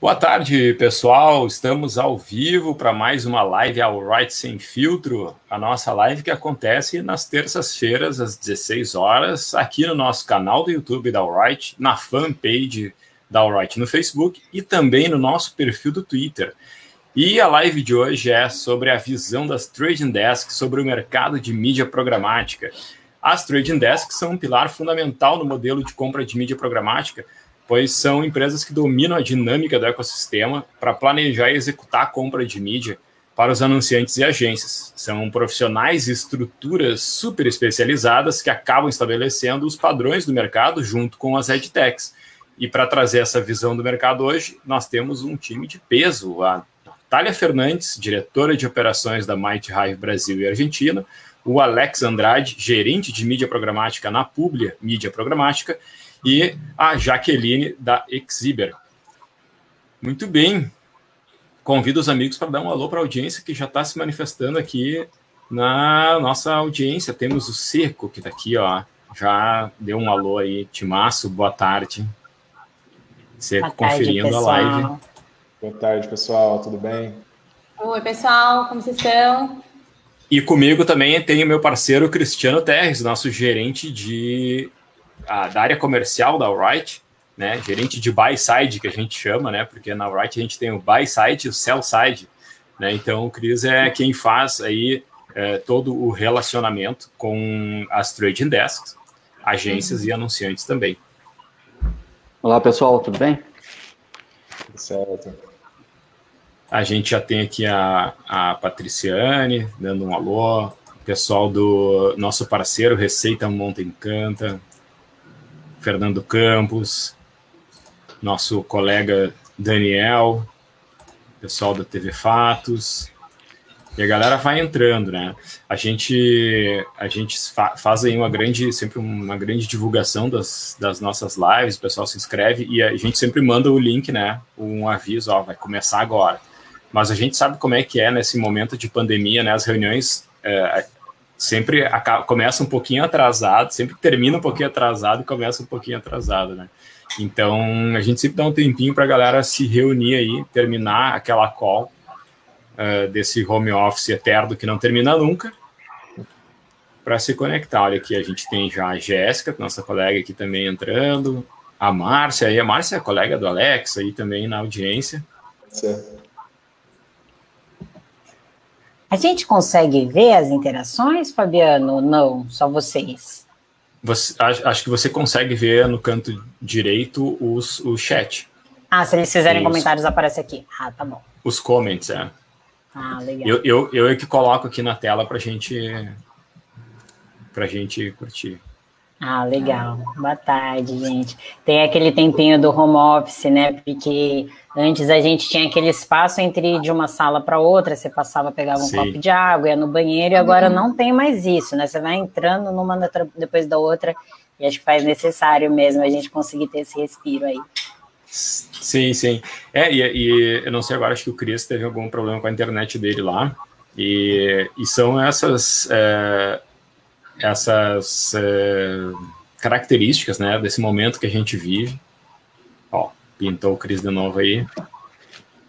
Boa 0.00 0.14
tarde, 0.14 0.74
pessoal. 0.74 1.46
Estamos 1.46 1.98
ao 1.98 2.16
vivo 2.16 2.74
para 2.74 2.92
mais 2.92 3.26
uma 3.26 3.42
live 3.42 3.80
ao 3.80 4.06
Right 4.06 4.32
Sem 4.32 4.58
Filtro. 4.58 5.34
A 5.50 5.58
nossa 5.58 5.92
live 5.92 6.22
que 6.22 6.30
acontece 6.30 7.02
nas 7.02 7.28
terças-feiras, 7.28 8.20
às 8.20 8.36
16 8.36 8.94
horas, 8.94 9.54
aqui 9.54 9.86
no 9.86 9.94
nosso 9.94 10.24
canal 10.24 10.62
do 10.62 10.70
YouTube 10.70 11.10
da 11.10 11.20
Alright, 11.20 11.74
na 11.76 11.96
fanpage 11.96 12.94
da 13.28 13.40
Alright 13.40 13.80
no 13.80 13.86
Facebook 13.86 14.40
e 14.52 14.62
também 14.62 15.08
no 15.08 15.18
nosso 15.18 15.56
perfil 15.56 15.90
do 15.90 16.02
Twitter. 16.04 16.54
E 17.16 17.40
a 17.40 17.48
live 17.48 17.82
de 17.82 17.94
hoje 17.94 18.30
é 18.30 18.48
sobre 18.48 18.90
a 18.90 18.96
visão 18.96 19.46
das 19.46 19.66
trading 19.66 20.10
desks 20.10 20.54
sobre 20.54 20.80
o 20.80 20.84
mercado 20.84 21.40
de 21.40 21.52
mídia 21.52 21.86
programática. 21.86 22.70
As 23.24 23.44
trading 23.44 23.78
desks 23.78 24.18
são 24.18 24.32
um 24.32 24.38
pilar 24.38 24.68
fundamental 24.68 25.38
no 25.38 25.44
modelo 25.44 25.82
de 25.82 25.94
compra 25.94 26.24
de 26.24 26.38
mídia 26.38 26.56
programática 26.56 27.24
pois 27.66 27.92
são 27.92 28.24
empresas 28.24 28.64
que 28.64 28.72
dominam 28.72 29.16
a 29.16 29.22
dinâmica 29.22 29.78
do 29.78 29.86
ecossistema 29.86 30.64
para 30.78 30.94
planejar 30.94 31.50
e 31.50 31.56
executar 31.56 32.02
a 32.02 32.06
compra 32.06 32.44
de 32.44 32.60
mídia 32.60 32.98
para 33.34 33.50
os 33.50 33.62
anunciantes 33.62 34.16
e 34.16 34.24
agências. 34.24 34.92
São 34.94 35.30
profissionais 35.30 36.06
e 36.06 36.12
estruturas 36.12 37.02
super 37.02 37.46
especializadas 37.46 38.42
que 38.42 38.50
acabam 38.50 38.88
estabelecendo 38.88 39.66
os 39.66 39.76
padrões 39.76 40.24
do 40.26 40.32
mercado 40.32 40.84
junto 40.84 41.18
com 41.18 41.36
as 41.36 41.48
edtechs. 41.48 42.14
E 42.56 42.68
para 42.68 42.86
trazer 42.86 43.20
essa 43.20 43.40
visão 43.40 43.76
do 43.76 43.82
mercado 43.82 44.22
hoje, 44.22 44.58
nós 44.64 44.88
temos 44.88 45.24
um 45.24 45.36
time 45.36 45.66
de 45.66 45.80
peso. 45.80 46.44
A 46.44 46.64
Natália 46.86 47.34
Fernandes, 47.34 47.98
diretora 47.98 48.56
de 48.56 48.66
operações 48.66 49.26
da 49.26 49.36
Might 49.36 49.72
Hive 49.72 49.96
Brasil 49.96 50.38
e 50.38 50.46
Argentina, 50.46 51.04
o 51.44 51.60
Alex 51.60 52.02
Andrade, 52.02 52.56
gerente 52.58 53.12
de 53.12 53.24
mídia 53.24 53.46
programática 53.46 54.10
na 54.10 54.24
Publia 54.24 54.76
Mídia 54.80 55.10
Programática, 55.10 55.78
e 56.24 56.56
a 56.78 56.96
Jaqueline 56.96 57.74
da 57.78 58.04
Exiber. 58.08 58.74
Muito 60.00 60.26
bem. 60.26 60.72
Convido 61.62 62.00
os 62.00 62.08
amigos 62.08 62.38
para 62.38 62.50
dar 62.50 62.60
um 62.60 62.70
alô 62.70 62.88
para 62.88 62.98
a 62.98 63.02
audiência 63.02 63.42
que 63.42 63.54
já 63.54 63.66
está 63.66 63.84
se 63.84 63.98
manifestando 63.98 64.58
aqui 64.58 65.06
na 65.50 66.18
nossa 66.20 66.54
audiência. 66.54 67.12
Temos 67.12 67.48
o 67.48 67.54
Seco, 67.54 68.08
que 68.08 68.20
está 68.20 68.30
aqui, 68.30 68.56
ó. 68.56 68.82
Já 69.14 69.70
deu 69.78 69.98
um 69.98 70.10
alô 70.10 70.38
aí, 70.38 70.64
Timaço, 70.66 71.28
boa 71.28 71.52
tarde. 71.52 72.06
Seco 73.38 73.66
boa 73.66 73.76
tarde, 73.76 73.96
conferindo 73.98 74.28
pessoal. 74.28 74.48
a 74.48 74.52
live. 74.52 75.00
Boa 75.60 75.74
tarde, 75.74 76.08
pessoal, 76.08 76.58
tudo 76.60 76.76
bem? 76.76 77.14
Oi, 77.78 78.00
pessoal, 78.00 78.66
como 78.68 78.80
vocês 78.82 78.96
estão? 78.96 79.63
E 80.30 80.40
comigo 80.40 80.84
também 80.84 81.20
tem 81.22 81.44
o 81.44 81.46
meu 81.46 81.60
parceiro 81.60 82.08
Cristiano 82.08 82.62
Terres, 82.62 83.02
nosso 83.02 83.30
gerente 83.30 83.90
de 83.92 84.70
a, 85.26 85.48
da 85.48 85.60
área 85.60 85.76
comercial 85.76 86.38
da 86.38 86.46
Alright, 86.46 87.02
né, 87.36 87.60
gerente 87.62 88.00
de 88.00 88.10
buy 88.10 88.36
side 88.36 88.80
que 88.80 88.88
a 88.88 88.90
gente 88.90 89.18
chama, 89.18 89.50
né, 89.50 89.64
porque 89.64 89.94
na 89.94 90.04
Alright 90.06 90.38
a 90.38 90.42
gente 90.42 90.58
tem 90.58 90.70
o 90.70 90.78
buy 90.78 91.06
side 91.06 91.46
e 91.46 91.50
o 91.50 91.52
sell 91.52 91.82
side, 91.82 92.28
né, 92.78 92.92
então 92.92 93.26
o 93.26 93.30
Cris 93.30 93.64
é 93.64 93.90
quem 93.90 94.12
faz 94.12 94.60
aí 94.60 95.04
é, 95.34 95.58
todo 95.58 95.94
o 95.94 96.10
relacionamento 96.10 97.10
com 97.18 97.86
as 97.90 98.12
trading 98.12 98.48
desks, 98.48 98.96
agências 99.44 100.00
uhum. 100.00 100.06
e 100.06 100.12
anunciantes 100.12 100.64
também. 100.64 100.96
Olá 102.42 102.60
pessoal, 102.60 103.00
tudo 103.00 103.18
bem? 103.18 103.38
Tudo 104.66 104.78
certo. 104.78 105.53
A 106.70 106.82
gente 106.82 107.10
já 107.10 107.20
tem 107.20 107.40
aqui 107.40 107.66
a, 107.66 108.14
a 108.26 108.54
Patriciane 108.54 109.68
dando 109.78 110.06
um 110.06 110.14
alô, 110.14 110.66
o 110.66 111.04
pessoal 111.04 111.48
do 111.48 112.14
nosso 112.16 112.46
parceiro 112.46 112.96
Receita 112.96 113.48
Monta 113.48 113.82
Encanta, 113.82 114.60
Fernando 115.80 116.22
Campos, 116.22 117.14
nosso 118.22 118.62
colega 118.64 119.34
Daniel, 119.58 120.48
pessoal 121.40 121.74
da 121.74 121.84
TV 121.84 122.10
Fatos. 122.10 123.12
E 123.96 124.02
a 124.02 124.06
galera 124.06 124.36
vai 124.36 124.58
entrando, 124.58 125.12
né? 125.12 125.36
A 125.68 125.76
gente, 125.76 126.84
a 126.98 127.06
gente 127.06 127.38
fa 127.52 127.76
faz 127.76 128.04
aí 128.04 128.16
uma 128.16 128.28
grande, 128.28 128.72
sempre 128.72 128.98
uma 128.98 129.36
grande 129.36 129.68
divulgação 129.68 130.28
das, 130.28 130.76
das 130.80 131.00
nossas 131.00 131.36
lives, 131.36 131.76
o 131.76 131.80
pessoal 131.80 132.06
se 132.06 132.16
inscreve 132.16 132.66
e 132.68 132.82
a 132.82 132.96
gente 132.96 133.16
sempre 133.16 133.40
manda 133.40 133.70
o 133.70 133.78
link, 133.78 134.10
né? 134.10 134.40
Um 134.58 134.88
aviso, 134.88 135.30
ó, 135.30 135.42
vai 135.42 135.54
começar 135.54 136.00
agora. 136.00 136.40
Mas 136.94 137.10
a 137.10 137.14
gente 137.16 137.36
sabe 137.36 137.58
como 137.58 137.74
é 137.74 137.82
que 137.82 138.00
é 138.00 138.08
nesse 138.08 138.38
momento 138.38 138.78
de 138.78 138.88
pandemia, 138.88 139.42
né? 139.42 139.52
As 139.52 139.64
reuniões, 139.64 140.28
é, 140.44 140.86
sempre 141.36 141.84
acaba, 141.84 142.22
começa 142.22 142.62
um 142.62 142.66
pouquinho 142.66 143.02
atrasado, 143.02 143.72
sempre 143.72 143.96
termina 144.00 144.38
um 144.38 144.40
pouquinho 144.40 144.68
atrasado 144.68 145.22
e 145.22 145.24
começa 145.24 145.64
um 145.64 145.66
pouquinho 145.66 145.98
atrasado, 145.98 146.54
né? 146.54 146.70
Então 147.18 147.60
a 147.96 148.00
gente 148.00 148.20
sempre 148.20 148.36
dá 148.36 148.46
um 148.46 148.52
tempinho 148.52 148.94
para 148.94 149.02
a 149.02 149.08
galera 149.08 149.42
se 149.42 149.66
reunir 149.66 150.14
aí, 150.14 150.44
terminar 150.52 151.16
aquela 151.16 151.48
call 151.48 151.90
uh, 152.78 153.10
desse 153.10 153.44
home 153.44 153.72
office 153.72 154.10
eterno 154.10 154.54
que 154.54 154.64
não 154.64 154.78
termina 154.78 155.16
nunca, 155.16 155.52
para 157.04 157.18
se 157.18 157.34
conectar. 157.34 157.82
Olha 157.82 157.96
aqui, 157.96 158.14
a 158.14 158.22
gente 158.22 158.48
tem 158.48 158.70
já 158.70 158.86
a 158.86 158.98
Jéssica, 158.98 159.52
nossa 159.58 159.82
colega 159.82 160.20
aqui 160.20 160.32
também 160.32 160.68
entrando, 160.68 161.44
a 161.78 161.92
Márcia, 161.92 162.46
aí 162.46 162.60
a 162.60 162.64
Márcia 162.64 162.98
é 162.98 163.00
colega 163.00 163.36
do 163.36 163.48
Alex 163.48 163.98
aí 163.98 164.12
também 164.12 164.46
na 164.46 164.58
audiência. 164.58 165.24
Certo. 165.72 166.22
A 169.14 169.16
gente 169.16 169.46
consegue 169.46 170.06
ver 170.06 170.34
as 170.34 170.48
interações, 170.48 171.30
Fabiano? 171.30 172.00
Não, 172.00 172.50
só 172.50 172.68
vocês. 172.68 173.46
Você, 174.02 174.34
acho 174.42 174.82
que 174.82 174.90
você 174.90 175.08
consegue 175.08 175.54
ver 175.54 175.86
no 175.86 176.00
canto 176.00 176.44
direito 176.60 177.38
os, 177.40 177.78
o 177.78 177.96
chat. 177.96 178.48
Ah, 178.90 179.04
se 179.04 179.14
eles 179.14 179.32
fizerem 179.32 179.62
os, 179.62 179.68
comentários, 179.68 180.04
aparece 180.04 180.40
aqui. 180.40 180.66
Ah, 180.80 180.90
tá 180.90 181.04
bom. 181.04 181.22
Os 181.44 181.60
comments, 181.60 182.10
é. 182.10 182.28
Ah, 182.92 183.20
legal. 183.22 183.46
Eu, 183.46 183.60
eu, 183.62 183.90
eu 183.92 184.08
é 184.08 184.16
que 184.16 184.26
coloco 184.26 184.66
aqui 184.66 184.82
na 184.82 184.96
tela 184.96 185.24
para 185.24 185.38
gente, 185.38 185.78
a 187.56 187.66
gente 187.66 188.10
curtir. 188.18 188.60
Ah, 189.20 189.44
legal. 189.44 189.96
Boa 190.16 190.34
tarde, 190.34 190.98
gente. 190.98 191.38
Tem 191.64 191.84
aquele 191.84 192.10
tempinho 192.10 192.60
do 192.60 192.68
home 192.68 192.96
office, 192.96 193.44
né? 193.44 193.74
Porque 193.74 194.48
antes 194.76 195.08
a 195.10 195.20
gente 195.20 195.48
tinha 195.48 195.66
aquele 195.66 195.88
espaço 195.88 196.40
entre 196.40 196.80
de 196.80 196.90
uma 196.90 197.08
sala 197.08 197.40
para 197.40 197.58
outra, 197.58 197.96
você 197.96 198.08
passava, 198.08 198.50
pegava 198.52 198.80
um 198.80 198.86
Sim. 198.86 198.96
copo 198.96 199.18
de 199.18 199.30
água, 199.30 199.68
ia 199.68 199.76
no 199.76 199.86
banheiro, 199.86 200.34
e 200.34 200.36
agora 200.36 200.68
uhum. 200.68 200.74
não 200.74 200.96
tem 200.96 201.12
mais 201.12 201.46
isso, 201.46 201.76
né? 201.76 201.86
Você 201.86 202.00
vai 202.00 202.14
entrando 202.14 202.70
numa 202.72 202.98
depois 203.36 203.66
da 203.66 203.78
outra, 203.78 204.14
e 204.58 204.66
acho 204.66 204.78
que 204.78 204.84
faz 204.84 205.04
necessário 205.04 205.70
mesmo 205.70 206.02
a 206.02 206.08
gente 206.08 206.30
conseguir 206.30 206.68
ter 206.68 206.80
esse 206.80 206.98
respiro 206.98 207.44
aí. 207.44 207.60
Sim, 208.26 209.14
sim. 209.14 209.40
É, 209.72 209.92
e, 209.92 210.00
e 210.02 210.62
eu 210.64 210.72
não 210.72 210.82
sei 210.82 210.96
agora, 210.96 211.12
acho 211.12 211.24
que 211.24 211.30
o 211.30 211.36
Cris 211.36 211.66
teve 211.66 211.84
algum 211.84 212.08
problema 212.08 212.40
com 212.40 212.46
a 212.46 212.50
internet 212.50 212.98
dele 212.98 213.22
lá. 213.22 213.54
E, 213.96 214.68
e 214.76 214.84
são 214.84 215.20
essas. 215.20 215.88
É, 215.90 216.60
essas 217.38 218.34
é, 218.34 219.12
características 219.60 220.38
né, 220.38 220.58
desse 220.58 220.80
momento 220.80 221.18
que 221.18 221.26
a 221.26 221.30
gente 221.30 221.56
vive. 221.56 221.98
Pintou 223.38 223.74
o 223.74 223.76
Cris 223.76 224.00
de 224.00 224.10
novo 224.10 224.38
aí. 224.38 224.66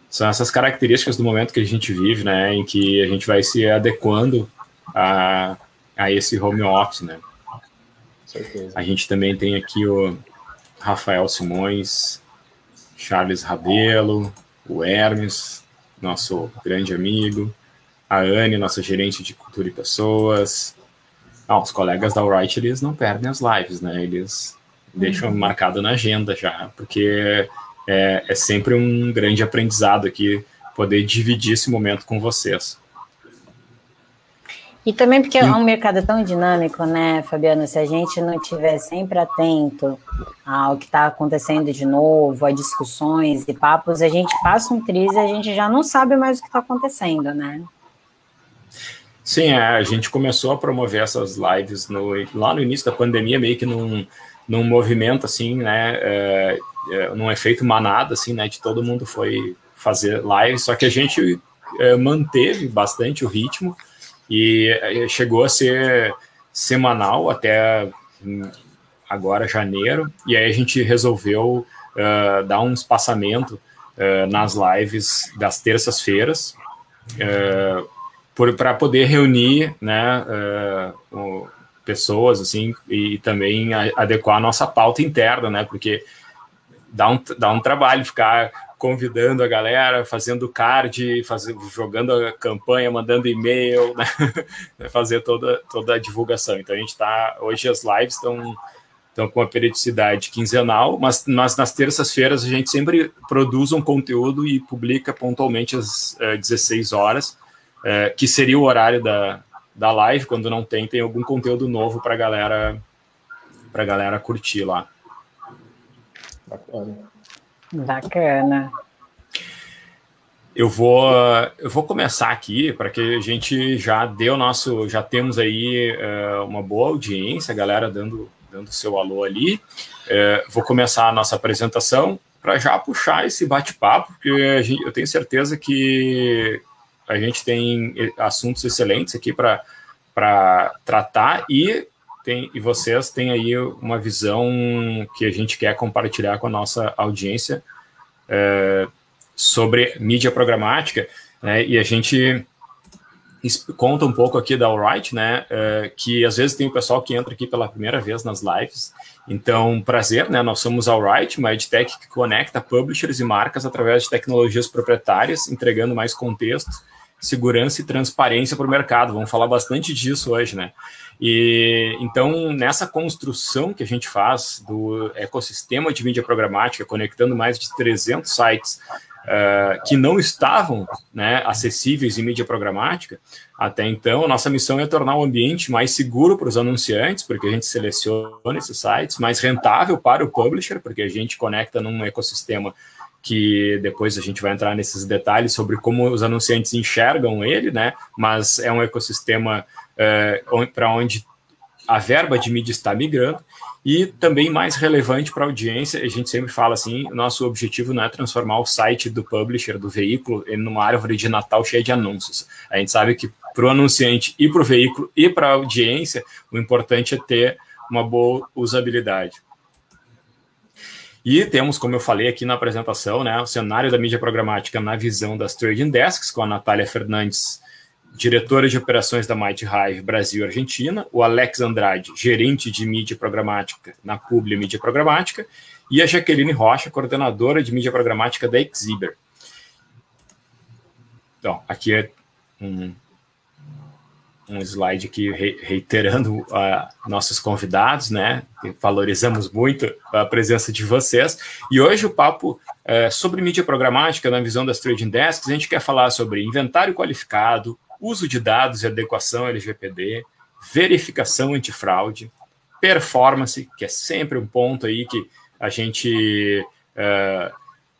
São 0.09 0.27
essas 0.29 0.49
características 0.49 1.17
do 1.17 1.23
momento 1.23 1.53
que 1.53 1.59
a 1.59 1.65
gente 1.65 1.91
vive, 1.93 2.23
né, 2.23 2.53
em 2.53 2.63
que 2.63 3.01
a 3.01 3.07
gente 3.07 3.27
vai 3.27 3.43
se 3.43 3.69
adequando 3.69 4.49
a, 4.93 5.57
a 5.97 6.11
esse 6.11 6.39
home 6.39 6.61
office, 6.61 7.01
né. 7.01 7.19
Certeza. 8.25 8.71
A 8.75 8.81
gente 8.81 9.07
também 9.07 9.35
tem 9.35 9.55
aqui 9.55 9.85
o 9.85 10.17
Rafael 10.79 11.27
Simões, 11.27 12.21
Charles 12.95 13.43
Rabelo, 13.43 14.33
o 14.67 14.83
Hermes, 14.83 15.63
nosso 16.01 16.51
grande 16.63 16.93
amigo, 16.93 17.53
a 18.09 18.19
Anne, 18.19 18.57
nossa 18.57 18.81
gerente 18.81 19.23
de 19.23 19.33
cultura 19.33 19.67
e 19.67 19.71
pessoas, 19.71 20.75
ah, 21.47 21.59
os 21.59 21.71
colegas 21.71 22.13
da 22.13 22.23
Wright, 22.23 22.59
eles 22.59 22.81
não 22.81 22.93
perdem 22.93 23.29
as 23.29 23.39
lives, 23.39 23.81
né? 23.81 24.03
Eles 24.03 24.57
uhum. 24.95 25.35
marcado 25.35 25.81
na 25.81 25.91
agenda 25.91 26.35
já, 26.35 26.69
porque 26.75 27.47
é, 27.87 28.23
é 28.27 28.35
sempre 28.35 28.73
um 28.73 29.11
grande 29.11 29.43
aprendizado 29.43 30.07
aqui 30.07 30.43
poder 30.75 31.03
dividir 31.05 31.53
esse 31.53 31.69
momento 31.69 32.05
com 32.05 32.19
vocês. 32.19 32.77
E 34.85 34.93
também 34.93 35.19
porque 35.19 35.39
é 35.39 35.45
um 35.45 35.63
mercado 35.63 36.05
tão 36.05 36.23
dinâmico, 36.23 36.85
né, 36.85 37.23
Fabiano? 37.23 37.65
Se 37.65 37.79
a 37.79 37.85
gente 37.85 38.21
não 38.21 38.35
estiver 38.35 38.77
sempre 38.77 39.17
atento 39.17 39.97
ao 40.45 40.77
que 40.77 40.85
está 40.85 41.07
acontecendo 41.07 41.73
de 41.73 41.85
novo, 41.87 42.45
a 42.45 42.51
discussões 42.51 43.45
e 43.47 43.53
papos, 43.53 44.03
a 44.03 44.09
gente 44.09 44.31
passa 44.43 44.71
um 44.71 44.85
triz 44.85 45.11
e 45.11 45.17
a 45.17 45.25
gente 45.25 45.55
já 45.55 45.67
não 45.67 45.81
sabe 45.81 46.15
mais 46.15 46.37
o 46.37 46.41
que 46.41 46.47
está 46.47 46.59
acontecendo, 46.59 47.33
né? 47.33 47.63
Sim, 49.23 49.53
é, 49.53 49.57
a 49.57 49.81
gente 49.81 50.07
começou 50.07 50.51
a 50.51 50.57
promover 50.57 51.01
essas 51.01 51.35
lives 51.35 51.89
no, 51.89 52.11
lá 52.35 52.53
no 52.53 52.61
início 52.61 52.85
da 52.85 52.91
pandemia, 52.91 53.39
meio 53.39 53.57
que 53.57 53.65
num, 53.65 54.05
num 54.47 54.63
movimento 54.63 55.25
assim, 55.25 55.55
né? 55.55 55.95
É, 56.01 56.59
é, 56.91 57.09
num 57.15 57.31
efeito 57.31 57.65
manada, 57.65 58.13
assim, 58.13 58.33
né? 58.33 58.47
De 58.47 58.61
todo 58.61 58.83
mundo 58.83 59.05
foi 59.05 59.55
fazer 59.75 60.21
lives, 60.23 60.63
só 60.63 60.75
que 60.75 60.85
a 60.85 60.89
gente 60.89 61.39
é, 61.79 61.95
manteve 61.95 62.67
bastante 62.67 63.25
o 63.25 63.27
ritmo 63.27 63.75
e 64.29 64.69
é, 64.81 65.07
chegou 65.07 65.43
a 65.43 65.49
ser 65.49 66.13
semanal 66.51 67.29
até 67.29 67.89
hum, 68.23 68.49
agora 69.09 69.47
janeiro, 69.47 70.11
e 70.25 70.35
aí 70.35 70.45
a 70.45 70.53
gente 70.53 70.81
resolveu 70.81 71.65
uh, 71.95 72.43
dar 72.45 72.61
um 72.61 72.73
espaçamento 72.73 73.59
uh, 73.97 74.27
nas 74.31 74.55
lives 74.55 75.31
das 75.37 75.61
terças-feiras 75.61 76.55
uh, 77.15 77.87
para 78.57 78.73
poder 78.73 79.05
reunir 79.05 79.75
né, 79.79 80.25
pessoas 81.85 82.41
assim 82.41 82.73
e 82.89 83.19
também 83.19 83.73
adequar 83.73 84.37
a 84.37 84.41
nossa 84.41 84.65
pauta 84.65 85.01
interna, 85.01 85.49
né? 85.49 85.63
Porque 85.63 86.03
dá 86.89 87.09
um, 87.09 87.23
dá 87.37 87.51
um 87.51 87.59
trabalho 87.59 88.03
ficar 88.03 88.51
convidando 88.77 89.41
a 89.43 89.47
galera, 89.47 90.03
fazendo 90.03 90.49
card, 90.49 91.23
fazer, 91.23 91.55
jogando 91.73 92.11
a 92.13 92.31
campanha, 92.31 92.91
mandando 92.91 93.27
e-mail, 93.27 93.95
né? 93.95 94.05
fazer 94.89 95.21
toda, 95.21 95.61
toda 95.69 95.95
a 95.95 95.99
divulgação. 95.99 96.57
Então 96.57 96.75
a 96.75 96.79
gente 96.79 96.89
está. 96.89 97.37
Hoje 97.39 97.69
as 97.69 97.83
lives 97.83 98.15
estão 98.15 98.55
estão 99.15 99.29
com 99.29 99.39
uma 99.39 99.47
periodicidade 99.47 100.29
quinzenal, 100.29 100.99
mas 100.99 101.25
nós, 101.25 101.55
nas 101.55 101.71
terças-feiras 101.71 102.43
a 102.43 102.49
gente 102.49 102.69
sempre 102.69 103.13
produz 103.29 103.71
um 103.71 103.81
conteúdo 103.81 104.45
e 104.45 104.59
publica 104.59 105.13
pontualmente 105.13 105.77
às 105.77 106.19
é, 106.19 106.35
16 106.35 106.91
horas, 106.91 107.37
é, 107.85 108.09
que 108.09 108.27
seria 108.27 108.59
o 108.59 108.63
horário 108.63 109.01
da, 109.01 109.41
da 109.75 109.91
live, 109.91 110.25
quando 110.25 110.49
não 110.49 110.63
tem, 110.63 110.87
tem 110.87 111.01
algum 111.01 111.21
conteúdo 111.21 111.67
novo 111.67 112.01
para 112.01 112.15
galera 112.15 112.81
para 113.71 113.83
galera 113.83 114.17
curtir 114.19 114.63
lá. 114.63 114.87
Bacana. 116.47 116.97
Bacana. 117.73 118.71
Eu 120.55 120.69
vou, 120.69 121.11
eu 121.59 121.69
vou 121.69 121.83
começar 121.83 122.29
aqui 122.29 122.71
para 122.71 122.89
que 122.89 123.15
a 123.15 123.19
gente 123.19 123.77
já 123.77 124.05
deu 124.05 124.37
nosso, 124.37 124.87
já 124.87 125.03
temos 125.03 125.37
aí 125.37 125.91
uh, 125.91 126.45
uma 126.45 126.63
boa 126.63 126.87
audiência, 126.87 127.51
a 127.51 127.55
galera 127.55 127.91
dando, 127.91 128.31
dando 128.49 128.71
seu 128.71 128.97
alô 128.97 129.25
ali. 129.25 129.55
Uh, 130.05 130.49
vou 130.49 130.63
começar 130.63 131.09
a 131.09 131.11
nossa 131.11 131.35
apresentação 131.35 132.17
para 132.41 132.57
já 132.57 132.79
puxar 132.79 133.25
esse 133.25 133.45
bate-papo, 133.45 134.13
porque 134.13 134.63
gente, 134.63 134.81
eu 134.83 134.93
tenho 134.93 135.07
certeza 135.07 135.57
que 135.57 136.61
a 137.07 137.17
gente 137.17 137.43
tem 137.43 137.93
assuntos 138.17 138.63
excelentes 138.63 139.15
aqui 139.15 139.33
para 139.33 140.73
tratar 140.83 141.45
e 141.49 141.87
tem, 142.23 142.49
e 142.55 142.59
vocês 142.59 143.11
têm 143.11 143.29
aí 143.29 143.55
uma 143.55 143.99
visão 143.99 144.49
que 145.15 145.25
a 145.25 145.31
gente 145.31 145.59
quer 145.59 145.75
compartilhar 145.75 146.39
com 146.39 146.47
a 146.47 146.49
nossa 146.49 146.91
audiência 146.97 147.63
é, 148.27 148.87
sobre 149.35 149.95
mídia 149.99 150.31
programática, 150.31 151.07
né, 151.41 151.63
e 151.63 151.77
a 151.77 151.83
gente 151.83 152.43
conta 153.77 154.05
um 154.05 154.11
pouco 154.11 154.39
aqui 154.39 154.57
da 154.57 154.65
Alright, 154.65 155.13
né, 155.13 155.45
é, 155.51 155.91
que 155.95 156.25
às 156.25 156.37
vezes 156.37 156.57
tem 156.57 156.65
o 156.65 156.73
pessoal 156.73 157.03
que 157.03 157.15
entra 157.15 157.31
aqui 157.31 157.45
pela 157.45 157.67
primeira 157.67 158.01
vez 158.01 158.23
nas 158.23 158.41
lives, 158.41 158.91
então, 159.27 159.81
prazer, 159.81 160.29
né, 160.29 160.41
nós 160.41 160.59
somos 160.59 160.87
Alright, 160.87 161.37
uma 161.37 161.53
edtech 161.53 161.99
que 161.99 162.07
conecta 162.07 162.59
publishers 162.59 163.19
e 163.19 163.23
marcas 163.23 163.65
através 163.65 164.03
de 164.03 164.09
tecnologias 164.09 164.67
proprietárias, 164.67 165.47
entregando 165.47 165.93
mais 165.93 166.13
contexto, 166.13 166.71
segurança 167.19 167.81
e 167.81 167.85
transparência 167.85 168.55
para 168.55 168.65
o 168.65 168.69
mercado, 168.69 169.13
vamos 169.13 169.29
falar 169.29 169.47
bastante 169.47 169.93
disso 169.93 170.31
hoje, 170.31 170.55
né, 170.55 170.73
e 171.19 171.95
então, 172.01 172.51
nessa 172.51 172.85
construção 172.85 173.73
que 173.73 173.83
a 173.83 173.87
gente 173.87 174.07
faz 174.07 174.63
do 174.67 175.11
ecossistema 175.15 175.93
de 175.93 176.03
mídia 176.03 176.23
programática, 176.23 176.85
conectando 176.85 177.35
mais 177.35 177.57
de 177.57 177.73
300 177.75 178.29
sites 178.29 178.79
uh, 179.25 179.81
que 179.85 179.95
não 179.95 180.19
estavam 180.19 180.87
né, 181.13 181.41
acessíveis 181.45 182.17
em 182.17 182.23
mídia 182.23 182.43
programática, 182.43 183.19
até 183.57 183.87
então, 183.87 184.27
nossa 184.27 184.49
missão 184.49 184.79
é 184.79 184.85
tornar 184.85 185.15
o 185.15 185.23
ambiente 185.23 185.71
mais 185.71 185.91
seguro 185.91 186.37
para 186.37 186.49
os 186.49 186.57
anunciantes, 186.57 187.23
porque 187.23 187.47
a 187.47 187.51
gente 187.51 187.65
seleciona 187.65 188.57
esses 188.57 188.77
sites, 188.77 189.17
mais 189.17 189.39
rentável 189.39 189.97
para 189.97 190.23
o 190.23 190.29
publisher, 190.29 190.79
porque 190.81 191.01
a 191.01 191.07
gente 191.07 191.37
conecta 191.37 191.81
num 191.81 192.03
ecossistema 192.03 192.73
que 193.25 193.79
depois 193.81 194.19
a 194.19 194.21
gente 194.21 194.39
vai 194.39 194.53
entrar 194.53 194.75
nesses 194.75 195.03
detalhes 195.03 195.51
sobre 195.51 195.77
como 195.77 196.07
os 196.11 196.21
anunciantes 196.21 196.75
enxergam 196.75 197.43
ele, 197.43 197.71
né? 197.71 197.93
Mas 198.15 198.59
é 198.59 198.71
um 198.71 198.83
ecossistema 198.83 199.65
é, 199.97 200.43
para 200.71 200.91
onde 200.93 201.25
a 201.87 201.97
verba 201.97 202.37
de 202.37 202.51
mídia 202.51 202.71
está 202.71 202.93
migrando 202.93 203.43
e 203.83 204.05
também 204.05 204.47
mais 204.51 204.75
relevante 204.75 205.31
para 205.31 205.43
a 205.43 205.47
audiência, 205.47 206.03
a 206.03 206.07
gente 206.07 206.29
sempre 206.29 206.51
fala 206.51 206.75
assim, 206.75 207.03
nosso 207.11 207.47
objetivo 207.47 207.95
não 207.95 208.03
é 208.03 208.09
transformar 208.09 208.59
o 208.59 208.65
site 208.65 209.09
do 209.09 209.23
publisher, 209.23 209.79
do 209.79 209.89
veículo, 209.89 210.45
em 210.47 210.59
uma 210.67 210.85
árvore 210.85 211.17
de 211.17 211.27
Natal 211.27 211.65
cheia 211.65 211.83
de 211.83 211.91
anúncios. 211.91 212.47
A 212.69 212.77
gente 212.77 212.91
sabe 212.91 213.15
que 213.15 213.31
para 213.55 213.65
o 213.65 213.69
anunciante 213.69 214.35
e 214.37 214.47
para 214.47 214.61
o 214.61 214.65
veículo 214.65 215.11
e 215.15 215.29
para 215.29 215.47
a 215.47 215.53
audiência, 215.53 216.23
o 216.51 216.59
importante 216.59 217.15
é 217.15 217.17
ter 217.17 217.57
uma 217.89 218.03
boa 218.03 218.47
usabilidade. 218.55 219.44
E 221.25 221.43
temos, 221.43 221.79
como 221.79 221.95
eu 221.95 221.99
falei 221.99 222.27
aqui 222.27 222.45
na 222.45 222.53
apresentação, 222.53 223.23
né, 223.23 223.41
o 223.41 223.47
cenário 223.47 223.89
da 223.89 223.97
mídia 223.97 224.19
programática 224.19 224.79
na 224.79 224.95
visão 224.95 225.35
das 225.35 225.55
trading 225.55 225.89
desks, 225.89 226.29
com 226.29 226.43
a 226.43 226.47
Natália 226.47 226.85
Fernandes 226.85 227.59
diretora 228.15 228.69
de 228.69 228.77
operações 228.77 229.27
da 229.27 229.35
Might 229.35 229.65
Hive 229.65 230.01
Brasil 230.01 230.45
Argentina, 230.45 231.05
o 231.11 231.21
Alex 231.21 231.59
Andrade, 231.59 232.11
gerente 232.15 232.71
de 232.71 232.85
mídia 232.85 233.15
programática 233.15 233.93
na 234.03 234.17
Publi 234.17 234.55
Mídia 234.55 234.79
Programática, 234.79 235.45
e 235.91 236.01
a 236.01 236.05
Jaqueline 236.05 236.51
Rocha, 236.51 236.89
coordenadora 236.89 237.61
de 237.61 237.73
mídia 237.73 237.91
programática 237.91 238.47
da 238.47 238.59
Exhiber. 238.59 239.17
Então, 241.39 241.61
aqui 241.67 241.93
é 241.93 242.09
um, 242.61 242.93
um 244.49 244.59
slide 244.59 245.07
aqui 245.07 245.31
reiterando 245.31 246.37
uh, 246.37 246.87
nossos 247.07 247.39
convidados, 247.39 248.11
né? 248.11 248.43
Valorizamos 248.81 249.51
muito 249.51 249.91
a 250.13 250.25
presença 250.25 250.71
de 250.71 250.83
vocês. 250.83 251.37
E 251.71 251.81
hoje 251.81 252.05
o 252.05 252.09
papo 252.09 252.59
é 252.83 253.09
sobre 253.09 253.41
mídia 253.41 253.63
programática 253.63 254.29
na 254.29 254.39
visão 254.39 254.65
das 254.65 254.79
trading 254.79 255.09
desks. 255.09 255.47
A 255.47 255.51
gente 255.51 255.67
quer 255.67 255.79
falar 255.79 256.11
sobre 256.11 256.43
inventário 256.43 256.93
qualificado, 256.93 257.77
uso 257.99 258.27
de 258.27 258.39
dados 258.39 258.83
e 258.83 258.87
adequação 258.87 259.47
LGPD, 259.47 260.23
verificação 260.73 261.53
antifraude, 261.53 262.31
performance, 262.79 263.67
que 263.77 263.85
é 263.85 263.87
sempre 263.87 264.37
um 264.37 264.45
ponto 264.45 264.85
aí 264.85 265.05
que 265.05 265.29
a 265.59 265.69
gente 265.69 266.63
uh, 266.95 267.53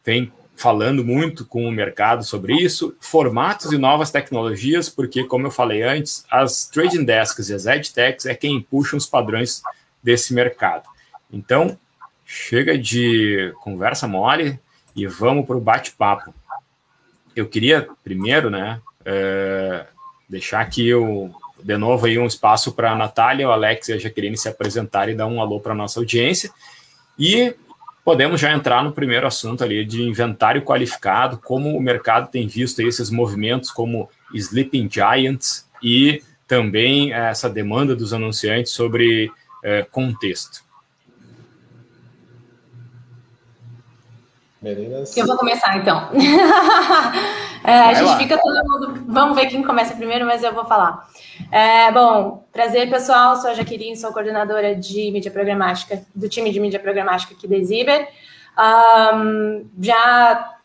vem 0.04 0.32
falando 0.56 1.04
muito 1.04 1.46
com 1.46 1.66
o 1.66 1.72
mercado 1.72 2.24
sobre 2.24 2.54
isso, 2.56 2.96
formatos 3.00 3.72
e 3.72 3.78
novas 3.78 4.10
tecnologias, 4.10 4.90
porque, 4.90 5.24
como 5.24 5.48
eu 5.48 5.52
falei 5.52 5.84
antes, 5.84 6.26
as 6.32 6.68
trading 6.68 7.04
desks 7.04 7.50
e 7.50 7.54
as 7.54 7.66
edtechs 7.66 8.26
é 8.26 8.34
quem 8.34 8.62
puxam 8.62 8.98
os 8.98 9.06
padrões 9.06 9.62
desse 10.02 10.34
mercado. 10.34 10.88
Então, 11.32 11.78
chega 12.26 12.78
de 12.78 13.54
conversa 13.62 14.08
mole 14.08 14.60
e 14.96 15.06
vamos 15.06 15.46
para 15.46 15.58
o 15.58 15.62
bate-papo. 15.62 16.34
Eu 17.36 17.48
queria 17.48 17.90
primeiro, 18.04 18.50
né, 18.50 18.82
é, 19.04 19.86
deixar 20.30 20.62
aqui 20.62 20.94
o, 20.94 21.32
de 21.62 21.78
novo 21.78 22.06
aí 22.06 22.18
um 22.18 22.26
espaço 22.26 22.72
para 22.72 22.92
a 22.92 22.96
Natália, 22.96 23.48
o 23.48 23.52
Alex 23.52 23.90
e 23.90 23.94
a 23.94 23.98
Jaqueline 23.98 24.38
se 24.38 24.48
apresentarem 24.48 25.14
e 25.14 25.18
dar 25.18 25.28
um 25.28 25.42
alô 25.42 25.60
para 25.60 25.74
a 25.74 25.76
nossa 25.76 26.00
audiência. 26.00 26.50
E 27.20 27.56
podemos 28.06 28.40
já 28.40 28.54
entrar 28.54 28.84
no 28.84 28.92
primeiro 28.92 29.26
assunto 29.26 29.64
ali 29.64 29.84
de 29.84 30.04
inventário 30.04 30.62
qualificado, 30.62 31.40
como 31.40 31.76
o 31.76 31.82
mercado 31.82 32.30
tem 32.30 32.48
visto 32.48 32.80
esses 32.82 33.10
movimentos 33.10 33.72
como 33.72 34.08
Sleeping 34.32 34.88
Giants 34.90 35.68
e 35.82 36.22
também 36.48 37.12
essa 37.12 37.50
demanda 37.50 37.96
dos 37.96 38.14
anunciantes 38.14 38.72
sobre 38.72 39.32
é, 39.64 39.82
contexto. 39.82 40.64
Meninas. 44.66 45.16
Eu 45.16 45.28
vou 45.28 45.38
começar 45.38 45.78
então. 45.78 46.10
é, 47.64 47.72
a 47.72 47.94
gente 47.94 48.08
lá. 48.08 48.18
fica 48.18 48.36
todo 48.36 48.68
mundo. 48.68 49.04
Vamos 49.08 49.36
ver 49.36 49.46
quem 49.46 49.62
começa 49.62 49.94
primeiro, 49.94 50.26
mas 50.26 50.44
eu 50.44 50.52
vou 50.52 50.66
falar. 50.66 51.08
É, 51.52 51.92
bom, 51.92 52.44
prazer 52.52 52.90
pessoal. 52.90 53.36
Sou 53.36 53.52
a 53.52 53.54
Jaqueline, 53.54 53.96
sou 53.96 54.12
coordenadora 54.12 54.76
de 54.76 55.12
mídia 55.12 55.30
programática 55.30 56.02
do 56.16 56.28
time 56.28 56.52
de 56.52 56.60
mídia 56.60 56.80
programática 56.80 57.36
aqui 57.36 57.48
da 57.48 57.64
Ziber. 57.64 58.08
Um, 58.58 59.70
já 59.80 60.58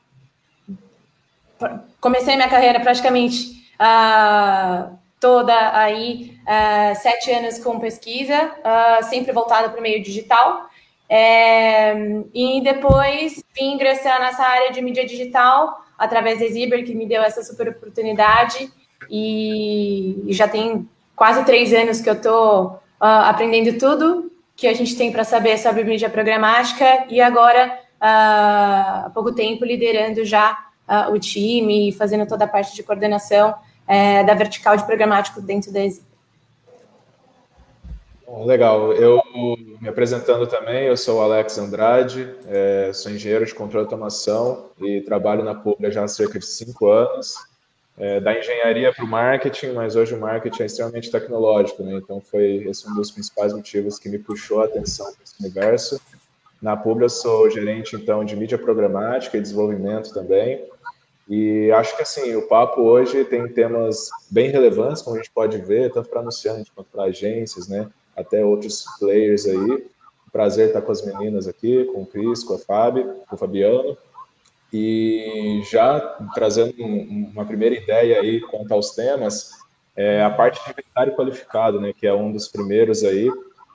comecei 2.00 2.36
minha 2.36 2.48
carreira 2.48 2.80
praticamente 2.80 3.66
uh, 3.76 4.96
toda 5.20 5.76
aí 5.76 6.38
uh, 6.44 6.98
sete 6.98 7.30
anos 7.32 7.58
com 7.58 7.78
pesquisa, 7.78 8.50
uh, 8.60 9.04
sempre 9.04 9.30
voltada 9.30 9.68
para 9.68 9.78
o 9.78 9.82
meio 9.82 10.02
digital. 10.02 10.69
É, 11.12 11.92
e 12.32 12.60
depois 12.62 13.42
vim 13.52 13.72
ingressar 13.72 14.20
nessa 14.20 14.44
área 14.44 14.70
de 14.70 14.80
mídia 14.80 15.04
digital 15.04 15.84
através 15.98 16.38
da 16.38 16.46
Ziber, 16.46 16.86
que 16.86 16.94
me 16.94 17.04
deu 17.04 17.20
essa 17.20 17.42
super 17.42 17.68
oportunidade. 17.68 18.72
E, 19.10 20.22
e 20.24 20.32
já 20.32 20.46
tem 20.46 20.88
quase 21.16 21.44
três 21.44 21.72
anos 21.72 22.00
que 22.00 22.08
eu 22.08 22.14
estou 22.14 22.66
uh, 23.00 23.26
aprendendo 23.26 23.76
tudo 23.76 24.30
que 24.54 24.68
a 24.68 24.74
gente 24.74 24.96
tem 24.96 25.10
para 25.10 25.24
saber 25.24 25.58
sobre 25.58 25.82
mídia 25.82 26.08
programática 26.08 27.06
e 27.08 27.20
agora, 27.20 27.78
há 27.98 29.10
pouco 29.12 29.32
tempo, 29.32 29.64
liderando 29.64 30.22
já 30.24 30.66
o 31.10 31.18
time 31.18 31.88
e 31.88 31.92
fazendo 31.92 32.26
toda 32.26 32.44
a 32.44 32.48
parte 32.48 32.74
de 32.74 32.82
coordenação 32.82 33.54
é, 33.88 34.22
da 34.22 34.34
vertical 34.34 34.76
de 34.76 34.84
programático 34.84 35.40
dentro 35.40 35.72
da 35.72 35.80
Exip. 38.30 38.46
Legal, 38.46 38.92
eu 38.92 39.20
me 39.80 39.88
apresentando 39.88 40.46
também, 40.46 40.86
eu 40.86 40.96
sou 40.96 41.18
o 41.18 41.22
Alex 41.22 41.58
Andrade, 41.58 42.32
é, 42.46 42.90
sou 42.92 43.10
engenheiro 43.10 43.44
de 43.44 43.54
controle 43.54 43.86
de 43.86 43.92
automação 43.92 44.70
e 44.80 45.00
trabalho 45.00 45.44
na 45.44 45.54
Publi 45.54 45.90
já 45.90 46.04
há 46.04 46.08
cerca 46.08 46.38
de 46.38 46.46
cinco 46.46 46.88
anos, 46.88 47.34
é, 47.98 48.20
da 48.20 48.38
engenharia 48.38 48.92
para 48.94 49.04
o 49.04 49.08
marketing, 49.08 49.72
mas 49.72 49.96
hoje 49.96 50.14
o 50.14 50.20
marketing 50.20 50.62
é 50.62 50.66
extremamente 50.66 51.10
tecnológico, 51.10 51.82
né? 51.82 51.94
então 51.94 52.20
foi 52.20 52.64
esse 52.68 52.88
um 52.88 52.94
dos 52.94 53.10
principais 53.10 53.52
motivos 53.52 53.98
que 53.98 54.08
me 54.08 54.18
puxou 54.18 54.62
a 54.62 54.66
atenção 54.66 55.12
para 55.12 55.24
esse 55.24 55.34
universo. 55.40 56.00
Na 56.62 56.76
Publi 56.76 57.04
eu 57.04 57.10
sou 57.10 57.50
gerente 57.50 57.96
então 57.96 58.24
de 58.24 58.36
mídia 58.36 58.58
programática 58.58 59.36
e 59.36 59.40
desenvolvimento 59.40 60.14
também, 60.14 60.64
e 61.28 61.70
acho 61.72 61.96
que 61.96 62.02
assim, 62.02 62.34
o 62.36 62.48
papo 62.48 62.80
hoje 62.80 63.24
tem 63.24 63.46
temas 63.48 64.08
bem 64.30 64.50
relevantes, 64.50 65.02
como 65.02 65.16
a 65.16 65.18
gente 65.18 65.30
pode 65.30 65.58
ver, 65.58 65.92
tanto 65.92 66.08
para 66.08 66.20
anunciantes 66.20 66.72
quanto 66.74 66.88
para 66.90 67.04
agências, 67.04 67.68
né? 67.68 67.88
Até 68.16 68.44
outros 68.44 68.84
players 68.98 69.46
aí. 69.46 69.86
Prazer 70.32 70.68
estar 70.68 70.82
com 70.82 70.92
as 70.92 71.04
meninas 71.04 71.48
aqui, 71.48 71.84
com 71.86 72.02
o 72.02 72.06
Cris, 72.06 72.44
com 72.44 72.54
a 72.54 72.58
Fábio, 72.58 73.16
com 73.28 73.34
o 73.34 73.38
Fabiano. 73.38 73.96
E 74.72 75.62
já 75.70 75.98
trazendo 76.34 76.84
uma 76.84 77.44
primeira 77.44 77.74
ideia 77.74 78.20
aí 78.20 78.40
quanto 78.40 78.72
aos 78.72 78.92
temas, 78.92 79.50
é 79.96 80.22
a 80.22 80.30
parte 80.30 80.62
de 80.64 80.70
inventário 80.70 81.16
qualificado, 81.16 81.80
né? 81.80 81.92
Que 81.92 82.06
é 82.06 82.14
um 82.14 82.30
dos 82.30 82.46
primeiros 82.46 83.02
aí. 83.02 83.28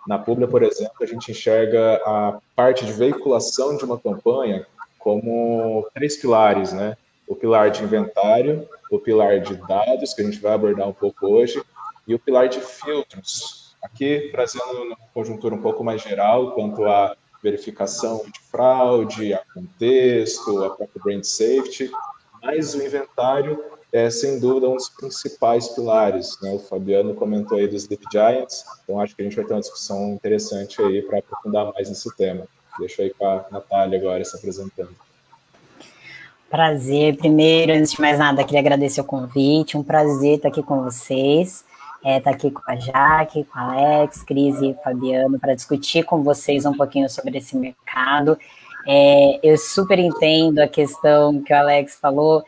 Na 0.07 0.17
Publi, 0.17 0.47
por 0.47 0.63
exemplo, 0.63 0.95
a 1.01 1.05
gente 1.05 1.31
enxerga 1.31 1.95
a 2.05 2.39
parte 2.55 2.85
de 2.85 2.93
veiculação 2.93 3.75
de 3.75 3.83
uma 3.83 3.99
campanha 3.99 4.65
como 4.99 5.85
três 5.93 6.15
pilares, 6.15 6.71
né? 6.71 6.95
o 7.27 7.35
pilar 7.35 7.71
de 7.71 7.83
inventário, 7.83 8.67
o 8.91 8.99
pilar 8.99 9.39
de 9.39 9.55
dados, 9.55 10.13
que 10.13 10.21
a 10.21 10.25
gente 10.25 10.39
vai 10.39 10.53
abordar 10.53 10.87
um 10.87 10.93
pouco 10.93 11.27
hoje, 11.27 11.61
e 12.07 12.13
o 12.13 12.19
pilar 12.19 12.47
de 12.47 12.59
filtros. 12.59 13.64
Aqui, 13.85 14.29
trazendo 14.31 14.83
uma 14.83 14.97
conjuntura 15.13 15.53
um 15.53 15.61
pouco 15.61 15.83
mais 15.83 16.01
geral, 16.01 16.53
quanto 16.53 16.85
à 16.85 17.15
verificação 17.43 18.23
de 18.25 18.39
fraude, 18.49 19.33
a 19.33 19.41
contexto, 19.53 20.63
a 20.63 20.69
própria 20.71 21.01
brand 21.03 21.23
safety, 21.23 21.91
mas 22.41 22.73
o 22.73 22.83
inventário 22.83 23.63
é, 23.93 24.09
sem 24.09 24.39
dúvida, 24.39 24.67
um 24.67 24.75
dos 24.75 24.89
principais 24.89 25.69
pilares. 25.69 26.37
Né? 26.41 26.51
O 26.51 26.59
Fabiano 26.59 27.13
comentou 27.13 27.57
aí 27.57 27.67
dos 27.67 27.83
Sleep 27.83 28.03
Giants, 28.11 28.65
então 28.83 28.99
acho 28.99 29.15
que 29.15 29.21
a 29.21 29.25
gente 29.25 29.35
vai 29.35 29.45
ter 29.45 29.53
uma 29.53 29.61
discussão 29.61 30.13
interessante 30.13 30.81
aí 30.81 31.01
para 31.01 31.19
aprofundar 31.19 31.71
mais 31.71 31.87
nesse 31.87 32.13
tema. 32.17 32.45
Deixa 32.79 33.03
aí 33.03 33.13
com 33.13 33.25
a 33.25 33.45
Natália 33.51 33.97
agora 33.97 34.25
se 34.25 34.35
apresentando. 34.35 34.95
Prazer. 36.49 37.15
Primeiro, 37.17 37.73
antes 37.73 37.93
de 37.93 38.01
mais 38.01 38.19
nada, 38.19 38.43
queria 38.43 38.59
agradecer 38.59 38.99
o 38.99 39.05
convite. 39.05 39.77
Um 39.77 39.83
prazer 39.83 40.37
estar 40.37 40.49
aqui 40.49 40.61
com 40.61 40.83
vocês. 40.83 41.63
É, 42.03 42.17
estar 42.17 42.31
aqui 42.31 42.51
com 42.51 42.61
a 42.67 42.75
Jaque, 42.75 43.43
com 43.45 43.57
a 43.57 43.73
Alex, 43.73 44.23
Cris 44.23 44.61
e 44.61 44.75
Fabiano 44.83 45.39
para 45.39 45.55
discutir 45.55 46.03
com 46.03 46.23
vocês 46.23 46.65
um 46.65 46.73
pouquinho 46.73 47.09
sobre 47.09 47.37
esse 47.37 47.57
mercado. 47.57 48.37
É, 48.87 49.39
eu 49.41 49.57
super 49.57 49.97
entendo 49.97 50.59
a 50.59 50.67
questão 50.67 51.41
que 51.41 51.51
o 51.51 51.57
Alex 51.57 51.97
falou 51.99 52.43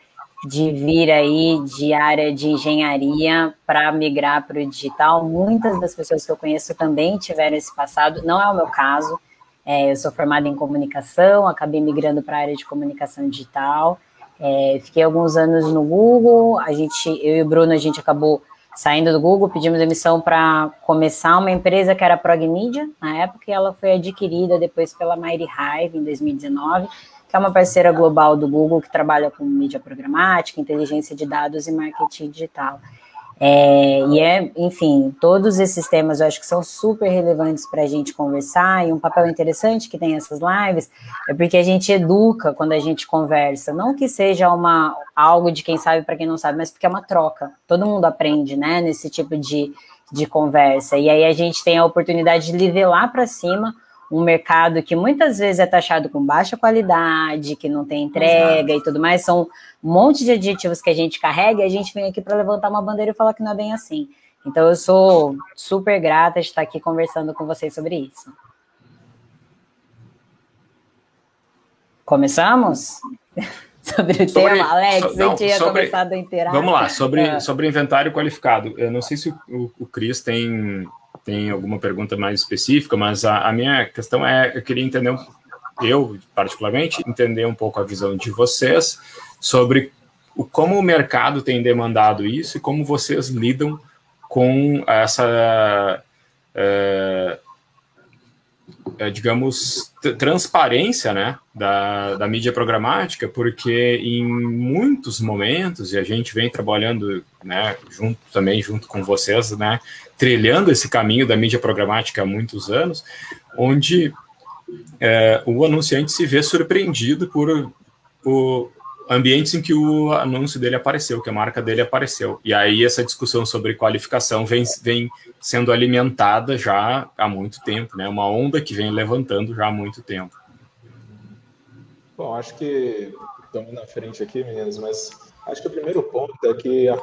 de 0.46 0.70
vir 0.70 1.10
aí 1.10 1.58
de 1.64 1.92
área 1.92 2.32
de 2.32 2.48
engenharia 2.48 3.52
para 3.66 3.90
migrar 3.90 4.46
para 4.46 4.60
o 4.60 4.66
digital. 4.66 5.24
Muitas 5.24 5.80
das 5.80 5.94
pessoas 5.94 6.24
que 6.24 6.30
eu 6.30 6.36
conheço 6.36 6.74
também 6.74 7.18
tiveram 7.18 7.56
esse 7.56 7.74
passado, 7.74 8.22
não 8.24 8.40
é 8.40 8.46
o 8.46 8.54
meu 8.54 8.66
caso. 8.66 9.18
É, 9.66 9.90
eu 9.90 9.96
sou 9.96 10.12
formada 10.12 10.46
em 10.46 10.54
comunicação, 10.54 11.46
acabei 11.46 11.80
migrando 11.80 12.22
para 12.22 12.38
a 12.38 12.40
área 12.40 12.56
de 12.56 12.64
comunicação 12.64 13.28
digital. 13.28 13.98
É, 14.40 14.80
fiquei 14.82 15.02
alguns 15.02 15.36
anos 15.36 15.72
no 15.72 15.82
Google. 15.82 16.60
A 16.60 16.72
gente, 16.72 17.08
eu 17.22 17.36
e 17.38 17.42
o 17.42 17.46
Bruno, 17.46 17.72
a 17.72 17.76
gente 17.76 17.98
acabou 17.98 18.40
saindo 18.78 19.10
do 19.10 19.20
Google, 19.20 19.48
pedimos 19.48 19.80
emissão 19.80 20.20
para 20.20 20.70
começar 20.82 21.36
uma 21.36 21.50
empresa 21.50 21.96
que 21.96 22.04
era 22.04 22.14
a 22.14 22.16
Progmedia, 22.16 22.88
na 23.02 23.16
época, 23.16 23.46
e 23.48 23.50
ela 23.50 23.72
foi 23.72 23.94
adquirida 23.94 24.56
depois 24.56 24.94
pela 24.94 25.16
Mighty 25.16 25.46
Hive 25.46 25.98
em 25.98 26.04
2019, 26.04 26.86
que 27.28 27.34
é 27.34 27.38
uma 27.40 27.50
parceira 27.50 27.90
global 27.90 28.36
do 28.36 28.46
Google 28.46 28.80
que 28.80 28.88
trabalha 28.88 29.32
com 29.32 29.44
mídia 29.44 29.80
programática, 29.80 30.60
inteligência 30.60 31.16
de 31.16 31.26
dados 31.26 31.66
e 31.66 31.72
marketing 31.72 32.30
digital. 32.30 32.78
É, 33.40 34.00
e 34.08 34.18
é, 34.18 34.50
enfim, 34.56 35.14
todos 35.20 35.60
esses 35.60 35.86
temas 35.86 36.20
eu 36.20 36.26
acho 36.26 36.40
que 36.40 36.46
são 36.46 36.62
super 36.62 37.08
relevantes 37.08 37.68
para 37.70 37.82
a 37.82 37.86
gente 37.86 38.12
conversar, 38.12 38.86
e 38.86 38.92
um 38.92 38.98
papel 38.98 39.28
interessante 39.28 39.88
que 39.88 39.96
tem 39.96 40.16
essas 40.16 40.40
lives 40.40 40.90
é 41.28 41.34
porque 41.34 41.56
a 41.56 41.62
gente 41.62 41.92
educa 41.92 42.52
quando 42.52 42.72
a 42.72 42.78
gente 42.80 43.06
conversa, 43.06 43.72
não 43.72 43.94
que 43.94 44.08
seja 44.08 44.52
uma 44.52 44.96
algo 45.14 45.52
de 45.52 45.62
quem 45.62 45.76
sabe 45.76 46.04
para 46.04 46.16
quem 46.16 46.26
não 46.26 46.36
sabe, 46.36 46.58
mas 46.58 46.70
porque 46.70 46.86
é 46.86 46.88
uma 46.88 47.02
troca. 47.02 47.52
Todo 47.66 47.86
mundo 47.86 48.04
aprende, 48.04 48.56
né, 48.56 48.80
nesse 48.80 49.08
tipo 49.08 49.36
de, 49.36 49.72
de 50.12 50.26
conversa. 50.26 50.96
E 50.96 51.08
aí 51.08 51.24
a 51.24 51.32
gente 51.32 51.62
tem 51.62 51.78
a 51.78 51.84
oportunidade 51.84 52.46
de 52.46 52.52
nivelar 52.52 53.10
para 53.12 53.26
cima 53.26 53.74
um 54.10 54.22
mercado 54.22 54.82
que 54.82 54.96
muitas 54.96 55.38
vezes 55.38 55.60
é 55.60 55.66
taxado 55.66 56.08
com 56.08 56.24
baixa 56.24 56.56
qualidade, 56.56 57.56
que 57.56 57.68
não 57.68 57.84
tem 57.84 58.04
entrega 58.04 58.72
Exato. 58.72 58.80
e 58.80 58.82
tudo 58.82 59.00
mais, 59.00 59.22
são 59.22 59.48
um 59.82 59.92
monte 59.92 60.24
de 60.24 60.32
adjetivos 60.32 60.80
que 60.80 60.88
a 60.88 60.94
gente 60.94 61.20
carrega 61.20 61.62
e 61.62 61.64
a 61.64 61.68
gente 61.68 61.92
vem 61.92 62.06
aqui 62.06 62.20
para 62.20 62.36
levantar 62.36 62.70
uma 62.70 62.80
bandeira 62.80 63.10
e 63.12 63.14
falar 63.14 63.34
que 63.34 63.42
não 63.42 63.52
é 63.52 63.54
bem 63.54 63.72
assim. 63.72 64.08
Então 64.46 64.66
eu 64.66 64.76
sou 64.76 65.36
super 65.54 66.00
grata 66.00 66.40
de 66.40 66.46
estar 66.46 66.62
aqui 66.62 66.80
conversando 66.80 67.34
com 67.34 67.44
vocês 67.44 67.74
sobre 67.74 67.96
isso. 67.96 68.32
Começamos? 72.04 73.00
sobre 73.82 74.24
o 74.24 74.28
sobre, 74.28 74.54
tema, 74.54 74.70
Alex, 74.70 75.16
não, 75.16 75.30
você 75.30 75.36
tinha 75.36 75.58
sobre, 75.58 75.80
começado 75.82 76.12
a 76.12 76.16
inteirar. 76.16 76.52
Vamos 76.52 76.72
lá, 76.72 76.88
sobre, 76.88 77.20
é. 77.20 77.40
sobre 77.40 77.68
inventário 77.68 78.12
qualificado. 78.12 78.74
Eu 78.78 78.90
não 78.90 79.02
sei 79.02 79.18
se 79.18 79.28
o, 79.48 79.70
o 79.78 79.86
Cris 79.86 80.22
tem 80.22 80.88
tem 81.28 81.50
alguma 81.50 81.78
pergunta 81.78 82.16
mais 82.16 82.40
específica, 82.40 82.96
mas 82.96 83.22
a, 83.22 83.40
a 83.46 83.52
minha 83.52 83.84
questão 83.84 84.26
é, 84.26 84.50
eu 84.56 84.62
queria 84.62 84.82
entender, 84.82 85.14
eu 85.82 86.18
particularmente, 86.34 87.02
entender 87.06 87.46
um 87.46 87.54
pouco 87.54 87.78
a 87.78 87.84
visão 87.84 88.16
de 88.16 88.30
vocês 88.30 88.98
sobre 89.38 89.92
o, 90.34 90.42
como 90.42 90.78
o 90.78 90.82
mercado 90.82 91.42
tem 91.42 91.62
demandado 91.62 92.24
isso 92.24 92.56
e 92.56 92.60
como 92.60 92.82
vocês 92.82 93.28
lidam 93.28 93.78
com 94.26 94.82
essa, 94.86 96.02
é, 96.54 97.38
é, 98.98 99.10
digamos, 99.10 99.92
transparência 100.18 101.12
né, 101.12 101.38
da, 101.54 102.14
da 102.14 102.26
mídia 102.26 102.54
programática, 102.54 103.28
porque 103.28 104.00
em 104.02 104.24
muitos 104.26 105.20
momentos, 105.20 105.92
e 105.92 105.98
a 105.98 106.02
gente 106.02 106.34
vem 106.34 106.48
trabalhando 106.48 107.22
né, 107.44 107.76
junto 107.90 108.18
também 108.32 108.62
junto 108.62 108.88
com 108.88 109.04
vocês, 109.04 109.50
né, 109.58 109.78
trilhando 110.18 110.70
esse 110.70 110.88
caminho 110.88 111.26
da 111.26 111.36
mídia 111.36 111.60
programática 111.60 112.22
há 112.22 112.26
muitos 112.26 112.68
anos, 112.68 113.04
onde 113.56 114.12
é, 115.00 115.42
o 115.46 115.64
anunciante 115.64 116.10
se 116.10 116.26
vê 116.26 116.42
surpreendido 116.42 117.28
por, 117.28 117.72
ambientes 119.08 119.54
em 119.54 119.62
que 119.62 119.72
o 119.72 120.12
anúncio 120.12 120.60
dele 120.60 120.74
apareceu, 120.74 121.22
que 121.22 121.30
a 121.30 121.32
marca 121.32 121.62
dele 121.62 121.80
apareceu. 121.80 122.40
E 122.44 122.52
aí 122.52 122.84
essa 122.84 123.04
discussão 123.04 123.46
sobre 123.46 123.74
qualificação 123.74 124.44
vem, 124.44 124.64
vem 124.82 125.08
sendo 125.40 125.72
alimentada 125.72 126.58
já 126.58 127.08
há 127.16 127.28
muito 127.28 127.62
tempo, 127.62 127.96
né? 127.96 128.08
Uma 128.08 128.28
onda 128.28 128.60
que 128.60 128.74
vem 128.74 128.90
levantando 128.90 129.54
já 129.54 129.68
há 129.68 129.72
muito 129.72 130.02
tempo. 130.02 130.36
Bom, 132.16 132.34
acho 132.34 132.56
que 132.56 133.14
estamos 133.44 133.72
na 133.72 133.86
frente 133.86 134.22
aqui, 134.22 134.42
meninas, 134.42 134.76
mas 134.76 135.10
Acho 135.48 135.62
que 135.62 135.68
o 135.68 135.70
primeiro 135.70 136.02
ponto 136.02 136.34
é 136.44 136.52
que 136.52 136.88
a 136.88 136.96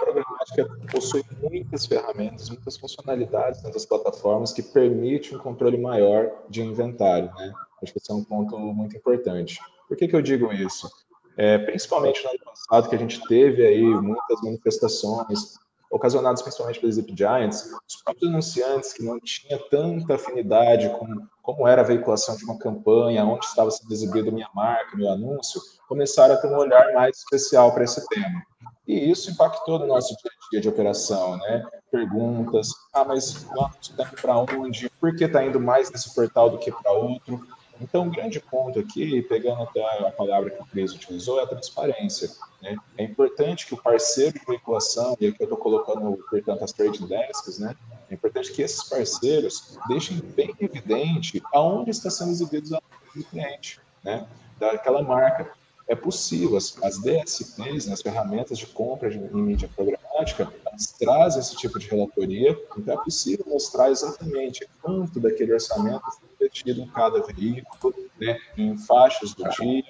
programática 0.46 0.68
possui 0.92 1.24
muitas 1.42 1.86
ferramentas, 1.86 2.50
muitas 2.50 2.78
funcionalidades 2.78 3.62
dentro 3.62 3.88
plataformas 3.88 4.54
que 4.54 4.62
permite 4.62 5.36
um 5.36 5.40
controle 5.40 5.78
maior 5.78 6.32
de 6.50 6.62
inventário, 6.62 7.32
né? 7.36 7.54
Acho 7.82 7.92
que 7.92 8.00
esse 8.00 8.12
é 8.12 8.14
um 8.14 8.24
ponto 8.24 8.58
muito 8.58 8.96
importante. 8.96 9.60
Por 9.88 9.98
que, 9.98 10.08
que 10.08 10.16
eu 10.16 10.22
digo 10.22 10.52
isso? 10.54 10.90
É, 11.38 11.58
principalmente 11.58 12.24
no 12.24 12.30
ano 12.30 12.40
passado, 12.46 12.90
que 12.90 12.96
a 12.96 13.00
gente 13.00 13.20
teve 13.28 13.66
aí 13.66 13.84
muitas 13.84 14.42
manifestações, 14.42 15.56
ocasionadas 15.92 16.42
principalmente 16.42 16.80
pelos 16.80 16.96
Zip 16.96 17.14
Giants, 17.16 17.70
os 17.88 18.02
próprios 18.04 18.32
anunciantes 18.32 18.94
que 18.94 19.04
não 19.04 19.20
tinham 19.20 19.60
tanta 19.70 20.16
afinidade 20.16 20.90
com 20.98 21.28
como 21.42 21.68
era 21.68 21.84
a 21.84 21.86
veiculação 21.86 22.36
de 22.36 22.44
uma 22.44 22.58
campanha, 22.58 23.24
onde 23.24 23.46
estava 23.46 23.70
sendo 23.70 23.94
exibido 23.94 24.32
minha 24.32 24.50
marca, 24.56 24.98
meu 24.98 25.10
anúncio, 25.10 25.62
começaram 25.88 26.34
a 26.34 26.38
ter 26.38 26.48
um 26.48 26.58
olhar 26.58 26.92
mais 26.94 27.18
especial 27.18 27.72
para 27.72 27.84
esse 27.84 28.04
tema. 28.08 28.42
E 28.88 29.10
isso 29.10 29.32
impactou 29.32 29.80
no 29.80 29.88
nosso 29.88 30.15
dia 30.18 30.32
a 30.32 30.50
dia 30.51 30.62
de 30.62 30.70
operação, 30.70 31.38
né? 31.38 31.65
perguntas. 31.96 32.70
Ah, 32.94 33.06
mas 33.06 33.46
quanto 33.46 33.77
está 33.82 34.04
indo 34.04 34.22
para 34.22 34.38
onde? 34.38 34.89
Por 35.00 35.15
que 35.15 35.24
está 35.24 35.46
indo 35.46 35.60
mais 35.60 35.89
nesse 35.89 36.13
portal 36.13 36.50
do 36.50 36.58
que 36.58 36.72
para 36.72 36.92
outro? 36.92 37.48
Então, 37.80 38.04
um 38.04 38.10
grande 38.10 38.39
ponto 38.39 38.80
aqui, 38.80 39.22
pegando 39.24 39.63
até 39.63 39.82
a 40.08 40.12
palavra 40.12 40.50
que 40.50 40.62
o 40.62 40.65
Cris 40.65 40.94
utilizou, 40.94 41.39
é 41.39 41.44
a 41.44 41.48
transparência. 41.48 42.30
Né? 42.62 42.77
É 42.98 43.04
importante 43.04 43.65
que 43.65 43.74
o 43.74 43.77
parceiro 43.77 44.39
de 44.39 44.46
veiculação, 44.46 45.15
e 45.20 45.27
aqui 45.27 45.42
eu 45.42 45.46
estou 45.46 45.58
colocando, 45.58 46.18
portanto, 46.30 46.63
as 46.63 46.72
trade 46.72 47.06
desks, 47.06 47.60
né? 47.60 47.75
é 48.10 48.13
importante 48.13 48.54
que 48.54 48.62
esses 48.62 48.88
parceiros 48.88 49.77
deixem 49.89 50.18
bem 50.20 50.56
evidente 50.60 51.44
aonde 51.54 51.92
está 51.92 52.10
sendo 52.10 52.32
exibido 52.32 52.77
o 53.15 53.24
cliente, 53.25 53.80
né? 54.04 54.25
daquela 54.58 55.01
marca 55.01 55.51
é 55.88 55.96
possível. 55.96 56.58
As, 56.58 56.75
as 56.84 57.00
DSPs, 57.00 57.86
né, 57.88 57.94
as 57.94 58.01
ferramentas 58.01 58.58
de 58.58 58.68
compra 58.68 59.10
de, 59.10 59.18
em 59.18 59.42
mídia 59.42 59.70
programática, 59.75 60.51
elas 60.65 60.88
trazem 60.98 61.42
esse 61.42 61.56
tipo 61.56 61.77
de 61.80 61.88
relatoria, 61.88 62.58
então 62.77 62.94
é 62.94 63.04
possível 63.04 63.46
mostrar 63.48 63.89
exatamente 63.89 64.68
quanto 64.82 65.20
daquele 65.20 65.54
orçamento 65.54 66.04
foi 66.20 66.30
investido 66.36 66.82
em 66.82 66.88
cada 66.88 67.22
veículo, 67.22 67.94
né, 68.20 68.38
em 68.58 68.77
faixas 68.77 69.34
do 69.34 69.48
dia, 69.50 69.84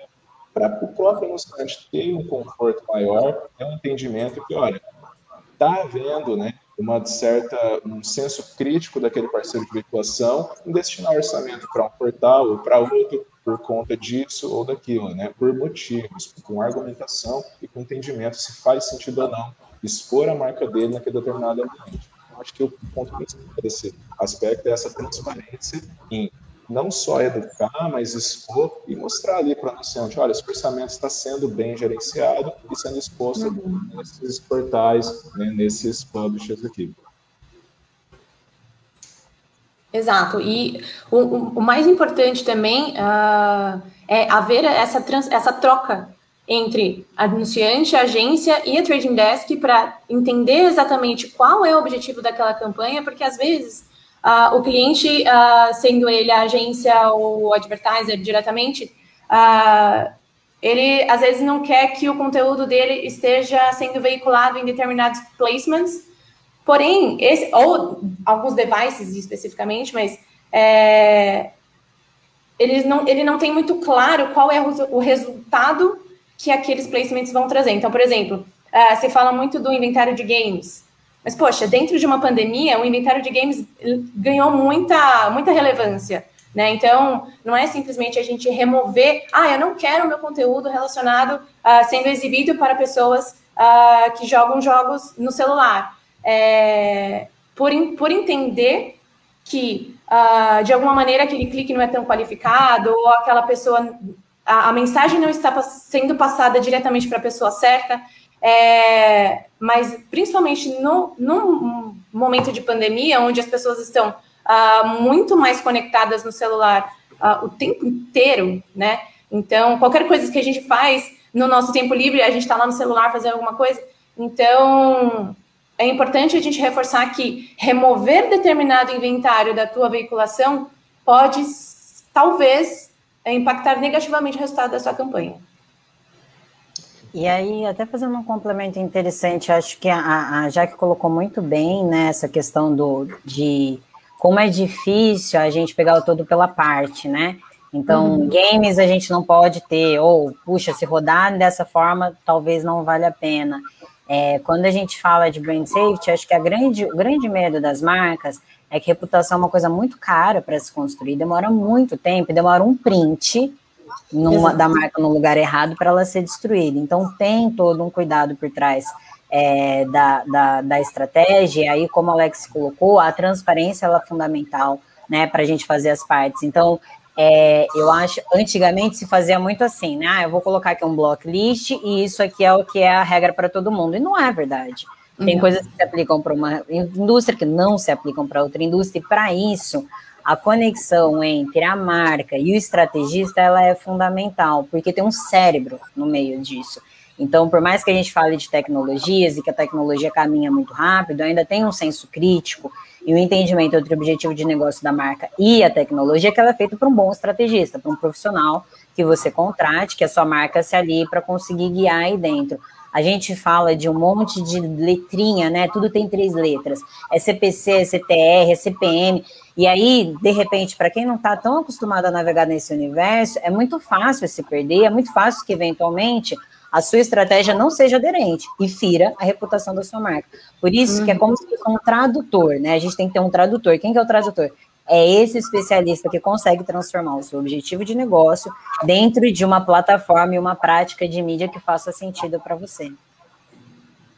para 0.54 0.80
o 0.82 0.88
próprio 0.88 1.30
anunciante 1.30 1.88
ter 1.92 2.14
um 2.14 2.26
conforto 2.26 2.84
maior, 2.88 3.50
ter 3.58 3.66
um 3.66 3.74
entendimento 3.74 4.44
que, 4.48 4.56
olha, 4.56 4.82
está 5.52 5.82
havendo 5.82 6.38
né, 6.38 6.54
uma 6.78 7.06
certa, 7.06 7.82
um 7.86 8.02
senso 8.04 8.56
crítico 8.56 9.00
daquele 9.00 9.28
parceiro 9.28 9.66
de 9.66 9.74
veiculação 9.74 10.50
em 10.66 10.72
destinar 10.72 11.14
orçamento 11.14 11.68
para 11.74 11.86
um 11.86 11.90
portal 11.90 12.48
ou 12.50 12.60
para 12.60 12.80
outro, 12.80 13.26
por 13.46 13.60
conta 13.60 13.96
disso 13.96 14.52
ou 14.52 14.66
daquilo, 14.66 15.14
né? 15.14 15.32
Por 15.38 15.54
motivos, 15.54 16.34
com 16.44 16.62
argumentação 16.64 17.46
e 17.62 17.68
com 17.68 17.82
entendimento 17.82 18.36
se 18.36 18.54
faz 18.54 18.90
sentido 18.90 19.22
ou 19.22 19.30
não 19.30 19.54
expor 19.84 20.28
a 20.28 20.34
marca 20.34 20.68
dele 20.68 20.96
naquele 20.96 21.20
determinado 21.20 21.62
ambiente. 21.62 22.10
Eu 22.32 22.42
acho 22.42 22.54
que 22.54 22.64
o 22.64 22.72
ponto 22.94 23.16
principal 23.16 23.54
desse 23.62 23.94
aspecto 24.20 24.68
é 24.68 24.72
essa 24.72 24.92
transparência 24.92 25.82
em 26.10 26.32
não 26.68 26.90
só 26.90 27.22
educar, 27.22 27.90
mas 27.92 28.16
expor 28.16 28.82
e 28.88 28.96
mostrar 28.96 29.38
ali 29.38 29.56
para 29.56 29.70
o 29.70 29.74
anunciante, 29.74 30.20
olha, 30.20 30.32
esse 30.32 30.44
orçamento 30.48 30.90
está 30.90 31.08
sendo 31.08 31.48
bem 31.48 31.78
gerenciado 31.78 32.52
e 32.72 32.76
sendo 32.76 32.98
exposto 32.98 33.48
uhum. 33.48 33.88
nesses 33.94 34.40
portais, 34.40 35.32
né, 35.36 35.52
nesses 35.52 36.04
publishers 36.04 36.66
aqui. 36.66 36.92
Exato. 39.96 40.42
E 40.42 40.84
o, 41.10 41.18
o, 41.58 41.62
mais 41.62 41.88
importante 41.88 42.44
também 42.44 42.92
uh, 42.92 43.82
é 44.08 44.30
haver 44.30 44.66
essa, 44.66 45.00
trans, 45.00 45.32
essa 45.32 45.54
troca 45.54 46.10
entre 46.46 47.08
anunciante, 47.16 47.96
agência 47.96 48.62
e 48.66 48.78
a 48.78 48.84
trading 48.84 49.16
desk 49.16 49.56
para 49.56 49.98
entender 50.10 50.66
exatamente 50.66 51.30
qual 51.30 51.66
é 51.66 51.74
o 51.74 51.80
objetivo 51.80 52.22
daquela 52.22 52.54
campanha, 52.54 53.02
porque 53.04 53.24
às 53.24 53.38
vezes 53.38 53.86
uh, 54.24 54.56
o 54.56 54.62
cliente, 54.62 55.24
uh, 55.24 55.74
sendo 55.74 56.10
ele 56.10 56.30
a 56.30 56.42
agência 56.42 57.10
ou 57.14 57.44
o 57.44 57.54
advertiser 57.54 58.18
diretamente, 58.22 58.94
ele 60.62 61.10
às 61.10 61.22
vezes 61.22 61.42
não 61.42 61.64
quer 61.64 61.88
que 61.94 62.10
o 62.10 62.18
conteúdo 62.18 62.68
dele 62.68 63.08
esteja 63.08 63.72
sendo 63.72 64.00
veiculado 64.02 64.60
em 64.60 64.66
determinados 64.66 65.20
placements 65.38 66.15
Porém, 66.66 67.18
esse, 67.22 67.54
ou 67.54 68.02
alguns 68.26 68.56
devices 68.56 69.16
especificamente, 69.16 69.94
mas 69.94 70.20
é, 70.52 71.52
eles 72.58 72.84
não, 72.86 73.08
ele 73.08 73.24
não 73.24 73.38
tem 73.38 73.54
muito 73.54 73.76
claro 73.76 74.30
qual 74.34 74.52
é 74.52 74.60
o, 74.60 74.96
o, 74.96 75.00
resultado 75.00 76.00
que 76.38 76.50
aqueles 76.50 76.88
placements 76.88 77.32
vão 77.32 77.48
trazer. 77.48 77.72
Então, 77.72 77.92
por 77.92 78.02
exemplo, 78.02 78.46
uh, 78.74 78.96
você 78.96 79.10
fala 79.10 79.32
muito 79.32 79.60
do 79.60 79.72
inventário 79.72 80.16
de 80.16 80.24
games. 80.24 80.84
Mas, 81.24 81.36
poxa, 81.36 81.68
dentro 81.68 82.00
de 82.00 82.06
uma 82.06 82.20
pandemia, 82.20 82.80
o 82.80 82.86
inventário 82.86 83.22
de 83.22 83.30
games 83.30 83.64
ganhou 84.16 84.50
muita, 84.52 85.30
muita 85.30 85.52
relevância. 85.52 86.26
Né? 86.54 86.74
Então, 86.74 87.28
não 87.44 87.56
é 87.56 87.68
simplesmente 87.68 88.18
a 88.18 88.24
gente 88.24 88.50
remover, 88.50 89.26
ah, 89.34 89.52
eu 89.52 89.60
não 89.60 89.76
quero 89.76 90.08
meu 90.08 90.18
conteúdo 90.18 90.70
relacionado 90.70 91.36
uh, 91.36 91.90
sendo 91.90 92.08
exibido 92.08 92.56
para 92.56 92.76
pessoas 92.76 93.36
uh, 93.58 94.18
que 94.18 94.26
jogam 94.26 94.62
jogos 94.62 95.14
no 95.18 95.32
celular 95.32 95.96
é, 96.26 97.28
por, 97.56 97.72
por 97.98 98.12
entender 98.12 99.00
que, 99.44 99.96
uh, 100.10 100.64
de 100.64 100.74
alguma 100.74 100.94
maneira, 100.94 101.24
aquele 101.24 101.46
clique 101.46 101.74
não 101.74 101.82
é 101.82 101.88
tão 101.88 102.04
qualificado, 102.04 102.90
ou 102.90 103.10
aquela 103.10 103.44
pessoa, 103.44 103.96
a, 104.46 104.70
a 104.70 104.74
mensagem 104.74 105.20
não 105.20 105.30
está 105.30 105.62
sendo 105.62 106.16
passada 106.16 106.60
diretamente 106.60 107.08
para 107.08 107.20
a 107.20 107.22
pessoa 107.22 107.52
certa, 107.52 108.02
é, 108.42 109.46
mas 109.60 110.04
principalmente 110.10 110.70
no, 110.80 111.16
no 111.18 111.96
momento 112.12 112.52
de 112.52 112.62
pandemia, 112.62 113.22
onde 113.22 113.40
as 113.40 113.46
pessoas 113.46 113.80
estão 113.80 114.10
uh, 114.10 115.02
muito 115.02 115.38
mais 115.38 115.62
conectadas 115.62 116.24
no 116.24 116.32
celular 116.32 116.94
uh, 117.14 117.46
o 117.46 117.50
tempo 117.50 117.86
inteiro, 117.86 118.62
né? 118.76 119.00
Então, 119.32 119.80
qualquer 119.80 120.08
coisa 120.08 120.32
que 120.32 120.40
a 120.40 120.44
gente 120.44 120.62
faz 120.62 121.12
no 121.34 121.48
nosso 121.48 121.74
tempo 121.74 121.94
livre, 121.94 122.22
a 122.22 122.30
gente 122.30 122.44
está 122.44 122.56
lá 122.56 122.66
no 122.66 122.72
celular 122.72 123.12
fazendo 123.12 123.34
alguma 123.34 123.56
coisa. 123.56 123.82
Então, 124.18 125.36
é 125.78 125.88
importante 125.88 126.38
a 126.38 126.42
gente 126.42 126.60
reforçar 126.60 127.14
que 127.14 127.54
remover 127.58 128.30
determinado 128.30 128.94
inventário 128.94 129.56
da 129.56 129.68
tua 129.68 129.90
veiculação 129.90 130.70
pode, 131.04 131.44
talvez, 132.14 132.92
impactar 133.26 133.80
negativamente 133.80 134.38
o 134.38 134.40
resultado 134.40 134.72
da 134.72 134.80
sua 134.80 134.94
campanha. 134.94 135.36
E 137.14 137.28
aí, 137.28 137.66
até 137.66 137.86
fazendo 137.86 138.16
um 138.18 138.24
complemento 138.24 138.78
interessante, 138.78 139.52
acho 139.52 139.78
que 139.78 139.88
a, 139.88 140.42
a 140.42 140.50
Jaque 140.50 140.76
colocou 140.76 141.10
muito 141.10 141.42
bem 141.42 141.84
né, 141.86 142.10
essa 142.10 142.28
questão 142.28 142.76
do, 142.76 143.08
de 143.24 143.80
como 144.20 144.40
é 144.40 144.50
difícil 144.50 145.40
a 145.40 145.50
gente 145.50 145.74
pegar 145.74 145.98
o 145.98 146.02
todo 146.02 146.26
pela 146.26 146.48
parte, 146.48 147.08
né? 147.08 147.38
Então, 147.74 148.20
uhum. 148.20 148.30
games 148.30 148.80
a 148.80 148.88
gente 148.88 149.12
não 149.12 149.24
pode 149.24 149.62
ter, 149.68 150.00
ou, 150.00 150.34
puxa, 150.46 150.74
se 150.74 150.86
rodar 150.86 151.38
dessa 151.38 151.66
forma, 151.66 152.18
talvez 152.26 152.64
não 152.64 152.84
valha 152.84 153.10
a 153.10 153.12
pena. 153.12 153.62
É, 154.08 154.40
quando 154.40 154.66
a 154.66 154.72
gente 154.72 155.02
fala 155.02 155.30
de 155.30 155.40
brand 155.40 155.66
safety, 155.66 156.12
acho 156.12 156.28
que 156.28 156.34
a 156.34 156.40
grande, 156.40 156.86
o 156.86 156.96
grande 156.96 157.28
medo 157.28 157.60
das 157.60 157.82
marcas 157.82 158.40
é 158.70 158.80
que 158.80 158.88
reputação 158.88 159.38
é 159.38 159.40
uma 159.40 159.50
coisa 159.50 159.70
muito 159.70 159.98
cara 159.98 160.42
para 160.42 160.60
se 160.60 160.72
construir, 160.72 161.16
demora 161.16 161.50
muito 161.50 161.98
tempo, 161.98 162.34
demora 162.34 162.64
um 162.64 162.76
print 162.76 163.54
numa, 164.12 164.54
da 164.54 164.68
marca 164.68 165.02
no 165.02 165.10
lugar 165.10 165.38
errado 165.38 165.76
para 165.76 165.90
ela 165.90 166.06
ser 166.06 166.22
destruída. 166.22 166.78
Então, 166.78 167.12
tem 167.18 167.50
todo 167.52 167.84
um 167.84 167.90
cuidado 167.90 168.36
por 168.36 168.50
trás 168.52 168.86
é, 169.32 169.86
da, 169.86 170.24
da, 170.26 170.62
da, 170.62 170.80
estratégia, 170.80 171.66
e 171.66 171.68
aí, 171.68 171.90
como 171.90 172.10
o 172.10 172.14
Alex 172.14 172.48
colocou, 172.48 173.00
a 173.00 173.12
transparência 173.12 173.86
ela 173.86 174.02
é 174.04 174.08
fundamental 174.08 174.80
né, 175.10 175.28
para 175.28 175.44
a 175.44 175.46
gente 175.46 175.66
fazer 175.66 175.90
as 175.90 176.06
partes. 176.06 176.44
Então, 176.44 176.80
é, 177.18 177.66
eu 177.76 177.90
acho, 177.92 178.22
antigamente 178.34 178.98
se 178.98 179.08
fazia 179.08 179.40
muito 179.40 179.64
assim, 179.64 179.98
né? 179.98 180.08
Ah, 180.08 180.24
eu 180.24 180.30
vou 180.30 180.42
colocar 180.42 180.72
aqui 180.72 180.84
um 180.84 180.96
block 180.96 181.28
list 181.30 181.72
e 181.72 182.04
isso 182.04 182.22
aqui 182.22 182.44
é 182.44 182.54
o 182.54 182.64
que 182.64 182.80
é 182.80 182.94
a 182.94 183.04
regra 183.04 183.34
para 183.34 183.48
todo 183.48 183.72
mundo. 183.72 183.96
E 183.96 184.00
não 184.00 184.20
é 184.20 184.32
verdade. 184.32 184.86
Tem 185.18 185.36
uhum. 185.36 185.42
coisas 185.42 185.66
que 185.66 185.74
se 185.74 185.82
aplicam 185.82 186.22
para 186.22 186.34
uma 186.34 186.64
indústria 186.70 187.38
que 187.38 187.46
não 187.46 187.78
se 187.78 187.90
aplicam 187.90 188.28
para 188.28 188.44
outra 188.44 188.62
indústria, 188.62 189.00
e 189.00 189.08
para 189.08 189.34
isso, 189.34 189.88
a 190.24 190.36
conexão 190.36 191.24
entre 191.24 191.64
a 191.64 191.76
marca 191.76 192.38
e 192.38 192.52
o 192.52 192.56
estrategista 192.56 193.40
ela 193.40 193.64
é 193.64 193.76
fundamental, 193.76 194.68
porque 194.70 194.92
tem 194.92 195.04
um 195.04 195.12
cérebro 195.12 195.80
no 195.96 196.06
meio 196.06 196.42
disso. 196.42 196.82
Então, 197.18 197.48
por 197.48 197.62
mais 197.62 197.82
que 197.82 197.92
a 197.92 197.94
gente 197.94 198.12
fale 198.12 198.36
de 198.36 198.50
tecnologias 198.50 199.38
e 199.38 199.42
que 199.42 199.50
a 199.50 199.54
tecnologia 199.54 200.12
caminha 200.12 200.52
muito 200.52 200.74
rápido, 200.74 201.22
ainda 201.22 201.46
tem 201.46 201.66
um 201.66 201.72
senso 201.72 202.08
crítico 202.12 202.70
e 203.06 203.14
o 203.14 203.18
entendimento 203.18 203.76
entre 203.76 203.94
o 203.94 203.98
objetivo 203.98 204.34
de 204.34 204.44
negócio 204.44 204.84
da 204.84 204.92
marca 204.92 205.30
e 205.38 205.64
a 205.64 205.70
tecnologia 205.70 206.32
que 206.32 206.40
ela 206.40 206.50
é 206.50 206.54
feita 206.54 206.76
para 206.76 206.88
um 206.88 206.94
bom 206.94 207.12
estrategista, 207.12 207.78
para 207.78 207.92
um 207.92 207.96
profissional 207.96 208.66
que 208.96 209.06
você 209.06 209.30
contrate, 209.30 209.96
que 209.96 210.04
a 210.04 210.08
sua 210.08 210.26
marca 210.26 210.64
se 210.64 210.76
alie 210.76 211.08
para 211.08 211.22
conseguir 211.22 211.70
guiar 211.70 212.00
aí 212.00 212.18
dentro. 212.18 212.60
A 212.92 213.02
gente 213.02 213.36
fala 213.36 213.76
de 213.76 213.90
um 213.90 213.94
monte 213.94 214.42
de 214.42 214.58
letrinha, 214.60 215.50
né? 215.50 215.68
Tudo 215.68 215.90
tem 215.90 216.08
três 216.08 216.34
letras. 216.34 216.80
É 217.12 217.20
CPC, 217.20 217.72
é 217.72 217.84
CTR, 217.86 218.52
é 218.52 218.56
CPM. 218.56 219.26
E 219.58 219.68
aí, 219.68 220.16
de 220.22 220.32
repente, 220.32 220.78
para 220.78 220.90
quem 220.90 221.06
não 221.06 221.16
está 221.16 221.36
tão 221.36 221.60
acostumado 221.60 222.06
a 222.06 222.12
navegar 222.12 222.48
nesse 222.48 222.74
universo, 222.74 223.38
é 223.44 223.52
muito 223.52 223.82
fácil 223.82 224.26
se 224.30 224.42
perder, 224.42 224.86
é 224.86 224.90
muito 224.90 225.12
fácil 225.12 225.46
que 225.46 225.52
eventualmente 225.52 226.38
a 226.76 226.82
sua 226.82 227.00
estratégia 227.00 227.54
não 227.54 227.70
seja 227.70 227.96
aderente 227.96 228.46
e 228.60 228.68
fira 228.68 229.14
a 229.18 229.24
reputação 229.24 229.74
da 229.74 229.82
sua 229.82 229.98
marca. 229.98 230.28
Por 230.60 230.74
isso 230.74 231.00
uhum. 231.00 231.06
que 231.06 231.12
é 231.12 231.16
como 231.16 231.38
se 231.38 231.48
fosse 231.48 231.64
um 231.66 231.78
tradutor, 231.78 232.60
né? 232.60 232.74
A 232.74 232.80
gente 232.80 232.98
tem 232.98 233.08
que 233.08 233.14
ter 233.14 233.22
um 233.22 233.30
tradutor. 233.30 233.80
Quem 233.80 233.94
que 233.94 233.98
é 233.98 234.02
o 234.02 234.06
tradutor? 234.06 234.52
É 234.86 235.10
esse 235.10 235.38
especialista 235.38 236.10
que 236.10 236.20
consegue 236.20 236.66
transformar 236.66 237.16
o 237.16 237.24
seu 237.24 237.40
objetivo 237.40 237.86
de 237.86 237.96
negócio 237.96 238.52
dentro 238.84 239.32
de 239.32 239.46
uma 239.46 239.62
plataforma 239.62 240.36
e 240.36 240.38
uma 240.38 240.54
prática 240.54 241.08
de 241.08 241.22
mídia 241.22 241.48
que 241.48 241.62
faça 241.62 241.94
sentido 241.94 242.42
para 242.42 242.56
você. 242.56 242.92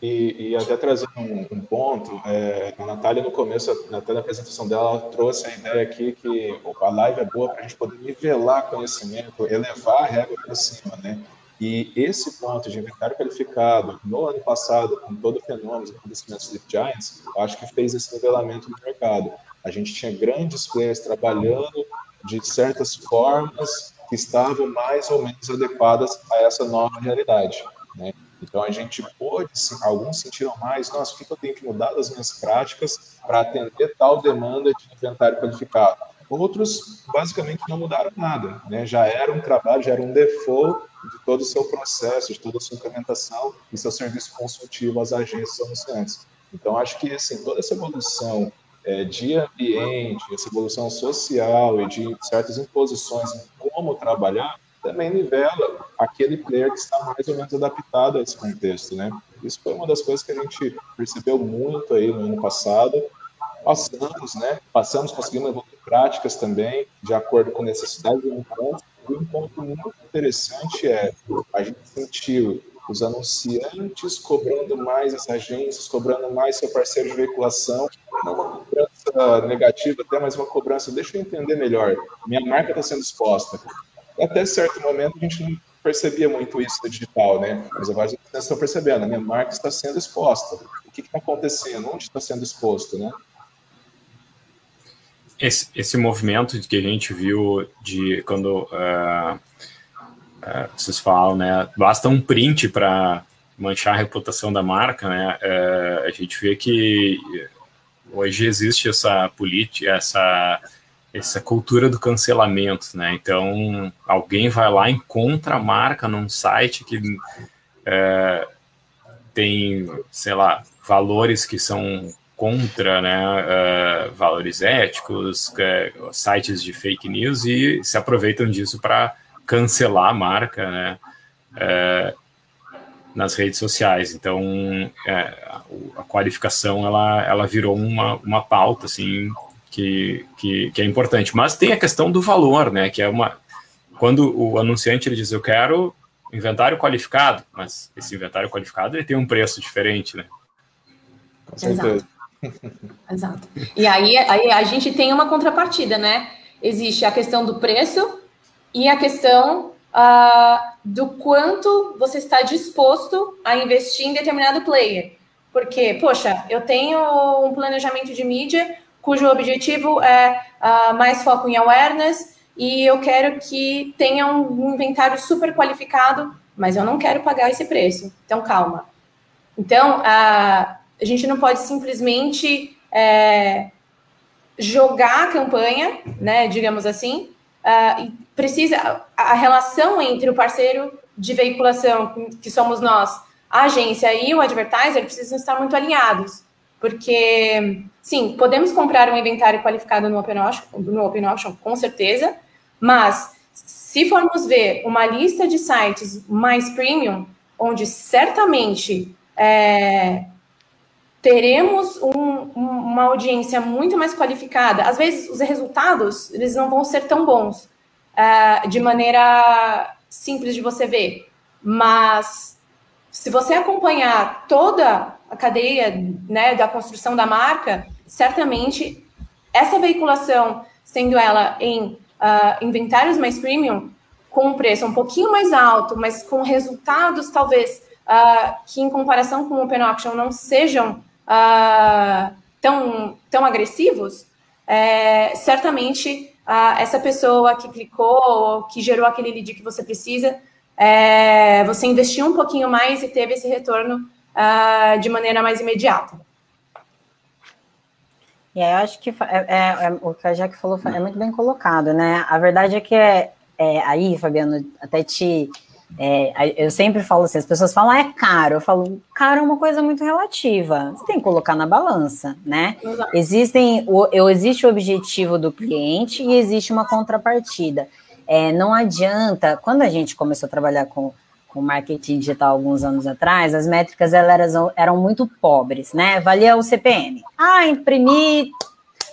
E, 0.02 0.50
e, 0.50 0.56
até 0.56 0.76
trazendo 0.78 1.12
um, 1.16 1.46
um 1.52 1.62
ponto, 1.62 2.20
é, 2.26 2.74
a 2.76 2.86
Natália, 2.88 3.22
no 3.22 3.30
começo, 3.30 3.72
até 3.94 4.14
na 4.14 4.20
apresentação 4.20 4.68
dela, 4.68 4.90
ela 4.90 5.00
trouxe 5.12 5.46
a 5.46 5.56
ideia 5.56 5.84
aqui 5.84 6.14
que 6.14 6.60
a 6.82 6.90
live 6.90 7.22
é 7.22 7.26
boa 7.26 7.50
para 7.50 7.60
a 7.60 7.62
gente 7.62 7.76
poder 7.76 8.00
nivelar 8.00 8.68
conhecimento, 8.68 9.46
elevar 9.48 10.02
a 10.02 10.06
régua 10.06 10.36
para 10.44 10.56
cima, 10.56 10.98
né? 11.04 11.20
E 11.60 11.92
esse 11.96 12.40
ponto 12.40 12.70
de 12.70 12.78
inventário 12.78 13.16
qualificado, 13.16 14.00
no 14.04 14.28
ano 14.28 14.40
passado, 14.42 15.02
com 15.02 15.16
todo 15.16 15.38
o 15.38 15.42
fenômeno 15.42 15.94
dos 16.06 16.24
Sleep 16.28 16.66
Giants, 16.68 17.24
acho 17.40 17.58
que 17.58 17.66
fez 17.68 17.96
esse 17.96 18.14
nivelamento 18.14 18.70
do 18.70 18.76
mercado. 18.84 19.32
A 19.64 19.72
gente 19.72 19.94
tinha 19.94 20.12
grandes 20.12 20.68
players 20.68 21.00
trabalhando 21.00 21.86
de 22.26 22.46
certas 22.46 22.96
formas 22.96 23.94
que 24.08 24.16
estavam 24.16 24.68
mais 24.68 25.10
ou 25.10 25.24
menos 25.24 25.50
adequadas 25.50 26.20
a 26.32 26.44
essa 26.44 26.64
nova 26.64 27.00
realidade. 27.00 27.64
Né? 27.96 28.14
Então 28.42 28.62
a 28.64 28.70
gente 28.70 29.04
pôde, 29.18 29.50
alguns 29.82 30.20
sentiram 30.20 30.56
mais, 30.58 30.92
nossa, 30.92 31.16
o 31.16 31.18
que 31.18 31.32
eu 31.32 31.38
tenho 31.38 31.56
que 31.56 31.66
mudar 31.66 31.94
das 31.94 32.12
minhas 32.12 32.34
práticas 32.40 33.18
para 33.26 33.42
atender 33.42 33.96
tal 33.98 34.22
demanda 34.22 34.72
de 34.72 34.94
inventário 34.94 35.40
qualificado? 35.40 35.98
Outros, 36.30 37.04
basicamente, 37.08 37.64
não 37.70 37.78
mudaram 37.78 38.12
nada, 38.16 38.62
né? 38.70 38.86
já 38.86 39.06
era 39.06 39.32
um 39.32 39.40
trabalho, 39.40 39.82
já 39.82 39.94
era 39.94 40.02
um 40.02 40.12
default 40.12 40.86
de 41.12 41.20
todo 41.26 41.42
o 41.42 41.46
seu 41.46 41.64
processo, 41.66 42.34
de 42.34 42.40
toda 42.40 42.58
a 42.58 42.62
sua 42.62 42.76
implementação 42.76 43.54
e 43.72 43.78
seu 43.78 43.92
serviço 43.92 44.34
consultivo 44.36 45.00
às 45.00 45.14
agências 45.14 45.60
anunciantes. 45.62 46.28
Então, 46.54 46.78
acho 46.78 47.00
que 47.00 47.14
assim, 47.14 47.44
toda 47.44 47.60
essa 47.60 47.74
evolução 47.74 48.52
é, 48.86 49.04
de 49.04 49.36
ambiente, 49.36 50.24
essa 50.34 50.48
evolução 50.50 50.90
social 50.90 51.82
e 51.82 51.88
de 51.88 52.18
certas 52.22 52.58
imposições 52.58 53.34
em 53.34 53.42
como 53.58 53.96
trabalhar, 53.96 54.60
também 54.82 55.10
nivela 55.10 55.86
aquele 55.98 56.38
player 56.38 56.72
que 56.72 56.80
está 56.80 56.98
mais 57.04 57.28
ou 57.28 57.36
menos 57.36 57.54
adaptado 57.54 58.18
a 58.18 58.22
esse 58.22 58.38
contexto, 58.38 58.96
né? 58.96 59.12
Isso 59.44 59.60
foi 59.62 59.74
uma 59.74 59.86
das 59.86 60.02
coisas 60.02 60.26
que 60.26 60.32
a 60.32 60.36
gente 60.36 60.76
percebeu 60.96 61.38
muito 61.38 61.94
aí 61.94 62.08
no 62.08 62.22
ano 62.22 62.42
passado. 62.42 62.94
Passamos, 63.64 64.36
né? 64.36 64.60
Passamos, 64.72 65.12
conseguimos 65.12 65.50
evoluir 65.50 65.77
práticas 65.88 66.36
também, 66.36 66.86
de 67.02 67.14
acordo 67.14 67.52
com 67.52 67.64
necessidade 67.64 68.20
do 68.22 68.34
encontro. 68.34 68.86
E 69.10 69.14
um 69.14 69.24
ponto 69.24 69.62
muito 69.62 69.94
interessante 70.04 70.86
é 70.86 71.14
a 71.54 71.64
gente 71.64 71.80
sentiu 71.86 72.62
os 72.90 73.02
anunciantes 73.02 74.20
cobrando 74.20 74.78
mais 74.78 75.14
as 75.14 75.30
agências, 75.30 75.88
cobrando 75.88 76.30
mais 76.32 76.58
seu 76.58 76.70
parceiro 76.70 77.10
de 77.10 77.16
veiculação, 77.16 77.88
não 78.24 78.34
uma 78.34 78.50
cobrança 78.60 79.48
negativa 79.48 80.02
até, 80.02 80.20
mas 80.20 80.36
uma 80.36 80.46
cobrança, 80.46 80.92
deixa 80.92 81.18
eu 81.18 81.22
entender 81.22 81.56
melhor, 81.56 81.96
minha 82.26 82.42
marca 82.42 82.72
está 82.72 82.84
sendo 82.84 83.02
exposta. 83.02 83.60
Até 84.22 84.46
certo 84.46 84.82
momento 84.82 85.18
a 85.18 85.20
gente 85.20 85.44
não 85.44 85.58
percebia 85.84 86.28
muito 86.28 86.62
isso 86.62 86.80
no 86.84 86.90
digital, 86.90 87.40
né? 87.40 87.66
Mas 87.74 87.90
agora 87.90 88.08
gente 88.10 88.22
está 88.34 88.56
percebendo, 88.56 89.04
a 89.04 89.08
minha 89.08 89.22
marca 89.22 89.54
está 89.54 89.70
sendo 89.70 89.98
exposta. 89.98 90.56
O 90.86 90.92
que 90.92 91.02
está 91.02 91.18
acontecendo? 91.18 91.90
Onde 91.94 92.04
está 92.04 92.20
sendo 92.20 92.44
exposto, 92.44 92.98
né? 92.98 93.12
Esse, 95.40 95.70
esse 95.76 95.98
movimento 95.98 96.60
que 96.62 96.78
a 96.78 96.82
gente 96.82 97.14
viu 97.14 97.68
de 97.82 98.24
quando 98.24 98.64
uh, 98.72 99.36
uh, 99.36 100.70
vocês 100.76 101.00
falam, 101.00 101.36
né? 101.36 101.70
Basta 101.78 102.10
um 102.10 102.20
print 102.20 102.70
para 102.70 103.24
manchar 103.58 103.94
a 103.94 103.98
reputação 103.98 104.52
da 104.52 104.64
marca, 104.64 105.08
né? 105.08 105.38
Uh, 105.42 106.08
a 106.08 106.12
gente 106.12 106.40
vê 106.42 106.56
que 106.56 107.20
hoje 108.12 108.46
existe 108.46 108.90
essa 108.90 109.30
política, 109.30 109.92
essa 109.92 110.62
essa 111.14 111.42
cultura 111.42 111.90
do 111.90 112.00
cancelamento, 112.00 112.96
né? 112.96 113.14
Então 113.14 113.92
alguém 114.08 114.50
vai 114.50 114.70
lá 114.70 114.90
encontra 114.90 115.56
a 115.56 115.60
marca 115.60 116.08
num 116.08 116.30
site 116.30 116.84
que 116.84 117.02
é, 117.86 118.48
tem, 119.34 119.90
sei 120.12 120.34
lá, 120.34 120.64
valores 120.86 121.46
que 121.46 121.58
são 121.58 122.14
contra, 122.38 123.02
né, 123.02 123.18
uh, 123.28 124.14
valores 124.14 124.62
éticos, 124.62 125.50
uh, 125.50 126.14
sites 126.14 126.64
de 126.64 126.72
fake 126.72 127.10
news 127.10 127.44
e 127.46 127.84
se 127.84 127.98
aproveitam 127.98 128.46
disso 128.48 128.80
para 128.80 129.16
cancelar 129.46 130.12
a 130.12 130.14
marca, 130.14 130.70
né, 130.70 131.00
uh, 131.54 132.18
nas 133.16 133.34
redes 133.34 133.58
sociais. 133.58 134.14
Então, 134.14 134.40
a 135.98 136.04
qualificação 136.04 136.86
ela, 136.86 137.24
ela 137.26 137.48
virou 137.48 137.76
uma, 137.76 138.18
uma 138.18 138.44
pauta 138.44 138.86
assim 138.86 139.32
que, 139.72 140.24
que, 140.38 140.70
que, 140.70 140.82
é 140.84 140.86
importante. 140.86 141.36
Mas 141.36 141.58
tem 141.58 141.72
a 141.72 141.80
questão 141.80 142.12
do 142.12 142.22
valor, 142.22 142.72
né? 142.72 142.92
Que 142.92 143.02
é 143.02 143.10
uma 143.10 143.38
quando 143.98 144.40
o 144.40 144.60
anunciante 144.60 145.10
ele 145.10 145.16
diz 145.16 145.32
eu 145.32 145.42
quero 145.42 145.96
inventário 146.32 146.78
qualificado, 146.78 147.44
mas 147.52 147.92
esse 147.98 148.14
inventário 148.14 148.52
qualificado 148.52 148.96
ele 148.96 149.04
tem 149.04 149.18
um 149.18 149.26
preço 149.26 149.60
diferente, 149.60 150.16
né? 150.16 150.26
Com 151.48 151.58
certeza. 151.58 151.96
Exato. 151.96 152.17
Exato. 153.10 153.48
E 153.76 153.88
aí, 153.88 154.18
aí 154.18 154.52
a 154.52 154.64
gente 154.64 154.92
tem 154.92 155.12
uma 155.12 155.28
contrapartida, 155.28 155.98
né? 155.98 156.30
Existe 156.62 157.06
a 157.06 157.12
questão 157.12 157.46
do 157.46 157.56
preço 157.56 158.20
e 158.74 158.88
a 158.88 158.98
questão 158.98 159.72
uh, 159.94 160.72
do 160.84 161.08
quanto 161.08 161.96
você 161.98 162.18
está 162.18 162.42
disposto 162.42 163.38
a 163.44 163.56
investir 163.58 164.08
em 164.08 164.14
determinado 164.14 164.62
player. 164.62 165.18
Porque, 165.52 165.96
poxa, 165.96 166.46
eu 166.50 166.62
tenho 166.62 167.00
um 167.46 167.54
planejamento 167.54 168.14
de 168.14 168.24
mídia 168.24 168.78
cujo 169.02 169.26
objetivo 169.28 170.02
é 170.02 170.42
uh, 170.62 170.94
mais 170.94 171.24
foco 171.24 171.48
em 171.48 171.56
awareness 171.56 172.36
e 172.58 172.86
eu 172.86 173.00
quero 173.00 173.40
que 173.40 173.96
tenha 173.98 174.28
um 174.28 174.74
inventário 174.74 175.18
super 175.18 175.56
qualificado, 175.56 176.36
mas 176.58 176.76
eu 176.76 176.84
não 176.84 176.98
quero 176.98 177.22
pagar 177.22 177.50
esse 177.50 177.66
preço. 177.66 178.14
Então, 178.26 178.42
calma. 178.42 178.86
Então, 179.58 180.00
uh, 180.00 180.77
a 181.02 181.06
gente 181.06 181.28
não 181.28 181.40
pode 181.40 181.60
simplesmente 181.60 182.78
é, 182.92 183.70
jogar 184.58 185.26
a 185.26 185.32
campanha, 185.32 186.00
né, 186.20 186.48
digamos 186.48 186.86
assim, 186.86 187.30
uh, 187.64 188.12
precisa 188.36 189.04
a 189.16 189.34
relação 189.34 190.02
entre 190.02 190.30
o 190.30 190.34
parceiro 190.34 190.92
de 191.18 191.34
veiculação, 191.34 192.30
que 192.42 192.50
somos 192.50 192.80
nós, 192.80 193.22
a 193.50 193.64
agência 193.64 194.14
e 194.14 194.34
o 194.34 194.42
advertiser, 194.42 195.04
precisam 195.04 195.38
estar 195.38 195.60
muito 195.60 195.76
alinhados. 195.76 196.44
Porque, 196.80 197.84
sim, 198.02 198.36
podemos 198.38 198.72
comprar 198.72 199.12
um 199.12 199.18
inventário 199.18 199.64
qualificado 199.64 200.10
no 200.10 200.20
Open 200.20 200.38
Auction, 200.38 200.64
no 200.78 201.04
Open 201.04 201.26
Auction 201.26 201.56
com 201.64 201.76
certeza, 201.76 202.36
mas 202.80 203.36
se 203.52 204.08
formos 204.08 204.46
ver 204.46 204.84
uma 204.86 205.06
lista 205.06 205.48
de 205.48 205.58
sites 205.58 206.24
mais 206.28 206.70
premium, 206.72 207.26
onde 207.58 207.88
certamente 207.88 209.16
é, 209.36 210.26
teremos 211.28 212.02
um, 212.02 212.44
uma 212.56 213.04
audiência 213.04 213.60
muito 213.60 213.98
mais 213.98 214.16
qualificada, 214.16 214.84
às 214.84 214.98
vezes 214.98 215.30
os 215.30 215.42
resultados 215.42 216.34
eles 216.34 216.56
não 216.56 216.70
vão 216.70 216.86
ser 216.86 217.02
tão 217.02 217.26
bons 217.26 217.68
é, 218.16 218.66
de 218.66 218.80
maneira 218.80 219.94
simples 220.08 220.56
de 220.56 220.62
você 220.62 220.88
ver, 220.88 221.30
mas 221.62 222.58
se 223.12 223.30
você 223.30 223.56
acompanhar 223.56 224.46
toda 224.48 225.16
a 225.30 225.36
cadeia 225.36 225.94
né, 226.30 226.56
da 226.56 226.66
construção 226.66 227.14
da 227.14 227.26
marca, 227.26 227.86
certamente 228.06 229.06
essa 229.54 229.80
veiculação, 229.80 230.64
sendo 230.86 231.18
ela 231.18 231.58
em 231.60 231.88
uh, 232.22 232.64
inventários 232.64 233.18
mais 233.18 233.38
premium, 233.38 233.92
com 234.30 234.48
um 234.48 234.54
preço 234.54 234.86
um 234.86 234.94
pouquinho 234.94 235.30
mais 235.30 235.52
alto, 235.52 235.98
mas 235.98 236.24
com 236.24 236.42
resultados 236.42 237.30
talvez 237.32 237.82
uh, 238.08 238.56
que 238.66 238.80
em 238.80 238.90
comparação 238.90 239.50
com 239.50 239.56
o 239.56 239.64
Open 239.66 239.82
Auction 239.82 240.16
não 240.16 240.32
sejam 240.32 241.06
uh, 241.28 242.36
tão, 242.62 243.18
tão 243.30 243.46
agressivos, 243.46 244.26
é, 244.66 245.36
certamente 245.36 246.34
essa 246.80 246.98
pessoa 246.98 247.56
que 247.56 247.68
clicou, 247.68 248.64
que 248.64 248.82
gerou 248.82 249.06
aquele 249.06 249.32
lead 249.32 249.54
que 249.54 249.62
você 249.62 249.84
precisa, 249.84 250.38
é, 250.78 251.64
você 251.66 251.88
investiu 251.88 252.28
um 252.28 252.34
pouquinho 252.34 252.70
mais 252.70 253.02
e 253.04 253.10
teve 253.10 253.34
esse 253.34 253.48
retorno 253.48 253.98
uh, 253.98 255.00
de 255.00 255.10
maneira 255.10 255.42
mais 255.42 255.60
imediata. 255.60 256.16
E 258.54 258.62
aí 258.62 258.72
eu 258.72 258.78
acho 258.78 259.00
que 259.00 259.10
é, 259.10 259.16
é, 259.20 259.86
é, 259.86 259.98
o 260.02 260.14
que 260.14 260.28
a 260.28 260.34
Jaque 260.34 260.56
falou 260.56 260.80
é 260.86 261.00
muito 261.00 261.18
bem 261.18 261.32
colocado, 261.32 261.94
né? 261.94 262.26
A 262.30 262.38
verdade 262.38 262.76
é 262.76 262.82
que 262.82 262.96
é, 262.96 263.32
é 263.58 263.80
aí, 263.82 264.18
Fabiano, 264.18 264.66
até 264.82 265.04
te. 265.04 265.50
É, 265.98 266.64
eu 266.64 266.70
sempre 266.70 267.02
falo 267.02 267.24
assim, 267.24 267.38
as 267.38 267.46
pessoas 267.46 267.74
falam, 267.74 267.92
ah, 267.92 268.00
é 268.00 268.14
caro. 268.14 268.56
Eu 268.56 268.62
falo, 268.62 269.02
caro 269.16 269.40
é 269.40 269.42
uma 269.42 269.58
coisa 269.58 269.82
muito 269.82 270.04
relativa. 270.04 270.94
Você 270.96 271.06
tem 271.06 271.18
que 271.18 271.24
colocar 271.24 271.56
na 271.56 271.66
balança, 271.66 272.36
né? 272.46 272.78
Exato. 272.84 273.16
Existem, 273.16 273.84
o, 273.88 274.08
existe 274.30 274.66
o 274.66 274.70
objetivo 274.70 275.38
do 275.38 275.52
cliente 275.52 276.24
e 276.24 276.36
existe 276.36 276.74
uma 276.74 276.88
contrapartida. 276.88 277.88
É, 278.28 278.52
não 278.52 278.74
adianta, 278.74 279.56
quando 279.56 279.82
a 279.84 279.90
gente 279.90 280.16
começou 280.16 280.48
a 280.48 280.50
trabalhar 280.50 280.86
com, 280.86 281.14
com 281.48 281.62
marketing 281.62 282.20
digital 282.20 282.52
alguns 282.52 282.84
anos 282.84 283.08
atrás, 283.08 283.56
as 283.56 283.66
métricas 283.66 284.14
elas 284.14 284.54
eram, 284.54 284.72
eram 284.76 284.98
muito 284.98 285.26
pobres, 285.42 285.94
né? 285.94 286.20
Valia 286.20 286.58
o 286.58 286.62
CPM. 286.62 287.24
Ah, 287.38 287.66
imprimir, 287.66 288.50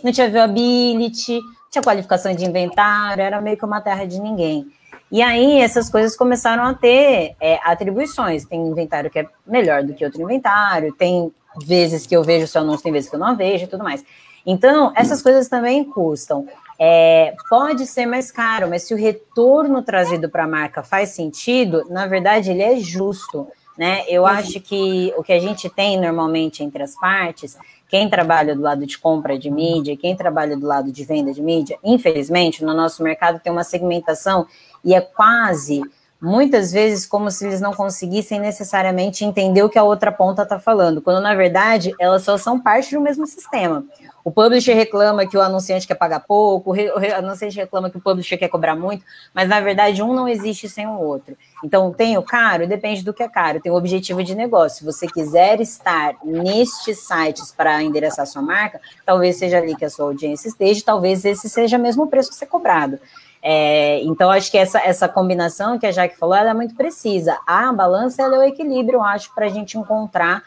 não 0.03 0.13
tinha 0.13 0.29
viewability, 0.29 1.41
tinha 1.71 1.83
qualificação 1.83 2.35
de 2.35 2.45
inventário, 2.45 3.23
era 3.23 3.41
meio 3.41 3.57
que 3.57 3.65
uma 3.65 3.81
terra 3.81 4.05
de 4.05 4.21
ninguém. 4.21 4.67
E 5.15 5.23
aí 5.23 5.61
essas 5.61 5.89
coisas 5.89 6.17
começaram 6.17 6.65
a 6.65 6.75
ter 6.75 7.37
é, 7.41 7.61
atribuições. 7.63 8.45
Tem 8.45 8.61
inventário 8.61 9.09
que 9.09 9.21
é 9.21 9.29
melhor 9.47 9.85
do 9.85 9.95
que 9.95 10.05
outro 10.05 10.21
inventário, 10.21 10.93
tem 10.93 11.33
vezes 11.65 12.05
que 12.05 12.17
eu 12.17 12.25
vejo 12.25 12.47
o 12.47 12.49
seu 12.49 12.63
anúncio, 12.63 12.83
tem 12.83 12.93
vezes 12.93 13.09
que 13.09 13.15
eu 13.15 13.21
não 13.21 13.37
vejo 13.37 13.63
e 13.63 13.69
tudo 13.69 13.85
mais. 13.85 14.05
Então, 14.45 14.93
essas 14.97 15.23
coisas 15.23 15.47
também 15.47 15.85
custam. 15.85 16.49
É, 16.77 17.33
pode 17.49 17.87
ser 17.87 18.07
mais 18.07 18.33
caro, 18.33 18.69
mas 18.69 18.83
se 18.83 18.93
o 18.93 18.97
retorno 18.97 19.83
trazido 19.83 20.29
para 20.29 20.43
a 20.43 20.49
marca 20.49 20.83
faz 20.83 21.11
sentido, 21.11 21.87
na 21.89 22.09
verdade 22.09 22.51
ele 22.51 22.63
é 22.63 22.75
justo. 22.81 23.47
Né? 23.79 24.05
Eu 24.09 24.27
acho 24.27 24.61
que 24.61 25.15
o 25.17 25.23
que 25.23 25.33
a 25.33 25.39
gente 25.39 25.69
tem 25.69 26.01
normalmente 26.01 26.65
entre 26.65 26.83
as 26.83 26.97
partes, 26.99 27.57
quem 27.89 28.11
trabalha 28.11 28.55
do 28.55 28.63
lado 28.63 28.85
de 28.85 28.99
compra 28.99 29.39
de 29.39 29.49
mídia, 29.49 29.97
quem 29.97 30.17
trabalha 30.17 30.57
do 30.57 30.67
lado 30.67 30.91
de 30.91 31.05
venda 31.05 31.33
de 31.33 31.41
mídia, 31.41 31.79
infelizmente, 31.85 32.65
no 32.65 32.75
nosso 32.75 33.01
mercado 33.01 33.39
tem 33.39 33.53
uma 33.53 33.63
segmentação 33.63 34.47
e 34.85 34.95
é 34.95 35.01
quase 35.01 35.83
muitas 36.21 36.73
vezes 36.73 37.05
como 37.07 37.31
se 37.31 37.47
eles 37.47 37.61
não 37.61 37.75
conseguissem 37.75 38.41
necessariamente 38.41 39.25
entender 39.25 39.63
o 39.63 39.69
que 39.69 39.79
a 39.79 39.85
outra 39.85 40.11
ponta 40.11 40.43
está 40.43 40.59
falando, 40.59 41.03
quando 41.03 41.21
na 41.21 41.35
verdade 41.35 41.93
elas 42.01 42.23
só 42.23 42.39
são 42.39 42.59
parte 42.59 42.95
do 42.95 43.01
mesmo 43.01 43.27
sistema. 43.27 43.85
O 44.25 44.31
publisher 44.31 44.73
reclama 44.73 45.27
que 45.27 45.37
o 45.37 45.43
anunciante 45.43 45.87
quer 45.87 45.97
pagar 45.97 46.21
pouco, 46.21 46.73
o 46.73 47.15
anunciante 47.15 47.57
reclama 47.57 47.91
que 47.91 47.99
o 47.99 48.01
publisher 48.01 48.39
quer 48.39 48.49
cobrar 48.49 48.75
muito, 48.75 49.05
mas 49.35 49.47
na 49.47 49.61
verdade 49.61 50.03
um 50.03 50.15
não 50.15 50.27
existe 50.27 50.67
sem 50.67 50.87
o 50.87 50.99
outro. 50.99 51.37
Então, 51.63 51.93
tem 51.93 52.17
o 52.17 52.23
caro? 52.23 52.67
Depende 52.67 53.05
do 53.05 53.13
que 53.13 53.23
é 53.23 53.29
caro. 53.29 53.61
Tem 53.61 53.71
o 53.71 53.75
objetivo 53.75 54.25
de 54.25 54.35
negócio. 54.35 54.79
Se 54.79 54.85
você 54.85 55.07
quiser 55.07 55.61
estar 55.61 56.15
nestes 56.25 57.07
sites 57.07 57.53
para 57.53 57.83
endereçar 57.83 58.27
sua 58.27 58.41
marca, 58.41 58.81
talvez 59.05 59.37
seja 59.37 59.59
ali 59.59 59.77
que 59.77 59.85
a 59.85 59.91
sua 59.91 60.07
audiência 60.07 60.49
esteja, 60.49 60.83
talvez 60.85 61.23
esse 61.27 61.47
seja 61.51 61.77
mesmo 61.77 62.05
o 62.05 62.07
preço 62.07 62.31
que 62.31 62.37
ser 62.37 62.47
cobrado. 62.47 62.99
É, 63.47 64.03
então, 64.05 64.31
acho 64.31 64.51
que 64.51 64.57
essa, 64.57 64.81
essa 64.81 65.07
combinação 65.07 65.79
que 65.79 65.85
a 65.85 65.93
Jaque 65.93 66.17
falou, 66.17 66.35
ela 66.35 66.53
é 66.53 66.55
muito 66.55 66.75
precisa. 66.75 67.39
A 67.47 67.71
balança 67.75 68.23
é 68.23 68.27
o 68.27 68.43
equilíbrio, 68.43 69.03
acho, 69.03 69.35
para 69.35 69.45
a 69.45 69.51
gente 69.51 69.77
encontrar 69.77 70.43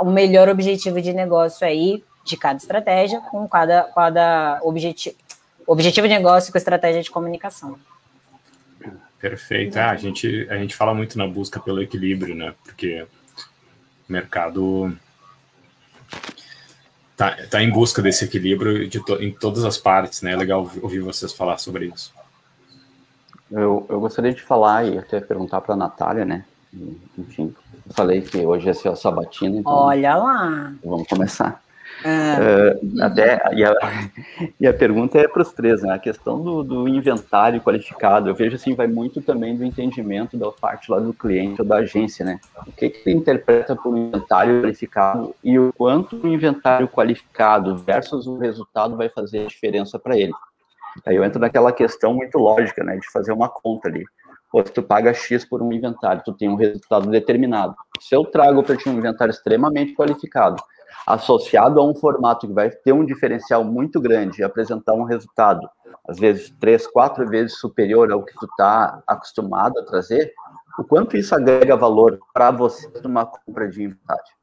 o 0.00 0.04
melhor 0.04 0.48
objetivo 0.48 1.02
de 1.02 1.12
negócio 1.12 1.66
aí 1.66 2.04
de 2.24 2.36
cada 2.36 2.56
estratégia 2.56 3.20
com 3.20 3.48
cada, 3.48 3.82
cada 3.92 4.60
objetivo, 4.62 5.16
objetivo 5.66 6.06
de 6.06 6.14
negócio 6.14 6.52
com 6.52 6.58
estratégia 6.58 7.02
de 7.02 7.10
comunicação. 7.10 7.76
Perfeito. 9.18 9.76
Ah, 9.76 9.90
a, 9.90 9.96
gente, 9.96 10.46
a 10.48 10.56
gente 10.56 10.76
fala 10.76 10.94
muito 10.94 11.18
na 11.18 11.26
busca 11.26 11.58
pelo 11.58 11.82
equilíbrio, 11.82 12.36
né? 12.36 12.54
Porque 12.62 13.04
o 14.08 14.12
mercado 14.12 14.96
tá, 17.16 17.36
tá 17.50 17.60
em 17.60 17.70
busca 17.70 18.00
desse 18.00 18.24
equilíbrio 18.24 18.88
de 18.88 19.04
to, 19.04 19.20
em 19.20 19.32
todas 19.32 19.64
as 19.64 19.76
partes, 19.76 20.22
né? 20.22 20.32
É 20.32 20.36
legal 20.36 20.70
ouvir 20.80 21.00
vocês 21.00 21.32
falar 21.32 21.58
sobre 21.58 21.86
isso. 21.86 22.14
Eu, 23.50 23.86
eu 23.88 24.00
gostaria 24.00 24.32
de 24.32 24.42
falar 24.42 24.84
e 24.84 24.98
até 24.98 25.20
perguntar 25.20 25.60
para 25.60 25.74
a 25.74 25.76
Natália, 25.76 26.24
né? 26.24 26.44
Enfim, 27.16 27.54
falei 27.90 28.20
que 28.20 28.44
hoje 28.44 28.68
é 28.68 28.72
seu 28.72 28.96
sabatina, 28.96 29.58
então. 29.58 29.72
Olha 29.72 30.16
lá! 30.16 30.72
Vamos 30.84 31.08
começar. 31.08 31.62
Uh, 32.02 33.02
até, 33.02 33.40
e, 33.54 33.64
a, 33.64 33.74
e 34.60 34.66
a 34.66 34.74
pergunta 34.74 35.18
é 35.18 35.26
para 35.26 35.42
os 35.42 35.52
três, 35.52 35.82
né? 35.82 35.94
A 35.94 35.98
questão 35.98 36.42
do, 36.42 36.62
do, 36.62 36.88
inventário 36.88 37.60
qualificado, 37.60 38.28
eu 38.28 38.34
vejo 38.34 38.56
assim, 38.56 38.74
vai 38.74 38.86
muito 38.86 39.22
também 39.22 39.56
do 39.56 39.64
entendimento 39.64 40.36
da 40.36 40.50
parte 40.50 40.90
lá 40.90 40.98
do 40.98 41.14
cliente 41.14 41.62
ou 41.62 41.66
da 41.66 41.76
agência, 41.76 42.24
né? 42.24 42.38
O 42.66 42.72
que, 42.72 42.90
que 42.90 43.08
ele 43.08 43.18
interpreta 43.18 43.74
por 43.74 43.96
inventário 43.96 44.60
qualificado 44.60 45.34
e 45.42 45.58
o 45.58 45.72
quanto 45.72 46.16
o 46.16 46.28
inventário 46.28 46.88
qualificado 46.88 47.78
versus 47.78 48.26
o 48.26 48.36
resultado 48.36 48.96
vai 48.96 49.08
fazer 49.08 49.46
diferença 49.46 49.98
para 49.98 50.18
ele. 50.18 50.32
Aí 51.04 51.16
eu 51.16 51.24
entro 51.24 51.40
naquela 51.40 51.72
questão 51.72 52.14
muito 52.14 52.38
lógica, 52.38 52.82
né? 52.82 52.96
De 52.96 53.10
fazer 53.10 53.32
uma 53.32 53.48
conta 53.48 53.88
ali. 53.88 54.04
Pô, 54.50 54.64
se 54.64 54.72
tu 54.72 54.82
paga 54.82 55.12
X 55.12 55.44
por 55.44 55.62
um 55.62 55.72
inventário, 55.72 56.22
tu 56.24 56.32
tem 56.32 56.48
um 56.48 56.54
resultado 56.54 57.10
determinado. 57.10 57.74
Se 58.00 58.14
eu 58.14 58.24
trago 58.24 58.62
para 58.62 58.76
ti 58.76 58.88
um 58.88 58.94
inventário 58.94 59.32
extremamente 59.32 59.94
qualificado, 59.94 60.62
associado 61.06 61.80
a 61.80 61.84
um 61.84 61.94
formato 61.94 62.46
que 62.46 62.52
vai 62.52 62.70
ter 62.70 62.92
um 62.92 63.04
diferencial 63.04 63.64
muito 63.64 64.00
grande 64.00 64.40
e 64.40 64.44
apresentar 64.44 64.94
um 64.94 65.04
resultado, 65.04 65.68
às 66.08 66.18
vezes, 66.18 66.50
três, 66.60 66.86
quatro 66.86 67.26
vezes 67.26 67.58
superior 67.58 68.10
ao 68.12 68.24
que 68.24 68.34
tu 68.38 68.46
está 68.46 69.02
acostumado 69.06 69.78
a 69.78 69.84
trazer, 69.84 70.32
o 70.78 70.84
quanto 70.84 71.16
isso 71.16 71.34
agrega 71.34 71.76
valor 71.76 72.18
para 72.32 72.50
você 72.50 72.90
numa 73.02 73.26
compra 73.26 73.68
de 73.68 73.82
inventário? 73.82 74.35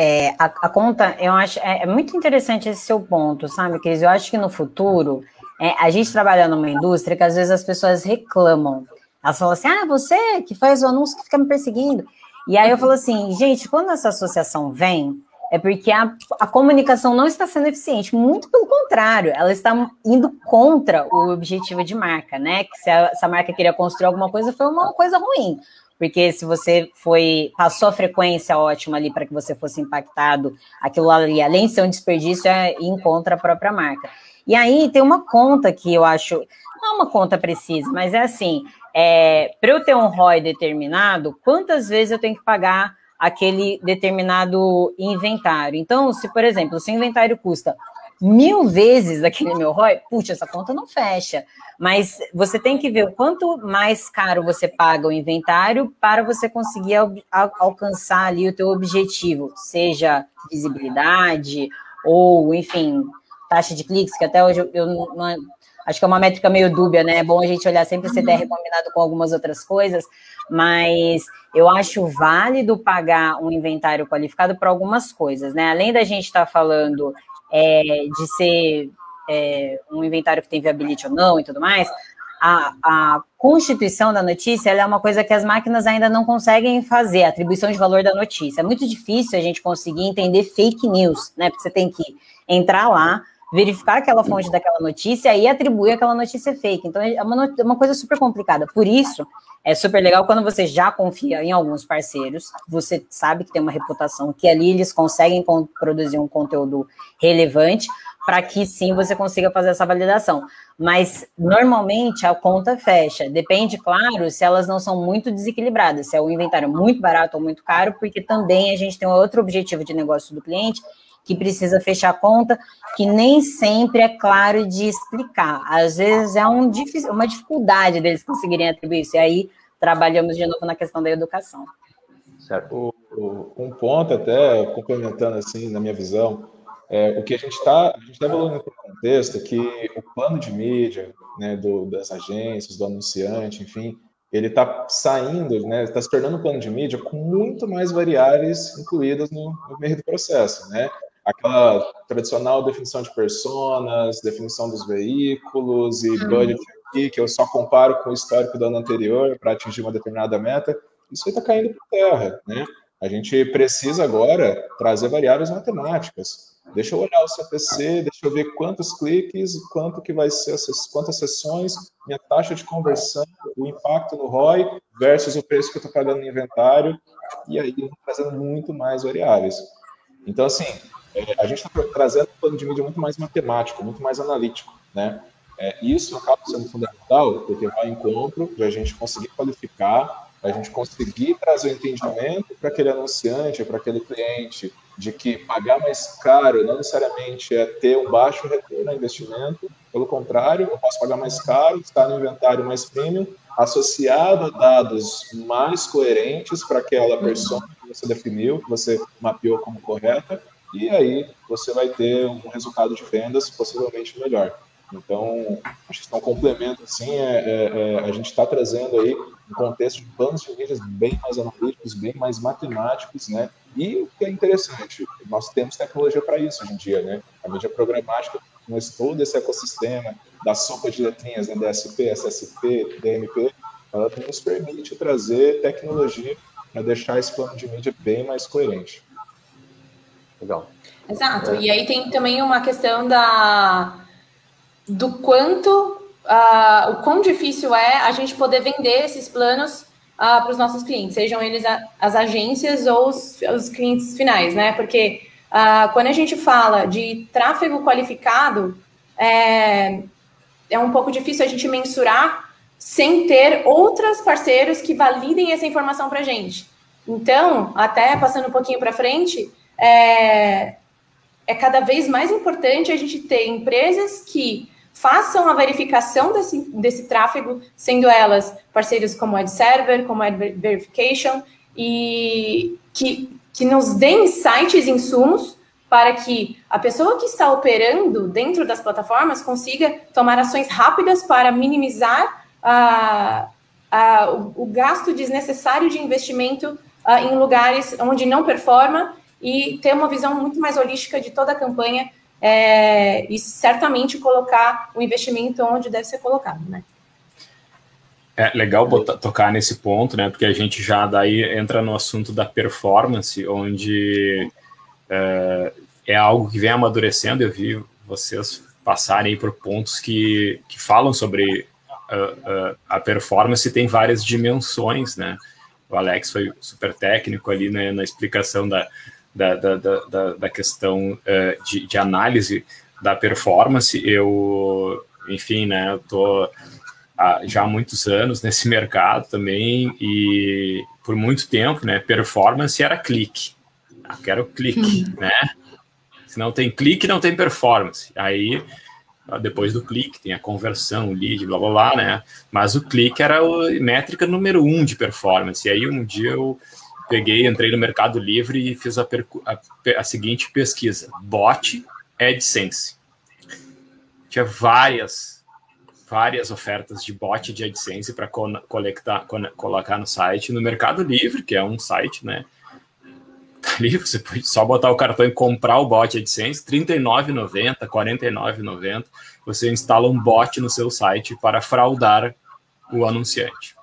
É, 0.00 0.28
a, 0.38 0.44
a, 0.44 0.68
conta, 0.68 1.16
eu 1.18 1.32
acho, 1.32 1.58
é, 1.58 1.82
é, 1.82 1.86
muito 1.86 2.16
interessante 2.16 2.68
esse 2.68 2.82
seu 2.82 3.00
ponto, 3.00 3.48
sabe, 3.48 3.80
Cris? 3.80 4.00
Eu 4.00 4.08
acho 4.08 4.30
que 4.30 4.38
no 4.38 4.48
futuro, 4.48 5.24
é, 5.60 5.70
a 5.76 5.90
gente 5.90 6.12
trabalha 6.12 6.46
numa 6.46 6.70
indústria 6.70 7.16
que 7.16 7.24
às 7.24 7.34
vezes 7.34 7.50
as 7.50 7.64
pessoas 7.64 8.04
reclamam. 8.04 8.86
Elas 9.24 9.36
falam 9.36 9.54
assim, 9.54 9.66
ah, 9.66 9.84
você 9.86 10.40
que 10.42 10.54
faz 10.54 10.84
o 10.84 10.86
anúncio 10.86 11.16
que 11.16 11.24
fica 11.24 11.36
me 11.36 11.48
perseguindo. 11.48 12.06
E 12.46 12.56
aí 12.56 12.70
eu 12.70 12.78
falo 12.78 12.92
assim, 12.92 13.32
gente, 13.32 13.68
quando 13.68 13.90
essa 13.90 14.10
associação 14.10 14.70
vem, 14.70 15.20
é 15.50 15.58
porque 15.58 15.90
a, 15.90 16.14
a 16.38 16.46
comunicação 16.46 17.12
não 17.12 17.26
está 17.26 17.48
sendo 17.48 17.66
eficiente, 17.66 18.14
muito 18.14 18.48
pelo 18.48 18.66
contrário, 18.66 19.32
ela 19.34 19.50
está 19.50 19.90
indo 20.06 20.30
contra 20.44 21.08
o 21.10 21.32
objetivo 21.32 21.82
de 21.82 21.96
marca, 21.96 22.38
né? 22.38 22.62
Que 22.62 22.78
se 22.78 22.88
a, 22.88 23.12
se 23.16 23.24
a 23.24 23.28
marca 23.28 23.52
queria 23.52 23.72
construir 23.72 24.06
alguma 24.06 24.30
coisa, 24.30 24.52
foi 24.52 24.66
uma 24.66 24.92
coisa 24.92 25.18
ruim. 25.18 25.58
Porque 25.98 26.32
se 26.32 26.44
você 26.44 26.88
foi 26.94 27.50
passou 27.56 27.88
a 27.88 27.92
frequência 27.92 28.56
ótima 28.56 28.96
ali 28.96 29.12
para 29.12 29.26
que 29.26 29.34
você 29.34 29.54
fosse 29.54 29.80
impactado, 29.80 30.54
aquilo 30.80 31.10
ali, 31.10 31.42
além 31.42 31.66
de 31.66 31.72
ser 31.72 31.82
um 31.82 31.90
desperdício, 31.90 32.48
é 32.48 32.74
ir 32.80 33.02
contra 33.02 33.34
a 33.34 33.38
própria 33.38 33.72
marca. 33.72 34.08
E 34.46 34.54
aí 34.54 34.88
tem 34.90 35.02
uma 35.02 35.26
conta 35.26 35.72
que 35.72 35.92
eu 35.92 36.04
acho, 36.04 36.42
não 36.80 36.92
é 36.92 36.94
uma 36.94 37.10
conta 37.10 37.36
precisa, 37.36 37.90
mas 37.92 38.14
é 38.14 38.20
assim, 38.20 38.62
é, 38.94 39.50
para 39.60 39.72
eu 39.72 39.84
ter 39.84 39.94
um 39.94 40.06
ROI 40.06 40.40
determinado, 40.40 41.36
quantas 41.44 41.88
vezes 41.88 42.12
eu 42.12 42.18
tenho 42.18 42.36
que 42.36 42.44
pagar 42.44 42.94
aquele 43.18 43.80
determinado 43.82 44.94
inventário? 44.98 45.78
Então, 45.78 46.12
se, 46.12 46.32
por 46.32 46.44
exemplo, 46.44 46.80
se 46.80 46.90
o 46.90 46.94
inventário 46.94 47.36
custa 47.36 47.76
mil 48.20 48.68
vezes 48.68 49.22
aquele 49.22 49.54
meu 49.54 49.72
ROI, 49.72 50.00
puxa, 50.10 50.32
essa 50.32 50.46
conta 50.46 50.74
não 50.74 50.86
fecha. 50.86 51.44
Mas 51.78 52.18
você 52.34 52.58
tem 52.58 52.76
que 52.76 52.90
ver 52.90 53.04
o 53.04 53.12
quanto 53.12 53.58
mais 53.58 54.10
caro 54.10 54.42
você 54.42 54.66
paga 54.66 55.06
o 55.06 55.12
inventário 55.12 55.94
para 56.00 56.24
você 56.24 56.48
conseguir 56.48 56.96
al 56.96 57.14
al 57.30 57.52
alcançar 57.58 58.26
ali 58.26 58.48
o 58.48 58.54
teu 58.54 58.68
objetivo, 58.68 59.52
seja 59.54 60.26
visibilidade 60.50 61.68
ou, 62.04 62.52
enfim, 62.52 63.04
taxa 63.48 63.74
de 63.74 63.84
cliques, 63.84 64.16
que 64.16 64.24
até 64.24 64.44
hoje 64.44 64.60
eu, 64.60 64.70
eu 64.72 64.86
não, 64.86 65.36
acho 65.86 65.98
que 65.98 66.04
é 66.04 66.08
uma 66.08 66.18
métrica 66.18 66.50
meio 66.50 66.70
dúbia, 66.70 67.02
né? 67.02 67.16
É 67.16 67.24
bom 67.24 67.40
a 67.40 67.46
gente 67.46 67.66
olhar 67.66 67.86
sempre 67.86 68.10
o 68.10 68.12
CTR 68.12 68.42
uhum. 68.42 68.48
combinado 68.48 68.90
com 68.92 69.00
algumas 69.00 69.32
outras 69.32 69.64
coisas, 69.64 70.04
mas 70.50 71.24
eu 71.54 71.68
acho 71.68 72.06
válido 72.08 72.76
pagar 72.76 73.36
um 73.42 73.50
inventário 73.50 74.06
qualificado 74.06 74.56
para 74.56 74.68
algumas 74.68 75.12
coisas, 75.12 75.54
né? 75.54 75.70
Além 75.70 75.92
da 75.92 76.04
gente 76.04 76.24
estar 76.24 76.46
tá 76.46 76.50
falando 76.50 77.14
é, 77.52 77.82
de 77.82 78.36
ser 78.36 78.90
é, 79.28 79.80
um 79.90 80.02
inventário 80.02 80.42
que 80.42 80.48
tem 80.48 80.60
viability 80.60 81.06
ou 81.06 81.12
não 81.12 81.38
e 81.38 81.44
tudo 81.44 81.60
mais, 81.60 81.88
a, 82.40 82.74
a, 82.82 83.22
constituição 83.36 84.12
da 84.12 84.22
notícia 84.22 84.70
é 84.70 84.84
uma 84.84 85.00
coisa 85.00 85.22
que 85.22 85.32
as 85.32 85.44
máquinas 85.44 85.86
ainda 85.86 86.08
não 86.08 86.24
conseguem 86.24 86.82
fazer, 86.82 87.24
a 87.24 87.28
atribuição 87.28 87.70
de 87.70 87.78
valor 87.78 88.02
da 88.02 88.14
notícia. 88.14 88.60
É 88.60 88.64
muito 88.64 88.88
difícil 88.88 89.38
a 89.38 89.42
gente 89.42 89.62
conseguir 89.62 90.08
entender 90.08 90.44
fake 90.44 90.88
news, 90.88 91.32
né? 91.36 91.50
Porque 91.50 91.62
você 91.62 91.70
tem 91.70 91.90
que 91.90 92.02
entrar 92.48 92.88
lá, 92.88 93.22
verificar 93.52 93.98
aquela 93.98 94.22
fonte 94.22 94.50
daquela 94.50 94.78
notícia 94.80 95.34
e 95.36 95.46
atribuir 95.46 95.92
aquela 95.92 96.14
notícia 96.14 96.54
fake. 96.54 96.86
Então 96.86 97.00
é 97.00 97.22
uma, 97.22 97.54
é 97.58 97.62
uma 97.62 97.76
coisa 97.76 97.94
super 97.94 98.18
complicada. 98.18 98.66
Por 98.66 98.86
isso, 98.86 99.26
é 99.64 99.74
super 99.74 100.02
legal 100.02 100.26
quando 100.26 100.42
você 100.42 100.66
já 100.66 100.90
confia 100.92 101.42
em 101.42 101.52
alguns 101.52 101.84
parceiros, 101.84 102.50
você 102.68 103.04
sabe 103.08 103.44
que 103.44 103.52
tem 103.52 103.62
uma 103.62 103.72
reputação, 103.72 104.32
que 104.32 104.48
ali 104.48 104.70
eles 104.70 104.92
conseguem 104.92 105.44
produzir 105.78 106.18
um 106.18 106.28
conteúdo 106.28 106.86
relevante, 107.20 107.88
para 108.28 108.42
que 108.42 108.66
sim 108.66 108.94
você 108.94 109.16
consiga 109.16 109.50
fazer 109.50 109.70
essa 109.70 109.86
validação. 109.86 110.44
Mas 110.78 111.26
normalmente 111.36 112.26
a 112.26 112.34
conta 112.34 112.76
fecha. 112.76 113.28
Depende, 113.30 113.78
claro, 113.78 114.30
se 114.30 114.44
elas 114.44 114.68
não 114.68 114.78
são 114.78 115.02
muito 115.02 115.30
desequilibradas, 115.30 116.10
se 116.10 116.16
é 116.16 116.20
o 116.20 116.30
inventário 116.30 116.68
muito 116.68 117.00
barato 117.00 117.38
ou 117.38 117.42
muito 117.42 117.64
caro, 117.64 117.94
porque 117.98 118.20
também 118.20 118.70
a 118.70 118.76
gente 118.76 118.98
tem 118.98 119.08
outro 119.08 119.40
objetivo 119.40 119.82
de 119.82 119.94
negócio 119.94 120.34
do 120.34 120.42
cliente, 120.42 120.82
que 121.28 121.36
precisa 121.36 121.78
fechar 121.78 122.18
conta, 122.18 122.58
que 122.96 123.04
nem 123.04 123.42
sempre 123.42 124.00
é 124.00 124.08
claro 124.08 124.66
de 124.66 124.88
explicar. 124.88 125.62
Às 125.68 125.98
vezes 125.98 126.36
é 126.36 126.46
um, 126.48 126.72
uma 127.10 127.28
dificuldade 127.28 128.00
deles 128.00 128.22
conseguirem 128.22 128.70
atribuir 128.70 129.02
isso. 129.02 129.14
E 129.14 129.18
aí 129.18 129.50
trabalhamos 129.78 130.38
de 130.38 130.46
novo 130.46 130.64
na 130.64 130.74
questão 130.74 131.02
da 131.02 131.10
educação. 131.10 131.66
Certo. 132.38 132.94
Um 133.58 133.70
ponto 133.78 134.14
até 134.14 134.64
complementando 134.74 135.36
assim 135.36 135.68
na 135.68 135.78
minha 135.78 135.92
visão, 135.92 136.48
é, 136.88 137.18
o 137.18 137.22
que 137.22 137.34
a 137.34 137.38
gente 137.38 137.52
está 137.52 137.90
a 137.94 138.00
gente 138.00 138.12
está 138.12 138.24
evoluindo 138.24 138.64
para 138.64 138.72
o 138.72 138.94
contexto 138.94 139.36
é 139.36 139.40
que 139.40 139.58
o 139.94 140.02
plano 140.14 140.38
de 140.38 140.50
mídia, 140.50 141.14
né, 141.38 141.58
do, 141.58 141.84
das 141.84 142.10
agências, 142.10 142.78
do 142.78 142.86
anunciante, 142.86 143.62
enfim, 143.62 143.98
ele 144.32 144.46
está 144.46 144.86
saindo, 144.88 145.60
né, 145.66 145.84
está 145.84 146.00
se 146.00 146.08
tornando 146.08 146.38
um 146.38 146.42
plano 146.42 146.58
de 146.58 146.70
mídia 146.70 146.98
com 146.98 147.16
muito 147.16 147.68
mais 147.68 147.92
variáveis 147.92 148.78
incluídas 148.78 149.30
no, 149.30 149.52
no 149.68 149.78
meio 149.78 149.96
do 149.98 150.04
processo, 150.04 150.70
né? 150.70 150.88
Aquela 151.28 151.84
tradicional 152.08 152.64
definição 152.64 153.02
de 153.02 153.14
personas, 153.14 154.20
definição 154.22 154.70
dos 154.70 154.86
veículos 154.86 156.02
e 156.02 156.10
uhum. 156.10 156.28
budget 156.28 156.60
aqui, 156.88 157.10
que 157.10 157.20
eu 157.20 157.28
só 157.28 157.46
comparo 157.46 158.02
com 158.02 158.10
o 158.10 158.14
histórico 158.14 158.56
do 158.58 158.64
ano 158.64 158.78
anterior 158.78 159.38
para 159.38 159.52
atingir 159.52 159.82
uma 159.82 159.92
determinada 159.92 160.38
meta, 160.38 160.76
isso 161.12 161.24
aí 161.26 161.34
está 161.34 161.42
caindo 161.42 161.74
por 161.74 161.86
terra, 161.90 162.40
né? 162.46 162.64
A 163.00 163.06
gente 163.08 163.44
precisa 163.46 164.02
agora 164.02 164.66
trazer 164.76 165.08
variáveis 165.08 165.50
matemáticas. 165.50 166.58
Deixa 166.74 166.96
eu 166.96 167.00
olhar 167.00 167.22
o 167.22 167.28
CPC, 167.28 168.02
deixa 168.02 168.24
eu 168.24 168.32
ver 168.32 168.54
quantos 168.54 168.92
cliques, 168.98 169.54
quanto 169.68 170.02
que 170.02 170.12
vai 170.12 170.30
ser, 170.30 170.56
quantas 170.92 171.18
sessões, 171.18 171.74
minha 172.06 172.18
taxa 172.28 172.54
de 172.54 172.64
conversão, 172.64 173.24
o 173.56 173.66
impacto 173.68 174.16
no 174.16 174.26
ROI 174.26 174.66
versus 174.98 175.36
o 175.36 175.42
preço 175.42 175.70
que 175.70 175.78
eu 175.78 175.80
estou 175.80 175.92
pagando 175.92 176.20
no 176.20 176.26
inventário, 176.26 176.98
e 177.46 177.60
aí 177.60 177.74
trazendo 178.04 178.32
muito 178.32 178.74
mais 178.74 179.04
variáveis. 179.04 179.56
Então, 180.28 180.44
assim, 180.44 180.66
é, 181.14 181.34
a 181.40 181.46
gente 181.46 181.64
está 181.66 181.82
trazendo 181.92 182.28
um 182.28 182.40
plano 182.40 182.56
de 182.56 182.66
mídia 182.66 182.84
muito 182.84 183.00
mais 183.00 183.16
matemático, 183.16 183.82
muito 183.82 184.02
mais 184.02 184.20
analítico, 184.20 184.78
né? 184.94 185.20
É, 185.58 185.76
isso 185.82 186.16
acaba 186.16 186.40
sendo 186.46 186.68
fundamental, 186.68 187.40
porque 187.40 187.66
vai 187.66 187.88
em 187.88 187.92
encontro 187.92 188.52
de 188.54 188.62
a 188.62 188.70
gente 188.70 188.94
conseguir 188.94 189.28
qualificar, 189.28 190.28
a 190.40 190.52
gente 190.52 190.70
conseguir 190.70 191.34
trazer 191.40 191.70
o 191.70 191.72
entendimento 191.72 192.54
para 192.60 192.68
aquele 192.68 192.90
anunciante, 192.90 193.64
para 193.64 193.78
aquele 193.78 193.98
cliente, 193.98 194.72
de 194.96 195.10
que 195.10 195.38
pagar 195.38 195.80
mais 195.80 196.18
caro 196.22 196.64
não 196.64 196.76
necessariamente 196.76 197.56
é 197.56 197.66
ter 197.66 197.96
um 197.96 198.10
baixo 198.10 198.46
retorno 198.46 198.90
ao 198.90 198.96
investimento, 198.96 199.68
pelo 199.92 200.06
contrário, 200.06 200.68
eu 200.70 200.78
posso 200.78 201.00
pagar 201.00 201.16
mais 201.16 201.40
caro, 201.40 201.80
estar 201.80 202.08
no 202.08 202.20
inventário 202.20 202.64
mais 202.64 202.84
premium, 202.84 203.26
associado 203.56 204.46
a 204.46 204.50
dados 204.50 205.22
mais 205.46 205.86
coerentes 205.86 206.64
para 206.64 206.78
aquela 206.78 207.16
persona 207.18 207.66
você 207.88 208.06
definiu, 208.06 208.60
que 208.60 208.68
você 208.68 209.00
mapeou 209.20 209.58
como 209.58 209.80
correta, 209.80 210.42
e 210.74 210.88
aí 210.90 211.28
você 211.48 211.72
vai 211.72 211.88
ter 211.88 212.26
um 212.26 212.48
resultado 212.48 212.94
de 212.94 213.02
vendas 213.04 213.48
possivelmente 213.50 214.18
melhor. 214.18 214.56
Então, 214.92 215.58
acho 215.88 216.08
que 216.08 216.14
é 216.14 216.16
um 216.16 216.20
complemento, 216.20 216.82
assim, 216.82 217.10
é, 217.10 217.44
é, 217.44 217.64
é 217.74 217.98
a 218.00 218.12
gente 218.12 218.26
está 218.26 218.46
trazendo 218.46 219.00
aí 219.00 219.14
um 219.14 219.54
contexto 219.54 219.98
de 219.98 220.06
planos 220.16 220.42
de 220.42 220.56
mídias 220.56 220.80
bem 220.80 221.18
mais 221.22 221.38
analíticos, 221.38 221.94
bem 221.94 222.14
mais 222.14 222.38
matemáticos, 222.38 223.28
né? 223.28 223.50
E 223.76 223.96
o 223.96 224.10
que 224.18 224.24
é 224.24 224.30
interessante, 224.30 225.06
nós 225.26 225.50
temos 225.50 225.76
tecnologia 225.76 226.22
para 226.22 226.38
isso 226.38 226.62
hoje 226.62 226.72
em 226.72 226.76
dia, 226.76 227.02
né? 227.02 227.22
A 227.44 227.48
mídia 227.48 227.68
programática, 227.68 228.38
nós 228.66 228.90
todo 228.96 229.22
esse 229.22 229.36
ecossistema 229.36 230.14
da 230.44 230.54
sopa 230.54 230.90
de 230.90 231.02
letrinhas, 231.02 231.48
né? 231.48 231.54
DSP, 231.54 232.08
SSP, 232.08 232.98
DMP, 233.00 233.52
ela 233.92 234.10
nos 234.26 234.40
permite 234.40 234.96
trazer 234.96 235.60
tecnologia 235.62 236.36
para 236.72 236.82
deixar 236.82 237.18
esse 237.18 237.34
plano 237.34 237.56
de 237.56 237.68
mídia 237.68 237.94
bem 237.98 238.24
mais 238.24 238.46
coerente. 238.46 239.02
Legal. 240.40 240.70
Exato. 241.08 241.54
E 241.56 241.70
aí 241.70 241.86
tem 241.86 242.10
também 242.10 242.42
uma 242.42 242.60
questão 242.60 243.08
da 243.08 244.04
do 244.86 245.18
quanto 245.18 245.68
uh, 246.24 246.92
o 246.92 246.96
quão 247.02 247.20
difícil 247.20 247.74
é 247.74 247.96
a 248.02 248.12
gente 248.12 248.34
poder 248.34 248.60
vender 248.60 249.04
esses 249.04 249.28
planos 249.28 249.82
uh, 249.82 250.42
para 250.42 250.50
os 250.50 250.58
nossos 250.58 250.82
clientes, 250.82 251.14
sejam 251.14 251.42
eles 251.42 251.64
a, 251.64 251.82
as 252.00 252.14
agências 252.14 252.86
ou 252.86 253.08
os, 253.08 253.40
os, 253.54 253.68
clientes 253.68 254.16
finais, 254.16 254.54
né? 254.54 254.72
Porque 254.72 255.22
uh, 255.50 255.92
quando 255.92 256.06
a 256.06 256.12
gente 256.12 256.36
fala 256.36 256.86
de 256.86 257.26
tráfego 257.32 257.84
qualificado, 257.84 258.78
é, 259.16 260.02
é 260.70 260.78
um 260.78 260.90
pouco 260.90 261.10
difícil 261.10 261.44
a 261.44 261.48
gente 261.48 261.66
mensurar 261.68 262.47
sem 262.78 263.26
ter 263.26 263.62
outros 263.66 264.20
parceiros 264.20 264.80
que 264.80 264.94
validem 264.94 265.52
essa 265.52 265.66
informação 265.66 266.08
para 266.08 266.20
a 266.20 266.22
gente. 266.22 266.68
Então, 267.06 267.72
até 267.74 268.16
passando 268.16 268.48
um 268.48 268.52
pouquinho 268.52 268.78
para 268.78 268.92
frente, 268.92 269.50
é, 269.78 270.76
é 271.46 271.54
cada 271.54 271.80
vez 271.80 272.06
mais 272.06 272.30
importante 272.30 272.92
a 272.92 272.96
gente 272.96 273.20
ter 273.20 273.46
empresas 273.46 274.22
que 274.26 274.70
façam 274.92 275.48
a 275.48 275.54
verificação 275.54 276.32
desse, 276.32 276.58
desse 276.70 277.08
tráfego, 277.08 277.62
sendo 277.76 278.08
elas 278.08 278.54
parceiros 278.72 279.14
como 279.14 279.36
Ad 279.36 279.50
Server, 279.50 280.04
como 280.04 280.22
Ad 280.22 280.36
Verification, 280.36 281.42
e 281.76 282.76
que, 282.92 283.38
que 283.52 283.64
nos 283.64 283.94
deem 283.94 284.26
sites 284.26 284.86
insumos 284.88 285.56
para 285.88 286.14
que 286.14 286.58
a 286.68 286.78
pessoa 286.78 287.18
que 287.18 287.24
está 287.24 287.50
operando 287.50 288.28
dentro 288.28 288.66
das 288.66 288.80
plataformas 288.80 289.40
consiga 289.40 289.90
tomar 290.12 290.38
ações 290.38 290.68
rápidas 290.68 291.22
para 291.22 291.50
minimizar 291.50 292.37
o, 294.56 294.66
gasto 294.66 295.14
desnecessário 295.14 295.88
de 295.88 295.98
investimento 295.98 296.78
a, 297.04 297.22
em 297.22 297.36
lugares 297.36 297.96
onde 298.00 298.26
não 298.26 298.44
performa 298.44 299.16
e 299.40 299.78
ter 299.78 299.94
uma 299.94 300.08
visão 300.08 300.34
muito 300.34 300.60
mais 300.60 300.76
holística 300.76 301.20
de 301.20 301.30
toda 301.30 301.52
a 301.52 301.54
campanha 301.54 302.10
é, 302.40 303.32
e 303.32 303.38
certamente 303.38 304.18
colocar 304.18 304.90
o 304.94 305.02
investimento 305.02 305.62
onde 305.64 305.90
deve 305.90 306.04
ser 306.04 306.18
colocado, 306.18 306.60
né? 306.68 306.82
É 308.36 308.56
legal 308.56 308.86
botar, 308.86 309.16
tocar 309.16 309.50
nesse 309.50 309.76
ponto, 309.76 310.16
né? 310.16 310.30
Porque 310.30 310.44
a 310.44 310.52
gente 310.52 310.80
já 310.80 311.06
daí 311.06 311.42
entra 311.42 311.82
no 311.82 311.94
assunto 311.96 312.32
da 312.32 312.44
performance, 312.44 313.46
onde 313.48 314.48
é, 315.10 315.72
é 316.06 316.14
algo 316.14 316.48
que 316.48 316.58
vem 316.60 316.70
amadurecendo. 316.70 317.42
Eu 317.42 317.50
vi 317.50 317.82
vocês 318.06 318.62
passarem 318.84 319.36
por 319.36 319.52
pontos 319.52 319.98
que, 319.98 320.60
que 320.68 320.80
falam 320.80 321.12
sobre 321.12 321.66
uh, 322.10 322.72
uh, 322.72 322.78
a 322.88 323.00
performance 323.00 323.70
tem 323.72 323.86
várias 323.86 324.24
dimensões, 324.24 325.16
né? 325.16 325.36
O 325.88 325.96
Alex 325.96 326.30
foi 326.30 326.52
super 326.60 326.92
técnico 326.92 327.50
ali 327.50 327.70
né, 327.70 327.92
na 327.92 328.04
explicação 328.04 328.68
da, 328.68 328.86
da, 329.34 329.54
da, 329.54 329.76
da, 329.76 330.34
da 330.34 330.50
questão 330.50 331.12
uh, 331.12 331.64
de, 331.64 331.86
de, 331.86 331.96
análise 331.96 332.64
da 333.00 333.16
performance. 333.16 334.00
Eu, 334.06 335.04
enfim, 335.28 335.66
né, 335.66 335.92
eu 335.92 335.98
tô 336.00 336.50
há, 337.16 337.40
já 337.44 337.62
há 337.62 337.66
muitos 337.66 338.06
anos 338.06 338.42
nesse 338.42 338.68
mercado 338.68 339.28
também 339.30 339.96
e 340.00 340.84
por 341.02 341.16
muito 341.16 341.48
tempo, 341.48 341.86
né, 341.86 341.98
performance 341.98 342.82
era 342.82 342.98
clique. 342.98 343.52
Eu 344.10 344.16
quero 344.22 344.46
clique, 344.46 345.04
né? 345.18 345.30
Se 346.26 346.38
não 346.38 346.52
tem 346.52 346.70
clique, 346.70 347.06
não 347.06 347.20
tem 347.20 347.34
performance. 347.34 348.12
Aí 348.14 348.62
depois 349.36 349.74
do 349.74 349.82
clique, 349.82 350.20
tem 350.20 350.32
a 350.32 350.38
conversão, 350.38 351.10
o 351.10 351.12
lead, 351.12 351.44
blá 351.46 351.58
blá 351.58 351.70
blá, 351.70 351.96
né? 351.96 352.22
Mas 352.50 352.74
o 352.74 352.80
clique 352.80 353.22
era 353.22 353.40
a 353.40 353.70
métrica 353.80 354.26
número 354.26 354.64
um 354.64 354.84
de 354.84 354.96
performance. 354.96 355.68
E 355.68 355.70
aí 355.70 355.86
um 355.86 356.02
dia 356.02 356.30
eu 356.30 356.58
peguei, 357.08 357.46
entrei 357.46 357.70
no 357.70 357.76
Mercado 357.76 358.18
Livre 358.18 358.70
e 358.70 358.74
fiz 358.74 358.96
a, 358.96 359.06
a, 359.46 359.60
a 359.98 360.04
seguinte 360.04 360.50
pesquisa: 360.50 361.10
bot 361.22 361.84
AdSense. 362.18 362.96
Tinha 364.30 364.44
várias, 364.44 365.44
várias 366.08 366.50
ofertas 366.50 367.04
de 367.04 367.12
bot 367.12 367.52
de 367.52 367.64
AdSense 367.64 368.14
para 368.14 368.28
colectar, 368.28 369.26
colocar 369.56 369.98
no 369.98 370.06
site. 370.06 370.52
No 370.52 370.62
Mercado 370.62 371.02
Livre, 371.02 371.42
que 371.42 371.54
é 371.54 371.62
um 371.62 371.78
site, 371.78 372.24
né? 372.24 372.44
Ali 373.78 373.96
você 373.96 374.18
pode 374.18 374.48
só 374.48 374.64
botar 374.64 374.90
o 374.90 374.96
cartão 374.96 375.26
e 375.26 375.30
comprar 375.30 375.78
o 375.78 375.86
bot 375.86 376.16
AdSense, 376.16 376.64
R$ 376.68 376.80
39,90, 376.84 377.76
R$ 377.80 377.88
49,90. 377.88 379.04
Você 379.46 379.70
instala 379.70 380.08
um 380.08 380.18
bot 380.18 380.60
no 380.60 380.70
seu 380.70 380.90
site 380.90 381.36
para 381.40 381.60
fraudar 381.60 382.34
o 382.92 383.04
anunciante. 383.06 383.76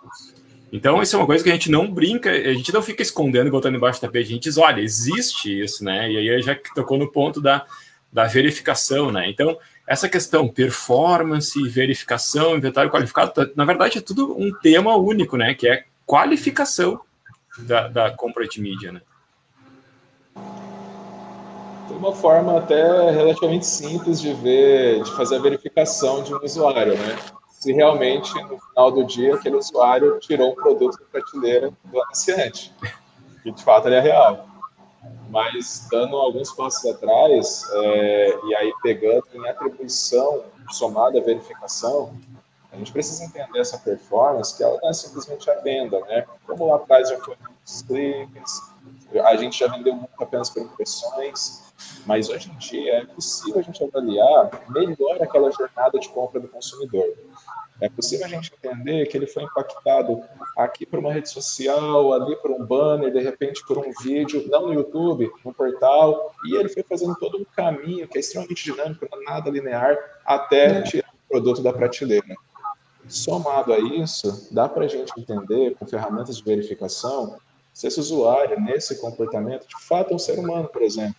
Então, 0.71 1.01
isso 1.01 1.15
é 1.15 1.19
uma 1.19 1.25
coisa 1.25 1.43
que 1.43 1.49
a 1.49 1.53
gente 1.53 1.71
não 1.71 1.89
brinca, 1.89 2.29
a 2.29 2.53
gente 2.53 2.73
não 2.73 2.81
fica 2.81 3.01
escondendo 3.01 3.47
e 3.47 3.51
botando 3.51 3.75
embaixo 3.75 3.99
do 3.99 4.01
tapete, 4.01 4.25
a 4.25 4.33
gente 4.33 4.43
diz, 4.43 4.57
olha, 4.57 4.81
existe 4.81 5.61
isso, 5.61 5.83
né? 5.83 6.11
E 6.11 6.17
aí 6.17 6.41
já 6.41 6.55
tocou 6.75 6.97
no 6.97 7.09
ponto 7.09 7.39
da, 7.39 7.65
da 8.11 8.25
verificação, 8.25 9.11
né? 9.11 9.29
Então, 9.29 9.57
essa 9.87 10.09
questão 10.09 10.47
performance, 10.47 11.61
verificação, 11.69 12.57
inventário 12.57 12.91
qualificado, 12.91 13.31
tá, 13.31 13.47
na 13.55 13.63
verdade 13.63 13.99
é 13.99 14.01
tudo 14.01 14.37
um 14.37 14.51
tema 14.51 14.95
único, 14.97 15.37
né? 15.37 15.53
Que 15.53 15.67
é 15.67 15.85
qualificação 16.05 16.99
da, 17.59 17.87
da 17.87 18.11
compra 18.11 18.47
de 18.47 18.59
mídia, 18.59 18.91
né? 18.91 19.01
Uma 21.97 22.13
forma 22.13 22.57
até 22.57 23.11
relativamente 23.11 23.65
simples 23.65 24.19
de 24.19 24.33
ver, 24.33 25.01
de 25.03 25.11
fazer 25.15 25.37
a 25.37 25.39
verificação 25.39 26.23
de 26.23 26.33
um 26.33 26.43
usuário, 26.43 26.97
né? 26.97 27.15
se 27.65 27.73
realmente, 27.73 28.31
no 28.43 28.59
final 28.59 28.91
do 28.91 29.03
dia, 29.03 29.33
aquele 29.33 29.55
usuário 29.55 30.19
tirou 30.19 30.51
um 30.51 30.55
produto 30.55 30.99
da 30.99 31.05
prateleira 31.05 31.73
do 31.85 31.99
anunciante. 31.99 32.71
Que, 33.41 33.51
de 33.51 33.63
fato, 33.63 33.87
ele 33.87 33.95
é 33.95 34.01
real. 34.01 34.47
Mas, 35.31 35.87
dando 35.89 36.15
alguns 36.15 36.51
passos 36.51 36.85
atrás, 36.85 37.67
é, 37.73 38.39
e 38.45 38.55
aí 38.55 38.71
pegando 38.83 39.25
em 39.33 39.49
atribuição 39.49 40.43
somada 40.69 41.19
à 41.19 41.23
verificação, 41.23 42.15
a 42.71 42.77
gente 42.77 42.91
precisa 42.91 43.23
entender 43.23 43.59
essa 43.59 43.79
performance, 43.79 44.55
que 44.55 44.63
ela 44.63 44.77
não 44.79 44.89
é 44.89 44.93
simplesmente 44.93 45.49
a 45.49 45.55
venda, 45.61 45.99
né? 46.01 46.23
Como 46.45 46.67
lá 46.67 46.75
atrás 46.75 47.09
já 47.09 47.17
foi 47.17 47.35
muitos 47.41 47.81
cliques, 47.81 48.61
a 49.23 49.35
gente 49.37 49.57
já 49.57 49.67
vendeu 49.67 49.95
muito 49.95 50.13
apenas 50.19 50.51
por 50.51 50.61
impressões, 50.61 51.63
mas 52.05 52.29
hoje 52.29 52.51
em 52.51 52.57
dia 52.57 52.93
é 52.99 53.05
possível 53.05 53.59
a 53.59 53.63
gente 53.63 53.83
avaliar 53.83 54.49
melhor 54.69 55.21
aquela 55.21 55.51
jornada 55.51 55.99
de 55.99 56.09
compra 56.09 56.39
do 56.39 56.47
consumidor. 56.47 57.13
É 57.81 57.89
possível 57.89 58.25
a 58.25 58.29
gente 58.29 58.53
entender 58.53 59.05
que 59.07 59.17
ele 59.17 59.27
foi 59.27 59.43
impactado 59.43 60.23
aqui 60.57 60.85
por 60.85 60.99
uma 60.99 61.11
rede 61.11 61.29
social, 61.29 62.13
ali 62.13 62.35
por 62.37 62.51
um 62.51 62.65
banner, 62.65 63.11
de 63.11 63.19
repente 63.19 63.65
por 63.67 63.77
um 63.77 63.91
vídeo, 64.01 64.47
não 64.49 64.67
no 64.67 64.73
YouTube, 64.73 65.29
no 65.43 65.53
portal, 65.53 66.33
e 66.45 66.55
ele 66.55 66.69
foi 66.69 66.83
fazendo 66.83 67.15
todo 67.15 67.37
um 67.37 67.45
caminho 67.55 68.07
que 68.07 68.17
é 68.17 68.21
extremamente 68.21 68.63
dinâmico, 68.63 69.05
é 69.05 69.23
nada 69.29 69.49
linear, 69.49 69.97
até 70.25 70.77
é. 70.77 70.81
tirar 70.83 71.09
o 71.13 71.29
produto 71.29 71.61
da 71.61 71.73
prateleira. 71.73 72.35
Somado 73.09 73.73
a 73.73 73.79
isso, 73.79 74.47
dá 74.51 74.69
para 74.69 74.85
a 74.85 74.87
gente 74.87 75.11
entender, 75.17 75.75
com 75.75 75.85
ferramentas 75.85 76.37
de 76.37 76.43
verificação, 76.43 77.37
se 77.73 77.87
esse 77.87 77.99
usuário, 77.99 78.59
nesse 78.61 79.01
comportamento, 79.01 79.67
de 79.67 79.85
fato 79.85 80.13
é 80.13 80.15
um 80.15 80.19
ser 80.19 80.39
humano, 80.39 80.69
por 80.69 80.81
exemplo. 80.81 81.15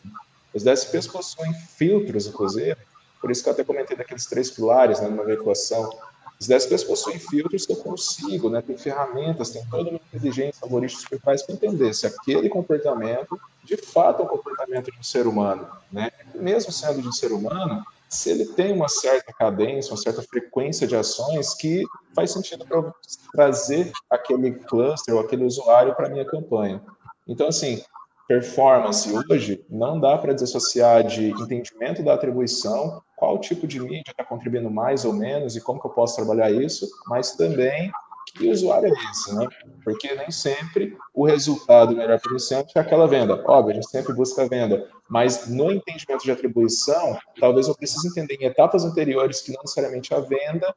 Os 0.57 0.63
DSPs 0.63 1.07
possuem 1.07 1.53
filtros, 1.53 2.27
inclusive, 2.27 2.79
por 3.21 3.31
isso 3.31 3.43
que 3.43 3.49
eu 3.51 3.53
até 3.53 3.63
comentei 3.63 3.95
daqueles 3.95 4.25
três 4.25 4.51
pilares 4.51 5.01
né, 5.01 5.09
numa 5.09 5.23
veiculação. 5.23 5.95
Os 6.41 6.47
DSPs 6.47 6.83
possuem 6.83 7.19
filtros 7.19 7.67
que 7.67 7.73
eu 7.73 7.77
consigo, 7.77 8.49
né, 8.49 8.63
tem 8.63 8.79
ferramentas, 8.79 9.51
tem 9.51 9.63
toda 9.67 9.91
uma 9.91 10.01
inteligência, 10.15 10.59
algoritmos 10.63 11.05
por 11.05 11.21
trás 11.21 11.43
para 11.43 11.55
entender 11.55 11.93
se 11.93 12.07
aquele 12.07 12.49
comportamento 12.49 13.39
de 13.65 13.77
fato 13.77 14.23
é 14.23 14.25
um 14.25 14.29
comportamento 14.29 14.91
de 14.91 14.99
um 14.99 15.03
ser 15.03 15.27
humano. 15.27 15.69
Né? 15.93 16.11
Mesmo 16.35 16.73
sendo 16.73 17.03
de 17.03 17.09
um 17.09 17.13
ser 17.13 17.33
humano, 17.33 17.85
se 18.09 18.31
ele 18.31 18.47
tem 18.47 18.73
uma 18.73 18.89
certa 18.89 19.35
cadência, 19.35 19.93
uma 19.93 20.01
certa 20.01 20.23
frequência 20.23 20.87
de 20.87 20.97
ações 20.97 21.53
que 21.53 21.85
faz 22.15 22.31
sentido 22.31 22.65
para 22.65 22.95
trazer 23.31 23.93
aquele 24.09 24.53
cluster 24.53 25.15
ou 25.15 25.21
aquele 25.21 25.45
usuário 25.45 25.95
para 25.95 26.07
a 26.07 26.11
minha 26.11 26.25
campanha. 26.25 26.81
Então, 27.29 27.49
assim, 27.49 27.83
performance 28.27 29.09
hoje 29.31 29.65
não 29.71 30.01
dá 30.01 30.19
para 30.19 30.33
desassociar 30.33 31.05
de 31.05 31.31
entendimento 31.31 32.03
da 32.03 32.15
atribuição, 32.15 33.03
qual 33.17 33.39
tipo 33.39 33.67
de 33.67 33.81
mídia 33.81 34.11
está 34.11 34.25
contribuindo 34.25 34.71
mais 34.71 35.05
ou 35.05 35.13
menos 35.13 35.57
e 35.57 35.61
como 35.61 35.81
que 35.81 35.87
eu 35.87 35.93
posso 35.93 36.17
trabalhar 36.17 36.51
isso, 36.51 36.89
mas 37.09 37.33
também 37.33 37.91
que 38.35 38.49
usuário 38.51 38.89
é 38.89 39.11
esse, 39.11 39.35
né? 39.35 39.47
Porque 39.83 40.15
nem 40.15 40.31
sempre 40.31 40.97
o 41.15 41.25
resultado 41.25 41.97
melhor 41.97 42.21
para 42.21 42.29
o 42.29 42.33
iniciante 42.33 42.77
é 42.77 42.81
aquela 42.81 43.07
venda. 43.07 43.43
Óbvio, 43.47 43.73
a 43.73 43.75
gente 43.75 43.89
sempre 43.89 44.13
busca 44.13 44.43
a 44.43 44.49
venda, 44.49 44.89
mas 45.09 45.49
no 45.49 45.73
entendimento 45.73 46.23
de 46.23 46.31
atribuição, 46.31 47.17
talvez 47.41 47.69
eu 47.69 47.75
precise 47.75 48.09
entender 48.09 48.37
em 48.41 48.45
etapas 48.45 48.85
anteriores 48.85 49.41
que 49.41 49.53
não 49.53 49.63
necessariamente 49.63 50.13
a 50.13 50.21
venda, 50.21 50.75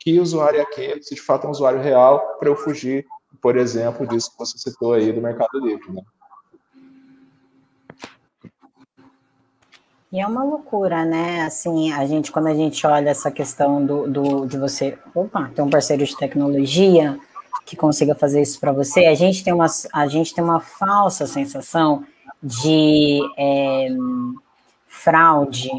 que 0.00 0.18
usuário 0.18 0.60
é 0.60 0.62
aquele, 0.62 1.02
se 1.02 1.14
de 1.14 1.20
fato 1.20 1.44
é 1.44 1.48
um 1.48 1.50
usuário 1.50 1.80
real, 1.80 2.38
para 2.38 2.48
eu 2.48 2.56
fugir, 2.56 3.04
por 3.40 3.56
exemplo, 3.56 4.06
disso 4.06 4.30
que 4.32 4.38
você 4.38 4.56
citou 4.58 4.94
aí 4.94 5.12
do 5.12 5.20
Mercado 5.20 5.58
Livre, 5.60 5.92
né? 5.92 6.02
E 10.12 10.20
é 10.20 10.26
uma 10.26 10.44
loucura, 10.44 11.06
né? 11.06 11.40
Assim, 11.40 11.90
a 11.90 12.04
gente, 12.06 12.30
quando 12.30 12.48
a 12.48 12.54
gente 12.54 12.86
olha 12.86 13.08
essa 13.08 13.30
questão 13.30 13.84
do, 13.84 14.06
do 14.06 14.46
de 14.46 14.58
você, 14.58 14.98
opa, 15.14 15.50
ter 15.54 15.62
um 15.62 15.70
parceiro 15.70 16.04
de 16.04 16.14
tecnologia 16.14 17.18
que 17.64 17.74
consiga 17.74 18.14
fazer 18.14 18.42
isso 18.42 18.60
para 18.60 18.72
você, 18.72 19.06
a 19.06 19.14
gente 19.14 19.42
tem 19.42 19.54
uma, 19.54 19.66
a 19.90 20.06
gente 20.06 20.34
tem 20.34 20.44
uma 20.44 20.60
falsa 20.60 21.26
sensação 21.26 22.04
de 22.42 23.20
é, 23.38 23.88
fraude 24.86 25.70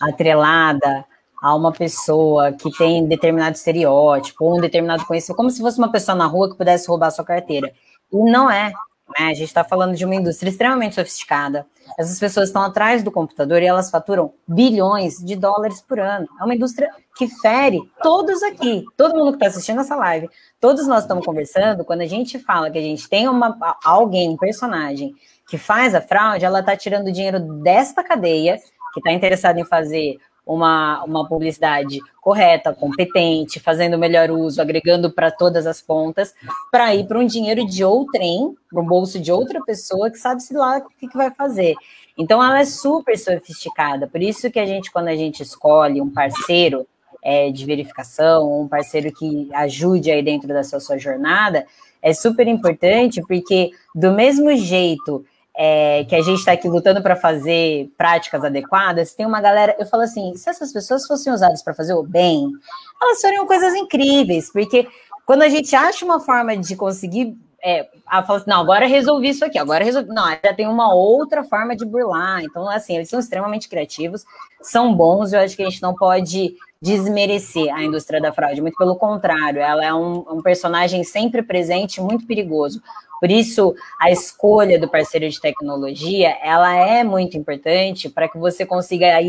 atrelada 0.00 1.04
a 1.42 1.54
uma 1.54 1.70
pessoa 1.70 2.52
que 2.52 2.70
tem 2.78 3.06
determinado 3.06 3.56
estereótipo 3.56 4.42
ou 4.42 4.56
um 4.56 4.60
determinado 4.60 5.04
conhecimento, 5.04 5.36
como 5.36 5.50
se 5.50 5.60
fosse 5.60 5.76
uma 5.76 5.92
pessoa 5.92 6.16
na 6.16 6.24
rua 6.24 6.50
que 6.50 6.56
pudesse 6.56 6.88
roubar 6.88 7.10
sua 7.10 7.26
carteira. 7.26 7.70
E 8.10 8.16
não 8.30 8.50
é. 8.50 8.72
Né? 9.08 9.26
A 9.26 9.34
gente 9.34 9.44
está 9.44 9.62
falando 9.62 9.94
de 9.94 10.04
uma 10.04 10.14
indústria 10.14 10.50
extremamente 10.50 10.94
sofisticada. 10.94 11.66
Essas 11.98 12.18
pessoas 12.18 12.48
estão 12.48 12.62
atrás 12.62 13.02
do 13.02 13.12
computador 13.12 13.62
e 13.62 13.66
elas 13.66 13.90
faturam 13.90 14.32
bilhões 14.46 15.18
de 15.18 15.36
dólares 15.36 15.80
por 15.80 16.00
ano. 16.00 16.26
É 16.40 16.44
uma 16.44 16.54
indústria 16.54 16.90
que 17.16 17.28
fere 17.28 17.80
todos 18.02 18.42
aqui, 18.42 18.84
todo 18.96 19.14
mundo 19.14 19.30
que 19.30 19.36
está 19.36 19.46
assistindo 19.46 19.80
essa 19.80 19.96
live, 19.96 20.28
todos 20.60 20.86
nós 20.86 21.02
estamos 21.02 21.24
conversando. 21.24 21.84
Quando 21.84 22.00
a 22.00 22.06
gente 22.06 22.38
fala 22.38 22.70
que 22.70 22.78
a 22.78 22.82
gente 22.82 23.08
tem 23.08 23.28
uma, 23.28 23.56
alguém, 23.84 24.28
um 24.28 24.36
personagem 24.36 25.14
que 25.48 25.56
faz 25.56 25.94
a 25.94 26.00
fraude, 26.00 26.44
ela 26.44 26.60
está 26.60 26.76
tirando 26.76 27.12
dinheiro 27.12 27.38
desta 27.62 28.02
cadeia 28.02 28.58
que 28.92 29.00
está 29.00 29.12
interessada 29.12 29.60
em 29.60 29.64
fazer 29.64 30.16
uma, 30.46 31.02
uma 31.02 31.28
publicidade 31.28 31.98
correta, 32.20 32.72
competente, 32.72 33.58
fazendo 33.58 33.98
melhor 33.98 34.30
uso, 34.30 34.62
agregando 34.62 35.10
para 35.10 35.30
todas 35.30 35.66
as 35.66 35.82
pontas, 35.82 36.32
para 36.70 36.94
ir 36.94 37.04
para 37.06 37.18
um 37.18 37.26
dinheiro 37.26 37.66
de 37.66 37.84
outrem, 37.84 38.54
para 38.70 38.80
o 38.80 38.86
bolso 38.86 39.18
de 39.18 39.32
outra 39.32 39.60
pessoa 39.64 40.08
que 40.08 40.18
sabe 40.18 40.40
se 40.40 40.54
lá 40.54 40.78
o 40.78 40.88
que, 41.00 41.08
que 41.08 41.16
vai 41.16 41.32
fazer. 41.32 41.74
Então 42.16 42.42
ela 42.42 42.60
é 42.60 42.64
super 42.64 43.18
sofisticada. 43.18 44.06
Por 44.06 44.22
isso 44.22 44.48
que 44.48 44.60
a 44.60 44.66
gente, 44.66 44.92
quando 44.92 45.08
a 45.08 45.16
gente 45.16 45.42
escolhe 45.42 46.00
um 46.00 46.10
parceiro 46.10 46.86
é, 47.22 47.50
de 47.50 47.66
verificação, 47.66 48.60
um 48.60 48.68
parceiro 48.68 49.12
que 49.12 49.48
ajude 49.52 50.12
aí 50.12 50.22
dentro 50.22 50.46
dessa 50.46 50.78
sua 50.78 50.96
jornada, 50.96 51.66
é 52.00 52.14
super 52.14 52.46
importante, 52.46 53.20
porque 53.26 53.72
do 53.92 54.12
mesmo 54.12 54.54
jeito 54.54 55.24
é, 55.56 56.04
que 56.04 56.14
a 56.14 56.20
gente 56.20 56.38
está 56.38 56.52
aqui 56.52 56.68
lutando 56.68 57.02
para 57.02 57.16
fazer 57.16 57.90
práticas 57.96 58.44
adequadas, 58.44 59.14
tem 59.14 59.24
uma 59.24 59.40
galera. 59.40 59.74
Eu 59.78 59.86
falo 59.86 60.02
assim: 60.02 60.34
se 60.36 60.50
essas 60.50 60.72
pessoas 60.72 61.06
fossem 61.06 61.32
usadas 61.32 61.62
para 61.62 61.72
fazer 61.72 61.94
o 61.94 62.02
bem, 62.02 62.52
elas 63.00 63.20
fariam 63.20 63.46
coisas 63.46 63.74
incríveis, 63.74 64.52
porque 64.52 64.86
quando 65.24 65.42
a 65.42 65.48
gente 65.48 65.74
acha 65.74 66.04
uma 66.04 66.20
forma 66.20 66.56
de 66.56 66.76
conseguir. 66.76 67.36
É, 67.64 67.88
fala 68.08 68.36
assim, 68.38 68.50
não, 68.50 68.60
agora 68.60 68.86
resolvi 68.86 69.30
isso 69.30 69.44
aqui, 69.44 69.58
agora 69.58 69.82
resolvi. 69.82 70.10
Não, 70.10 70.28
já 70.28 70.54
tem 70.54 70.68
uma 70.68 70.94
outra 70.94 71.42
forma 71.42 71.74
de 71.74 71.84
burlar. 71.84 72.44
Então, 72.44 72.68
assim, 72.68 72.94
eles 72.94 73.08
são 73.08 73.18
extremamente 73.18 73.68
criativos, 73.68 74.24
são 74.62 74.94
bons, 74.94 75.32
eu 75.32 75.40
acho 75.40 75.56
que 75.56 75.62
a 75.62 75.68
gente 75.68 75.82
não 75.82 75.94
pode 75.94 76.54
desmerecer 76.86 77.74
a 77.74 77.82
indústria 77.82 78.20
da 78.20 78.32
fraude, 78.32 78.62
muito 78.62 78.76
pelo 78.76 78.94
contrário, 78.94 79.60
ela 79.60 79.84
é 79.84 79.92
um, 79.92 80.18
um 80.30 80.40
personagem 80.40 81.02
sempre 81.02 81.42
presente, 81.42 82.00
muito 82.00 82.24
perigoso. 82.24 82.80
Por 83.20 83.28
isso, 83.28 83.74
a 84.00 84.08
escolha 84.08 84.78
do 84.78 84.88
parceiro 84.88 85.28
de 85.28 85.40
tecnologia, 85.40 86.36
ela 86.40 86.72
é 86.76 87.02
muito 87.02 87.36
importante 87.36 88.08
para 88.08 88.28
que 88.28 88.38
você 88.38 88.64
consiga, 88.64 89.16
aí, 89.16 89.26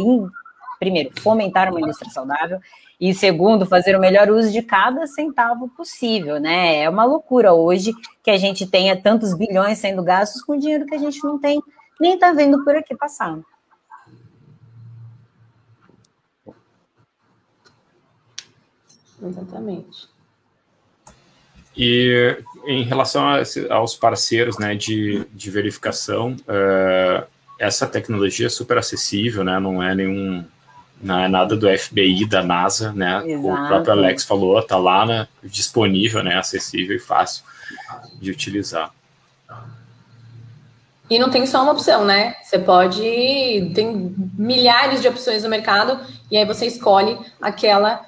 primeiro, 0.77 1.09
fomentar 1.19 1.71
uma 1.71 1.81
indústria 1.81 2.11
saudável 2.11 2.59
e, 3.01 3.11
segundo, 3.11 3.65
fazer 3.65 3.95
o 3.95 3.99
melhor 3.99 4.29
uso 4.29 4.51
de 4.51 4.61
cada 4.61 5.07
centavo 5.07 5.67
possível, 5.69 6.39
né? 6.39 6.83
É 6.83 6.89
uma 6.89 7.05
loucura 7.05 7.53
hoje 7.53 7.91
que 8.21 8.29
a 8.29 8.37
gente 8.37 8.67
tenha 8.67 9.01
tantos 9.01 9.33
bilhões 9.33 9.79
sendo 9.79 10.03
gastos 10.03 10.43
com 10.43 10.59
dinheiro 10.59 10.85
que 10.85 10.93
a 10.93 10.99
gente 10.99 11.23
não 11.23 11.39
tem, 11.39 11.59
nem 11.99 12.13
está 12.13 12.31
vendo 12.31 12.63
por 12.63 12.75
aqui 12.75 12.95
passar. 12.95 13.39
Exatamente. 19.22 20.07
E 21.76 22.38
em 22.65 22.84
relação 22.84 23.24
a, 23.28 23.43
aos 23.70 23.95
parceiros 23.95 24.57
né, 24.57 24.74
de, 24.74 25.26
de 25.32 25.51
verificação, 25.51 26.36
uh, 26.47 27.26
essa 27.59 27.86
tecnologia 27.86 28.47
é 28.47 28.49
super 28.49 28.78
acessível, 28.78 29.43
né? 29.43 29.59
Não 29.59 29.82
é 29.82 29.93
nenhum. 29.93 30.43
Não 30.99 31.20
é 31.20 31.28
nada 31.28 31.55
do 31.55 31.68
FBI, 31.78 32.26
da 32.26 32.43
NASA, 32.43 32.91
né? 32.91 33.22
Exato. 33.24 33.47
O 33.47 33.68
próprio 33.68 33.93
Alex 33.93 34.24
falou, 34.24 34.59
tá 34.63 34.78
lá 34.78 35.05
né, 35.05 35.28
disponível, 35.43 36.24
né? 36.24 36.36
Acessível 36.36 36.95
e 36.95 36.99
fácil 36.99 37.43
de 38.20 38.32
utilizar. 38.32 38.91
E 41.09 41.20
não 41.20 41.30
tem 41.30 41.45
só 41.45 41.61
uma 41.61 41.72
opção, 41.72 42.03
né? 42.03 42.36
Você 42.43 42.57
pode. 42.57 43.01
Tem 43.76 44.15
milhares 44.38 45.01
de 45.01 45.07
opções 45.07 45.43
no 45.43 45.49
mercado, 45.49 45.99
e 46.30 46.38
aí 46.38 46.45
você 46.45 46.65
escolhe 46.65 47.18
aquela 47.39 48.05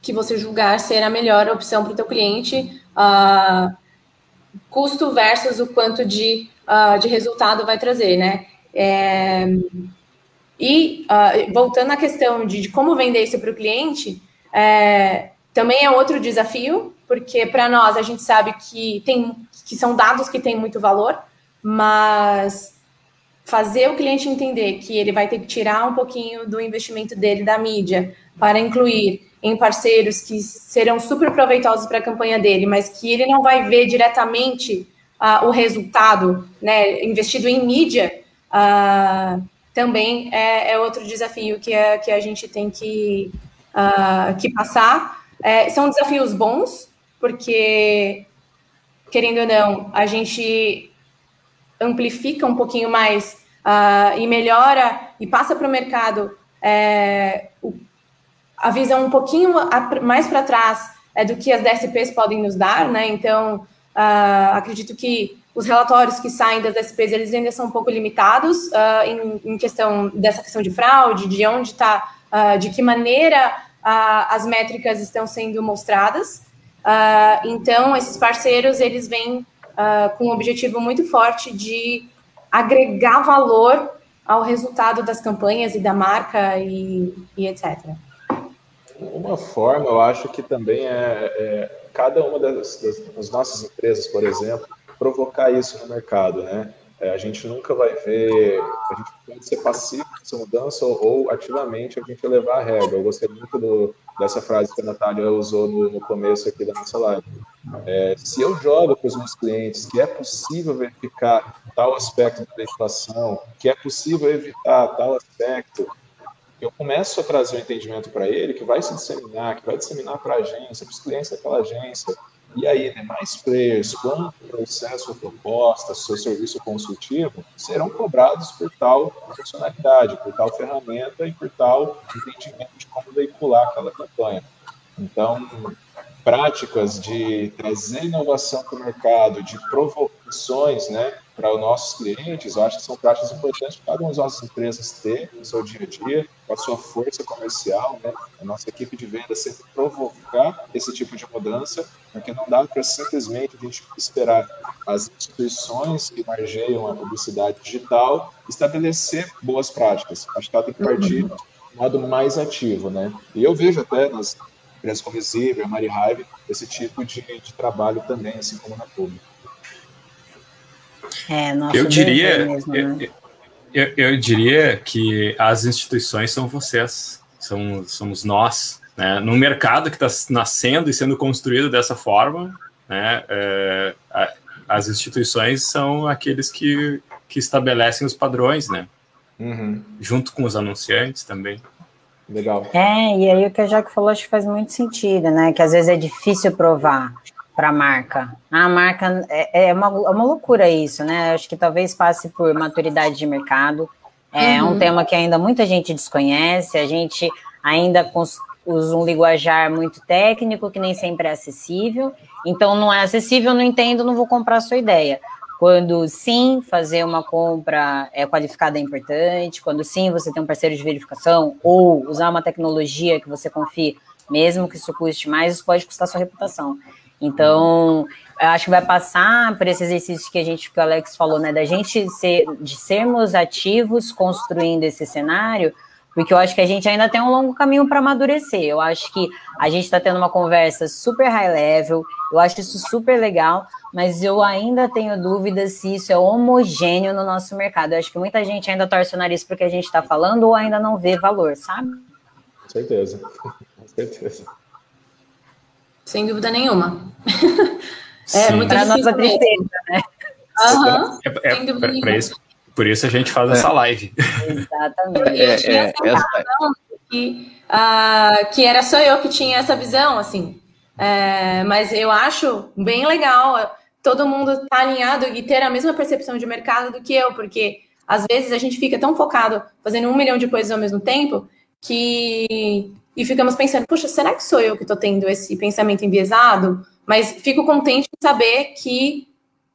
que 0.00 0.12
você 0.12 0.36
julgar 0.36 0.78
ser 0.80 1.02
a 1.02 1.10
melhor 1.10 1.48
opção 1.48 1.82
para 1.82 1.92
o 1.92 1.96
teu 1.96 2.04
cliente, 2.04 2.80
uh, 2.96 3.76
custo 4.70 5.12
versus 5.12 5.60
o 5.60 5.66
quanto 5.66 6.04
de, 6.04 6.48
uh, 6.66 6.98
de 6.98 7.08
resultado 7.08 7.66
vai 7.66 7.78
trazer, 7.78 8.16
né? 8.16 8.46
É, 8.72 9.46
e 10.58 11.06
uh, 11.06 11.52
voltando 11.52 11.92
à 11.92 11.96
questão 11.96 12.46
de, 12.46 12.60
de 12.60 12.68
como 12.68 12.96
vender 12.96 13.22
isso 13.22 13.38
para 13.38 13.50
o 13.50 13.54
cliente, 13.54 14.20
é, 14.52 15.30
também 15.54 15.84
é 15.84 15.90
outro 15.90 16.20
desafio, 16.20 16.94
porque 17.06 17.46
para 17.46 17.68
nós 17.68 17.96
a 17.96 18.02
gente 18.02 18.22
sabe 18.22 18.52
que 18.54 19.02
tem 19.04 19.36
que 19.66 19.76
são 19.76 19.94
dados 19.94 20.28
que 20.28 20.40
têm 20.40 20.56
muito 20.56 20.80
valor, 20.80 21.18
mas 21.62 22.78
fazer 23.44 23.90
o 23.90 23.96
cliente 23.96 24.28
entender 24.28 24.74
que 24.74 24.96
ele 24.96 25.12
vai 25.12 25.28
ter 25.28 25.38
que 25.38 25.46
tirar 25.46 25.86
um 25.86 25.94
pouquinho 25.94 26.48
do 26.48 26.60
investimento 26.60 27.16
dele 27.16 27.42
da 27.42 27.58
mídia 27.58 28.14
para 28.38 28.58
incluir 28.58 29.27
em 29.42 29.56
parceiros 29.56 30.20
que 30.20 30.40
serão 30.40 30.98
super 30.98 31.30
proveitosos 31.30 31.86
para 31.86 31.98
a 31.98 32.02
campanha 32.02 32.38
dele, 32.38 32.66
mas 32.66 32.88
que 32.88 33.12
ele 33.12 33.26
não 33.26 33.42
vai 33.42 33.68
ver 33.68 33.86
diretamente 33.86 34.86
uh, 35.20 35.46
o 35.46 35.50
resultado 35.50 36.48
né, 36.60 37.04
investido 37.04 37.48
em 37.48 37.64
mídia, 37.64 38.20
uh, 38.50 39.42
também 39.72 40.34
é, 40.34 40.72
é, 40.72 40.78
outro 40.78 41.04
desafio 41.04 41.60
que 41.60 41.72
a, 41.72 41.98
que 41.98 42.10
a 42.10 42.18
gente 42.18 42.48
tem 42.48 42.68
que, 42.68 43.30
uh, 43.74 44.36
que 44.36 44.52
passar. 44.52 45.24
É, 45.40 45.70
são 45.70 45.88
desafios 45.88 46.34
bons, 46.34 46.90
porque, 47.20 48.26
querendo 49.10 49.40
ou 49.40 49.46
não, 49.46 49.90
a 49.94 50.04
gente 50.04 50.90
amplifica 51.80 52.44
um 52.44 52.56
pouquinho 52.56 52.90
mais 52.90 53.46
e 54.18 54.26
melhora 54.26 55.10
e 55.20 55.26
passa 55.26 55.54
para 55.54 55.68
o 55.68 55.70
mercado 55.70 56.30
é, 56.62 57.48
o 57.60 57.74
a 58.60 58.70
visão 58.70 59.04
um 59.04 59.10
pouquinho 59.10 59.54
mais 60.02 60.26
para 60.26 60.42
trás 60.42 60.90
é, 61.14 61.24
do 61.24 61.36
que 61.36 61.52
as 61.52 61.62
DSPs 61.62 62.12
podem 62.12 62.42
nos 62.42 62.54
dar, 62.54 62.88
né? 62.88 63.08
Então, 63.08 63.66
uh, 63.96 64.54
acredito 64.54 64.94
que 64.94 65.36
os 65.54 65.66
relatórios 65.66 66.20
que 66.20 66.30
saem 66.30 66.60
das 66.60 66.74
DSPs, 66.74 67.12
eles 67.12 67.34
ainda 67.34 67.50
são 67.50 67.66
um 67.66 67.70
pouco 67.70 67.90
limitados 67.90 68.68
uh, 68.68 69.04
em, 69.04 69.52
em, 69.52 69.58
questão 69.58 70.08
dessa 70.14 70.42
questão 70.42 70.62
de 70.62 70.70
fraude, 70.70 71.26
de 71.28 71.44
onde 71.46 71.70
está, 71.70 72.12
uh, 72.32 72.58
de 72.58 72.70
que 72.70 72.80
maneira 72.80 73.66
as 73.80 74.44
métricas 74.44 75.00
estão 75.00 75.26
sendo 75.26 75.62
mostradas. 75.62 76.42
então, 77.44 77.96
esses 77.96 78.18
parceiros, 78.18 78.80
eles 78.80 79.08
vêm 79.08 79.46
com 80.18 80.26
um 80.26 80.32
objetivo 80.32 80.78
muito 80.78 81.08
forte 81.08 81.56
de 81.56 82.06
agregar 82.52 83.22
valor 83.22 83.90
ao 84.26 84.42
resultado 84.42 85.02
das 85.02 85.22
campanhas 85.22 85.74
e 85.74 85.80
da 85.80 85.94
marca 85.94 86.58
e, 86.58 87.14
e 87.34 87.46
etc. 87.46 87.78
Uma 89.00 89.36
forma, 89.36 89.86
eu 89.86 90.00
acho 90.00 90.28
que 90.28 90.42
também 90.42 90.86
é, 90.86 91.32
é 91.38 91.80
cada 91.92 92.24
uma 92.24 92.38
das, 92.38 92.80
das, 92.82 92.98
das, 93.14 93.30
nossas 93.30 93.62
empresas, 93.62 94.08
por 94.08 94.24
exemplo, 94.24 94.66
provocar 94.98 95.50
isso 95.50 95.78
no 95.78 95.94
mercado, 95.94 96.42
né? 96.42 96.74
É, 97.00 97.10
a 97.10 97.16
gente 97.16 97.46
nunca 97.46 97.76
vai 97.76 97.94
ver, 97.94 98.60
a 98.60 98.96
gente 98.96 99.10
pode 99.24 99.46
ser 99.46 99.58
passivo 99.58 100.04
nessa 100.18 100.36
mudança 100.36 100.84
ou, 100.84 101.04
ou, 101.04 101.30
ativamente 101.30 102.00
a 102.00 102.02
gente 102.02 102.26
levar 102.26 102.58
a 102.58 102.64
regra. 102.64 102.96
Eu 102.96 103.04
gostei 103.04 103.28
muito 103.28 103.56
do, 103.56 103.94
dessa 104.18 104.42
frase 104.42 104.74
que 104.74 104.82
a 104.82 104.84
Natália 104.84 105.30
usou 105.30 105.68
no, 105.68 105.90
no 105.90 106.00
começo 106.00 106.48
aqui 106.48 106.64
da 106.64 106.74
nossa 106.74 106.98
live. 106.98 107.24
É, 107.86 108.16
se 108.18 108.42
eu 108.42 108.56
jogo 108.56 108.96
para 108.96 109.06
os 109.06 109.16
meus 109.16 109.32
clientes 109.36 109.86
que 109.86 110.00
é 110.00 110.06
possível 110.06 110.74
verificar 110.74 111.62
tal 111.76 111.94
aspecto 111.94 112.44
da 112.56 112.64
inflação, 112.64 113.38
que 113.60 113.68
é 113.68 113.76
possível 113.76 114.28
evitar 114.28 114.88
tal 114.96 115.14
aspecto, 115.14 115.86
eu 116.60 116.72
começo 116.72 117.20
a 117.20 117.24
trazer 117.24 117.56
o 117.56 117.58
um 117.58 117.62
entendimento 117.62 118.10
para 118.10 118.28
ele 118.28 118.54
que 118.54 118.64
vai 118.64 118.82
se 118.82 118.94
disseminar, 118.94 119.56
que 119.56 119.66
vai 119.66 119.76
disseminar 119.76 120.18
para 120.18 120.34
a 120.34 120.38
agência, 120.38 120.84
para 120.84 120.92
os 120.92 121.00
clientes 121.00 121.30
daquela 121.30 121.58
agência, 121.58 122.16
e 122.56 122.66
aí, 122.66 122.92
né, 122.94 123.06
players, 123.44 123.94
quando 123.94 124.34
o 124.40 124.48
processo 124.48 125.10
ou 125.10 125.14
proposta, 125.14 125.94
seu 125.94 126.16
serviço 126.16 126.58
consultivo, 126.60 127.44
serão 127.56 127.90
cobrados 127.90 128.52
por 128.52 128.70
tal 128.78 129.10
funcionalidade, 129.36 130.16
por 130.22 130.32
tal 130.32 130.50
ferramenta 130.56 131.26
e 131.26 131.32
por 131.32 131.50
tal 131.50 132.02
entendimento 132.16 132.70
de 132.76 132.86
como 132.86 133.12
veicular 133.12 133.68
aquela 133.68 133.90
campanha. 133.90 134.42
Então, 134.98 135.46
práticas 136.24 136.98
de 137.00 137.52
trazer 137.56 138.04
inovação 138.04 138.62
para 138.64 138.76
o 138.76 138.84
mercado, 138.84 139.42
de 139.42 139.58
provocações 139.68 140.88
né, 140.88 141.14
para 141.38 141.54
os 141.54 141.60
nossos 141.60 141.98
clientes, 141.98 142.56
eu 142.56 142.64
acho 142.64 142.78
que 142.78 142.82
são 142.82 142.96
práticas 142.96 143.30
importantes 143.30 143.76
para 143.76 143.92
cada 143.92 144.02
uma 144.02 144.10
das 144.10 144.18
nossas 144.18 144.42
empresas 144.42 144.90
ter 145.00 145.30
no 145.32 145.44
seu 145.44 145.62
dia 145.62 145.82
a 145.82 145.86
dia, 145.86 146.26
com 146.44 146.52
a 146.52 146.56
sua 146.56 146.76
força 146.76 147.22
comercial, 147.22 148.00
né, 148.02 148.12
a 148.42 148.44
nossa 148.44 148.68
equipe 148.68 148.96
de 148.96 149.06
venda 149.06 149.36
sempre 149.36 149.64
provocar 149.72 150.66
esse 150.74 150.92
tipo 150.92 151.16
de 151.16 151.24
mudança, 151.32 151.88
porque 152.12 152.32
não 152.32 152.44
dá 152.48 152.66
para 152.66 152.82
simplesmente 152.82 153.56
a 153.56 153.64
gente 153.64 153.84
esperar 153.96 154.48
as 154.84 155.08
instituições 155.16 156.10
que 156.10 156.26
margeiam 156.26 156.90
a 156.90 156.96
publicidade 156.96 157.60
digital 157.62 158.34
estabelecer 158.48 159.30
boas 159.40 159.70
práticas. 159.70 160.26
Acho 160.36 160.50
que 160.50 160.56
ela 160.56 160.64
tem 160.64 160.74
que 160.74 160.82
partir 160.82 161.22
de 161.22 161.76
modo 161.76 162.00
mais 162.00 162.36
ativo, 162.36 162.90
né? 162.90 163.12
E 163.32 163.44
eu 163.44 163.54
vejo 163.54 163.80
até 163.80 164.08
nas 164.08 164.36
empresas 164.78 165.00
como 165.00 165.16
Exhibit, 165.16 165.62
a 165.62 165.68
Mari 165.68 165.86
Hive, 165.86 166.26
esse 166.48 166.66
tipo 166.66 167.04
de, 167.04 167.20
de, 167.20 167.52
trabalho 167.52 168.02
também, 168.08 168.34
assim 168.34 168.58
como 168.58 168.76
na 168.76 168.86
pública. 168.86 169.24
É, 171.28 171.52
eu 171.74 171.86
diria, 171.86 172.46
mesmo, 172.46 172.72
né? 172.72 172.96
eu, 173.72 173.84
eu, 173.86 173.92
eu, 173.96 174.18
diria 174.18 174.76
que 174.76 175.34
as 175.38 175.64
instituições 175.64 176.30
são 176.30 176.48
vocês, 176.48 177.22
são, 177.38 177.84
somos 177.86 178.24
nós, 178.24 178.80
né? 178.96 179.20
No 179.20 179.36
mercado 179.36 179.90
que 179.90 180.02
está 180.02 180.08
nascendo 180.30 180.90
e 180.90 180.92
sendo 180.94 181.16
construído 181.16 181.70
dessa 181.70 181.94
forma, 181.94 182.54
né? 182.88 183.22
É, 183.28 183.94
a, 184.10 184.32
as 184.68 184.88
instituições 184.88 185.64
são 185.64 186.06
aqueles 186.06 186.50
que, 186.50 187.00
que 187.28 187.38
estabelecem 187.38 188.06
os 188.06 188.14
padrões, 188.14 188.68
né? 188.68 188.86
Uhum. 189.38 189.82
Junto 190.00 190.32
com 190.32 190.44
os 190.44 190.56
anunciantes 190.56 191.22
também. 191.22 191.60
Legal. 192.28 192.68
É, 192.74 193.16
e 193.16 193.30
aí 193.30 193.46
o 193.46 193.50
que 193.50 193.60
a 193.60 193.66
Jaque 193.66 193.92
falou 193.92 194.10
acho 194.10 194.24
que 194.24 194.28
faz 194.28 194.44
muito 194.44 194.72
sentido, 194.72 195.30
né? 195.30 195.52
Que 195.52 195.62
às 195.62 195.72
vezes 195.72 195.88
é 195.88 195.96
difícil 195.96 196.52
provar 196.52 197.14
para 197.58 197.70
a 197.70 197.72
marca. 197.72 198.36
A 198.52 198.68
marca 198.68 199.26
é, 199.28 199.70
é, 199.70 199.74
uma, 199.74 199.86
é 199.88 200.10
uma 200.10 200.22
loucura 200.22 200.70
isso, 200.70 201.02
né? 201.02 201.34
Acho 201.34 201.48
que 201.48 201.56
talvez 201.56 201.92
passe 201.92 202.28
por 202.28 202.54
maturidade 202.54 203.16
de 203.16 203.26
mercado. 203.26 203.90
É 204.32 204.62
uhum. 204.62 204.74
um 204.74 204.78
tema 204.78 205.04
que 205.04 205.12
ainda 205.12 205.40
muita 205.40 205.66
gente 205.66 205.92
desconhece, 205.92 206.78
a 206.78 206.86
gente 206.86 207.28
ainda 207.60 208.08
usa 208.64 208.96
um 208.96 209.04
linguajar 209.04 209.68
muito 209.72 210.00
técnico 210.06 210.70
que 210.70 210.78
nem 210.78 210.94
sempre 210.94 211.26
é 211.26 211.32
acessível. 211.32 212.12
Então, 212.46 212.76
não 212.76 212.92
é 212.92 213.02
acessível, 213.02 213.52
não 213.52 213.62
entendo, 213.62 214.04
não 214.04 214.14
vou 214.14 214.28
comprar 214.28 214.58
a 214.58 214.60
sua 214.60 214.76
ideia. 214.76 215.18
Quando 215.58 216.06
sim, 216.06 216.62
fazer 216.62 217.04
uma 217.04 217.24
compra 217.24 218.08
é 218.12 218.24
qualificada 218.24 218.78
é 218.78 218.82
importante. 218.82 219.60
Quando 219.60 219.82
sim, 219.82 220.12
você 220.12 220.32
tem 220.32 220.40
um 220.40 220.46
parceiro 220.46 220.76
de 220.76 220.82
verificação 220.84 221.56
ou 221.64 222.08
usar 222.08 222.30
uma 222.30 222.40
tecnologia 222.40 223.20
que 223.20 223.28
você 223.28 223.50
confie, 223.50 223.98
mesmo 224.30 224.68
que 224.68 224.76
isso 224.76 224.92
custe 224.92 225.28
mais, 225.28 225.54
isso 225.54 225.64
pode 225.64 225.84
custar 225.84 226.06
sua 226.06 226.20
reputação. 226.20 226.78
Então, 227.20 228.06
eu 228.40 228.48
acho 228.48 228.64
que 228.64 228.70
vai 228.70 228.84
passar 228.84 229.56
por 229.58 229.66
esse 229.66 229.82
exercício 229.82 230.30
que 230.30 230.38
a 230.38 230.44
gente, 230.44 230.70
que 230.70 230.78
o 230.78 230.82
Alex 230.82 231.16
falou, 231.16 231.38
né, 231.38 231.52
da 231.52 231.64
gente 231.64 232.08
ser, 232.10 232.44
de 232.60 232.76
sermos 232.76 233.34
ativos 233.34 234.12
construindo 234.12 234.84
esse 234.84 235.04
cenário, 235.04 235.74
porque 236.14 236.32
eu 236.32 236.38
acho 236.38 236.54
que 236.54 236.60
a 236.60 236.66
gente 236.66 236.88
ainda 236.88 237.08
tem 237.08 237.20
um 237.20 237.30
longo 237.30 237.54
caminho 237.54 237.88
para 237.88 238.00
amadurecer. 238.00 238.62
Eu 238.62 238.80
acho 238.80 239.12
que 239.12 239.28
a 239.58 239.68
gente 239.68 239.84
está 239.84 240.00
tendo 240.00 240.16
uma 240.16 240.28
conversa 240.28 240.88
super 240.88 241.28
high 241.28 241.52
level, 241.52 242.02
eu 242.32 242.38
acho 242.38 242.60
isso 242.60 242.78
super 242.78 243.20
legal, 243.20 243.66
mas 243.92 244.22
eu 244.22 244.42
ainda 244.42 244.88
tenho 244.88 245.20
dúvidas 245.20 245.74
se 245.74 245.94
isso 245.94 246.12
é 246.12 246.18
homogêneo 246.18 247.14
no 247.14 247.24
nosso 247.24 247.56
mercado. 247.56 247.92
Eu 247.92 247.98
acho 247.98 248.10
que 248.10 248.18
muita 248.18 248.44
gente 248.44 248.70
ainda 248.70 248.86
torce 248.86 249.14
o 249.14 249.18
nariz 249.18 249.44
porque 249.44 249.64
a 249.64 249.68
gente 249.68 249.84
está 249.84 250.02
falando 250.02 250.44
ou 250.44 250.54
ainda 250.54 250.78
não 250.78 250.98
vê 250.98 251.16
valor, 251.18 251.56
sabe? 251.56 251.88
Com 252.62 252.68
certeza, 252.68 253.18
com 253.42 253.86
certeza. 253.86 254.44
Sem 256.08 256.24
dúvida 256.26 256.50
nenhuma. 256.50 257.12
é 258.34 258.50
muito 258.52 258.70
para 258.70 258.86
nossa 258.86 259.12
tristeza, 259.12 259.68
né? 259.90 260.00
Uhum, 260.58 261.18
é, 261.22 261.52
é, 261.52 262.00
para 262.00 262.16
isso, 262.16 262.34
por 262.74 262.86
isso 262.86 263.04
a 263.04 263.10
gente 263.10 263.30
faz 263.30 263.50
é. 263.50 263.52
essa 263.52 263.70
live. 263.70 264.14
Exatamente. 264.16 265.66
É, 265.66 265.74
é, 265.74 265.84
é, 265.84 265.92
que, 267.10 267.52
uh, 267.68 268.54
que 268.54 268.64
era 268.64 268.82
só 268.82 268.98
eu 268.98 269.18
que 269.18 269.28
tinha 269.28 269.58
essa 269.58 269.76
visão, 269.76 270.18
assim. 270.18 270.58
É, 270.96 271.62
mas 271.64 271.92
eu 271.92 272.10
acho 272.10 272.70
bem 272.74 273.06
legal 273.06 273.76
todo 274.02 274.26
mundo 274.26 274.52
estar 274.52 274.66
tá 274.66 274.78
alinhado 274.80 275.26
e 275.26 275.42
ter 275.42 275.62
a 275.62 275.68
mesma 275.68 275.92
percepção 275.92 276.38
de 276.38 276.46
mercado 276.46 276.90
do 276.90 277.02
que 277.02 277.14
eu, 277.14 277.34
porque 277.34 277.80
às 278.06 278.24
vezes 278.30 278.50
a 278.52 278.56
gente 278.58 278.78
fica 278.78 278.98
tão 278.98 279.14
focado 279.14 279.62
fazendo 279.84 280.08
um 280.08 280.16
milhão 280.16 280.38
de 280.38 280.48
coisas 280.48 280.72
ao 280.72 280.78
mesmo 280.78 281.00
tempo 281.00 281.46
que 281.82 282.96
e 283.18 283.24
ficamos 283.24 283.56
pensando, 283.56 283.84
puxa, 283.84 284.06
será 284.06 284.32
que 284.32 284.44
sou 284.44 284.60
eu 284.60 284.76
que 284.76 284.84
estou 284.84 284.96
tendo 284.96 285.28
esse 285.28 285.56
pensamento 285.56 286.04
enviesado? 286.04 286.86
Mas 287.04 287.32
fico 287.32 287.66
contente 287.66 288.06
em 288.06 288.22
saber 288.22 288.74
que 288.80 289.26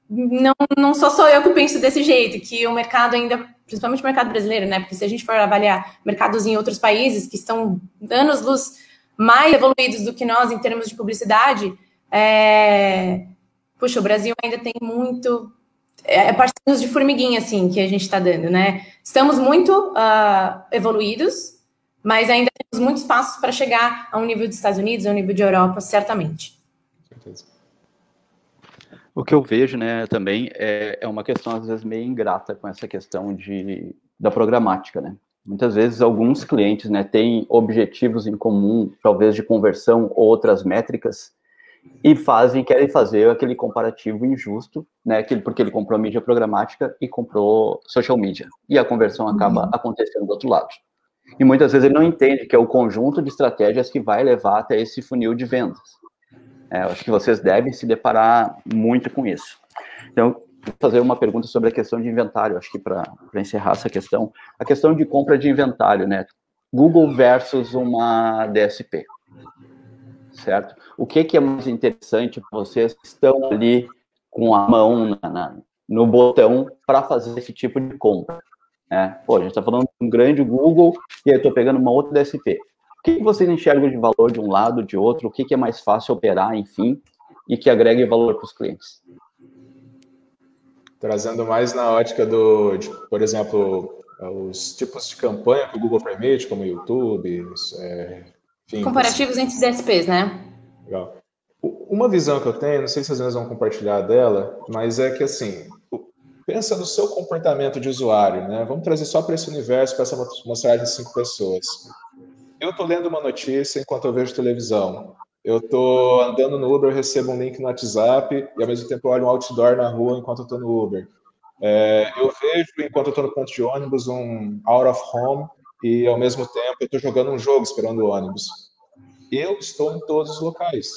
não, 0.10 0.54
não 0.78 0.94
sou 0.94 1.10
só 1.10 1.28
eu 1.28 1.44
que 1.44 1.50
penso 1.50 1.78
desse 1.82 2.04
jeito, 2.04 2.39
que 2.39 2.66
o 2.66 2.72
mercado 2.72 3.16
ainda, 3.18 3.46
principalmente 3.68 4.02
o 4.02 4.06
mercado 4.06 4.30
brasileiro, 4.30 4.66
né? 4.66 4.80
Porque 4.80 4.96
se 4.96 5.04
a 5.04 5.10
gente 5.10 5.26
for 5.26 5.36
avaliar 5.36 5.98
mercados 6.06 6.46
em 6.46 6.56
outros 6.56 6.80
países 6.80 7.28
que 7.28 7.36
estão 7.36 7.82
anos-luz 8.10 8.80
mais 9.18 9.54
evoluídos 9.54 10.06
do 10.06 10.14
que 10.14 10.24
nós 10.24 10.50
em 10.50 10.60
termos 10.60 10.88
de 10.88 10.96
publicidade, 10.96 11.78
é... 12.10 13.26
puxa, 13.78 14.00
o 14.00 14.04
Brasil 14.04 14.34
ainda 14.41 14.58
tem 14.58 14.74
muito. 14.82 15.52
É, 16.06 16.30
é 16.30 16.34
passinhos 16.34 16.80
de 16.80 16.88
formiguinha, 16.88 17.39
assim, 17.39 17.68
que 17.70 17.82
a 17.82 17.88
gente 17.89 18.04
está 18.04 18.20
dando, 18.20 18.50
né? 18.50 18.86
Estamos 19.04 19.38
muito 19.38 19.91
uh, 19.91 20.64
evoluídos, 20.72 21.53
mas 22.04 22.30
ainda 22.30 22.51
temos 22.72 22.84
muitos 22.84 23.04
passos 23.04 23.39
para 23.39 23.51
chegar 23.51 24.10
a 24.12 24.18
um 24.18 24.26
nível 24.26 24.47
dos 24.47 24.58
Estados 24.58 24.78
Unidos, 24.78 25.06
a 25.06 25.12
um 25.12 25.14
nível 25.14 25.34
de 25.34 25.41
Europa, 25.41 25.80
certamente. 25.80 26.62
O 29.16 29.24
que 29.24 29.34
eu 29.34 29.41
vejo, 29.41 29.78
né, 29.78 30.08
também 30.08 30.49
é, 30.56 30.97
é 30.99 31.08
uma 31.08 31.24
questão 31.24 31.56
às 31.56 31.68
vezes 31.68 31.84
meio 31.84 32.04
ingrata 32.04 32.56
com 32.56 32.68
essa 32.68 32.88
questão 32.88 33.34
de 33.34 33.95
da 34.20 34.32
programática, 34.32 35.01
né? 35.01 35.16
Muitas 35.45 35.76
vezes 35.76 36.01
alguns 36.01 36.45
clientes 36.45 36.89
né, 36.89 37.04
têm 37.04 37.45
objetivos 37.49 38.26
em 38.26 38.38
comum, 38.38 38.91
talvez 39.04 39.36
de 39.36 39.43
conversão 39.43 40.10
ou 40.16 40.28
outras 40.28 40.64
métricas, 40.64 41.34
e 42.01 42.16
fazem, 42.16 42.64
querem 42.64 42.88
fazer 42.88 43.30
aquele 43.30 43.54
comparativo 43.54 44.26
injusto, 44.26 44.88
né, 45.06 45.22
porque 45.43 45.62
ele 45.62 45.72
comprou 45.72 45.99
mídia 45.99 46.22
programática 46.22 46.95
e 47.01 47.10
comprou 47.10 47.82
social 47.86 48.18
media, 48.18 48.47
e 48.70 48.80
a 48.80 48.86
conversão 48.86 49.28
acaba 49.28 49.64
uhum. 49.64 49.70
acontecendo 49.74 50.26
do 50.26 50.32
outro 50.32 50.47
lado. 50.47 50.70
E 51.40 51.44
muitas 51.44 51.72
vezes 51.72 51.86
ele 51.86 51.94
não 51.94 52.04
entende 52.04 52.46
que 52.46 52.56
é 52.56 52.60
o 52.60 52.68
conjunto 52.68 53.22
de 53.22 53.30
estratégias 53.30 53.90
que 53.90 54.00
vai 54.00 54.24
levar 54.24 54.60
até 54.60 54.80
esse 54.80 55.02
funil 55.02 55.34
de 55.34 55.46
vendas. 55.46 55.80
É, 56.70 56.80
acho 56.80 57.04
que 57.04 57.12
vocês 57.12 57.40
devem 57.40 57.72
se 57.72 57.86
deparar 57.86 58.58
muito 58.66 59.10
com 59.10 59.26
isso. 59.26 59.58
Então, 60.12 60.42
fazer 60.80 61.00
uma 61.00 61.16
pergunta 61.16 61.48
sobre 61.48 61.70
a 61.70 61.72
questão 61.72 62.02
de 62.02 62.08
inventário, 62.08 62.58
acho 62.58 62.72
que 62.72 62.80
para 62.80 63.04
encerrar 63.36 63.72
essa 63.72 63.90
questão, 63.90 64.32
a 64.58 64.66
questão 64.66 64.96
de 64.96 65.06
compra 65.06 65.38
de 65.38 65.50
inventário, 65.50 66.08
né? 66.08 66.26
Google 66.74 67.14
versus 67.14 67.74
uma 67.74 68.48
DSP, 68.48 69.06
certo? 70.32 70.76
O 70.98 71.06
que, 71.06 71.24
que 71.24 71.38
é 71.38 71.40
mais 71.40 71.68
interessante 71.68 72.42
para 72.42 72.60
vocês 72.60 72.94
que 72.94 73.06
estão 73.06 73.52
ali 73.52 73.88
com 74.32 74.56
a 74.56 74.68
mão 74.68 75.20
na, 75.22 75.30
na, 75.30 75.58
no 75.88 76.08
botão 76.08 76.68
para 76.88 77.04
fazer 77.04 77.38
esse 77.38 77.54
tipo 77.54 77.80
de 77.80 77.96
compra? 77.98 78.40
Né? 78.90 79.20
Pô, 79.26 79.38
a 79.38 79.40
gente 79.40 79.50
está 79.50 79.64
falando 79.64 79.84
de 79.84 80.06
um 80.06 80.10
grande 80.10 80.44
Google 80.44 80.94
e 81.26 81.30
aí 81.30 81.36
eu 81.36 81.38
estou 81.38 81.54
pegando 81.54 81.80
uma 81.80 81.92
outra 81.92 82.14
DSP. 82.14 82.60
O 83.00 83.04
que, 83.04 83.22
vocês 83.22 83.50
enxergam 83.50 83.90
de 83.90 83.98
valor 83.98 84.32
de 84.32 84.40
um 84.40 84.50
lado, 84.50 84.84
de 84.84 84.96
outro? 84.96 85.28
O 85.28 85.32
que, 85.32 85.44
que 85.44 85.54
é 85.54 85.58
mais 85.58 85.82
fácil 85.82 86.14
operar, 86.14 86.56
enfim, 86.56 87.02
e 87.50 87.58
que 87.58 87.70
agregue 87.70 88.06
valor 88.06 88.36
para 88.36 88.46
os 88.46 88.54
clientes? 88.54 89.02
Trazendo 91.00 91.46
mais 91.46 91.74
na 91.74 91.92
ótica 91.92 92.26
do, 92.26 92.78
de, 92.78 92.90
por 93.10 93.22
exemplo, 93.22 94.04
os 94.22 94.76
tipos 94.76 95.10
de 95.10 95.18
campanha 95.18 95.68
que 95.68 95.78
o 95.78 95.82
Google 95.82 96.02
permite, 96.02 96.48
como 96.48 96.62
o 96.62 96.66
YouTube, 96.66 97.46
é, 97.80 98.24
enfim, 98.68 98.84
Comparativos 98.84 99.38
entre 99.38 99.60
DSPs, 99.60 100.08
né? 100.08 100.40
Legal. 100.86 101.18
Uma 101.62 102.10
visão 102.10 102.40
que 102.40 102.48
eu 102.48 102.54
tenho, 102.54 102.82
não 102.82 102.88
sei 102.88 103.04
se 103.04 103.12
as 103.12 103.20
vezes 103.20 103.34
vão 103.34 103.48
compartilhar 103.48 104.02
dela, 104.02 104.60
mas 104.68 105.00
é 105.00 105.12
que 105.12 105.24
assim, 105.24 105.70
pensa 106.46 106.78
no 106.78 106.86
seu 106.86 107.08
comportamento 107.10 107.80
de 107.80 107.89
usuário, 107.89 108.48
né? 108.48 108.66
Vamos 108.66 108.84
trazer 108.84 109.06
só 109.06 109.22
para 109.22 109.36
esse 109.36 109.50
universo, 109.50 109.96
para 109.96 110.04
essa 110.04 110.16
mostragem 110.46 110.84
de 110.84 110.89
cinco 110.89 111.14
pessoas. 111.14 111.66
Eu 112.60 112.70
estou 112.70 112.86
lendo 112.86 113.08
uma 113.08 113.22
notícia 113.22 113.80
enquanto 113.80 114.06
eu 114.06 114.14
vejo 114.14 114.34
televisão. 114.34 115.16
Eu 115.44 115.58
estou 115.58 116.22
andando 116.22 116.58
no 116.58 116.74
Uber, 116.74 116.94
recebo 116.94 117.32
um 117.32 117.38
link 117.38 117.60
no 117.60 117.68
WhatsApp 117.68 118.34
e 118.36 118.62
ao 118.62 118.68
mesmo 118.68 118.88
tempo 118.88 119.10
olho 119.10 119.26
um 119.26 119.30
outdoor 119.30 119.76
na 119.76 119.89
rua 119.89 120.18
enquanto 120.18 120.39
eu 120.39 120.44
estou 120.44 120.60
no 120.60 120.84
Uber. 120.84 121.08
É, 121.62 122.12
eu 122.18 122.32
vejo, 122.41 122.72
enquanto 122.80 123.08
eu 123.08 123.12
estou 123.12 123.26
no 123.26 123.34
ponto 123.34 123.52
de 123.52 123.62
ônibus, 123.62 124.08
um 124.08 124.62
out 124.66 124.88
of 124.88 125.02
home 125.14 125.48
e 125.84 126.08
ao 126.08 126.18
mesmo 126.18 126.48
tempo 126.48 126.78
eu 126.80 126.86
estou 126.86 127.00
jogando 127.00 127.32
um 127.32 127.38
jogo 127.38 127.64
esperando 127.64 128.00
o 128.00 128.10
ônibus. 128.10 128.48
Eu 129.32 129.58
estou 129.58 129.96
em 129.96 130.00
todos 130.02 130.32
os 130.32 130.41
locais. 130.41 130.88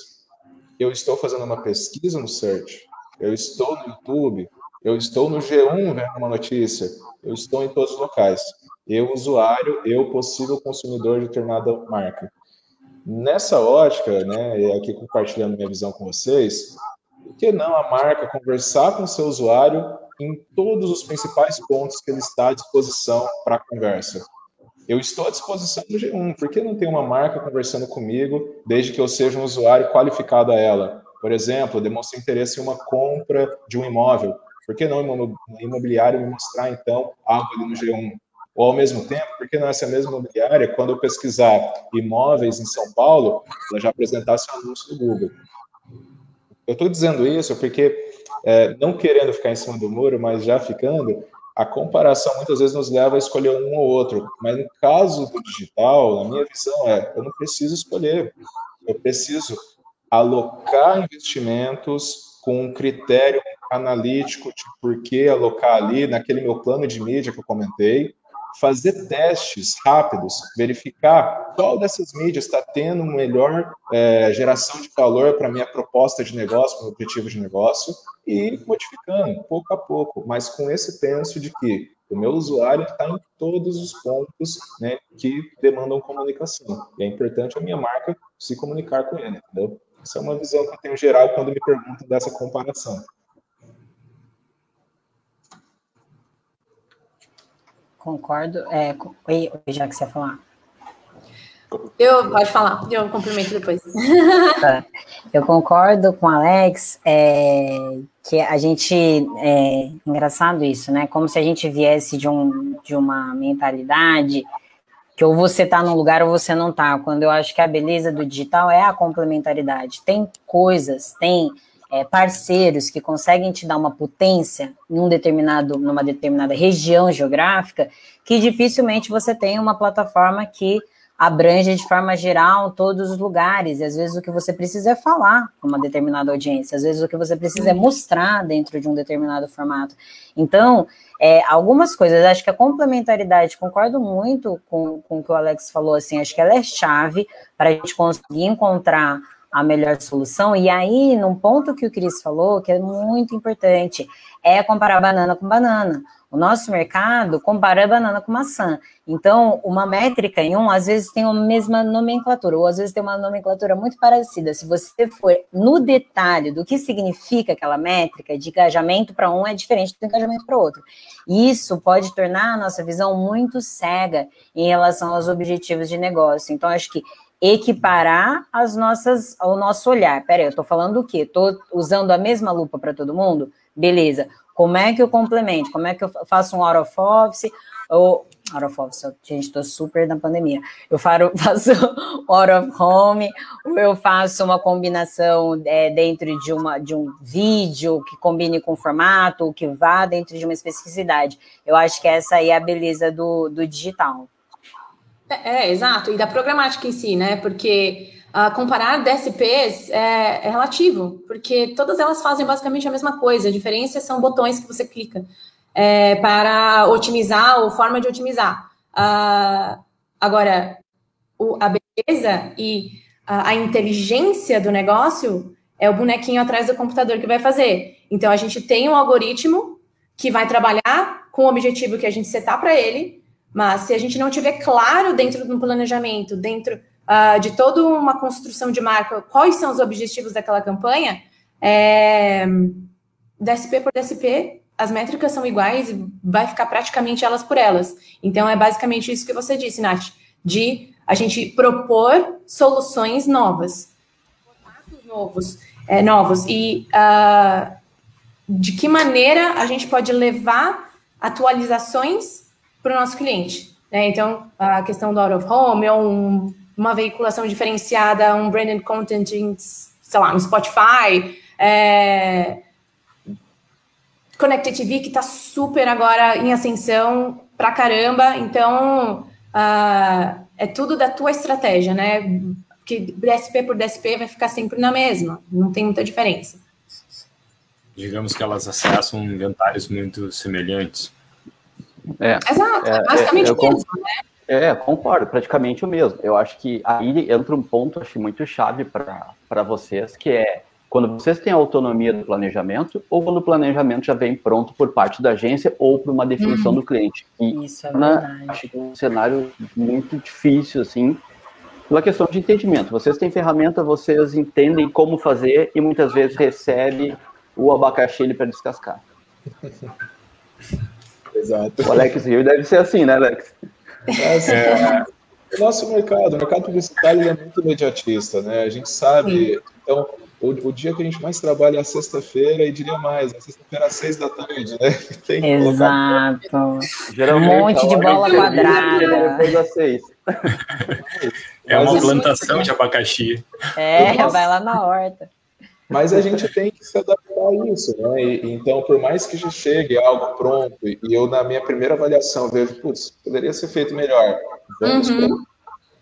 Eu 0.78 0.92
estou 0.92 1.16
fazendo 1.16 1.44
uma 1.44 1.62
pesquisa 1.62 2.20
no 2.20 2.28
search. 2.28 2.84
Eu 3.18 3.32
estou 3.32 3.76
no 3.76 3.88
YouTube. 3.88 4.48
Eu 4.84 4.96
estou 4.96 5.28
no 5.28 5.38
G1 5.38 5.94
vendo 5.94 6.16
uma 6.16 6.28
notícia. 6.28 6.88
Eu 7.22 7.34
estou 7.34 7.64
em 7.64 7.68
todos 7.68 7.92
os 7.92 7.98
locais. 7.98 8.42
Eu, 8.86 9.12
usuário, 9.12 9.80
eu, 9.84 10.10
possível 10.10 10.60
consumidor 10.60 11.20
de 11.20 11.26
determinada 11.26 11.72
marca. 11.88 12.30
Nessa 13.04 13.60
ótica, 13.60 14.24
né, 14.24 14.76
aqui 14.76 14.94
compartilhando 14.94 15.56
minha 15.56 15.68
visão 15.68 15.92
com 15.92 16.04
vocês, 16.04 16.76
por 17.24 17.36
que 17.36 17.52
não 17.52 17.76
a 17.76 17.90
marca 17.90 18.28
conversar 18.28 18.96
com 18.96 19.06
seu 19.06 19.26
usuário 19.26 19.98
em 20.20 20.40
todos 20.54 20.90
os 20.90 21.02
principais 21.02 21.58
pontos 21.66 22.00
que 22.00 22.10
ele 22.10 22.18
está 22.18 22.48
à 22.48 22.54
disposição 22.54 23.28
para 23.44 23.58
conversa? 23.58 24.24
Eu 24.88 25.00
estou 25.00 25.26
à 25.26 25.30
disposição 25.30 25.82
do 25.88 25.98
G1. 25.98 26.36
Por 26.38 26.48
que 26.48 26.60
não 26.60 26.76
tem 26.76 26.88
uma 26.88 27.02
marca 27.02 27.40
conversando 27.40 27.88
comigo, 27.88 28.54
desde 28.64 28.92
que 28.92 29.00
eu 29.00 29.08
seja 29.08 29.38
um 29.38 29.42
usuário 29.42 29.90
qualificado 29.92 30.52
a 30.52 30.54
ela? 30.54 31.02
Por 31.20 31.32
exemplo, 31.32 31.80
demonstre 31.80 32.20
interesse 32.20 32.60
em 32.60 32.62
uma 32.62 32.76
compra 32.76 33.58
de 33.68 33.76
um 33.76 33.84
imóvel. 33.84 34.36
Por 34.66 34.74
que 34.74 34.88
não 34.88 35.36
imobiliário 35.60 36.20
me 36.20 36.26
mostrar, 36.26 36.70
então, 36.70 37.12
algo 37.24 37.48
ali 37.54 37.68
no 37.68 37.74
G1? 37.74 38.12
Ou, 38.54 38.66
ao 38.66 38.72
mesmo 38.72 39.06
tempo, 39.06 39.26
por 39.38 39.48
que 39.48 39.58
não 39.58 39.68
essa 39.68 39.86
mesma 39.86 40.10
imobiliária, 40.10 40.66
quando 40.74 40.90
eu 40.90 40.98
pesquisar 40.98 41.60
imóveis 41.94 42.58
em 42.58 42.64
São 42.64 42.92
Paulo, 42.92 43.44
ela 43.70 43.80
já 43.80 43.90
apresentasse 43.90 44.48
um 44.50 44.60
anúncio 44.60 44.96
do 44.96 44.98
Google? 44.98 45.30
Eu 46.66 46.72
estou 46.72 46.88
dizendo 46.88 47.26
isso 47.26 47.54
porque, 47.56 48.12
é, 48.44 48.74
não 48.78 48.96
querendo 48.96 49.32
ficar 49.32 49.50
em 49.50 49.56
cima 49.56 49.78
do 49.78 49.88
muro, 49.88 50.18
mas 50.18 50.42
já 50.42 50.58
ficando, 50.58 51.22
a 51.54 51.64
comparação 51.64 52.34
muitas 52.36 52.58
vezes 52.58 52.74
nos 52.74 52.90
leva 52.90 53.14
a 53.14 53.18
escolher 53.18 53.50
um 53.50 53.76
ou 53.76 53.86
outro, 53.86 54.28
mas 54.42 54.58
no 54.58 54.66
caso 54.80 55.30
do 55.30 55.42
digital, 55.42 56.24
na 56.24 56.30
minha 56.30 56.44
visão 56.44 56.88
é, 56.88 57.12
eu 57.16 57.22
não 57.22 57.30
preciso 57.32 57.74
escolher, 57.74 58.34
eu 58.86 58.94
preciso 58.96 59.56
alocar 60.10 61.02
investimentos 61.02 62.40
com 62.42 62.64
um 62.64 62.72
critério 62.72 63.40
analítico 63.70 64.50
de 64.50 64.64
por 64.80 65.02
que 65.02 65.28
alocar 65.28 65.76
ali 65.82 66.06
naquele 66.06 66.40
meu 66.40 66.60
plano 66.60 66.86
de 66.86 67.00
mídia 67.00 67.32
que 67.32 67.38
eu 67.38 67.44
comentei, 67.44 68.14
fazer 68.60 69.06
testes 69.08 69.76
rápidos, 69.84 70.34
verificar 70.56 71.54
qual 71.54 71.78
dessas 71.78 72.12
mídias 72.14 72.46
está 72.46 72.62
tendo 72.62 73.04
melhor 73.04 73.72
é, 73.92 74.32
geração 74.32 74.80
de 74.80 74.90
valor 74.96 75.34
para 75.34 75.50
minha 75.50 75.66
proposta 75.66 76.24
de 76.24 76.34
negócio, 76.34 76.84
o 76.84 76.88
objetivo 76.88 77.28
de 77.28 77.40
negócio, 77.40 77.94
e 78.26 78.58
modificando 78.66 79.42
pouco 79.44 79.72
a 79.72 79.76
pouco, 79.76 80.24
mas 80.26 80.48
com 80.48 80.70
esse 80.70 81.00
penso 81.00 81.38
de 81.38 81.52
que 81.60 81.90
o 82.08 82.16
meu 82.16 82.30
usuário 82.30 82.84
está 82.84 83.08
em 83.08 83.18
todos 83.36 83.76
os 83.76 83.92
pontos 84.02 84.58
né, 84.80 84.96
que 85.18 85.40
demandam 85.60 86.00
comunicação. 86.00 86.88
E 86.98 87.04
é 87.04 87.06
importante 87.06 87.58
a 87.58 87.60
minha 87.60 87.76
marca 87.76 88.16
se 88.38 88.56
comunicar 88.56 89.04
com 89.04 89.18
ele, 89.18 89.38
entendeu? 89.38 89.80
Essa 90.02 90.18
é 90.18 90.22
uma 90.22 90.38
visão 90.38 90.64
que 90.64 90.72
eu 90.72 90.78
tenho 90.78 90.96
geral 90.96 91.34
quando 91.34 91.48
me 91.48 91.60
perguntam 91.60 92.06
dessa 92.06 92.30
comparação. 92.30 93.04
Concordo. 98.06 98.60
É, 98.70 98.94
oi, 99.26 99.50
já 99.66 99.88
que 99.88 99.96
você 99.96 100.04
ia 100.04 100.10
falar. 100.10 100.38
Eu 101.98 102.30
pode 102.30 102.52
falar, 102.52 102.86
eu 102.88 103.08
cumprimento 103.08 103.50
depois. 103.50 103.82
Tá. 104.60 104.84
Eu 105.32 105.44
concordo 105.44 106.12
com 106.12 106.26
o 106.26 106.28
Alex 106.28 107.00
é, 107.04 107.98
que 108.22 108.40
a 108.40 108.56
gente 108.58 108.94
é 109.38 109.90
engraçado 110.06 110.64
isso, 110.64 110.92
né? 110.92 111.08
Como 111.08 111.28
se 111.28 111.36
a 111.36 111.42
gente 111.42 111.68
viesse 111.68 112.16
de, 112.16 112.28
um, 112.28 112.78
de 112.84 112.94
uma 112.94 113.34
mentalidade 113.34 114.44
que 115.16 115.24
ou 115.24 115.34
você 115.34 115.66
tá 115.66 115.82
num 115.82 115.94
lugar 115.94 116.22
ou 116.22 116.30
você 116.30 116.54
não 116.54 116.70
tá. 116.70 116.96
Quando 117.00 117.24
eu 117.24 117.30
acho 117.30 117.52
que 117.52 117.60
a 117.60 117.66
beleza 117.66 118.12
do 118.12 118.24
digital 118.24 118.70
é 118.70 118.82
a 118.82 118.92
complementaridade. 118.92 120.00
Tem 120.02 120.30
coisas, 120.46 121.16
tem 121.18 121.50
é, 121.90 122.04
parceiros 122.04 122.90
que 122.90 123.00
conseguem 123.00 123.52
te 123.52 123.66
dar 123.66 123.76
uma 123.76 123.90
potência 123.90 124.72
em 124.90 124.98
um 124.98 125.08
determinado, 125.08 125.78
numa 125.78 126.02
determinada 126.02 126.54
região 126.54 127.10
geográfica, 127.10 127.88
que 128.24 128.38
dificilmente 128.38 129.08
você 129.08 129.34
tem 129.34 129.58
uma 129.58 129.76
plataforma 129.76 130.44
que 130.46 130.80
abrange 131.18 131.74
de 131.74 131.88
forma 131.88 132.14
geral 132.16 132.72
todos 132.72 133.10
os 133.10 133.18
lugares. 133.18 133.80
E 133.80 133.84
às 133.84 133.96
vezes 133.96 134.16
o 134.16 134.22
que 134.22 134.30
você 134.30 134.52
precisa 134.52 134.90
é 134.90 134.96
falar 134.96 135.48
com 135.60 135.68
uma 135.68 135.80
determinada 135.80 136.30
audiência, 136.30 136.76
às 136.76 136.82
vezes 136.82 137.02
o 137.02 137.08
que 137.08 137.16
você 137.16 137.36
precisa 137.36 137.70
é 137.70 137.72
uhum. 137.72 137.80
mostrar 137.80 138.44
dentro 138.44 138.78
de 138.80 138.88
um 138.88 138.94
determinado 138.94 139.48
formato. 139.48 139.94
Então, 140.36 140.86
é, 141.18 141.42
algumas 141.46 141.96
coisas, 141.96 142.22
acho 142.24 142.44
que 142.44 142.50
a 142.50 142.54
complementaridade, 142.54 143.56
concordo 143.56 143.98
muito 143.98 144.60
com, 144.68 145.00
com 145.08 145.20
o 145.20 145.24
que 145.24 145.32
o 145.32 145.34
Alex 145.34 145.70
falou, 145.70 145.94
assim, 145.94 146.20
acho 146.20 146.34
que 146.34 146.40
ela 146.40 146.54
é 146.54 146.62
chave 146.62 147.26
para 147.56 147.70
a 147.70 147.72
gente 147.72 147.94
conseguir 147.94 148.44
encontrar 148.44 149.18
a 149.52 149.62
melhor 149.62 150.00
solução. 150.00 150.54
E 150.54 150.68
aí, 150.68 151.16
num 151.16 151.34
ponto 151.34 151.74
que 151.74 151.86
o 151.86 151.90
Cris 151.90 152.22
falou, 152.22 152.60
que 152.60 152.72
é 152.72 152.78
muito 152.78 153.34
importante, 153.34 154.06
é 154.42 154.62
comparar 154.62 155.00
banana 155.00 155.34
com 155.34 155.48
banana. 155.48 156.02
O 156.28 156.36
nosso 156.36 156.72
mercado 156.72 157.40
compara 157.40 157.86
banana 157.86 158.20
com 158.20 158.32
maçã. 158.32 158.80
Então, 159.06 159.60
uma 159.64 159.86
métrica 159.86 160.42
em 160.42 160.56
um, 160.56 160.68
às 160.68 160.86
vezes 160.86 161.12
tem 161.12 161.24
a 161.24 161.32
mesma 161.32 161.84
nomenclatura, 161.84 162.58
ou 162.58 162.66
às 162.66 162.78
vezes 162.78 162.92
tem 162.92 163.02
uma 163.02 163.16
nomenclatura 163.16 163.76
muito 163.76 163.96
parecida. 163.96 164.52
Se 164.52 164.66
você 164.66 165.08
for 165.08 165.34
no 165.52 165.78
detalhe 165.78 166.50
do 166.50 166.64
que 166.64 166.78
significa 166.78 167.52
aquela 167.52 167.78
métrica, 167.78 168.36
de 168.36 168.48
engajamento 168.48 169.14
para 169.14 169.30
um 169.30 169.46
é 169.46 169.54
diferente 169.54 169.96
do 169.98 170.04
engajamento 170.04 170.44
para 170.44 170.58
outro. 170.58 170.82
Isso 171.28 171.80
pode 171.80 172.12
tornar 172.14 172.54
a 172.54 172.56
nossa 172.56 172.84
visão 172.84 173.16
muito 173.16 173.60
cega 173.60 174.26
em 174.54 174.66
relação 174.66 175.14
aos 175.14 175.28
objetivos 175.28 175.88
de 175.88 175.96
negócio. 175.96 176.52
Então, 176.52 176.68
acho 176.68 176.90
que 176.90 177.02
equiparar 177.40 178.46
as 178.52 178.76
nossas, 178.76 179.36
ao 179.38 179.56
nosso 179.56 179.90
olhar. 179.90 180.24
Peraí, 180.24 180.46
eu 180.46 180.50
estou 180.50 180.64
falando 180.64 181.00
o 181.00 181.04
quê? 181.04 181.18
Estou 181.18 181.58
usando 181.72 182.10
a 182.10 182.18
mesma 182.18 182.50
lupa 182.50 182.78
para 182.78 182.94
todo 182.94 183.14
mundo? 183.14 183.52
Beleza. 183.74 184.28
Como 184.54 184.76
é 184.76 184.94
que 184.94 185.02
eu 185.02 185.08
complemento? 185.08 185.70
Como 185.70 185.86
é 185.86 185.94
que 185.94 186.02
eu 186.02 186.10
faço 186.26 186.56
um 186.56 186.64
out 186.64 186.78
of 186.78 186.92
office? 186.96 187.50
Ou 187.90 188.26
out 188.52 188.64
of 188.64 188.80
office, 188.80 189.04
gente, 189.22 189.44
estou 189.44 189.62
super 189.62 190.08
na 190.08 190.16
pandemia. 190.16 190.60
Eu 190.88 190.98
faço 190.98 191.70
out 192.26 192.50
of 192.50 192.82
home, 192.82 193.28
ou 193.64 193.78
eu 193.78 193.94
faço 193.94 194.42
uma 194.42 194.58
combinação 194.58 195.60
é, 195.66 195.90
dentro 195.90 196.38
de, 196.40 196.52
uma, 196.54 196.78
de 196.78 196.94
um 196.94 197.12
vídeo 197.20 198.02
que 198.04 198.16
combine 198.16 198.60
com 198.60 198.72
o 198.72 198.76
formato, 198.76 199.52
que 199.52 199.66
vá 199.68 200.06
dentro 200.06 200.38
de 200.38 200.44
uma 200.44 200.54
especificidade. 200.54 201.38
Eu 201.66 201.76
acho 201.76 202.00
que 202.00 202.08
essa 202.08 202.36
aí 202.36 202.48
é 202.48 202.56
a 202.56 202.60
beleza 202.60 203.12
do, 203.12 203.50
do 203.50 203.66
digital. 203.66 204.26
É, 205.28 205.68
é, 205.68 205.72
exato, 205.72 206.12
e 206.12 206.16
da 206.16 206.26
programática 206.26 206.86
em 206.86 206.92
si, 206.92 207.16
né? 207.16 207.36
Porque 207.36 208.12
uh, 208.34 208.54
comparar 208.54 209.02
DSPs 209.02 209.90
é, 209.90 210.46
é, 210.46 210.50
relativo, 210.50 211.22
porque 211.26 211.74
todas 211.74 211.98
elas 211.98 212.22
fazem 212.22 212.46
basicamente 212.46 212.86
a 212.86 212.90
mesma 212.90 213.18
coisa, 213.18 213.48
a 213.48 213.52
diferença 213.52 214.00
são 214.00 214.20
botões 214.20 214.60
que 214.60 214.68
você 214.68 214.84
clica 214.84 215.24
é, 215.74 216.14
para 216.16 216.86
otimizar 216.86 217.60
ou 217.60 217.70
forma 217.70 218.00
de 218.00 218.06
otimizar. 218.06 218.70
Uh, 218.92 219.82
agora, 220.20 220.78
o, 221.38 221.58
a 221.60 221.68
beleza 221.68 222.52
e 222.56 222.92
a, 223.26 223.48
a 223.48 223.54
inteligência 223.54 224.60
do 224.60 224.70
negócio 224.70 225.56
é 225.78 225.90
o 225.90 225.94
bonequinho 225.94 226.40
atrás 226.40 226.68
do 226.68 226.74
computador 226.74 227.18
que 227.18 227.26
vai 227.26 227.38
fazer. 227.38 227.98
Então, 228.10 228.30
a 228.30 228.36
gente 228.36 228.60
tem 228.60 228.88
um 228.88 228.94
algoritmo 228.94 229.78
que 230.16 230.30
vai 230.30 230.46
trabalhar 230.46 231.28
com 231.30 231.44
o 231.44 231.48
objetivo 231.48 231.98
que 231.98 232.06
a 232.06 232.10
gente 232.10 232.28
setar 232.28 232.58
para 232.58 232.74
ele, 232.74 233.22
mas 233.52 233.82
se 233.82 233.94
a 233.94 233.98
gente 233.98 234.18
não 234.18 234.30
tiver 234.30 234.52
claro 234.62 235.14
dentro 235.14 235.46
do 235.46 235.58
planejamento, 235.58 236.36
dentro 236.36 236.74
uh, 236.76 237.40
de 237.40 237.56
toda 237.56 237.86
uma 237.86 238.18
construção 238.18 238.70
de 238.70 238.80
marca, 238.80 239.22
quais 239.22 239.56
são 239.56 239.70
os 239.70 239.78
objetivos 239.78 240.32
daquela 240.32 240.60
campanha, 240.60 241.22
é, 241.60 242.46
DSP 243.40 243.80
por 243.80 243.92
DSP, 243.94 244.62
as 244.76 244.90
métricas 244.90 245.32
são 245.32 245.46
iguais 245.46 245.88
e 245.88 246.06
vai 246.22 246.46
ficar 246.46 246.66
praticamente 246.66 247.24
elas 247.24 247.42
por 247.42 247.56
elas. 247.56 247.96
Então, 248.22 248.48
é 248.48 248.56
basicamente 248.56 249.10
isso 249.10 249.24
que 249.24 249.32
você 249.32 249.56
disse, 249.56 249.80
Nath, 249.80 250.12
de 250.44 250.94
a 251.06 251.14
gente 251.14 251.46
propor 251.46 252.40
soluções 252.46 253.26
novas, 253.26 253.94
formatos 254.44 255.06
novos, 255.06 255.58
é, 255.88 256.02
novos. 256.02 256.44
E 256.46 256.86
uh, 256.92 257.74
de 258.48 258.72
que 258.72 258.88
maneira 258.88 259.54
a 259.54 259.66
gente 259.66 259.86
pode 259.86 260.12
levar 260.12 260.94
atualizações 261.20 262.45
para 262.86 262.96
o 262.96 263.00
nosso 263.00 263.16
cliente. 263.16 263.76
Né? 263.90 264.08
Então, 264.08 264.48
a 264.56 264.80
questão 264.82 265.12
do 265.12 265.18
out 265.18 265.34
of 265.34 265.46
home, 265.52 265.88
ou 265.88 266.08
um, 266.08 266.54
uma 266.76 266.94
veiculação 266.94 267.44
diferenciada, 267.44 268.32
um 268.36 268.48
branded 268.48 268.80
content 268.82 269.32
em, 269.32 269.56
sei 269.58 270.20
lá, 270.20 270.32
no 270.32 270.38
Spotify, 270.38 271.36
é, 271.58 272.58
Connected 274.38 274.76
TV, 274.76 275.00
que 275.00 275.08
está 275.08 275.22
super 275.22 275.88
agora 275.88 276.36
em 276.36 276.52
ascensão 276.52 277.40
pra 277.56 277.72
caramba. 277.72 278.36
Então, 278.36 279.26
uh, 279.52 280.46
é 280.56 280.66
tudo 280.72 280.96
da 280.96 281.10
tua 281.10 281.32
estratégia, 281.32 281.92
né? 281.92 282.40
Que 282.84 283.00
DSP 283.00 283.64
por 283.64 283.76
DSP 283.76 284.18
vai 284.18 284.28
ficar 284.28 284.48
sempre 284.48 284.78
na 284.78 284.92
mesma, 284.92 285.42
não 285.50 285.72
tem 285.72 285.84
muita 285.84 286.04
diferença. 286.04 286.58
Digamos 287.96 288.34
que 288.34 288.42
elas 288.42 288.68
acessam 288.68 289.24
inventários 289.24 289.88
muito 289.88 290.30
semelhantes. 290.30 291.10
É, 292.20 292.38
Exato, 292.50 292.88
é, 292.88 293.02
basicamente 293.04 293.50
é, 293.50 293.52
o 293.52 293.56
mesmo, 293.56 293.86
né? 293.96 294.22
É, 294.48 294.74
concordo, 294.74 295.26
praticamente 295.26 295.84
o 295.84 295.88
mesmo. 295.88 296.18
Eu 296.22 296.36
acho 296.36 296.56
que 296.58 296.80
aí 296.84 297.30
entra 297.30 297.54
um 297.54 297.62
ponto 297.62 298.00
acho 298.00 298.20
muito 298.20 298.46
chave 298.46 298.84
para 298.84 299.62
vocês, 299.64 300.16
que 300.16 300.30
é 300.30 300.62
quando 300.88 301.08
vocês 301.14 301.40
têm 301.40 301.52
autonomia 301.52 302.12
do 302.12 302.24
planejamento 302.24 303.02
ou 303.10 303.22
quando 303.22 303.38
o 303.38 303.42
planejamento 303.42 304.06
já 304.06 304.14
vem 304.14 304.36
pronto 304.36 304.72
por 304.72 304.92
parte 304.92 305.20
da 305.20 305.30
agência 305.30 305.74
ou 305.80 305.98
por 305.98 306.12
uma 306.12 306.24
definição 306.24 306.70
uhum. 306.70 306.78
do 306.78 306.86
cliente. 306.86 307.26
E 307.40 307.64
Isso 307.64 307.88
é 307.88 307.92
na, 307.92 308.40
acho 308.48 308.68
que 308.68 308.78
é 308.78 308.80
um 308.80 308.94
cenário 308.94 309.50
muito 309.76 310.16
difícil, 310.18 310.82
assim, 310.82 311.18
pela 311.88 312.00
questão 312.00 312.28
de 312.30 312.38
entendimento. 312.38 312.90
Vocês 312.90 313.18
têm 313.18 313.30
ferramenta, 313.32 313.82
vocês 313.82 314.34
entendem 314.34 314.88
como 314.88 315.18
fazer 315.18 315.72
e 315.74 315.80
muitas 315.80 316.12
vezes 316.12 316.36
recebe 316.36 317.16
o 317.56 317.72
abacaxi 317.72 318.32
para 318.32 318.46
descascar. 318.46 319.02
Exato. 321.36 321.82
O 321.86 321.92
Alex 321.92 322.24
Rio 322.24 322.44
deve 322.44 322.64
ser 322.64 322.78
assim, 322.78 323.04
né, 323.04 323.14
Alex? 323.14 323.54
É, 324.06 324.36
assim, 324.36 324.52
é. 324.52 325.04
O 325.56 325.60
nosso 325.60 325.92
mercado, 325.92 326.34
o 326.34 326.38
mercado 326.38 326.62
publicitário 326.62 327.22
é 327.22 327.34
muito 327.34 327.60
imediatista, 327.60 328.42
né? 328.42 328.62
A 328.62 328.68
gente 328.68 328.90
sabe. 328.90 329.60
Então, 329.82 330.06
o, 330.40 330.50
o, 330.68 330.72
dia 330.72 330.94
que 330.94 331.02
a 331.02 331.04
gente 331.04 331.22
mais 331.22 331.40
trabalha 331.40 331.78
é 331.78 331.80
a 331.80 331.84
sexta-feira, 331.84 332.64
e 332.64 332.72
diria 332.72 332.98
mais, 332.98 333.32
a 333.32 333.40
sexta-feira 333.40 333.86
às 333.86 333.94
seis 333.94 334.16
da 334.16 334.28
tarde, 334.28 334.72
né? 334.72 334.90
Tem 335.26 335.40
que 335.40 335.46
Exato. 335.46 336.56
um 336.56 337.40
monte 337.40 337.88
de 337.88 337.96
bola 337.96 338.30
quadrada. 338.30 339.28
Depois 339.30 339.52
das 339.52 339.72
seis. 339.72 340.02
É 341.68 341.76
uma 341.76 342.00
plantação 342.00 342.62
de 342.62 342.70
abacaxi. 342.70 343.44
É, 343.76 344.16
vai 344.28 344.46
lá 344.46 344.60
na 344.60 344.86
horta. 344.86 345.28
Mas 345.88 346.12
a 346.12 346.20
gente 346.20 346.48
tem 346.52 346.70
que 346.70 346.84
se 346.84 346.98
adaptar 346.98 347.48
a 347.48 347.68
isso, 347.70 347.94
né? 348.00 348.22
E, 348.22 348.52
então, 348.52 348.82
por 348.82 348.98
mais 348.98 349.26
que 349.26 349.36
já 349.36 349.50
chegue 349.50 349.96
algo 349.96 350.36
pronto, 350.36 350.76
e 350.82 350.98
eu, 351.10 351.28
na 351.28 351.44
minha 351.44 351.60
primeira 351.60 351.94
avaliação, 351.94 352.48
vejo, 352.48 352.74
putz, 352.80 353.10
poderia 353.22 353.52
ser 353.52 353.68
feito 353.68 353.94
melhor. 353.94 354.38
Vamos 354.80 355.08
uhum. 355.08 355.44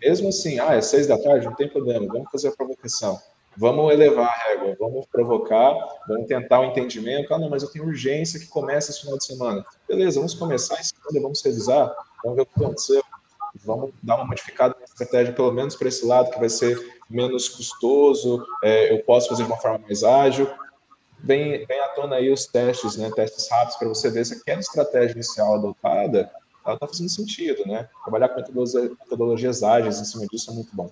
Mesmo 0.01 0.29
assim, 0.29 0.59
ah, 0.59 0.75
é 0.75 0.81
seis 0.81 1.07
da 1.07 1.19
tarde, 1.19 1.47
não 1.47 1.55
tem 1.55 1.69
problema, 1.69 2.07
vamos 2.07 2.31
fazer 2.31 2.49
a 2.49 2.53
provocação. 2.53 3.19
Vamos 3.57 3.93
elevar 3.93 4.27
a 4.27 4.49
régua, 4.49 4.77
vamos 4.79 5.07
provocar, 5.07 5.73
vamos 6.09 6.27
tentar 6.27 6.61
o 6.61 6.63
um 6.63 6.67
entendimento. 6.67 7.33
Ah, 7.33 7.39
não, 7.39 7.49
mas 7.49 7.63
eu 7.63 7.71
tenho 7.71 7.87
urgência 7.87 8.41
que 8.41 8.49
começa 8.49 8.91
esse 8.91 9.03
final 9.03 9.17
de 9.17 9.25
semana. 9.25 9.65
Beleza, 9.89 10.19
vamos 10.19 10.35
começar 10.35 10.79
em 10.81 10.83
segunda, 10.83 11.21
vamos 11.21 11.43
revisar, 11.43 11.95
vamos 12.23 12.37
ver 12.37 12.43
o 12.43 12.47
que 12.47 12.65
aconteceu. 12.65 13.03
Vamos 13.65 13.93
dar 14.03 14.17
uma 14.17 14.27
modificada 14.27 14.75
estratégia, 14.95 15.33
pelo 15.33 15.53
menos 15.53 15.75
para 15.77 15.89
esse 15.89 16.07
lado, 16.07 16.31
que 16.31 16.39
vai 16.39 16.49
ser 16.49 16.79
menos 17.11 17.49
custoso, 17.49 18.45
é, 18.63 18.93
eu 18.93 19.03
posso 19.05 19.29
fazer 19.29 19.43
de 19.43 19.51
uma 19.51 19.59
forma 19.59 19.79
mais 19.79 20.03
ágil. 20.03 20.49
Vem, 21.19 21.65
vem 21.67 21.81
à 21.81 21.89
tona 21.89 22.17
aí 22.17 22.31
os 22.31 22.47
testes, 22.47 22.97
né, 22.97 23.11
testes 23.15 23.49
rápidos, 23.51 23.77
para 23.77 23.89
você 23.89 24.11
ver 24.11 24.25
se 24.25 24.35
aquela 24.35 24.61
estratégia 24.61 25.15
inicial 25.15 25.55
adotada 25.55 26.31
ela 26.65 26.75
está 26.75 26.87
fazendo 26.87 27.11
sentido, 27.11 27.63
né? 27.67 27.89
Trabalhar 28.03 28.31
com 28.31 28.41
metodologias 28.41 29.63
ágeis 29.63 30.01
em 30.01 30.05
cima 30.05 30.27
disso 30.27 30.51
é 30.51 30.55
muito 30.55 30.75
bom. 30.75 30.91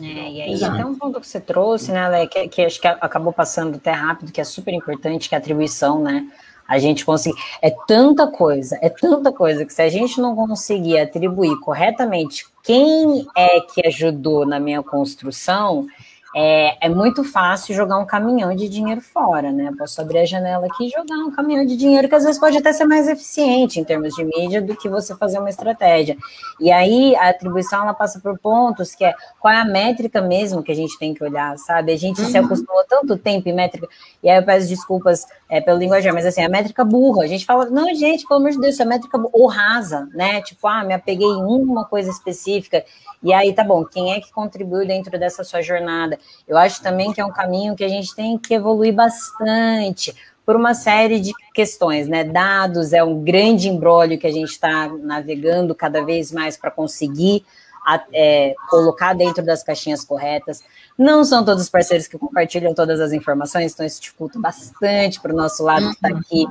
É, 0.00 0.04
e 0.04 0.42
aí 0.42 0.52
Exato. 0.52 0.74
até 0.74 0.86
um 0.86 0.94
ponto 0.94 1.20
que 1.20 1.26
você 1.26 1.40
trouxe, 1.40 1.90
né, 1.90 2.00
Ale, 2.00 2.28
que, 2.28 2.48
que, 2.48 2.62
acho 2.62 2.80
que 2.80 2.86
acabou 2.86 3.32
passando 3.32 3.76
até 3.76 3.90
rápido, 3.90 4.30
que 4.30 4.40
é 4.40 4.44
super 4.44 4.72
importante, 4.72 5.28
que 5.28 5.34
é 5.34 5.38
a 5.38 5.40
atribuição, 5.40 6.00
né? 6.00 6.30
A 6.72 6.78
gente 6.78 7.04
conseguir. 7.04 7.36
É 7.60 7.68
tanta 7.86 8.26
coisa, 8.26 8.78
é 8.80 8.88
tanta 8.88 9.30
coisa 9.30 9.66
que 9.66 9.72
se 9.74 9.82
a 9.82 9.90
gente 9.90 10.18
não 10.18 10.34
conseguir 10.34 10.98
atribuir 10.98 11.54
corretamente 11.60 12.46
quem 12.62 13.26
é 13.36 13.60
que 13.60 13.86
ajudou 13.86 14.46
na 14.46 14.58
minha 14.58 14.82
construção, 14.82 15.86
é, 16.34 16.86
é, 16.86 16.88
muito 16.88 17.22
fácil 17.22 17.74
jogar 17.74 17.98
um 17.98 18.06
caminhão 18.06 18.54
de 18.56 18.68
dinheiro 18.68 19.02
fora, 19.02 19.52
né? 19.52 19.70
Posso 19.78 20.00
abrir 20.00 20.18
a 20.18 20.24
janela 20.24 20.66
aqui 20.66 20.86
e 20.86 20.88
jogar 20.88 21.16
um 21.16 21.30
caminhão 21.30 21.66
de 21.66 21.76
dinheiro 21.76 22.08
que 22.08 22.14
às 22.14 22.24
vezes 22.24 22.40
pode 22.40 22.56
até 22.56 22.72
ser 22.72 22.86
mais 22.86 23.06
eficiente 23.06 23.78
em 23.78 23.84
termos 23.84 24.14
de 24.14 24.24
mídia 24.24 24.62
do 24.62 24.74
que 24.74 24.88
você 24.88 25.14
fazer 25.14 25.38
uma 25.38 25.50
estratégia. 25.50 26.16
E 26.58 26.72
aí 26.72 27.14
a 27.16 27.28
atribuição 27.28 27.82
ela 27.82 27.92
passa 27.92 28.18
por 28.18 28.38
pontos 28.38 28.94
que 28.94 29.04
é 29.04 29.14
qual 29.38 29.52
é 29.52 29.60
a 29.60 29.64
métrica 29.64 30.22
mesmo 30.22 30.62
que 30.62 30.72
a 30.72 30.74
gente 30.74 30.98
tem 30.98 31.12
que 31.12 31.22
olhar, 31.22 31.58
sabe? 31.58 31.92
A 31.92 31.96
gente 31.96 32.22
uhum. 32.22 32.30
se 32.30 32.38
acostumou 32.38 32.82
tanto 32.88 33.18
tempo 33.18 33.48
em 33.48 33.52
métrica, 33.52 33.86
e 34.22 34.30
aí 34.30 34.38
eu 34.38 34.42
peço 34.42 34.68
desculpas 34.68 35.26
é, 35.50 35.60
pelo 35.60 35.78
linguajar, 35.78 36.14
mas 36.14 36.24
assim, 36.24 36.42
a 36.42 36.48
métrica 36.48 36.82
burra. 36.82 37.24
A 37.24 37.26
gente 37.26 37.44
fala, 37.44 37.66
não, 37.66 37.94
gente, 37.94 38.26
pelo 38.26 38.40
amor 38.40 38.52
de 38.52 38.60
Deus, 38.60 38.74
isso 38.74 38.82
é 38.82 38.86
métrica 38.86 39.20
ou 39.32 39.46
rasa, 39.46 40.08
né? 40.14 40.40
Tipo, 40.40 40.66
ah, 40.66 40.82
me 40.82 40.94
apeguei 40.94 41.26
em 41.28 41.42
uma 41.42 41.84
coisa 41.84 42.10
específica. 42.10 42.82
E 43.22 43.32
aí, 43.32 43.52
tá 43.52 43.62
bom, 43.62 43.84
quem 43.84 44.12
é 44.12 44.20
que 44.20 44.32
contribuiu 44.32 44.86
dentro 44.86 45.18
dessa 45.18 45.44
sua 45.44 45.62
jornada? 45.62 46.18
Eu 46.46 46.56
acho 46.56 46.82
também 46.82 47.12
que 47.12 47.20
é 47.20 47.24
um 47.24 47.32
caminho 47.32 47.74
que 47.74 47.84
a 47.84 47.88
gente 47.88 48.14
tem 48.14 48.36
que 48.38 48.54
evoluir 48.54 48.94
bastante 48.94 50.14
por 50.44 50.56
uma 50.56 50.74
série 50.74 51.20
de 51.20 51.32
questões, 51.54 52.08
né? 52.08 52.24
Dados 52.24 52.92
é 52.92 53.02
um 53.02 53.22
grande 53.22 53.68
embrólio 53.68 54.18
que 54.18 54.26
a 54.26 54.32
gente 54.32 54.50
está 54.50 54.88
navegando 54.88 55.74
cada 55.74 56.04
vez 56.04 56.32
mais 56.32 56.56
para 56.56 56.70
conseguir 56.70 57.44
é, 58.12 58.54
colocar 58.68 59.14
dentro 59.14 59.44
das 59.44 59.62
caixinhas 59.62 60.04
corretas. 60.04 60.62
Não 60.96 61.24
são 61.24 61.44
todos 61.44 61.62
os 61.62 61.70
parceiros 61.70 62.06
que 62.06 62.18
compartilham 62.18 62.74
todas 62.74 63.00
as 63.00 63.12
informações, 63.12 63.72
então 63.72 63.84
isso 63.84 64.00
dificulta 64.00 64.38
bastante 64.38 65.20
para 65.20 65.32
o 65.32 65.36
nosso 65.36 65.62
lado 65.62 65.88
que 65.88 65.94
está 65.94 66.08
aqui 66.08 66.46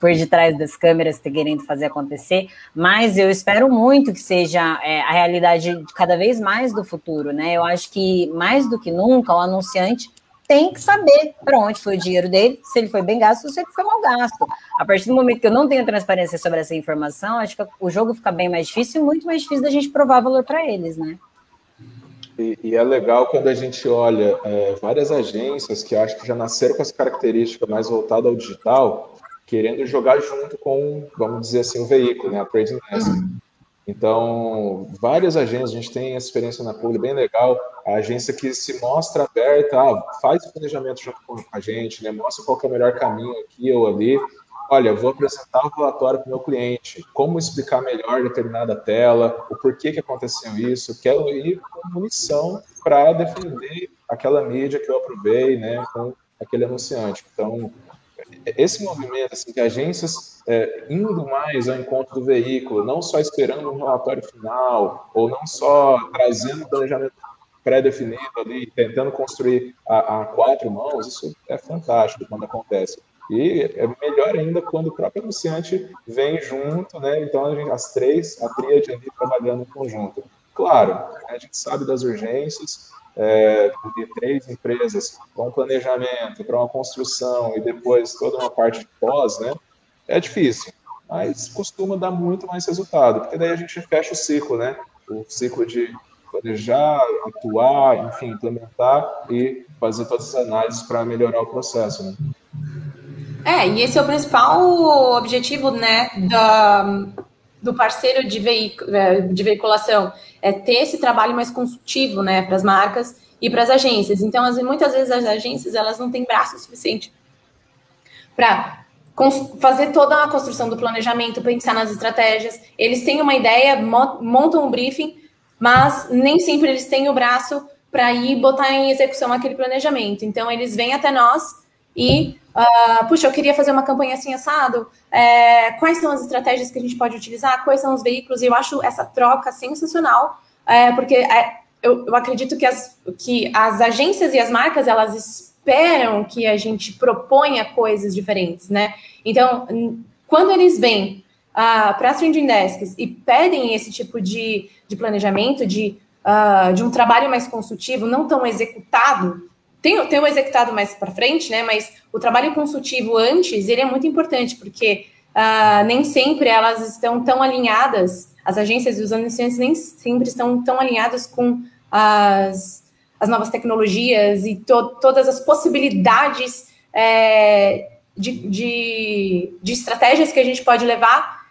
por 0.00 0.12
detrás 0.12 0.58
das 0.58 0.76
câmeras 0.76 1.20
querendo 1.20 1.64
fazer 1.64 1.86
acontecer, 1.86 2.48
mas 2.74 3.16
eu 3.16 3.30
espero 3.30 3.70
muito 3.70 4.12
que 4.12 4.20
seja 4.20 4.80
é, 4.82 5.00
a 5.02 5.12
realidade 5.12 5.84
cada 5.94 6.16
vez 6.16 6.40
mais 6.40 6.74
do 6.74 6.84
futuro, 6.84 7.32
né? 7.32 7.54
Eu 7.54 7.64
acho 7.64 7.90
que 7.90 8.26
mais 8.34 8.68
do 8.68 8.80
que 8.80 8.90
nunca 8.90 9.32
o 9.32 9.38
anunciante 9.38 10.10
tem 10.52 10.70
que 10.70 10.82
saber 10.82 11.34
para 11.42 11.58
onde 11.58 11.80
foi 11.80 11.96
o 11.96 11.98
dinheiro 11.98 12.28
dele, 12.28 12.60
se 12.62 12.78
ele 12.78 12.88
foi 12.88 13.00
bem 13.00 13.18
gasto 13.18 13.46
ou 13.46 13.50
se 13.50 13.58
ele 13.58 13.70
foi 13.74 13.82
mal 13.82 14.02
gasto. 14.02 14.46
A 14.78 14.84
partir 14.84 15.08
do 15.08 15.14
momento 15.14 15.40
que 15.40 15.46
eu 15.46 15.50
não 15.50 15.66
tenho 15.66 15.82
transparência 15.86 16.36
sobre 16.36 16.60
essa 16.60 16.74
informação, 16.74 17.38
acho 17.38 17.56
que 17.56 17.66
o 17.80 17.88
jogo 17.88 18.12
fica 18.12 18.30
bem 18.30 18.50
mais 18.50 18.66
difícil 18.66 19.00
e 19.00 19.04
muito 19.04 19.24
mais 19.24 19.40
difícil 19.40 19.64
da 19.64 19.70
gente 19.70 19.88
provar 19.88 20.20
valor 20.20 20.44
para 20.44 20.62
eles, 20.62 20.98
né? 20.98 21.18
E, 22.38 22.58
e, 22.62 22.76
é 22.76 22.82
legal 22.82 23.28
quando 23.28 23.48
a 23.48 23.54
gente 23.54 23.88
olha 23.88 24.38
é, 24.44 24.74
várias 24.80 25.10
agências 25.10 25.82
que 25.82 25.96
acho 25.96 26.20
que 26.20 26.26
já 26.26 26.34
nasceram 26.34 26.76
com 26.76 26.82
essa 26.82 26.92
característica 26.92 27.66
mais 27.66 27.88
voltada 27.88 28.28
ao 28.28 28.36
digital, 28.36 29.16
querendo 29.46 29.86
jogar 29.86 30.20
junto 30.20 30.58
com, 30.58 31.08
vamos 31.16 31.46
dizer 31.46 31.60
assim, 31.60 31.80
o 31.80 31.86
veículo, 31.86 32.30
né, 32.30 32.40
a 32.40 32.44
trading 32.44 32.78
desk. 32.90 33.10
Então, 33.86 34.88
várias 35.00 35.36
agências, 35.36 35.70
a 35.70 35.74
gente 35.74 35.92
tem 35.92 36.14
essa 36.14 36.26
experiência 36.26 36.62
na 36.62 36.72
Publi 36.72 36.98
bem 36.98 37.14
legal, 37.14 37.58
a 37.86 37.94
agência 37.94 38.32
que 38.32 38.54
se 38.54 38.80
mostra 38.80 39.24
aberta, 39.24 39.80
ah, 39.80 40.18
faz 40.20 40.44
o 40.46 40.52
planejamento 40.52 41.02
junto 41.02 41.20
com 41.26 41.36
a 41.50 41.58
gente, 41.58 42.02
né, 42.04 42.12
mostra 42.12 42.44
qual 42.44 42.60
é 42.62 42.66
o 42.66 42.70
melhor 42.70 42.94
caminho 42.94 43.32
aqui 43.40 43.72
ou 43.72 43.88
ali. 43.88 44.18
Olha, 44.70 44.94
vou 44.94 45.10
apresentar 45.10 45.66
o 45.66 45.68
relatório 45.68 46.20
para 46.20 46.26
o 46.26 46.30
meu 46.30 46.38
cliente, 46.38 47.04
como 47.12 47.38
explicar 47.38 47.82
melhor 47.82 48.22
determinada 48.22 48.76
tela, 48.76 49.46
o 49.50 49.56
porquê 49.56 49.92
que 49.92 50.00
aconteceu 50.00 50.56
isso, 50.56 51.00
quero 51.02 51.28
ir 51.28 51.60
com 51.60 51.88
munição 51.88 52.62
para 52.84 53.12
defender 53.12 53.90
aquela 54.08 54.42
mídia 54.42 54.78
que 54.78 54.90
eu 54.90 54.96
aprovei, 54.96 55.58
né, 55.58 55.84
com 55.92 56.14
aquele 56.40 56.64
anunciante. 56.64 57.24
Então, 57.32 57.72
esse 58.44 58.82
movimento, 58.82 59.32
assim, 59.32 59.52
que 59.52 59.60
agências 59.60 60.42
é, 60.46 60.86
indo 60.88 61.24
mais 61.26 61.68
ao 61.68 61.76
encontro 61.76 62.14
do 62.16 62.24
veículo, 62.24 62.84
não 62.84 63.00
só 63.00 63.18
esperando 63.18 63.70
um 63.70 63.76
relatório 63.76 64.22
final, 64.22 65.10
ou 65.14 65.28
não 65.28 65.46
só 65.46 65.98
trazendo 66.12 66.68
planejamento 66.68 67.14
pré-definido 67.62 68.20
ali, 68.36 68.70
tentando 68.70 69.12
construir 69.12 69.74
a, 69.88 70.22
a, 70.22 70.24
quatro 70.26 70.70
mãos, 70.70 71.06
isso 71.06 71.34
é 71.48 71.56
fantástico 71.56 72.26
quando 72.28 72.44
acontece. 72.44 73.00
E 73.30 73.62
é 73.76 73.86
melhor 74.00 74.36
ainda 74.36 74.60
quando 74.60 74.88
o 74.88 74.92
próprio 74.92 75.22
anunciante 75.22 75.88
vem 76.06 76.40
junto, 76.40 76.98
né? 76.98 77.22
Então, 77.22 77.54
gente, 77.54 77.70
as 77.70 77.92
três, 77.92 78.42
a 78.42 78.48
tríade 78.48 78.92
ali 78.92 79.06
trabalhando 79.16 79.62
em 79.62 79.72
conjunto. 79.72 80.24
Claro, 80.54 80.92
a 81.28 81.38
gente 81.38 81.56
sabe 81.56 81.86
das 81.86 82.02
urgências, 82.02 82.90
é, 83.16 83.70
de 83.96 84.06
três 84.14 84.48
empresas 84.48 85.18
com 85.34 85.50
planejamento 85.50 86.44
para 86.44 86.58
uma 86.58 86.68
construção 86.68 87.56
e 87.56 87.60
depois 87.60 88.14
toda 88.14 88.38
uma 88.38 88.50
parte 88.50 88.80
de 88.80 88.88
pós, 89.00 89.38
né? 89.38 89.52
É 90.08 90.18
difícil, 90.18 90.72
mas 91.08 91.48
costuma 91.48 91.96
dar 91.96 92.10
muito 92.10 92.46
mais 92.46 92.66
resultado, 92.66 93.20
porque 93.20 93.38
daí 93.38 93.50
a 93.50 93.56
gente 93.56 93.80
fecha 93.82 94.12
o 94.12 94.16
ciclo, 94.16 94.56
né? 94.56 94.76
O 95.08 95.24
ciclo 95.28 95.66
de 95.66 95.92
planejar, 96.30 97.00
atuar, 97.26 98.08
enfim, 98.08 98.30
implementar 98.30 99.26
e 99.30 99.66
fazer 99.78 100.06
todas 100.06 100.34
as 100.34 100.46
análises 100.46 100.82
para 100.82 101.04
melhorar 101.04 101.42
o 101.42 101.46
processo, 101.46 102.02
né? 102.02 102.16
É, 103.44 103.66
e 103.66 103.82
esse 103.82 103.98
é 103.98 104.02
o 104.02 104.06
principal 104.06 105.16
objetivo, 105.16 105.70
né, 105.72 106.10
da, 106.30 107.06
do 107.60 107.74
parceiro 107.74 108.26
de, 108.26 108.38
veic, 108.38 108.82
é, 108.88 109.20
de 109.20 109.42
veiculação, 109.42 110.12
é 110.42 110.52
ter 110.52 110.82
esse 110.82 110.98
trabalho 110.98 111.34
mais 111.34 111.50
consultivo, 111.50 112.22
né, 112.22 112.42
para 112.42 112.56
as 112.56 112.64
marcas 112.64 113.16
e 113.40 113.48
para 113.48 113.62
as 113.62 113.70
agências. 113.70 114.20
Então, 114.20 114.44
as, 114.44 114.60
muitas 114.60 114.92
vezes 114.92 115.10
as 115.10 115.24
agências, 115.24 115.74
elas 115.74 115.98
não 115.98 116.10
têm 116.10 116.24
braço 116.24 116.58
suficiente 116.58 117.12
para 118.34 118.82
fazer 119.60 119.92
toda 119.92 120.24
a 120.24 120.28
construção 120.28 120.68
do 120.68 120.76
planejamento, 120.76 121.40
pensar 121.42 121.74
nas 121.74 121.90
estratégias. 121.90 122.60
Eles 122.76 123.04
têm 123.04 123.20
uma 123.20 123.34
ideia, 123.34 123.76
montam 123.76 124.66
um 124.66 124.70
briefing, 124.70 125.16
mas 125.60 126.08
nem 126.10 126.40
sempre 126.40 126.68
eles 126.68 126.86
têm 126.86 127.08
o 127.08 127.14
braço 127.14 127.64
para 127.90 128.12
ir 128.12 128.36
botar 128.36 128.72
em 128.72 128.90
execução 128.90 129.32
aquele 129.32 129.54
planejamento. 129.54 130.24
Então, 130.24 130.50
eles 130.50 130.74
vêm 130.74 130.92
até 130.92 131.10
nós 131.10 131.61
e, 131.96 132.38
uh, 132.54 133.06
puxa, 133.06 133.26
eu 133.26 133.32
queria 133.32 133.54
fazer 133.54 133.72
uma 133.72 133.82
campanha 133.82 134.14
assim 134.14 134.32
assado. 134.32 134.88
É, 135.10 135.72
quais 135.72 135.98
são 135.98 136.10
as 136.10 136.22
estratégias 136.22 136.70
que 136.70 136.78
a 136.78 136.82
gente 136.82 136.96
pode 136.96 137.16
utilizar? 137.16 137.64
Quais 137.64 137.80
são 137.80 137.94
os 137.94 138.02
veículos? 138.02 138.42
E 138.42 138.46
eu 138.46 138.54
acho 138.54 138.82
essa 138.82 139.04
troca 139.04 139.52
sensacional, 139.52 140.40
é, 140.66 140.92
porque 140.92 141.14
é, 141.14 141.58
eu, 141.82 142.06
eu, 142.06 142.16
acredito 142.16 142.56
que 142.56 142.64
as, 142.64 142.98
que 143.18 143.50
as 143.54 143.80
agências 143.80 144.32
e 144.34 144.38
as 144.38 144.50
marcas 144.50 144.86
elas 144.88 145.14
esperam 145.14 146.24
que 146.24 146.46
a 146.46 146.56
gente 146.56 146.94
proponha 146.94 147.64
coisas 147.64 148.14
diferentes, 148.14 148.68
né? 148.68 148.94
Então, 149.24 149.66
quando 150.26 150.50
eles 150.50 150.78
vêm 150.78 151.24
uh, 151.52 151.96
para 151.98 152.10
as 152.10 152.18
trending 152.18 152.46
desks 152.46 152.94
e 152.96 153.06
pedem 153.06 153.74
esse 153.74 153.90
tipo 153.90 154.20
de, 154.20 154.70
de 154.88 154.96
planejamento, 154.96 155.66
de, 155.66 155.98
uh, 156.24 156.72
de 156.72 156.82
um 156.82 156.90
trabalho 156.90 157.28
mais 157.28 157.46
consultivo, 157.46 158.06
não 158.06 158.26
tão 158.26 158.46
executado, 158.46 159.50
tem, 159.82 160.06
tem 160.06 160.20
o 160.20 160.26
executado 160.26 160.72
mais 160.72 160.94
para 160.94 161.10
frente, 161.10 161.50
né? 161.50 161.64
Mas 161.64 161.92
o 162.12 162.20
trabalho 162.20 162.54
consultivo 162.54 163.16
antes, 163.16 163.68
ele 163.68 163.80
é 163.80 163.84
muito 163.84 164.06
importante, 164.06 164.54
porque 164.54 165.06
uh, 165.34 165.84
nem 165.84 166.04
sempre 166.04 166.48
elas 166.48 166.88
estão 166.88 167.22
tão 167.24 167.42
alinhadas, 167.42 168.32
as 168.44 168.56
agências 168.56 168.98
e 168.98 169.02
os 169.02 169.12
anunciantes 169.12 169.58
nem 169.58 169.74
sempre 169.74 170.28
estão 170.28 170.62
tão 170.62 170.80
alinhadas 170.80 171.26
com 171.26 171.60
as, 171.90 172.84
as 173.18 173.28
novas 173.28 173.50
tecnologias 173.50 174.44
e 174.44 174.54
to, 174.54 174.96
todas 175.00 175.28
as 175.28 175.40
possibilidades 175.40 176.68
é, 176.92 177.88
de, 178.16 178.32
de, 178.32 179.54
de 179.62 179.72
estratégias 179.72 180.32
que 180.32 180.40
a 180.40 180.44
gente 180.44 180.62
pode 180.62 180.84
levar 180.84 181.42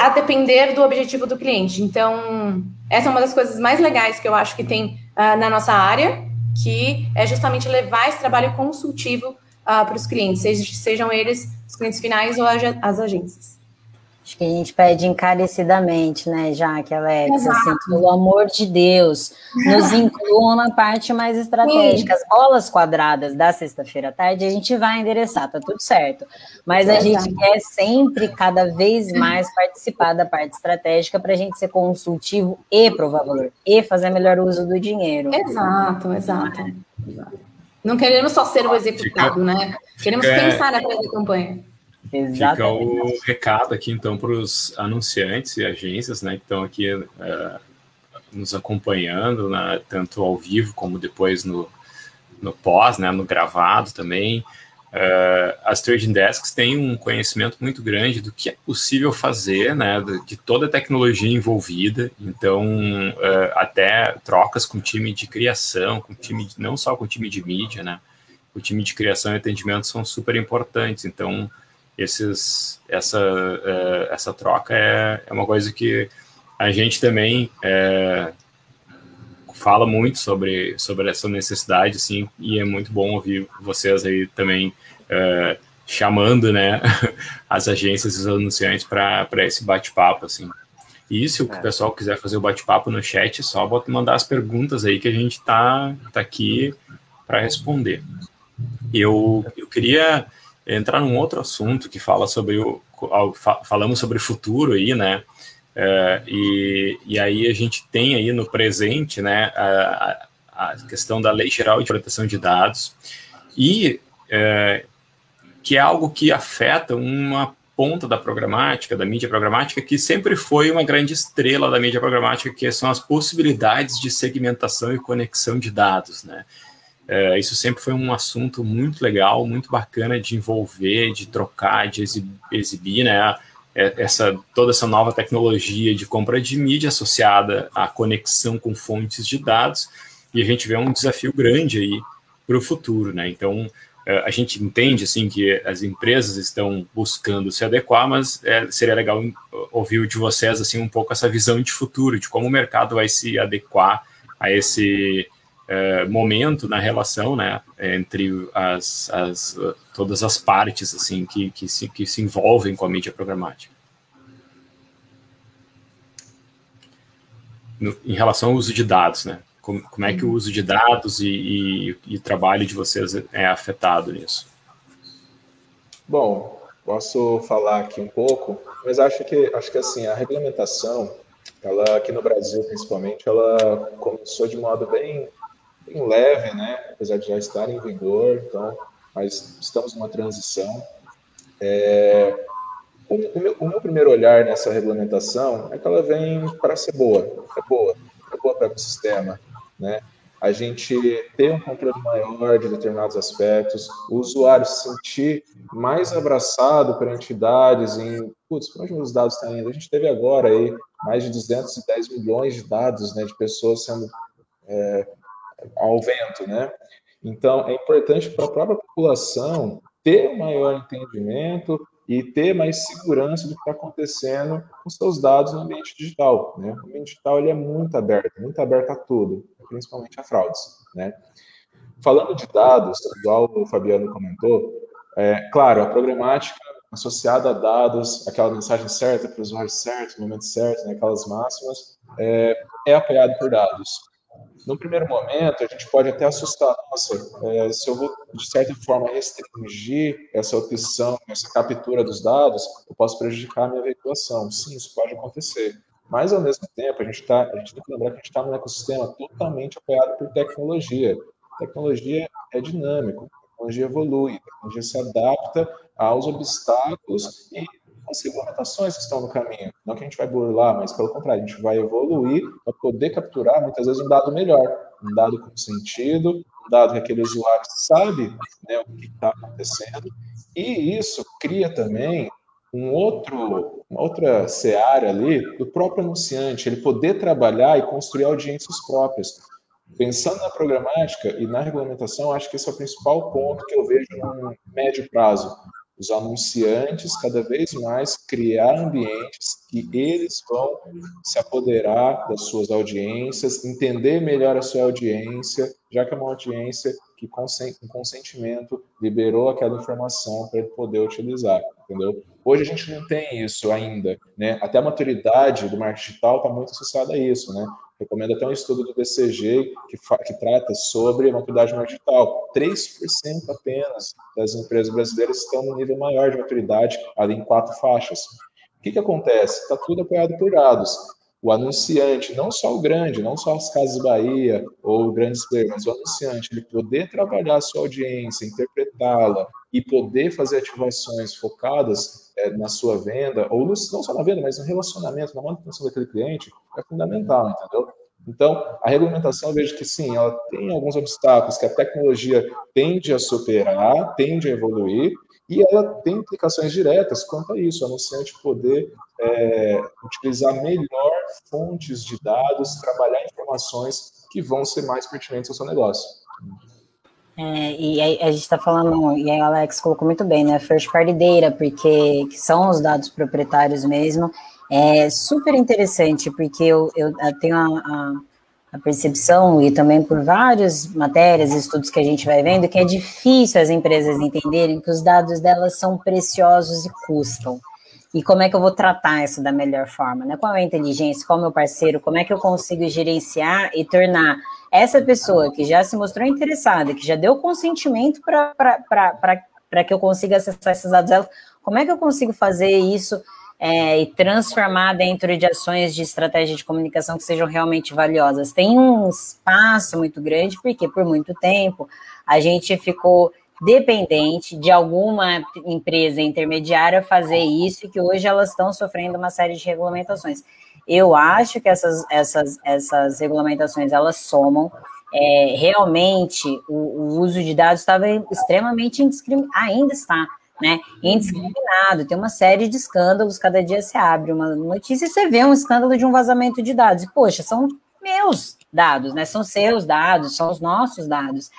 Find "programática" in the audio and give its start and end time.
118.18-118.96, 119.28-119.80, 122.00-122.54, 163.12-163.72, 235.86-236.58, 290.48-291.28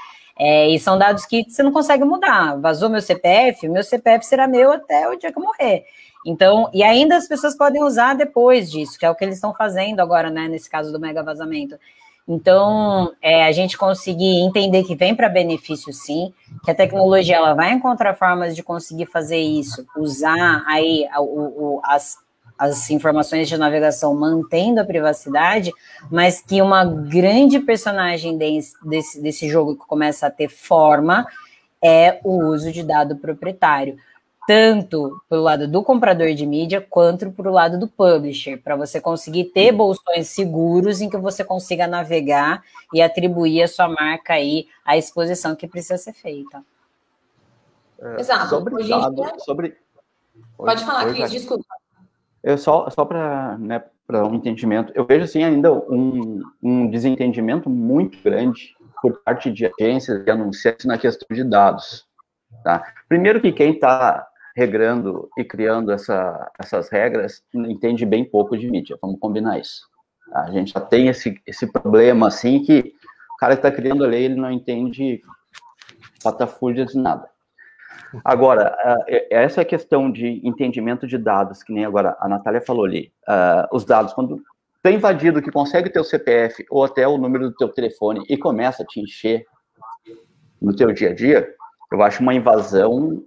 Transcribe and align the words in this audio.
É, 0.46 0.68
e 0.68 0.78
são 0.78 0.98
dados 0.98 1.26
que 1.26 1.46
você 1.48 1.64
não 1.64 1.72
consegue 1.72 2.04
mudar. 2.04 2.60
Vazou 2.60 2.90
meu 2.90 3.02
CPF, 3.02 3.66
meu 3.70 3.82
CPF 3.82 4.26
será 4.26 4.46
meu 4.46 4.74
até 4.74 5.08
o 5.08 5.16
dia 5.16 5.32
que 5.32 5.40
eu 5.40 5.44
morrer. 5.44 5.86
Então, 6.26 6.70
e 6.74 6.84
ainda 6.84 7.16
as 7.16 7.30
pessoas 7.30 7.56
podem 7.56 7.82
usar 7.82 8.14
depois 8.14 8.70
disso, 8.70 9.00
que 9.00 9.06
é 9.06 9.10
o 9.10 9.16
que 9.16 9.24
eles 9.24 9.36
estão 9.36 9.54
fazendo 9.54 10.02
agora, 10.02 10.30
né, 10.30 10.50
nesse 10.50 10.70
caso 10.70 10.92
do 10.92 11.00
mega 11.00 11.24
vazamento. 11.24 11.80
Então, 12.28 13.14
é, 13.22 13.46
a 13.46 13.54
gente 13.54 13.78
conseguir 13.78 14.42
entender 14.42 14.84
que 14.84 14.96
vem 14.96 15.16
para 15.16 15.30
benefício 15.30 15.94
sim, 15.94 16.34
que 16.66 16.72
a 16.72 16.76
tecnologia 16.76 17.38
ela 17.38 17.54
vai 17.54 17.72
encontrar 17.72 18.14
formas 18.14 18.54
de 18.54 18.62
conseguir 18.62 19.06
fazer 19.06 19.40
isso, 19.40 19.86
usar 19.96 20.62
aí 20.68 21.08
o, 21.20 21.22
o, 21.22 21.82
as, 21.86 22.18
as 22.64 22.90
informações 22.90 23.50
de 23.50 23.58
navegação 23.58 24.16
mantendo 24.16 24.80
a 24.80 24.86
privacidade, 24.86 25.72
mas 26.10 26.42
que 26.42 26.62
uma 26.62 26.86
grande 26.86 27.60
personagem 27.60 28.38
desse, 28.38 29.22
desse, 29.22 29.50
jogo 29.50 29.76
que 29.76 29.86
começa 29.86 30.28
a 30.28 30.32
ter 30.32 30.48
forma 30.48 31.28
é 31.84 32.22
o 32.24 32.46
uso 32.46 32.72
de 32.72 32.82
dado 32.82 33.18
proprietário 33.18 33.98
tanto 34.46 35.22
pelo 35.30 35.42
lado 35.42 35.70
do 35.70 35.82
comprador 35.82 36.34
de 36.34 36.46
mídia 36.46 36.86
quanto 36.90 37.32
para 37.32 37.50
o 37.50 37.54
lado 37.54 37.80
do 37.80 37.88
publisher, 37.88 38.58
para 38.58 38.76
você 38.76 39.00
conseguir 39.00 39.46
ter 39.46 39.72
bolsões 39.72 40.28
seguros 40.28 41.00
em 41.00 41.10
que 41.10 41.16
você 41.16 41.46
consiga 41.46 41.88
navegar 41.88 42.62
e 42.94 43.02
atribuir 43.02 43.64
a 43.64 43.70
sua 43.70 43.88
marca 43.88 44.34
aí 44.34 44.68
à 44.84 44.98
exposição 44.98 45.56
que 45.56 45.66
precisa 45.66 45.98
ser 45.98 46.12
feita. 46.12 46.62
É, 48.02 48.20
Exato. 48.20 48.50
Sobre 48.50 48.86
dados, 48.86 49.44
sobre... 49.46 49.78
Pode 50.58 50.84
falar, 50.84 51.06
Cris, 51.14 51.32
desculpa. 51.32 51.64
Eu 52.44 52.58
só 52.58 52.90
só 52.90 53.06
para 53.06 53.58
né, 53.58 53.84
para 54.06 54.28
um 54.28 54.36
entendimento, 54.36 54.92
eu 54.96 55.06
vejo 55.06 55.24
assim 55.24 55.44
ainda 55.44 55.72
um, 55.72 56.42
um 56.62 56.90
desentendimento 56.90 57.70
muito 57.70 58.22
grande 58.22 58.76
por 59.02 59.22
parte 59.24 59.52
de 59.52 59.66
agências 59.66 60.24
e 60.26 60.30
anunciantes 60.30 60.86
na 60.86 60.98
questão 60.98 61.28
de 61.32 61.44
dados. 61.44 62.06
Tá? 62.64 62.84
Primeiro 63.08 63.42
que 63.42 63.52
quem 63.52 63.72
está 63.72 64.28
regrando 64.56 65.30
e 65.38 65.44
criando 65.44 65.92
essa, 65.92 66.52
essas 66.60 66.90
regras 66.90 67.44
entende 67.54 68.06
bem 68.06 68.24
pouco 68.24 68.58
de 68.58 68.70
mídia, 68.70 68.98
vamos 69.02 69.20
combinar 69.20 69.60
isso. 69.60 69.82
A 70.34 70.52
gente 70.52 70.74
já 70.74 70.80
tem 70.80 71.08
esse, 71.08 71.40
esse 71.46 71.72
problema, 71.72 72.28
assim, 72.28 72.64
que 72.64 72.94
o 73.34 73.38
cara 73.38 73.56
que 73.56 73.66
está 73.66 73.72
criando 73.72 74.04
a 74.04 74.08
lei, 74.08 74.26
ele 74.26 74.36
não 74.36 74.52
entende 74.52 75.22
patafúrdias 76.24 76.96
nada. 76.96 77.30
Agora, 78.24 78.76
essa 79.30 79.66
questão 79.66 80.12
de 80.12 80.42
entendimento 80.44 81.08
de 81.08 81.18
dados, 81.18 81.64
que 81.64 81.74
nem 81.74 81.86
agora 81.86 82.16
a 82.20 82.28
Natália 82.28 82.62
falou 82.62 82.86
ali, 82.86 83.12
uh, 83.28 83.76
os 83.76 83.86
dados, 83.86 84.14
quando 84.14 84.42
tem 84.82 84.96
invadido 84.96 85.42
que 85.42 85.52
consegue 85.52 85.90
o 85.90 85.92
teu 85.92 86.04
CPF 86.04 86.66
ou 86.70 86.84
até 86.84 87.08
o 87.08 87.18
número 87.18 87.50
do 87.50 87.56
teu 87.56 87.70
telefone 87.70 88.24
e 88.30 88.38
começa 88.38 88.84
a 88.84 88.86
te 88.86 89.00
encher 89.00 89.46
no 90.62 90.76
teu 90.76 90.92
dia 90.92 91.10
a 91.10 91.14
dia, 91.14 91.54
eu 91.92 92.02
acho 92.02 92.22
uma 92.22 92.34
invasão 92.34 93.24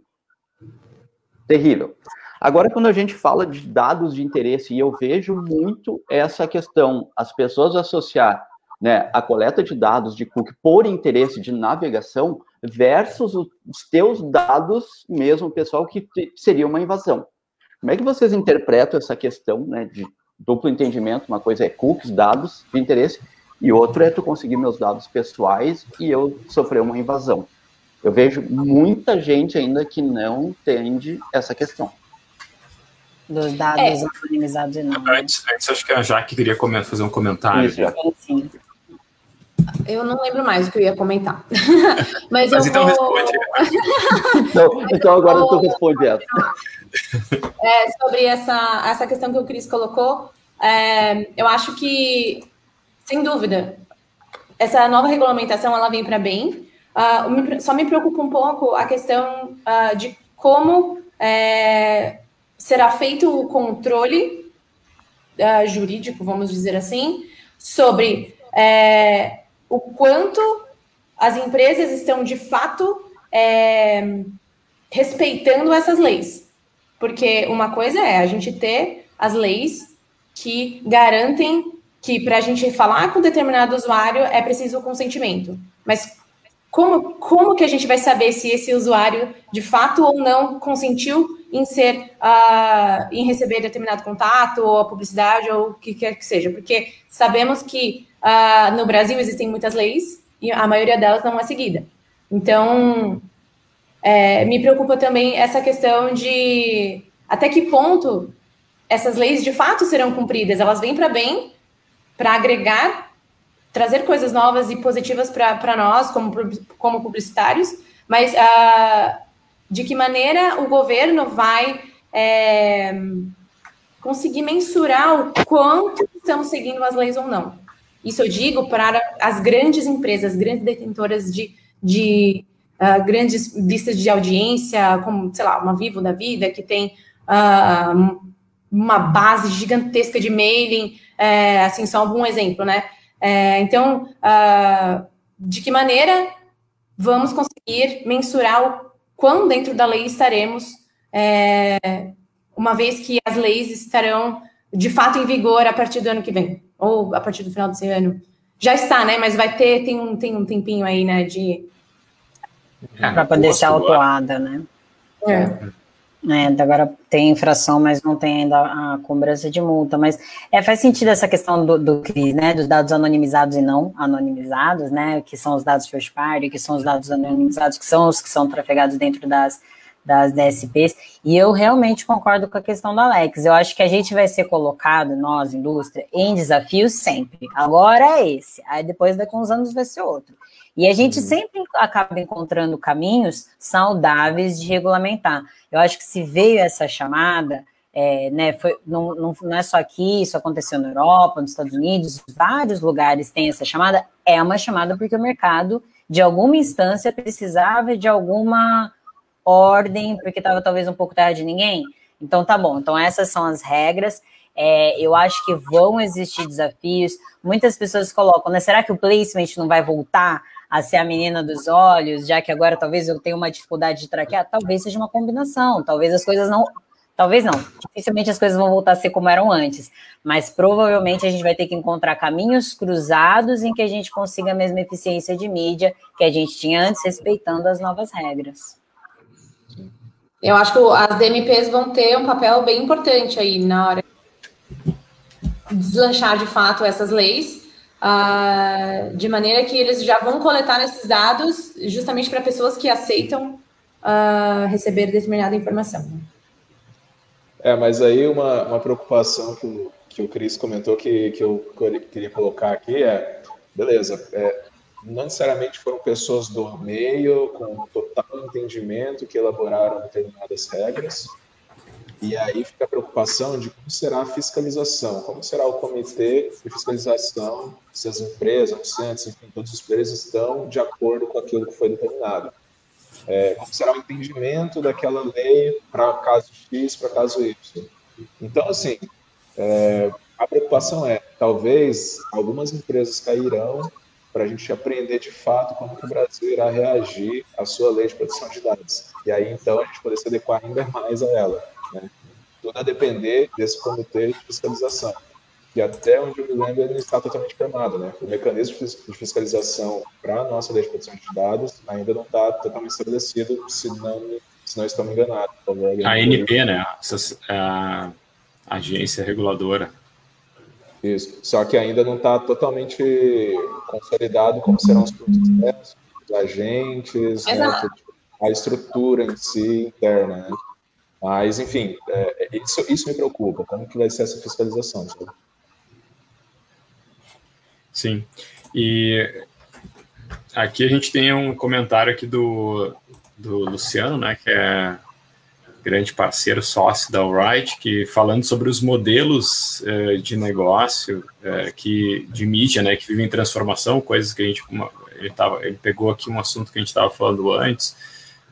terrível. 1.46 1.96
Agora, 2.40 2.70
quando 2.70 2.86
a 2.86 2.92
gente 2.92 3.14
fala 3.14 3.46
de 3.46 3.60
dados 3.60 4.14
de 4.14 4.22
interesse, 4.22 4.74
e 4.74 4.78
eu 4.78 4.92
vejo 4.92 5.34
muito 5.36 6.02
essa 6.10 6.46
questão, 6.46 7.10
as 7.16 7.34
pessoas 7.34 7.74
associar 7.74 8.46
né, 8.80 9.08
a 9.12 9.22
coleta 9.22 9.62
de 9.62 9.74
dados 9.74 10.14
de 10.14 10.26
cookie 10.26 10.54
por 10.62 10.84
interesse 10.84 11.40
de 11.40 11.50
navegação 11.50 12.40
versus 12.72 13.34
os 13.34 13.48
teus 13.90 14.22
dados 14.30 15.04
mesmo, 15.08 15.50
pessoal, 15.50 15.86
que 15.86 16.08
seria 16.34 16.66
uma 16.66 16.80
invasão. 16.80 17.26
Como 17.80 17.92
é 17.92 17.96
que 17.96 18.02
vocês 18.02 18.32
interpretam 18.32 18.98
essa 18.98 19.14
questão 19.14 19.66
né, 19.66 19.84
de 19.84 20.06
duplo 20.38 20.68
entendimento? 20.68 21.28
Uma 21.28 21.40
coisa 21.40 21.64
é 21.64 21.68
cookies, 21.68 22.10
dados 22.10 22.64
de 22.72 22.80
interesse, 22.80 23.20
e 23.60 23.72
outro 23.72 24.02
é 24.02 24.10
tu 24.10 24.22
conseguir 24.22 24.56
meus 24.56 24.78
dados 24.78 25.06
pessoais 25.06 25.86
e 26.00 26.10
eu 26.10 26.38
sofrer 26.48 26.80
uma 26.80 26.98
invasão. 26.98 27.46
Eu 28.02 28.12
vejo 28.12 28.42
muita 28.42 29.20
gente 29.20 29.58
ainda 29.58 29.84
que 29.84 30.02
não 30.02 30.50
entende 30.50 31.18
essa 31.32 31.54
questão. 31.54 31.90
Dos 33.28 33.52
dados 33.54 33.82
é. 33.82 34.04
anonimizados 34.22 34.76
e 34.76 34.82
não. 34.82 35.02
Antes, 35.08 35.44
antes, 35.52 35.68
acho 35.68 35.84
que 35.84 35.92
a 35.92 36.02
Jaque 36.02 36.36
queria 36.36 36.56
fazer 36.84 37.02
um 37.02 37.08
comentário. 37.08 37.68
Isso, 37.68 37.80
Sim. 38.18 38.48
Eu 39.86 40.04
não 40.04 40.20
lembro 40.22 40.44
mais 40.44 40.68
o 40.68 40.72
que 40.72 40.78
eu 40.78 40.82
ia 40.82 40.96
comentar. 40.96 41.44
Mas, 42.30 42.50
Mas 42.50 42.66
então 42.66 42.86
vou... 42.86 43.14
responde. 43.14 43.38
não, 44.54 44.86
então 44.92 45.14
agora 45.14 45.38
vou... 45.38 45.48
tu 45.48 45.60
responde 45.60 46.06
essa. 46.06 46.24
É, 47.62 47.90
sobre 48.00 48.24
essa, 48.24 48.82
essa 48.86 49.06
questão 49.06 49.32
que 49.32 49.38
o 49.38 49.44
Cris 49.44 49.66
colocou, 49.66 50.30
é, 50.60 51.28
eu 51.36 51.46
acho 51.46 51.74
que, 51.76 52.44
sem 53.04 53.22
dúvida, 53.22 53.78
essa 54.58 54.88
nova 54.88 55.08
regulamentação 55.08 55.74
ela 55.74 55.88
vem 55.88 56.04
para 56.04 56.18
bem. 56.18 56.66
Uh, 56.94 57.60
só 57.60 57.74
me 57.74 57.84
preocupa 57.84 58.22
um 58.22 58.30
pouco 58.30 58.74
a 58.74 58.86
questão 58.86 59.56
uh, 59.66 59.96
de 59.96 60.16
como 60.34 61.02
é, 61.18 62.20
será 62.56 62.90
feito 62.90 63.38
o 63.38 63.48
controle 63.48 64.50
uh, 65.38 65.66
jurídico, 65.68 66.24
vamos 66.24 66.50
dizer 66.50 66.74
assim, 66.74 67.24
sobre 67.58 68.34
é, 68.56 69.40
o 69.68 69.80
quanto 69.80 70.40
as 71.16 71.36
empresas 71.36 71.90
estão 71.90 72.22
de 72.22 72.36
fato 72.36 73.10
é, 73.32 74.22
respeitando 74.90 75.72
essas 75.72 75.98
leis. 75.98 76.48
Porque 76.98 77.46
uma 77.46 77.70
coisa 77.70 78.00
é 78.00 78.18
a 78.18 78.26
gente 78.26 78.52
ter 78.52 79.06
as 79.18 79.34
leis 79.34 79.96
que 80.34 80.82
garantem 80.84 81.72
que 82.00 82.20
para 82.20 82.36
a 82.36 82.40
gente 82.40 82.70
falar 82.70 83.12
com 83.12 83.20
determinado 83.20 83.74
usuário 83.74 84.22
é 84.22 84.40
preciso 84.40 84.78
o 84.78 84.82
consentimento. 84.82 85.58
Mas 85.84 86.16
como, 86.70 87.14
como 87.14 87.54
que 87.54 87.64
a 87.64 87.68
gente 87.68 87.86
vai 87.86 87.98
saber 87.98 88.32
se 88.32 88.48
esse 88.48 88.74
usuário 88.74 89.34
de 89.52 89.62
fato 89.62 90.04
ou 90.04 90.18
não 90.18 90.60
consentiu 90.60 91.26
em 91.50 91.64
ser 91.64 92.12
uh, 92.20 93.08
em 93.10 93.24
receber 93.24 93.60
determinado 93.60 94.02
contato 94.02 94.58
ou 94.58 94.78
a 94.78 94.84
publicidade 94.84 95.50
ou 95.50 95.70
o 95.70 95.74
que 95.74 95.94
quer 95.94 96.14
que 96.14 96.24
seja? 96.24 96.50
Porque 96.50 96.92
sabemos 97.08 97.62
que 97.62 98.06
uh, 98.26 98.76
no 98.76 98.84
Brasil 98.84 99.18
existem 99.18 99.48
muitas 99.48 99.74
leis 99.74 100.22
e 100.42 100.50
a 100.50 100.66
maioria 100.66 100.98
delas 100.98 101.22
não 101.22 101.38
é 101.38 101.44
seguida. 101.44 101.84
Então, 102.30 103.22
é, 104.02 104.44
me 104.44 104.60
preocupa 104.60 104.96
também 104.96 105.36
essa 105.36 105.60
questão 105.60 106.12
de 106.12 107.02
até 107.28 107.48
que 107.48 107.62
ponto 107.62 108.32
essas 108.88 109.16
leis 109.16 109.42
de 109.42 109.52
fato 109.52 109.84
serão 109.84 110.12
cumpridas. 110.12 110.60
Elas 110.60 110.80
vêm 110.80 110.94
para 110.94 111.08
bem, 111.08 111.52
para 112.16 112.34
agregar, 112.34 113.12
trazer 113.72 114.04
coisas 114.04 114.32
novas 114.32 114.70
e 114.70 114.76
positivas 114.76 115.30
para 115.30 115.76
nós, 115.76 116.10
como, 116.10 116.32
como 116.78 117.02
publicitários, 117.02 117.74
mas 118.08 118.32
uh, 118.32 119.18
de 119.70 119.84
que 119.84 119.94
maneira 119.94 120.60
o 120.60 120.68
governo 120.68 121.26
vai 121.30 121.80
é, 122.12 122.94
conseguir 124.00 124.42
mensurar 124.42 125.20
o 125.20 125.44
quanto 125.44 126.08
estamos 126.14 126.48
seguindo 126.48 126.82
as 126.82 126.94
leis 126.94 127.16
ou 127.16 127.26
não. 127.26 127.65
Isso 128.06 128.22
eu 128.22 128.28
digo 128.28 128.68
para 128.68 129.02
as 129.20 129.40
grandes 129.40 129.84
empresas, 129.84 130.36
grandes 130.36 130.64
detentoras 130.64 131.34
de, 131.34 131.56
de 131.82 132.44
uh, 132.80 133.04
grandes 133.04 133.52
listas 133.56 133.98
de 133.98 134.08
audiência, 134.08 134.98
como, 135.02 135.34
sei 135.34 135.44
lá, 135.44 135.60
uma 135.60 135.76
Vivo 135.76 136.00
da 136.00 136.12
vida, 136.12 136.48
que 136.50 136.62
tem 136.62 136.94
uh, 137.28 138.32
uma 138.70 138.98
base 139.00 139.50
gigantesca 139.50 140.20
de 140.20 140.30
mailing, 140.30 141.00
é, 141.18 141.64
assim, 141.64 141.84
só 141.84 142.06
um 142.06 142.24
exemplo, 142.24 142.64
né? 142.64 142.84
É, 143.20 143.58
então, 143.60 144.04
uh, 144.22 145.04
de 145.36 145.60
que 145.60 145.72
maneira 145.72 146.28
vamos 146.96 147.32
conseguir 147.32 148.06
mensurar 148.06 148.62
o 148.62 148.90
quão 149.16 149.48
dentro 149.48 149.74
da 149.74 149.84
lei 149.84 150.06
estaremos, 150.06 150.74
é, 151.12 152.12
uma 152.56 152.74
vez 152.74 153.00
que 153.00 153.18
as 153.26 153.36
leis 153.36 153.68
estarão 153.70 154.42
de 154.72 154.90
fato 154.90 155.18
em 155.18 155.26
vigor 155.26 155.66
a 155.66 155.72
partir 155.72 156.00
do 156.00 156.08
ano 156.08 156.22
que 156.22 156.30
vem? 156.30 156.65
Ou 156.78 157.14
a 157.14 157.20
partir 157.20 157.42
do 157.42 157.50
final 157.50 157.68
desse 157.68 157.88
ano. 157.88 158.20
Já 158.58 158.74
está, 158.74 159.04
né? 159.04 159.18
Mas 159.18 159.36
vai 159.36 159.56
ter, 159.56 159.84
tem 159.84 160.00
um, 160.00 160.16
tem 160.16 160.36
um 160.36 160.44
tempinho 160.44 160.86
aí, 160.86 161.04
né? 161.04 161.24
De. 161.24 161.64
É, 162.98 163.10
para 163.10 163.24
poder 163.24 163.52
ser 163.52 163.66
autuada, 163.66 164.38
né? 164.38 164.62
É. 165.26 165.76
É, 166.28 166.60
agora 166.60 166.92
tem 167.08 167.30
infração, 167.30 167.78
mas 167.78 168.02
não 168.02 168.16
tem 168.16 168.42
ainda 168.42 168.58
a 168.58 168.98
cobrança 169.02 169.48
de 169.48 169.60
multa. 169.60 169.96
Mas 169.96 170.18
é, 170.50 170.60
faz 170.60 170.80
sentido 170.80 171.08
essa 171.08 171.28
questão 171.28 171.64
do, 171.64 171.78
do 171.78 172.00
CRIS, 172.00 172.34
né? 172.34 172.52
Dos 172.52 172.66
dados 172.66 172.90
anonimizados 172.90 173.56
e 173.56 173.62
não 173.62 173.92
anonimizados, 173.96 174.90
né? 174.90 175.22
Que 175.24 175.36
são 175.36 175.54
os 175.54 175.62
dados 175.62 175.86
first 175.86 176.12
party, 176.12 176.50
que 176.50 176.58
são 176.58 176.76
os 176.76 176.82
dados 176.82 177.12
anonimizados, 177.12 177.78
que 177.78 177.86
são 177.86 178.08
os 178.08 178.20
que 178.20 178.28
são 178.28 178.48
trafegados 178.48 178.96
dentro 178.96 179.28
das 179.28 179.60
das 180.06 180.32
DSPs, 180.32 180.94
e 181.24 181.36
eu 181.36 181.50
realmente 181.50 182.06
concordo 182.06 182.48
com 182.48 182.56
a 182.56 182.62
questão 182.62 182.94
do 182.94 183.00
Alex. 183.00 183.44
Eu 183.44 183.52
acho 183.52 183.74
que 183.74 183.82
a 183.82 183.88
gente 183.88 184.14
vai 184.14 184.28
ser 184.28 184.44
colocado, 184.44 185.16
nós, 185.16 185.52
indústria, 185.52 186.06
em 186.14 186.34
desafios 186.34 186.92
sempre. 186.94 187.48
Agora 187.54 188.20
é 188.20 188.30
esse, 188.30 188.62
aí 188.68 188.84
depois 188.84 189.16
daqui 189.16 189.34
uns 189.34 189.50
anos 189.50 189.74
vai 189.74 189.84
ser 189.84 190.02
outro. 190.02 190.36
E 190.76 190.86
a 190.86 190.94
gente 190.94 191.18
uhum. 191.18 191.24
sempre 191.24 191.62
acaba 191.74 192.20
encontrando 192.20 192.78
caminhos 192.78 193.48
saudáveis 193.58 194.60
de 194.60 194.68
regulamentar. 194.68 195.42
Eu 195.72 195.80
acho 195.80 195.98
que 195.98 196.04
se 196.04 196.22
veio 196.22 196.60
essa 196.60 196.86
chamada, 196.86 197.64
é, 197.92 198.30
né, 198.30 198.52
foi, 198.52 198.76
não, 198.86 199.14
não, 199.14 199.34
não, 199.42 199.56
é 199.56 199.62
só 199.62 199.78
aqui, 199.78 200.22
isso 200.22 200.36
aconteceu 200.36 200.78
na 200.78 200.90
Europa, 200.90 201.40
nos 201.40 201.50
Estados 201.50 201.72
Unidos, 201.72 202.22
vários 202.36 202.80
lugares 202.80 203.30
têm 203.30 203.48
essa 203.48 203.64
chamada, 203.64 204.06
é 204.24 204.40
uma 204.40 204.58
chamada 204.58 204.96
porque 204.98 205.16
o 205.16 205.20
mercado, 205.20 205.82
de 206.08 206.20
alguma 206.20 206.56
instância, 206.56 207.10
precisava 207.10 207.96
de 207.96 208.06
alguma 208.06 208.92
ordem, 209.46 210.16
porque 210.18 210.40
estava 210.40 210.60
talvez 210.60 210.88
um 210.88 210.92
pouco 210.92 211.14
terra 211.14 211.32
de 211.32 211.44
ninguém. 211.44 211.84
Então 212.20 212.44
tá 212.44 212.58
bom. 212.58 212.78
Então 212.78 212.98
essas 212.98 213.30
são 213.30 213.44
as 213.44 213.62
regras. 213.62 214.20
É, 214.54 214.98
eu 214.98 215.14
acho 215.14 215.44
que 215.44 215.54
vão 215.54 216.00
existir 216.00 216.46
desafios. 216.46 217.12
Muitas 217.44 217.76
pessoas 217.76 218.12
colocam, 218.12 218.50
né? 218.50 218.58
Será 218.58 218.82
que 218.82 218.90
o 218.90 218.96
placement 218.96 219.46
não 219.56 219.68
vai 219.68 219.82
voltar 219.82 220.42
a 220.68 220.82
ser 220.82 220.96
a 220.96 221.04
menina 221.04 221.42
dos 221.44 221.68
olhos, 221.68 222.26
já 222.26 222.42
que 222.42 222.50
agora 222.50 222.76
talvez 222.76 223.08
eu 223.08 223.20
tenha 223.20 223.36
uma 223.36 223.50
dificuldade 223.50 224.00
de 224.00 224.08
traquear? 224.08 224.48
Talvez 224.50 224.82
seja 224.82 224.98
uma 224.98 225.08
combinação. 225.08 225.84
Talvez 225.84 226.12
as 226.12 226.24
coisas 226.24 226.50
não. 226.50 226.64
Talvez 227.14 227.44
não. 227.44 227.54
Dificilmente 227.88 228.30
as 228.30 228.38
coisas 228.38 228.58
vão 228.58 228.68
voltar 228.70 228.92
a 228.92 228.96
ser 228.96 229.10
como 229.10 229.28
eram 229.28 229.52
antes. 229.52 229.90
Mas 230.24 230.50
provavelmente 230.50 231.26
a 231.26 231.30
gente 231.30 231.42
vai 231.42 231.54
ter 231.54 231.66
que 231.66 231.74
encontrar 231.74 232.16
caminhos 232.16 232.74
cruzados 232.74 233.62
em 233.62 233.72
que 233.72 233.82
a 233.82 233.86
gente 233.86 234.10
consiga 234.10 234.52
a 234.52 234.54
mesma 234.54 234.80
eficiência 234.80 235.36
de 235.36 235.48
mídia 235.48 235.94
que 236.16 236.24
a 236.24 236.30
gente 236.30 236.58
tinha 236.58 236.88
antes, 236.88 237.04
respeitando 237.04 237.68
as 237.68 237.78
novas 237.78 238.10
regras. 238.12 238.85
Eu 240.42 240.54
acho 240.54 240.72
que 240.72 240.78
as 240.78 241.18
DMPs 241.18 241.68
vão 241.68 241.90
ter 241.90 242.16
um 242.16 242.26
papel 242.26 242.62
bem 242.62 242.82
importante 242.82 243.38
aí 243.38 243.58
na 243.58 243.88
hora 243.88 244.04
de 245.70 245.76
deslanchar 245.76 246.38
de 246.38 246.46
fato 246.46 246.84
essas 246.84 247.10
leis, 247.10 247.66
uh, 248.02 249.16
de 249.16 249.28
maneira 249.28 249.64
que 249.64 249.76
eles 249.76 250.04
já 250.04 250.18
vão 250.18 250.40
coletar 250.40 250.82
esses 250.84 251.08
dados 251.08 251.74
justamente 251.84 252.28
para 252.28 252.40
pessoas 252.40 252.76
que 252.76 252.88
aceitam 252.88 253.58
uh, 254.02 254.66
receber 254.68 255.06
determinada 255.06 255.56
informação. 255.56 256.06
É, 257.60 257.74
mas 257.74 258.00
aí 258.00 258.26
uma, 258.28 258.62
uma 258.62 258.78
preocupação 258.78 259.56
que 259.56 259.66
o, 259.66 259.92
que 260.08 260.22
o 260.22 260.28
Cris 260.28 260.56
comentou 260.56 260.96
que, 260.96 261.32
que 261.32 261.42
eu 261.42 261.72
queria 262.12 262.30
colocar 262.30 262.70
aqui 262.70 263.02
é, 263.02 263.42
beleza, 263.74 264.28
é, 264.32 264.64
não 265.06 265.24
necessariamente 265.24 265.78
foram 265.78 265.98
pessoas 265.98 266.48
do 266.48 266.76
meio, 266.78 267.48
com 267.50 267.86
total 267.86 268.26
entendimento, 268.44 269.26
que 269.26 269.38
elaboraram 269.38 270.00
determinadas 270.02 270.68
regras. 270.68 271.28
E 272.20 272.36
aí 272.36 272.64
fica 272.64 272.84
a 272.84 272.88
preocupação 272.88 273.58
de 273.58 273.70
como 273.70 273.90
será 273.90 274.22
a 274.22 274.26
fiscalização, 274.26 275.22
como 275.22 275.44
será 275.44 275.66
o 275.66 275.74
comitê 275.74 276.50
de 276.64 276.70
fiscalização, 276.70 277.76
se 277.92 278.08
as 278.08 278.20
empresas, 278.20 278.80
os 278.80 278.94
centros, 278.94 279.26
enfim, 279.28 279.50
todos 279.54 279.72
os 279.72 279.80
players 279.80 280.10
estão 280.10 280.68
de 280.68 280.80
acordo 280.80 281.26
com 281.26 281.38
aquilo 281.38 281.66
que 281.66 281.72
foi 281.72 281.90
determinado. 281.90 282.52
é, 283.26 283.54
como 283.54 283.72
será 283.72 283.92
o 283.92 283.96
entendimento 283.96 284.80
daquela 284.80 285.22
lei 285.34 285.80
para 285.90 286.12
caso 286.14 286.50
X, 286.52 286.96
para 286.96 287.08
caso 287.10 287.44
Y. 287.44 287.84
Então, 288.40 288.68
assim, 288.68 288.98
é, 289.56 290.10
a 290.38 290.46
preocupação 290.46 291.06
é, 291.06 291.20
talvez 291.38 292.18
algumas 292.32 292.72
empresas 292.72 293.20
cairão 293.20 293.90
para 294.36 294.44
a 294.44 294.48
gente 294.48 294.70
aprender 294.70 295.18
de 295.18 295.30
fato 295.30 295.74
como 295.76 295.96
que 295.96 296.04
o 296.04 296.08
Brasil 296.10 296.52
irá 296.52 296.68
reagir 296.68 297.42
à 297.56 297.64
sua 297.64 297.90
lei 297.90 298.06
de 298.06 298.14
proteção 298.14 298.50
de 298.50 298.60
dados. 298.60 299.06
E 299.24 299.32
aí, 299.32 299.50
então, 299.50 299.80
a 299.80 299.84
gente 299.86 300.02
poder 300.02 300.18
se 300.18 300.28
adequar 300.28 300.62
ainda 300.62 300.86
mais 300.88 301.22
a 301.22 301.30
ela. 301.30 301.64
Né? 301.94 302.10
Tudo 302.60 302.78
a 302.78 302.82
depender 302.82 303.48
desse 303.56 303.80
comitê 303.80 304.26
de 304.26 304.34
fiscalização, 304.40 305.14
que 305.72 305.80
até 305.80 306.20
onde 306.20 306.38
eu 306.38 306.48
me 306.48 306.66
lembro, 306.66 306.82
ele 306.82 306.98
está 306.98 307.18
totalmente 307.18 307.54
formado. 307.54 307.98
Né? 307.98 308.12
O 308.20 308.26
mecanismo 308.26 308.86
de 308.86 309.14
fiscalização 309.14 310.02
para 310.20 310.42
a 310.42 310.44
nossa 310.44 310.70
lei 310.70 310.82
de 310.82 310.90
proteção 310.90 311.14
de 311.14 311.34
dados 311.34 311.80
ainda 311.88 312.12
não 312.12 312.20
está 312.20 312.52
totalmente 312.52 312.90
estabelecido, 312.90 313.64
se 313.70 313.88
não, 313.88 314.38
se 314.66 314.76
não 314.76 314.84
estamos 314.84 315.12
enganados. 315.12 315.56
A 316.04 316.12
ANP, 316.12 316.62
né? 316.66 316.84
a 317.48 318.12
agência 318.66 319.24
reguladora 319.24 319.90
isso. 321.02 321.38
Só 321.42 321.64
que 321.64 321.76
ainda 321.76 322.04
não 322.04 322.16
está 322.16 322.38
totalmente 322.38 323.02
consolidado 323.88 324.60
como 324.60 324.80
serão 324.80 325.04
os 325.04 325.10
processos, 325.10 325.96
os 326.24 326.34
agentes, 326.34 327.44
né, 327.46 327.88
a 328.42 328.50
estrutura 328.50 329.24
em 329.24 329.36
si 329.36 329.86
interna. 329.86 330.36
Né? 330.36 330.50
Mas, 331.22 331.58
enfim, 331.58 331.96
é, 332.08 332.48
isso, 332.52 332.84
isso 332.88 333.08
me 333.08 333.14
preocupa. 333.14 333.64
Como 333.64 333.88
que 333.88 333.98
vai 333.98 334.10
ser 334.10 334.24
essa 334.24 334.40
fiscalização? 334.40 335.08
Sabe? 335.08 335.30
Sim. 337.92 338.24
E 338.74 339.44
aqui 340.54 340.84
a 340.84 340.88
gente 340.88 341.10
tem 341.10 341.32
um 341.32 341.54
comentário 341.54 342.12
aqui 342.12 342.26
do, 342.26 342.94
do 343.36 343.58
Luciano, 343.60 344.18
né, 344.18 344.36
que 344.36 344.50
é 344.50 344.98
grande 345.86 346.12
parceiro, 346.12 346.60
sócio 346.60 347.12
da 347.12 347.20
Alright, 347.20 347.78
que 347.78 348.04
falando 348.06 348.42
sobre 348.42 348.68
os 348.68 348.80
modelos 348.80 349.80
uh, 349.82 350.18
de 350.18 350.36
negócio 350.36 351.24
uh, 351.44 351.72
que 351.76 352.26
de 352.28 352.44
mídia, 352.44 352.82
né, 352.82 352.96
que 352.96 353.06
vivem 353.06 353.28
transformação, 353.28 354.00
coisas 354.00 354.34
que 354.34 354.42
a 354.42 354.46
gente 354.46 354.64
uma, 354.68 354.90
ele 355.14 355.30
tava, 355.30 355.64
ele 355.64 355.78
pegou 355.80 356.10
aqui 356.10 356.28
um 356.28 356.40
assunto 356.40 356.72
que 356.72 356.78
a 356.78 356.80
gente 356.80 356.88
estava 356.88 357.08
falando 357.08 357.52
antes, 357.52 357.96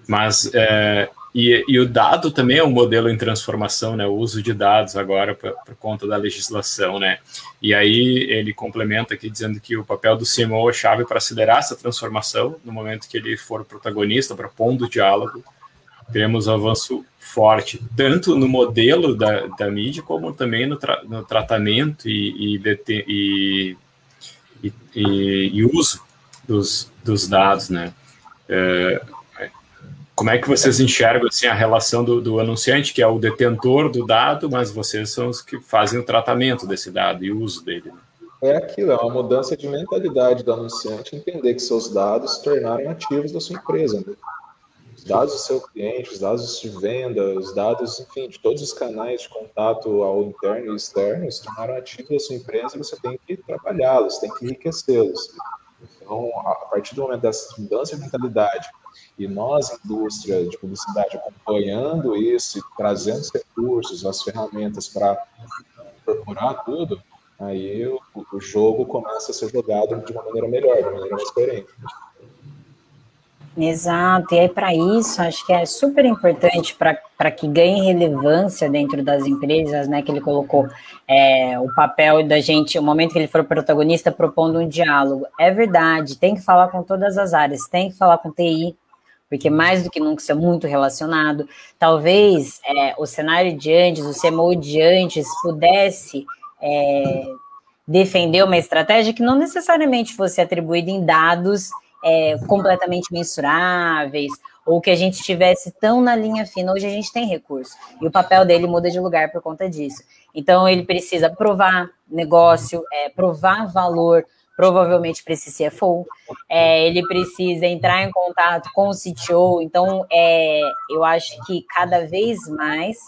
mas 0.07 0.45
uh, 0.45 1.11
e, 1.35 1.65
e, 1.67 1.81
o 1.81 1.89
dado 1.89 2.31
também 2.31 2.59
é 2.59 2.65
um 2.65 2.71
modelo 2.71 3.11
em 3.11 3.19
transformação, 3.19 3.97
né, 3.97 4.07
o 4.07 4.15
uso 4.15 4.41
de 4.41 4.55
dados 4.55 4.95
agora 4.95 5.35
por, 5.35 5.75
conta 5.75 6.07
da 6.07 6.17
legislação, 6.17 7.01
né, 7.01 7.19
e 7.61 7.75
aí 7.75 8.29
ele 8.31 8.55
complementa 8.55 9.15
aqui 9.15 9.29
dizendo 9.29 9.59
que 9.59 9.77
o 9.77 9.85
papel 9.85 10.17
do 10.17 10.25
CMO 10.25 10.71
é 10.71 10.73
chave 10.73 11.05
para 11.05 11.19
acelerar 11.19 11.59
essa 11.59 11.75
transformação 11.75 12.55
no 12.65 12.71
momento 12.71 13.09
que 13.09 13.17
ele 13.17 13.37
for 13.37 13.65
protagonista, 13.65 14.37
propondo 14.37 14.85
o 14.85 14.89
diálogo 14.89 15.43
teremos 16.13 16.49
avanço 16.49 17.05
forte, 17.19 17.83
tanto 17.97 18.37
no 18.37 18.49
modelo 18.49 19.15
da, 19.15 19.47
da 19.47 19.71
mídia, 19.71 20.03
como 20.03 20.33
também 20.33 20.67
no, 20.67 20.77
tra 20.77 21.03
no 21.05 21.25
tratamento 21.25 22.09
e, 22.09 22.61
e, 22.63 23.77
e, 24.95 25.51
e, 25.53 25.65
uso 25.65 26.03
dos, 26.47 26.91
dos 27.03 27.27
dados, 27.27 27.71
né? 27.71 27.93
É, 28.49 29.03
como 30.15 30.31
é 30.31 30.39
que 30.39 30.49
vocês 30.49 30.79
enxergam 30.79 31.27
assim, 31.27 31.47
a 31.47 31.55
relação 31.55 32.05
do, 32.05 32.21
do, 32.21 32.39
anunciante, 32.39 32.95
que 32.95 33.03
é 33.03 33.07
o 33.07 33.19
detentor 33.19 33.91
do 33.91 34.07
dado, 34.07 34.49
mas 34.49 34.71
vocês 34.71 35.11
são 35.11 35.29
os 35.29 35.43
que 35.43 35.59
fazem 35.61 35.99
o 35.99 36.05
tratamento 36.05 36.67
desse 36.67 36.91
dado 36.91 37.25
e 37.25 37.33
o 37.33 37.41
uso 37.41 37.65
dele? 37.65 37.87
Né? 37.87 37.99
É 38.43 38.57
aquilo, 38.57 38.93
é 38.93 38.97
uma 38.97 39.13
mudança 39.13 39.57
de 39.57 39.67
mentalidade 39.67 40.45
do 40.45 40.53
anunciante 40.53 41.17
entender 41.17 41.55
que 41.55 41.61
seus 41.61 41.93
dados 41.93 42.37
se 42.37 42.45
tornaram 42.45 42.91
ativos 42.91 43.33
da 43.33 43.41
sua 43.41 43.57
empresa. 43.57 44.05
Né? 44.07 44.15
Dados 45.05 45.35
do 45.35 45.39
seu 45.39 45.61
cliente, 45.61 46.11
os 46.11 46.19
dados 46.19 46.61
de 46.61 46.69
venda, 46.69 47.23
os 47.39 47.55
dados, 47.55 48.01
enfim, 48.01 48.29
de 48.29 48.39
todos 48.39 48.63
os 48.63 48.73
canais 48.73 49.23
de 49.23 49.29
contato 49.29 50.03
ao 50.03 50.23
interno 50.23 50.73
e 50.73 50.77
externo 50.77 51.31
se 51.31 51.43
tornaram 51.43 51.77
ativos 51.77 52.11
da 52.11 52.19
sua 52.19 52.37
empresa, 52.37 52.79
você 52.79 52.97
tem 52.97 53.19
que 53.27 53.37
trabalhá-los, 53.37 54.19
tem 54.19 54.33
que 54.35 54.47
enriquecê-los. 54.47 55.35
Então, 56.01 56.31
a 56.39 56.55
partir 56.67 56.95
do 56.95 57.03
momento 57.03 57.21
dessa 57.21 57.55
mudança 57.61 57.97
de 57.97 58.03
mentalidade, 58.03 58.69
e 59.19 59.29
nós, 59.29 59.79
indústria 59.85 60.47
de 60.47 60.57
publicidade, 60.59 61.17
acompanhando 61.17 62.17
isso 62.17 62.65
trazendo 62.77 63.21
os 63.21 63.33
recursos, 63.33 64.05
as 64.05 64.23
ferramentas 64.23 64.89
para 64.89 65.23
incorporar 66.03 66.65
tudo, 66.65 67.01
aí 67.39 67.87
o, 67.87 68.01
o 68.33 68.41
jogo 68.41 68.87
começa 68.87 69.31
a 69.31 69.35
ser 69.35 69.51
jogado 69.51 70.05
de 70.05 70.13
uma 70.13 70.23
maneira 70.25 70.49
melhor, 70.49 70.77
de 70.77 70.83
uma 70.83 70.93
maneira 70.93 71.17
mais 71.17 71.31
coerente. 71.31 71.73
Exato, 73.57 74.35
e 74.35 74.41
aí 74.41 74.49
para 74.49 74.75
isso 74.75 75.23
acho 75.23 75.47
que 75.47 75.53
é 75.53 75.65
super 75.65 76.05
importante 76.05 76.75
para 76.75 77.31
que 77.31 77.47
ganhe 77.47 77.93
relevância 77.93 78.69
dentro 78.69 79.01
das 79.03 79.25
empresas, 79.27 79.87
né? 79.87 80.03
Que 80.03 80.11
ele 80.11 80.21
colocou 80.21 80.67
é, 81.07 81.57
o 81.61 81.73
papel 81.73 82.27
da 82.27 82.41
gente, 82.41 82.77
o 82.77 82.83
momento 82.83 83.13
que 83.13 83.19
ele 83.19 83.29
for 83.29 83.45
protagonista, 83.45 84.11
propondo 84.11 84.59
um 84.59 84.69
diálogo. 84.69 85.27
É 85.39 85.53
verdade, 85.53 86.19
tem 86.19 86.35
que 86.35 86.41
falar 86.41 86.69
com 86.69 86.83
todas 86.83 87.17
as 87.17 87.33
áreas, 87.33 87.69
tem 87.69 87.91
que 87.91 87.97
falar 87.97 88.19
com 88.19 88.33
TI, 88.33 88.77
porque 89.31 89.49
mais 89.49 89.85
do 89.85 89.91
que 89.91 90.01
nunca 90.01 90.21
isso 90.21 90.33
é 90.33 90.35
muito 90.35 90.67
relacionado. 90.67 91.49
Talvez 91.79 92.61
é, 92.67 92.95
o 92.99 93.07
cenário 93.07 93.57
de 93.57 93.73
antes, 93.73 94.05
o 94.05 94.21
CMO 94.21 94.57
de 94.57 94.83
antes, 94.83 95.29
pudesse 95.43 96.27
é, 96.61 97.25
defender 97.87 98.43
uma 98.43 98.57
estratégia 98.57 99.15
que 99.15 99.23
não 99.23 99.37
necessariamente 99.37 100.13
fosse 100.15 100.41
atribuída 100.41 100.91
em 100.91 101.05
dados 101.05 101.71
é, 102.05 102.37
completamente 102.47 103.13
mensuráveis, 103.13 104.33
ou 104.67 104.81
que 104.81 104.91
a 104.91 104.95
gente 104.95 105.23
tivesse 105.23 105.73
tão 105.73 106.01
na 106.01 106.15
linha 106.15 106.47
fina. 106.47 106.73
Hoje 106.73 106.87
a 106.87 106.91
gente 106.91 107.13
tem 107.13 107.27
recurso, 107.27 107.75
e 108.01 108.07
o 108.07 108.11
papel 108.11 108.45
dele 108.45 108.67
muda 108.67 108.91
de 108.91 109.01
lugar 109.01 109.33
por 109.33 109.41
conta 109.41 109.69
disso. 109.69 110.03
Então, 110.35 110.69
ele 110.69 110.85
precisa 110.85 111.31
provar 111.31 111.89
negócio, 112.09 112.83
é, 112.93 113.09
provar 113.09 113.67
valor, 113.73 114.25
provavelmente 114.57 115.23
para 115.25 115.33
esse 115.33 115.51
CFO, 115.51 116.07
é, 116.49 116.87
ele 116.87 117.03
precisa 117.07 117.67
entrar 117.67 118.03
em 118.05 118.11
contato 118.11 118.71
com 118.75 118.89
o 118.89 118.95
CTO. 118.95 119.61
Então, 119.61 120.07
é, 120.11 120.61
eu 120.91 121.03
acho 121.05 121.45
que 121.45 121.65
cada 121.75 122.07
vez 122.07 122.47
mais 122.49 122.99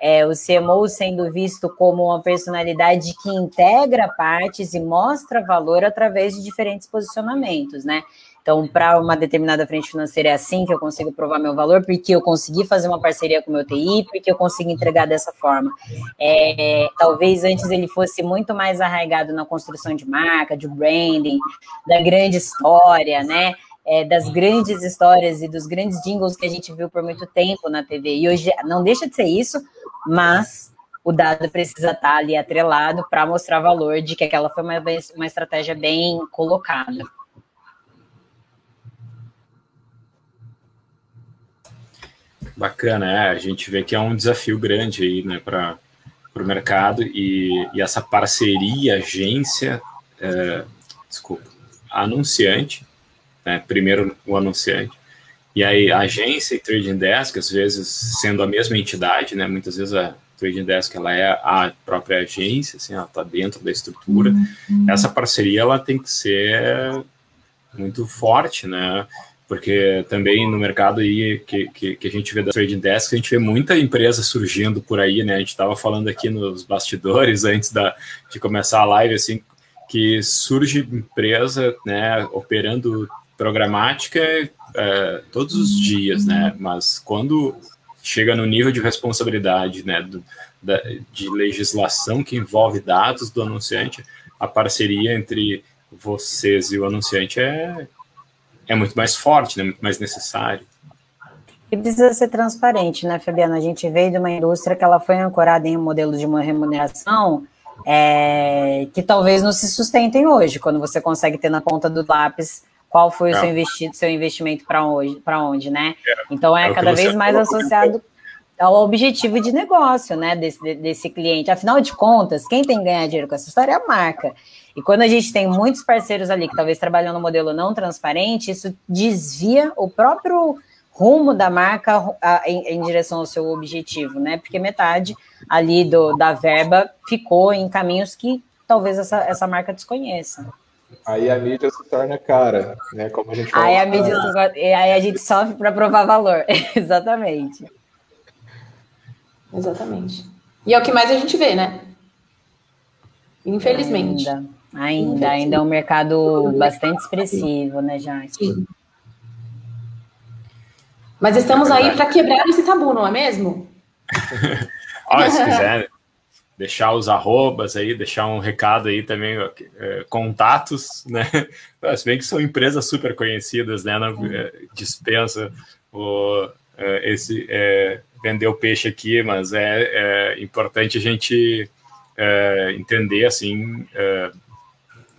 é, 0.00 0.26
o 0.26 0.32
CMO 0.32 0.88
sendo 0.88 1.30
visto 1.32 1.68
como 1.68 2.04
uma 2.04 2.22
personalidade 2.22 3.14
que 3.22 3.30
integra 3.30 4.08
partes 4.08 4.74
e 4.74 4.80
mostra 4.80 5.44
valor 5.44 5.84
através 5.84 6.34
de 6.34 6.42
diferentes 6.42 6.86
posicionamentos, 6.86 7.84
né? 7.84 8.02
Então, 8.44 8.68
para 8.68 9.00
uma 9.00 9.16
determinada 9.16 9.66
frente 9.66 9.90
financeira 9.90 10.28
é 10.28 10.32
assim 10.34 10.66
que 10.66 10.74
eu 10.74 10.78
consigo 10.78 11.10
provar 11.10 11.38
meu 11.38 11.54
valor, 11.54 11.82
porque 11.82 12.14
eu 12.14 12.20
consegui 12.20 12.66
fazer 12.66 12.88
uma 12.88 13.00
parceria 13.00 13.42
com 13.42 13.50
o 13.50 13.54
meu 13.54 13.64
TI, 13.64 14.04
porque 14.04 14.30
eu 14.30 14.36
consigo 14.36 14.68
entregar 14.68 15.06
dessa 15.06 15.32
forma. 15.32 15.72
É, 16.20 16.86
talvez 16.98 17.42
antes 17.42 17.70
ele 17.70 17.88
fosse 17.88 18.22
muito 18.22 18.54
mais 18.54 18.82
arraigado 18.82 19.32
na 19.32 19.46
construção 19.46 19.96
de 19.96 20.06
marca, 20.06 20.58
de 20.58 20.68
branding, 20.68 21.38
da 21.86 22.02
grande 22.02 22.36
história, 22.36 23.24
né? 23.24 23.54
É, 23.86 24.04
das 24.04 24.28
grandes 24.28 24.82
histórias 24.82 25.40
e 25.40 25.48
dos 25.48 25.66
grandes 25.66 26.02
jingles 26.02 26.36
que 26.36 26.44
a 26.44 26.50
gente 26.50 26.70
viu 26.74 26.90
por 26.90 27.02
muito 27.02 27.24
tempo 27.24 27.70
na 27.70 27.82
TV. 27.82 28.14
E 28.14 28.28
hoje 28.28 28.50
não 28.64 28.84
deixa 28.84 29.08
de 29.08 29.14
ser 29.14 29.24
isso, 29.24 29.58
mas 30.06 30.70
o 31.02 31.12
dado 31.12 31.48
precisa 31.48 31.92
estar 31.92 32.16
ali 32.16 32.36
atrelado 32.36 33.06
para 33.08 33.24
mostrar 33.24 33.60
valor 33.60 34.02
de 34.02 34.14
que 34.14 34.24
aquela 34.24 34.50
foi 34.50 34.62
uma, 34.62 34.74
uma 35.16 35.26
estratégia 35.26 35.74
bem 35.74 36.18
colocada. 36.30 37.04
Bacana, 42.56 43.10
é. 43.10 43.28
A 43.30 43.38
gente 43.38 43.70
vê 43.70 43.82
que 43.82 43.94
é 43.94 44.00
um 44.00 44.14
desafio 44.14 44.58
grande 44.58 45.02
aí, 45.02 45.22
né, 45.22 45.40
para 45.44 45.78
o 46.34 46.44
mercado 46.44 47.02
e, 47.02 47.50
e, 47.74 47.80
essa 47.80 48.00
parceria, 48.00 48.96
agência, 48.96 49.80
é, 50.20 50.64
desculpa, 51.08 51.44
anunciante, 51.90 52.86
né, 53.44 53.62
primeiro 53.66 54.16
o 54.26 54.36
anunciante, 54.36 54.96
e 55.54 55.62
aí 55.62 55.90
a 55.90 56.00
agência 56.00 56.54
e 56.54 56.58
trading 56.58 56.96
desk, 56.96 57.38
às 57.38 57.50
vezes 57.50 57.86
sendo 58.20 58.42
a 58.42 58.46
mesma 58.46 58.76
entidade, 58.76 59.36
né, 59.36 59.46
muitas 59.46 59.76
vezes 59.76 59.94
a 59.94 60.14
trading 60.36 60.64
desk 60.64 60.94
ela 60.96 61.12
é 61.12 61.30
a 61.30 61.72
própria 61.84 62.18
agência, 62.18 62.76
assim, 62.76 62.94
ela 62.94 63.04
está 63.04 63.22
dentro 63.22 63.62
da 63.62 63.70
estrutura. 63.70 64.30
Uhum. 64.30 64.86
Essa 64.88 65.08
parceria 65.08 65.60
ela 65.60 65.78
tem 65.78 65.98
que 65.98 66.10
ser 66.10 67.04
muito 67.72 68.06
forte, 68.06 68.66
né? 68.66 69.06
Porque 69.46 70.04
também 70.08 70.50
no 70.50 70.58
mercado 70.58 71.00
aí 71.00 71.38
que, 71.46 71.68
que, 71.68 71.96
que, 71.96 72.08
a 72.08 72.10
gente 72.10 72.34
vê 72.34 72.42
da 72.42 72.50
trading 72.50 72.78
desk, 72.78 73.12
a 73.12 73.16
gente 73.16 73.30
vê 73.30 73.38
muita 73.38 73.76
empresa 73.76 74.22
surgindo 74.22 74.80
por 74.80 74.98
aí, 74.98 75.22
né? 75.22 75.36
A 75.36 75.38
gente 75.38 75.48
estava 75.48 75.76
falando 75.76 76.08
aqui 76.08 76.30
nos 76.30 76.64
bastidores 76.64 77.44
antes 77.46 77.70
da, 77.70 77.94
de 78.30 78.40
começar 78.40 78.80
a 78.80 78.84
live, 78.84 79.14
assim, 79.14 79.42
que 79.88 80.22
surge 80.22 80.80
empresa, 80.80 81.74
né, 81.84 82.26
operando 82.32 83.06
programática 83.36 84.20
é, 84.74 85.22
todos 85.30 85.54
os 85.54 85.78
dias, 85.78 86.24
né? 86.24 86.54
Mas 86.58 86.98
quando 86.98 87.54
chega 88.02 88.34
no 88.34 88.46
nível 88.46 88.72
de 88.72 88.80
responsabilidade, 88.80 89.84
né, 89.84 90.02
do, 90.02 90.24
da, 90.62 90.80
de 91.12 91.28
legislação 91.28 92.24
que 92.24 92.36
envolve 92.36 92.80
dados 92.80 93.30
do 93.30 93.42
anunciante, 93.42 94.02
a 94.40 94.48
parceria 94.48 95.14
entre 95.14 95.62
vocês 95.92 96.72
e 96.72 96.78
o 96.78 96.86
anunciante 96.86 97.40
é 97.40 97.86
é 98.68 98.74
muito 98.74 98.94
mais 98.94 99.14
forte, 99.14 99.58
né, 99.58 99.64
muito 99.64 99.80
mais 99.80 99.98
necessário. 99.98 100.66
E 101.70 101.76
precisa 101.76 102.12
ser 102.12 102.28
transparente, 102.28 103.06
né, 103.06 103.18
Fabiana? 103.18 103.56
A 103.56 103.60
gente 103.60 103.88
veio 103.88 104.10
de 104.10 104.18
uma 104.18 104.30
indústria 104.30 104.76
que 104.76 104.84
ela 104.84 105.00
foi 105.00 105.18
ancorada 105.18 105.66
em 105.66 105.76
um 105.76 105.82
modelo 105.82 106.16
de 106.16 106.24
uma 106.24 106.40
remuneração 106.40 107.46
é, 107.86 108.86
que 108.94 109.02
talvez 109.02 109.42
não 109.42 109.52
se 109.52 109.68
sustentem 109.68 110.26
hoje, 110.26 110.58
quando 110.58 110.78
você 110.78 111.00
consegue 111.00 111.36
ter 111.38 111.48
na 111.48 111.60
ponta 111.60 111.90
do 111.90 112.04
lápis 112.08 112.62
qual 112.94 113.10
foi 113.10 113.32
o 113.32 113.34
seu 113.34 113.50
investido, 113.50 113.96
seu 113.96 114.08
investimento 114.08 114.64
para 114.64 114.86
onde, 114.86 115.16
para 115.16 115.42
onde, 115.42 115.68
né? 115.68 115.96
É, 116.06 116.14
então 116.30 116.56
é, 116.56 116.70
é 116.70 116.72
cada 116.72 116.92
vez 116.92 117.12
mais 117.12 117.34
associado 117.34 118.00
ao 118.56 118.84
objetivo 118.84 119.40
de 119.40 119.50
negócio, 119.50 120.16
né, 120.16 120.36
desse, 120.36 120.76
desse 120.76 121.10
cliente. 121.10 121.50
Afinal 121.50 121.80
de 121.80 121.92
contas, 121.92 122.46
quem 122.46 122.62
tem 122.62 122.78
que 122.78 122.84
ganhar 122.84 123.04
dinheiro 123.06 123.26
com 123.26 123.34
essa 123.34 123.48
história 123.48 123.72
é 123.72 123.74
a 123.74 123.84
marca. 123.84 124.32
E 124.76 124.82
quando 124.82 125.02
a 125.02 125.08
gente 125.08 125.32
tem 125.32 125.46
muitos 125.46 125.82
parceiros 125.82 126.30
ali 126.30 126.48
que 126.48 126.56
talvez 126.56 126.78
trabalham 126.78 127.12
no 127.12 127.20
modelo 127.20 127.52
não 127.52 127.72
transparente, 127.72 128.50
isso 128.50 128.76
desvia 128.88 129.72
o 129.76 129.88
próprio 129.88 130.58
rumo 130.90 131.34
da 131.34 131.50
marca 131.50 132.02
em, 132.44 132.74
em, 132.74 132.82
direção 132.82 133.18
ao 133.18 133.26
seu 133.26 133.50
objetivo, 133.50 134.18
né? 134.18 134.38
Porque 134.38 134.58
metade 134.58 135.16
ali 135.48 135.84
do, 135.84 136.16
da 136.16 136.32
verba 136.32 136.90
ficou 137.08 137.52
em 137.52 137.68
caminhos 137.68 138.14
que 138.14 138.42
talvez 138.66 138.98
essa, 138.98 139.18
essa 139.24 139.46
marca 139.46 139.72
desconheça. 139.72 140.46
Aí 141.04 141.28
a 141.30 141.38
mídia 141.38 141.70
se 141.70 141.84
torna 141.88 142.16
cara, 142.16 142.76
né? 142.92 143.10
Como 143.10 143.30
a 143.30 143.34
gente 143.34 143.50
fala. 143.50 143.64
Aí 143.64 143.76
a 143.78 143.86
mídia 143.86 144.16
aí 144.56 144.92
a 144.92 145.00
gente 145.00 145.18
sofre 145.18 145.54
para 145.54 145.72
provar 145.72 146.04
valor. 146.04 146.44
Exatamente. 146.74 147.64
Exatamente. 149.52 150.24
E 150.66 150.74
é 150.74 150.78
o 150.78 150.82
que 150.82 150.92
mais 150.92 151.10
a 151.10 151.14
gente 151.14 151.36
vê, 151.36 151.54
né? 151.54 151.80
Infelizmente. 153.44 154.28
Ainda, 154.28 154.48
ainda, 154.74 155.30
ainda 155.30 155.56
é 155.56 155.60
um 155.60 155.64
mercado 155.64 156.52
bastante 156.58 157.02
expressivo, 157.02 157.80
né? 157.80 157.98
Sim. 158.28 158.66
Mas 161.20 161.36
estamos 161.36 161.70
é 161.70 161.74
aí 161.74 161.90
para 161.94 162.06
quebrar 162.06 162.46
esse 162.48 162.64
tabu, 162.64 162.92
não 162.92 163.06
é 163.06 163.10
mesmo? 163.10 163.68
Olha, 165.08 165.30
se 165.30 165.44
quiser 165.44 165.88
deixar 166.58 166.92
os 166.92 167.08
arrobas 167.08 167.76
aí, 167.76 167.94
deixar 167.94 168.26
um 168.26 168.38
recado 168.38 168.88
aí 168.88 169.02
também, 169.02 169.36
é, 169.76 170.04
contatos, 170.08 171.04
né? 171.06 171.24
Se 171.96 172.04
bem 172.04 172.18
que 172.18 172.24
são 172.24 172.40
empresas 172.40 172.86
super 172.88 173.14
conhecidas, 173.14 173.84
né? 173.84 173.98
Não, 173.98 174.26
é, 174.26 174.52
dispensa 174.74 175.52
o, 175.92 176.48
é, 176.76 177.12
esse 177.12 177.46
é, 177.48 178.00
vender 178.22 178.46
o 178.46 178.54
peixe 178.54 178.88
aqui, 178.88 179.22
mas 179.22 179.52
é, 179.52 180.34
é 180.36 180.42
importante 180.42 180.98
a 180.98 181.00
gente 181.00 181.68
é, 182.16 182.72
entender 182.78 183.26
assim 183.26 183.86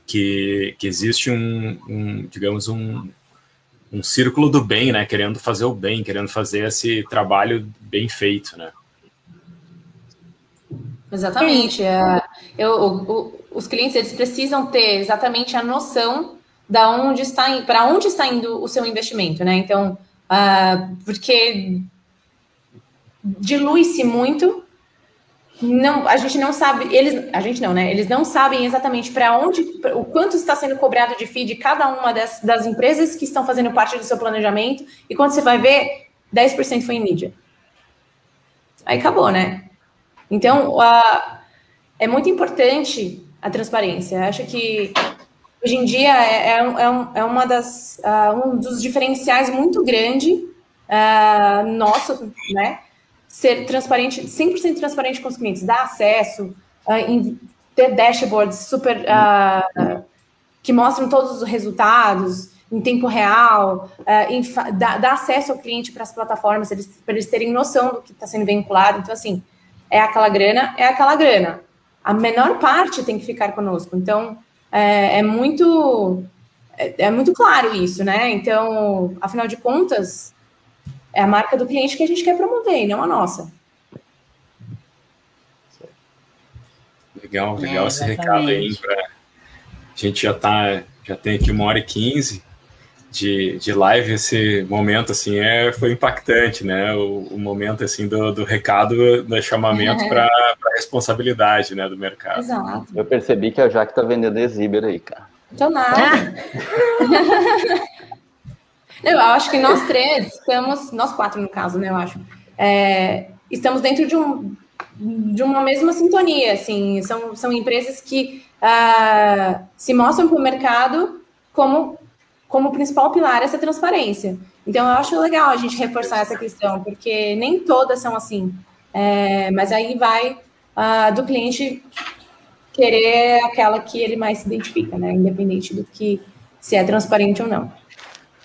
que, 0.06 0.76
que 0.78 0.88
existe 0.88 1.32
um, 1.32 1.80
um 1.88 2.28
digamos 2.28 2.68
um 2.68 3.10
um 3.92 4.04
círculo 4.04 4.50
do 4.50 4.64
bem, 4.64 4.92
né? 4.92 5.06
Querendo 5.06 5.40
fazer 5.40 5.64
o 5.64 5.74
bem, 5.74 6.04
querendo 6.04 6.28
fazer 6.28 6.68
esse 6.68 7.06
trabalho 7.10 7.72
bem 7.80 8.10
feito, 8.10 8.58
né? 8.58 8.72
Exatamente. 11.12 11.82
É, 11.82 12.22
eu, 12.58 12.72
o, 12.74 13.40
os 13.52 13.68
clientes 13.68 13.96
eles 13.96 14.12
precisam 14.12 14.66
ter 14.66 15.00
exatamente 15.00 15.56
a 15.56 15.64
noção 15.64 16.36
da 16.68 16.90
onde 16.90 17.22
está 17.22 17.62
para 17.62 17.86
onde 17.86 18.08
está 18.08 18.28
indo 18.28 18.62
o 18.62 18.68
seu 18.68 18.86
investimento, 18.86 19.46
né? 19.46 19.56
Então, 19.56 19.98
uh, 20.26 20.96
porque 21.06 21.80
dilui-se 23.24 24.04
muito 24.04 24.65
não, 25.62 26.08
a 26.08 26.18
gente 26.18 26.38
não 26.38 26.52
sabe, 26.52 26.94
eles, 26.94 27.30
a 27.32 27.40
gente 27.40 27.62
não, 27.62 27.74
né? 27.74 27.90
Eles 27.90 28.08
não 28.08 28.26
sabem 28.26 28.66
exatamente 28.66 29.12
para 29.12 29.38
onde, 29.38 29.62
o 29.94 30.04
quanto 30.04 30.36
está 30.36 30.56
sendo 30.56 30.76
cobrado 30.78 31.16
de 31.18 31.26
FII 31.26 31.46
de 31.46 31.56
cada 31.56 31.88
uma 31.88 32.12
das, 32.12 32.42
das 32.42 32.66
empresas 32.66 33.16
que 33.16 33.24
estão 33.24 33.46
fazendo 33.46 33.72
parte 33.72 33.98
do 33.98 34.04
seu 34.04 34.18
planejamento, 34.18 34.86
e 35.10 35.16
quando 35.16 35.32
você 35.32 35.42
vai 35.42 35.58
ver, 35.58 36.08
10% 36.34 36.86
foi 36.86 36.96
em 36.96 37.04
mídia. 37.04 37.34
Aí 38.86 39.00
acabou, 39.00 39.32
né? 39.32 39.70
Então, 40.30 40.80
a, 40.80 41.40
é 41.98 42.08
muito 42.08 42.30
importante 42.30 43.26
a 43.42 43.50
transparência. 43.50 44.28
Acho 44.28 44.44
que 44.46 44.94
hoje 45.64 45.76
em 45.76 45.86
dia 45.86 46.16
é, 46.16 46.50
é, 46.50 46.58
é, 46.58 46.90
um, 46.90 47.16
é 47.16 47.24
uma 47.24 47.46
das, 47.46 48.00
uh, 48.00 48.48
um 48.48 48.58
dos 48.58 48.82
diferenciais 48.82 49.50
muito 49.50 49.84
grande 49.84 50.34
uh, 50.34 51.66
nosso, 51.66 52.32
né? 52.52 52.80
Ser 53.36 53.66
transparente, 53.66 54.22
100% 54.22 54.78
transparente 54.78 55.20
com 55.20 55.28
os 55.28 55.36
clientes, 55.36 55.62
dar 55.62 55.84
acesso, 55.84 56.56
uh, 56.88 56.94
em, 56.94 57.38
ter 57.76 57.94
dashboards 57.94 58.60
super 58.60 59.02
uh, 59.02 60.02
que 60.64 60.72
mostram 60.72 61.10
todos 61.10 61.42
os 61.42 61.44
resultados 61.44 62.52
em 62.72 62.80
tempo 62.80 63.08
real, 63.08 63.92
uh, 64.00 64.74
dar, 64.74 65.04
acesso 65.12 65.52
ao 65.52 65.58
cliente 65.58 65.92
para 65.92 66.04
as 66.04 66.14
plataformas, 66.14 66.70
para 66.70 66.78
eles, 66.78 66.90
eles 67.06 67.26
terem 67.26 67.52
noção 67.52 67.96
do 67.96 68.02
que 68.02 68.14
está 68.14 68.26
sendo 68.26 68.46
vinculado. 68.46 69.00
Então, 69.00 69.14
assim, 69.14 69.44
é 69.92 70.00
aquela 70.00 70.30
grana, 70.30 70.74
é 70.78 70.88
aquela 70.88 71.18
grana. 71.18 71.60
A 72.02 72.14
menor 72.14 72.58
parte 72.58 73.04
tem 73.04 73.20
que 73.20 73.26
ficar 73.26 73.52
conosco. 73.52 73.98
Então, 73.98 74.38
é, 74.72 75.20
é 75.20 75.22
muito 75.22 76.24
é, 76.78 77.06
é 77.06 77.12
muito 77.12 77.34
claro 77.34 77.76
isso, 77.76 78.02
né? 78.02 78.32
Então, 78.32 79.18
afinal 79.20 79.46
de 79.46 79.58
contas, 79.58 80.34
é 81.16 81.22
a 81.22 81.28
marca 81.28 81.58
do 81.58 81.66
cliente 81.66 81.96
que 81.96 82.04
a 82.04 82.08
gente 82.08 82.24
quer 82.24 82.36
promover, 82.36 82.84
e 82.84 82.88
não 82.88 83.02
a 83.02 83.08
nossa. 83.08 83.50
Legal, 87.24 87.56
legal 87.56 87.86
é, 87.86 87.88
esse 87.88 88.04
recado 88.04 88.48
aí. 88.50 88.76
Pra... 88.76 88.94
A 88.94 89.08
gente 89.96 90.24
já 90.24 90.34
tá, 90.34 90.84
já 91.04 91.16
tem 91.16 91.36
aqui 91.36 91.52
uma 91.52 91.64
hora 91.64 91.80
e 91.80 91.84
quinze 91.84 92.44
de, 93.10 93.58
de 93.58 93.74
live. 93.74 94.14
Esse 94.14 94.68
momento 94.70 95.14
assim 95.14 95.40
é, 95.40 95.72
foi 95.72 95.94
impactante, 95.94 96.66
né? 96.66 96.94
O, 96.94 97.28
o 97.32 97.40
momento 97.40 97.84
assim 97.84 98.08
do, 98.08 98.34
do 98.34 98.44
recado, 98.44 99.24
do 99.24 99.42
chamamento 99.42 100.04
é. 100.04 100.10
para 100.10 100.30
responsabilidade, 100.76 101.74
né, 101.74 101.88
do 101.88 101.98
mercado. 101.98 102.40
Exato. 102.40 102.88
Eu 102.94 103.06
percebi 103.06 103.52
que 103.52 103.62
a 103.62 103.70
Jaque 103.70 103.96
tá 103.96 104.02
vendendo 104.02 104.38
exíber 104.38 104.84
aí, 104.84 105.00
cara. 105.00 105.28
Então 105.52 105.70
nada. 105.70 105.96
Eu 109.04 109.20
acho 109.20 109.50
que 109.52 109.58
nós 109.58 109.86
três 109.88 110.34
estamos, 110.34 110.92
nós 110.92 111.14
quatro 111.14 111.42
no 111.42 111.50
caso, 111.50 111.78
né? 111.78 111.90
Eu 111.90 111.96
acho, 111.96 112.20
é, 112.58 113.28
estamos 113.52 113.82
dentro 113.82 114.08
de, 114.08 114.16
um, 114.16 114.56
de 114.98 115.44
uma 115.44 115.62
mesma 115.62 115.94
sintonia, 115.94 116.54
assim, 116.54 117.02
são, 117.04 117.36
são 117.36 117.52
empresas 117.52 118.02
que 118.02 118.46
uh, 118.62 119.60
se 119.76 119.94
mostram 119.94 120.28
para 120.28 120.38
o 120.38 120.42
mercado 120.42 121.22
como, 121.54 121.98
como 122.48 122.72
principal 122.72 123.12
pilar 123.12 123.42
essa 123.42 123.58
transparência. 123.58 124.38
Então, 124.66 124.88
eu 124.88 124.94
acho 124.94 125.20
legal 125.20 125.50
a 125.50 125.58
gente 125.58 125.78
reforçar 125.78 126.20
essa 126.20 126.38
questão, 126.38 126.84
porque 126.84 127.36
nem 127.36 127.60
todas 127.60 128.00
são 128.00 128.16
assim, 128.16 128.54
é, 128.94 129.52
mas 129.52 129.72
aí 129.72 129.98
vai 129.98 130.32
uh, 130.32 131.14
do 131.14 131.24
cliente 131.24 131.84
querer 132.74 133.44
aquela 133.46 133.80
que 133.80 134.00
ele 134.00 134.16
mais 134.16 134.40
se 134.40 134.48
identifica, 134.48 134.98
né? 134.98 135.12
Independente 135.12 135.74
do 135.74 135.84
que 135.84 136.22
se 136.60 136.76
é 136.76 136.84
transparente 136.84 137.42
ou 137.42 137.48
não. 137.48 137.72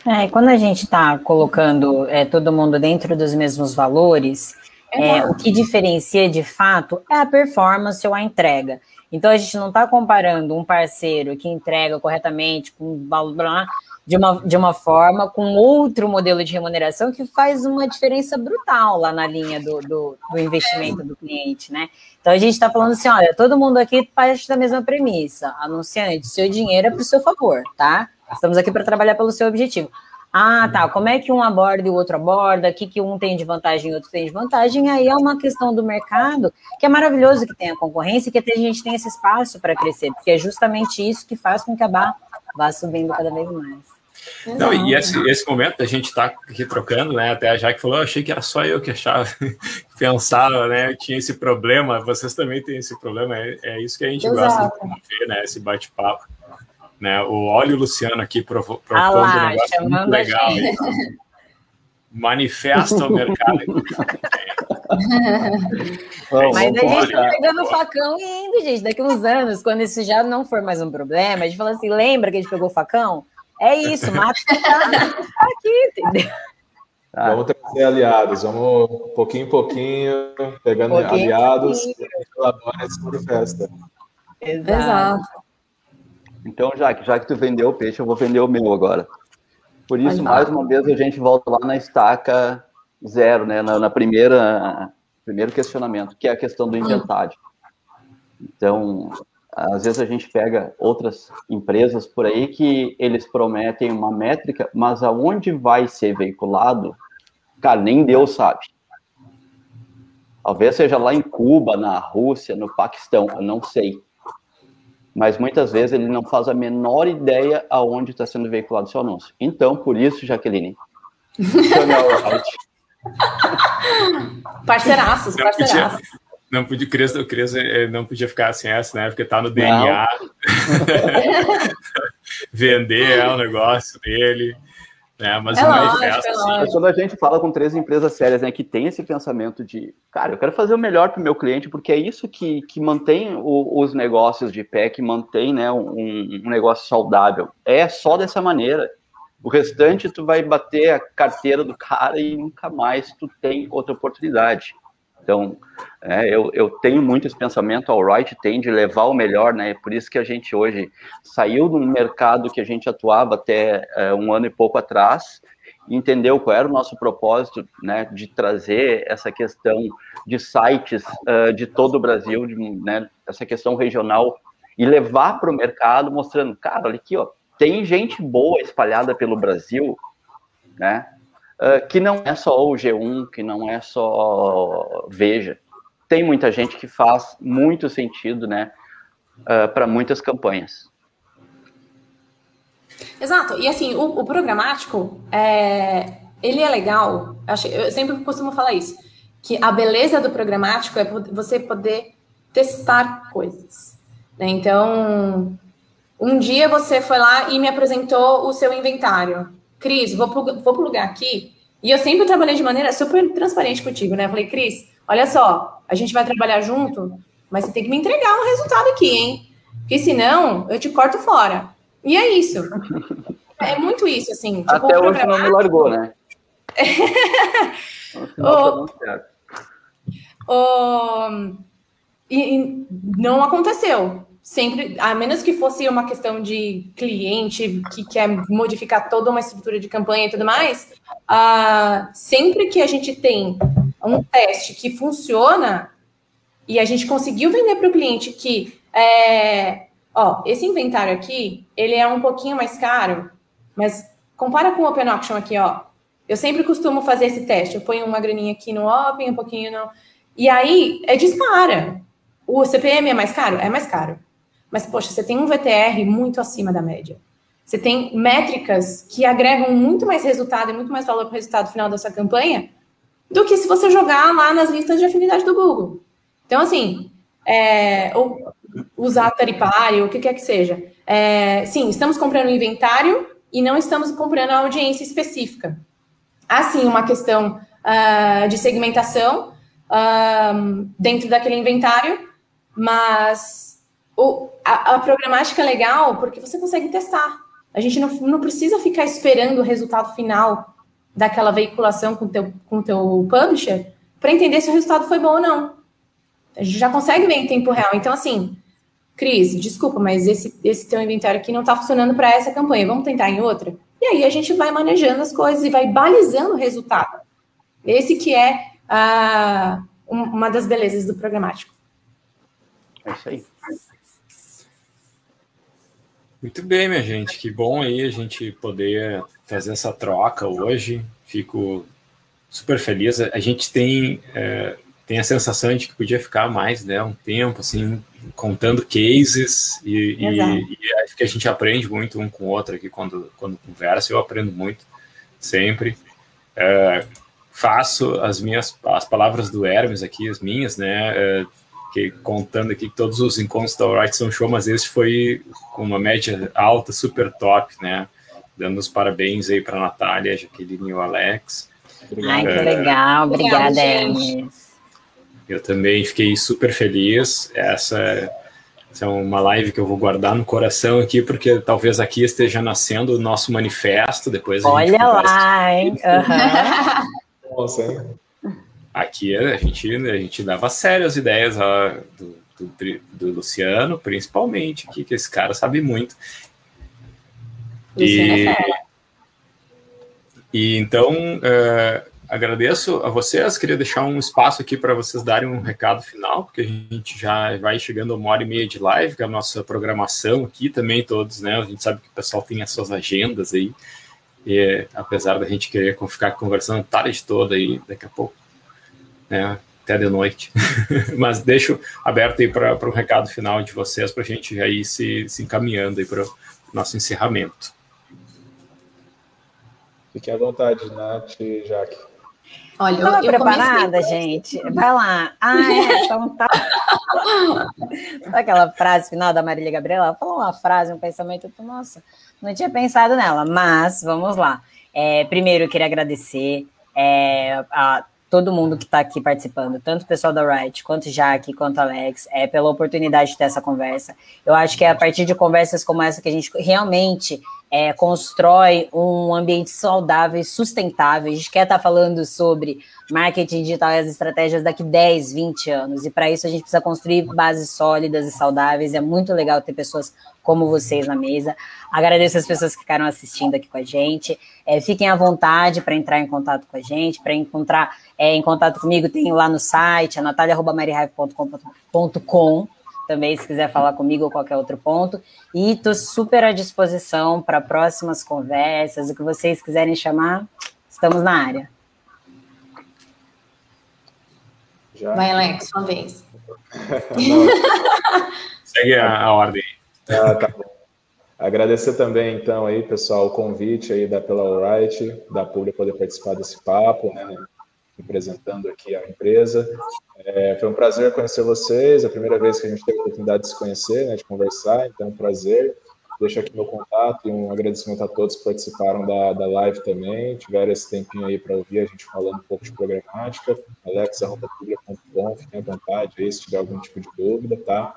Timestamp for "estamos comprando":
281.89-282.49, 283.77-284.51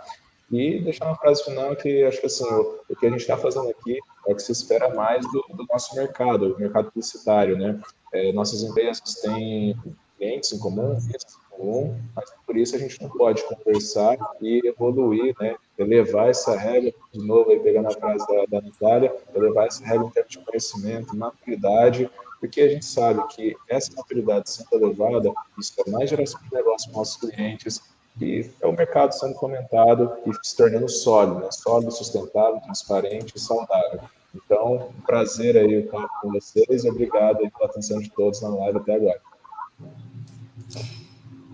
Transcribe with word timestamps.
E 0.52 0.80
deixar 0.82 1.06
uma 1.06 1.16
frase 1.16 1.44
final 1.44 1.76
que 1.76 2.04
acho 2.04 2.20
que 2.20 2.28
assim, 2.28 2.46
o, 2.46 2.80
o 2.90 2.96
que 2.96 3.06
a 3.06 3.10
gente 3.10 3.22
está 3.22 3.38
fazendo 3.38 3.70
aqui 3.70 4.00
é 4.28 4.32
o 4.32 4.36
que 4.36 4.42
se 4.42 4.52
espera 4.52 4.94
mais 4.94 5.26
do, 5.32 5.44
do 5.56 5.66
nosso 5.70 5.96
mercado, 5.96 6.54
o 6.54 6.60
mercado 6.60 6.92
publicitário, 6.92 7.58
né? 7.58 7.80
É, 8.14 8.32
nossas 8.32 8.62
empresas 8.62 9.02
têm 9.22 9.76
clientes 10.18 10.54
em 10.54 10.60
comum, 10.60 10.96
clientes 11.00 11.36
em 11.36 11.58
comum, 11.58 12.00
mas 12.16 12.32
por 12.46 12.56
isso 12.56 12.76
a 12.76 12.80
gente 12.80 13.02
não 13.02 13.10
pode 13.10 13.44
conversar 13.44 14.18
e 14.42 14.62
evoluir, 14.66 15.36
né? 15.40 15.56
Elevar 15.78 16.30
essa 16.30 16.56
regra, 16.56 16.94
de 17.12 17.26
novo, 17.26 17.50
aí 17.50 17.60
pegando 17.60 17.88
a 17.88 17.92
frase 17.92 18.26
da, 18.28 18.46
da 18.46 18.62
Natália, 18.62 19.16
elevar 19.34 19.68
essa 19.68 19.84
regra 19.84 20.06
em 20.06 20.12
termos 20.12 20.32
de 20.32 20.40
conhecimento, 20.40 21.16
maturidade, 21.16 22.10
porque 22.40 22.62
a 22.62 22.68
gente 22.68 22.86
sabe 22.86 23.26
que 23.30 23.56
essa 23.70 23.92
maturidade 23.96 24.50
sendo 24.50 24.68
elevada, 24.74 25.32
isso 25.58 25.74
é 25.86 25.90
mais 25.90 26.10
geração 26.10 26.42
de 26.42 26.54
negócio 26.54 26.90
para 26.90 27.00
nossos 27.00 27.18
clientes, 27.18 27.82
e 28.22 28.50
é 28.62 28.68
o 28.68 28.74
mercado 28.74 29.14
sendo 29.14 29.36
fomentado 29.36 30.12
e 30.26 30.32
se 30.46 30.56
tornando 30.56 30.90
sólido, 30.90 31.40
né? 31.40 31.52
sólido, 31.52 31.92
sustentável, 31.92 32.60
transparente 32.62 33.34
e 33.36 33.40
saudável. 33.40 34.02
Então, 34.36 34.90
um 34.98 35.02
prazer 35.02 35.58
aí 35.58 35.84
estar 35.84 36.08
com 36.22 36.32
vocês 36.32 36.84
e 36.84 36.90
obrigado 36.90 37.38
pela 37.38 37.70
atenção 37.70 38.00
de 38.00 38.10
todos 38.10 38.42
na 38.42 38.50
live 38.50 38.78
até 38.80 38.96
agora. 38.96 39.22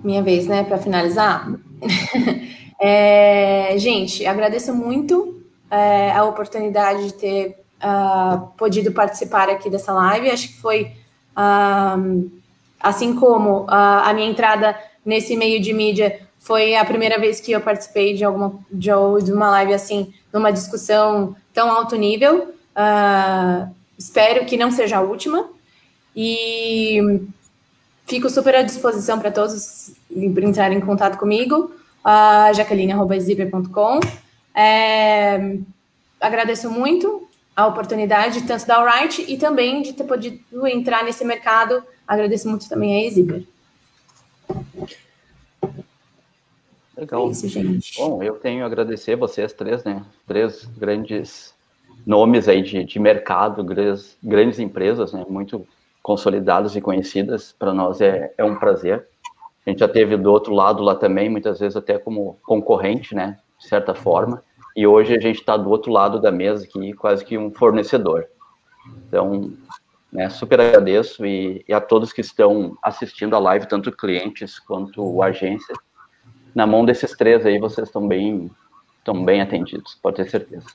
Minha 0.04 0.22
vez, 0.22 0.48
né, 0.48 0.64
para 0.64 0.78
finalizar. 0.78 1.50
é, 2.80 3.76
gente, 3.78 4.26
agradeço 4.26 4.74
muito 4.74 5.44
é, 5.70 6.12
a 6.12 6.24
oportunidade 6.24 7.08
de 7.08 7.14
ter 7.14 7.60
uh, 7.84 8.48
podido 8.58 8.92
participar 8.92 9.50
aqui 9.50 9.70
dessa 9.70 9.94
live. 9.94 10.30
Acho 10.30 10.48
que 10.48 10.58
foi, 10.58 10.92
uh, 11.38 12.30
assim 12.80 13.16
como 13.16 13.64
uh, 13.64 13.68
a 13.70 14.14
minha 14.14 14.30
entrada 14.30 14.78
nesse 15.06 15.36
meio 15.36 15.62
de 15.62 15.74
mídia 15.74 16.20
foi 16.40 16.76
a 16.76 16.86
primeira 16.86 17.20
vez 17.20 17.40
que 17.40 17.52
eu 17.52 17.60
participei 17.60 18.14
de 18.14 18.24
alguma 18.24 18.58
de, 18.72 18.92
uma 18.92 19.50
live 19.52 19.74
assim, 19.74 20.14
numa 20.34 20.52
discussão 20.52 21.36
tão 21.54 21.70
alto 21.70 21.96
nível. 21.96 22.56
Uh, 22.76 23.70
espero 23.98 24.46
que 24.46 24.58
não 24.58 24.72
seja 24.72 24.98
a 24.98 25.02
última. 25.02 25.50
E 26.16 27.22
fico 28.08 28.30
super 28.30 28.56
à 28.56 28.62
disposição 28.64 29.20
para 29.20 29.32
todos 29.32 29.92
entrarem 30.10 30.80
em 30.80 30.82
contato 30.82 31.18
comigo, 31.18 31.72
uh, 32.04 32.54
jaqueline.zipper.com. 32.56 34.00
É, 34.56 35.58
agradeço 36.20 36.72
muito 36.72 37.28
a 37.56 37.68
oportunidade, 37.68 38.42
tanto 38.44 38.66
da 38.66 38.78
Alright 38.78 39.24
e 39.28 39.38
também 39.38 39.82
de 39.82 39.94
ter 39.94 40.06
podido 40.06 40.66
entrar 40.66 41.04
nesse 41.04 41.24
mercado. 41.26 41.84
Agradeço 42.08 42.50
muito 42.50 42.68
também 42.68 42.96
a 42.96 43.08
Exhibit. 43.08 43.48
Legal. 47.00 47.28
É 47.28 47.32
isso, 47.32 47.48
gente. 47.48 47.98
Bom, 47.98 48.22
eu 48.22 48.36
tenho 48.36 48.64
a 48.64 48.68
agradecer 48.68 49.16
vocês 49.16 49.54
três, 49.54 49.84
né? 49.84 50.06
Três 50.28 50.66
grandes 50.78 51.54
nomes 52.06 52.48
aí 52.48 52.62
de, 52.62 52.84
de 52.84 53.00
mercado, 53.00 53.64
grandes, 53.64 54.18
grandes 54.24 54.60
empresas, 54.60 55.14
né, 55.14 55.26
muito 55.30 55.66
consolidadas 56.02 56.76
e 56.76 56.82
conhecidas, 56.82 57.54
para 57.58 57.74
nós 57.74 58.02
é, 58.02 58.34
é 58.38 58.44
um 58.44 58.56
prazer. 58.56 59.06
A 59.66 59.70
gente 59.70 59.80
já 59.80 59.88
teve 59.88 60.18
do 60.18 60.32
outro 60.32 60.54
lado 60.54 60.82
lá 60.82 60.96
também, 60.96 61.30
muitas 61.30 61.60
vezes 61.60 61.76
até 61.76 61.98
como 62.00 62.40
concorrente, 62.44 63.14
né, 63.14 63.38
de 63.60 63.68
certa 63.68 63.94
forma, 63.94 64.42
e 64.76 64.88
hoje 64.88 65.16
a 65.16 65.20
gente 65.20 65.40
está 65.40 65.58
do 65.58 65.70
outro 65.70 65.92
lado 65.92 66.20
da 66.20 66.32
mesa 66.32 66.64
aqui, 66.64 66.94
quase 66.94 67.24
que 67.24 67.38
um 67.38 67.52
fornecedor. 67.52 68.26
Então, 69.08 69.52
né, 70.12 70.30
super 70.30 70.60
agradeço 70.60 71.26
e, 71.26 71.64
e, 71.68 71.74
a 71.74 71.82
todos 71.82 72.14
que 72.14 72.22
estão 72.22 72.78
assistindo 72.82 73.36
a 73.36 73.40
live, 73.40 73.68
tanto 73.68 73.92
clientes 73.92 74.58
quanto 74.58 75.22
agência. 75.22 75.76
Na 76.54 76.66
mão 76.66 76.86
desses 76.86 77.12
três 77.12 77.46
aí, 77.46 77.60
vocês 77.60 77.88
estão 77.88 78.08
bem, 78.08 78.50
estão 78.98 79.24
bem 79.24 79.42
atendidos, 79.42 79.98
pode 80.02 80.18
ter 80.18 80.30
certeza. 80.30 80.66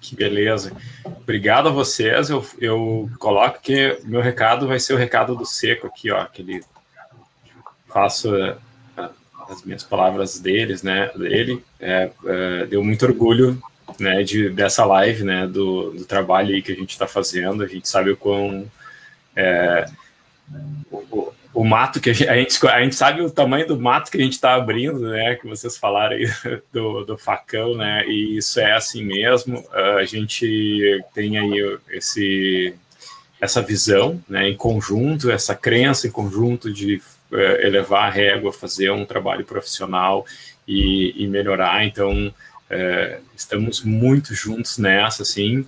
Que 0.00 0.16
beleza. 0.16 0.72
Obrigado 1.04 1.68
a 1.68 1.72
vocês. 1.72 2.28
Eu, 2.28 2.44
eu 2.60 3.08
coloco 3.18 3.60
que 3.60 3.98
meu 4.04 4.20
recado 4.20 4.66
vai 4.66 4.80
ser 4.80 4.94
o 4.94 4.96
recado 4.96 5.36
do 5.36 5.46
Seco 5.46 5.86
aqui, 5.86 6.10
ó, 6.10 6.24
que 6.24 6.42
ele 6.42 6.64
faço 7.86 8.34
uh, 8.34 8.56
as 9.48 9.62
minhas 9.62 9.84
palavras 9.84 10.40
deles, 10.40 10.82
né, 10.82 11.10
dele. 11.14 11.64
É, 11.78 12.10
é, 12.26 12.66
deu 12.66 12.82
muito 12.82 13.06
orgulho, 13.06 13.62
né, 14.00 14.24
de, 14.24 14.50
dessa 14.50 14.84
live, 14.84 15.22
né, 15.22 15.46
do, 15.46 15.92
do 15.92 16.04
trabalho 16.04 16.54
aí 16.54 16.62
que 16.62 16.72
a 16.72 16.76
gente 16.76 16.90
está 16.90 17.06
fazendo. 17.06 17.62
A 17.62 17.68
gente 17.68 17.88
sabe 17.88 18.10
o 18.10 18.16
quão 18.16 18.68
é, 19.36 19.86
o, 20.90 21.32
o 21.54 21.64
mato 21.64 22.00
que 22.00 22.10
a 22.10 22.12
gente, 22.12 22.66
a 22.66 22.82
gente, 22.82 22.94
sabe 22.94 23.20
o 23.20 23.30
tamanho 23.30 23.66
do 23.66 23.78
mato 23.78 24.10
que 24.10 24.16
a 24.16 24.20
gente 24.20 24.32
está 24.32 24.54
abrindo, 24.54 25.00
né? 25.00 25.34
Que 25.34 25.46
vocês 25.46 25.76
falaram 25.76 26.16
aí 26.16 26.26
do, 26.72 27.04
do 27.04 27.18
facão, 27.18 27.76
né? 27.76 28.06
E 28.06 28.38
isso 28.38 28.58
é 28.58 28.72
assim 28.72 29.04
mesmo. 29.04 29.62
A 29.98 30.04
gente 30.04 31.04
tem 31.14 31.38
aí 31.38 31.78
esse, 31.90 32.74
essa 33.40 33.60
visão, 33.60 34.22
né? 34.28 34.48
Em 34.48 34.56
conjunto, 34.56 35.30
essa 35.30 35.54
crença 35.54 36.06
em 36.06 36.10
conjunto 36.10 36.72
de 36.72 37.02
uh, 37.30 37.36
elevar 37.60 38.04
a 38.04 38.10
régua, 38.10 38.52
fazer 38.52 38.90
um 38.90 39.04
trabalho 39.04 39.44
profissional 39.44 40.24
e, 40.66 41.22
e 41.22 41.26
melhorar. 41.26 41.84
Então, 41.84 42.28
uh, 42.28 43.22
estamos 43.36 43.82
muito 43.82 44.34
juntos 44.34 44.78
nessa, 44.78 45.22
assim. 45.22 45.66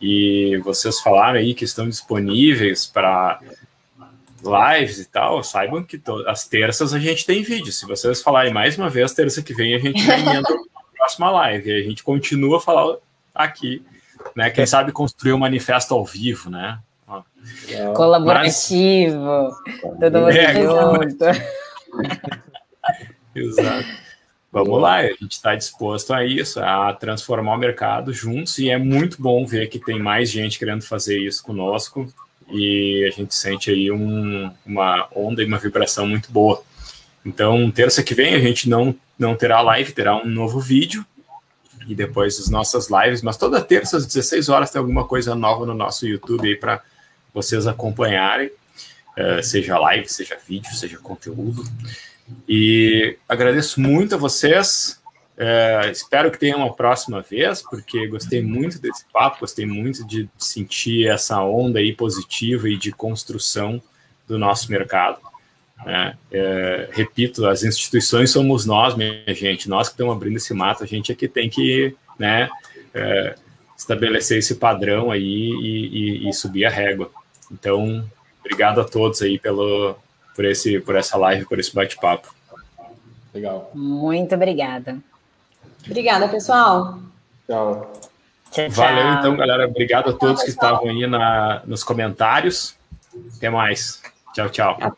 E 0.00 0.56
vocês 0.64 0.98
falaram 0.98 1.38
aí 1.38 1.54
que 1.54 1.64
estão 1.64 1.88
disponíveis 1.88 2.86
para 2.86 3.38
lives 4.42 4.98
e 4.98 5.04
tal, 5.06 5.42
saibam 5.42 5.82
que 5.82 6.00
as 6.26 6.46
terças 6.46 6.92
a 6.92 6.98
gente 6.98 7.26
tem 7.26 7.42
vídeo. 7.42 7.72
Se 7.72 7.86
vocês 7.86 8.22
falarem 8.22 8.52
mais 8.52 8.76
uma 8.78 8.88
vez, 8.88 9.12
terça 9.12 9.42
que 9.42 9.54
vem 9.54 9.74
a 9.74 9.78
gente 9.78 10.00
emenda 10.08 10.48
a 10.76 10.96
próxima 10.96 11.30
live. 11.30 11.70
E 11.70 11.74
a 11.74 11.82
gente 11.82 12.02
continua 12.02 12.58
a 12.58 12.60
falar 12.60 12.96
aqui, 13.34 13.84
né? 14.34 14.50
Quem 14.50 14.66
sabe 14.66 14.92
construir 14.92 15.32
um 15.32 15.38
manifesto 15.38 15.94
ao 15.94 16.04
vivo, 16.04 16.50
né? 16.50 16.78
Colaborativo. 17.94 19.50
Mas... 19.64 19.80
Todo 19.80 20.18
mundo 20.18 20.30
é, 20.30 20.54
junto. 20.54 21.24
Exato. 23.34 23.88
Vamos 24.52 24.82
lá, 24.82 24.96
a 24.96 25.06
gente 25.06 25.30
está 25.30 25.54
disposto 25.54 26.12
a 26.12 26.24
isso, 26.24 26.58
a 26.58 26.92
transformar 26.92 27.54
o 27.54 27.58
mercado 27.58 28.12
juntos, 28.12 28.58
e 28.58 28.68
é 28.68 28.76
muito 28.76 29.22
bom 29.22 29.46
ver 29.46 29.68
que 29.68 29.78
tem 29.78 30.00
mais 30.00 30.28
gente 30.28 30.58
querendo 30.58 30.82
fazer 30.82 31.20
isso 31.20 31.40
conosco 31.44 32.12
e 32.50 33.06
a 33.06 33.10
gente 33.10 33.34
sente 33.34 33.70
aí 33.70 33.90
um, 33.90 34.50
uma 34.64 35.08
onda 35.14 35.42
e 35.42 35.46
uma 35.46 35.58
vibração 35.58 36.06
muito 36.06 36.30
boa. 36.30 36.62
Então, 37.24 37.70
terça 37.70 38.02
que 38.02 38.14
vem 38.14 38.34
a 38.34 38.40
gente 38.40 38.68
não, 38.68 38.94
não 39.18 39.34
terá 39.34 39.60
live, 39.60 39.92
terá 39.92 40.16
um 40.16 40.26
novo 40.26 40.60
vídeo 40.60 41.04
e 41.86 41.94
depois 41.94 42.38
as 42.38 42.48
nossas 42.48 42.88
lives, 42.88 43.22
mas 43.22 43.36
toda 43.36 43.60
terça 43.60 43.96
às 43.96 44.06
16 44.06 44.48
horas 44.48 44.70
tem 44.70 44.78
alguma 44.78 45.04
coisa 45.04 45.34
nova 45.34 45.66
no 45.66 45.74
nosso 45.74 46.06
YouTube 46.06 46.48
aí 46.48 46.56
para 46.56 46.82
vocês 47.32 47.66
acompanharem, 47.66 48.48
uh, 48.48 49.42
seja 49.42 49.78
live, 49.78 50.08
seja 50.08 50.38
vídeo, 50.46 50.74
seja 50.74 50.98
conteúdo. 50.98 51.64
E 52.48 53.16
agradeço 53.28 53.80
muito 53.80 54.14
a 54.14 54.18
vocês 54.18 54.99
é, 55.42 55.90
espero 55.90 56.30
que 56.30 56.38
tenha 56.38 56.54
uma 56.54 56.70
próxima 56.70 57.22
vez, 57.22 57.62
porque 57.62 58.06
gostei 58.06 58.42
muito 58.42 58.78
desse 58.78 59.06
papo, 59.10 59.40
gostei 59.40 59.64
muito 59.64 60.06
de 60.06 60.28
sentir 60.36 61.08
essa 61.08 61.42
onda 61.42 61.78
aí 61.78 61.94
positiva 61.94 62.68
e 62.68 62.76
de 62.76 62.92
construção 62.92 63.80
do 64.28 64.38
nosso 64.38 64.70
mercado. 64.70 65.18
É, 65.86 66.14
é, 66.30 66.88
repito, 66.92 67.46
as 67.46 67.64
instituições 67.64 68.30
somos 68.30 68.66
nós, 68.66 68.94
minha 68.94 69.24
gente, 69.28 69.66
nós 69.66 69.88
que 69.88 69.94
estamos 69.94 70.14
abrindo 70.14 70.36
esse 70.36 70.52
mato, 70.52 70.84
a 70.84 70.86
gente 70.86 71.10
é 71.10 71.14
que 71.14 71.26
tem 71.26 71.48
que 71.48 71.96
né, 72.18 72.50
é, 72.92 73.34
estabelecer 73.78 74.40
esse 74.40 74.56
padrão 74.56 75.10
aí 75.10 75.22
e, 75.22 76.26
e, 76.26 76.28
e, 76.28 76.32
subir 76.34 76.66
a 76.66 76.70
régua. 76.70 77.10
Então, 77.50 78.06
obrigado 78.40 78.78
a 78.78 78.84
todos 78.84 79.22
aí 79.22 79.38
pelo, 79.38 79.96
por, 80.36 80.44
esse, 80.44 80.78
por 80.80 80.96
essa 80.96 81.16
live, 81.16 81.46
por 81.46 81.58
esse 81.58 81.74
bate-papo. 81.74 82.28
Legal. 83.32 83.70
Muito 83.74 84.34
obrigada. 84.34 84.98
Obrigada, 85.86 86.28
pessoal. 86.28 86.98
Tchau. 87.46 87.92
Tchau, 88.50 88.70
Valeu, 88.70 89.12
então, 89.14 89.36
galera. 89.36 89.66
Obrigado 89.66 90.10
a 90.10 90.12
todos 90.12 90.36
tchau, 90.36 90.44
que 90.44 90.50
estavam 90.50 90.88
aí 90.88 91.06
na, 91.06 91.62
nos 91.64 91.84
comentários. 91.84 92.74
Até 93.36 93.48
mais. 93.50 94.02
Tchau, 94.34 94.48
tchau. 94.50 94.96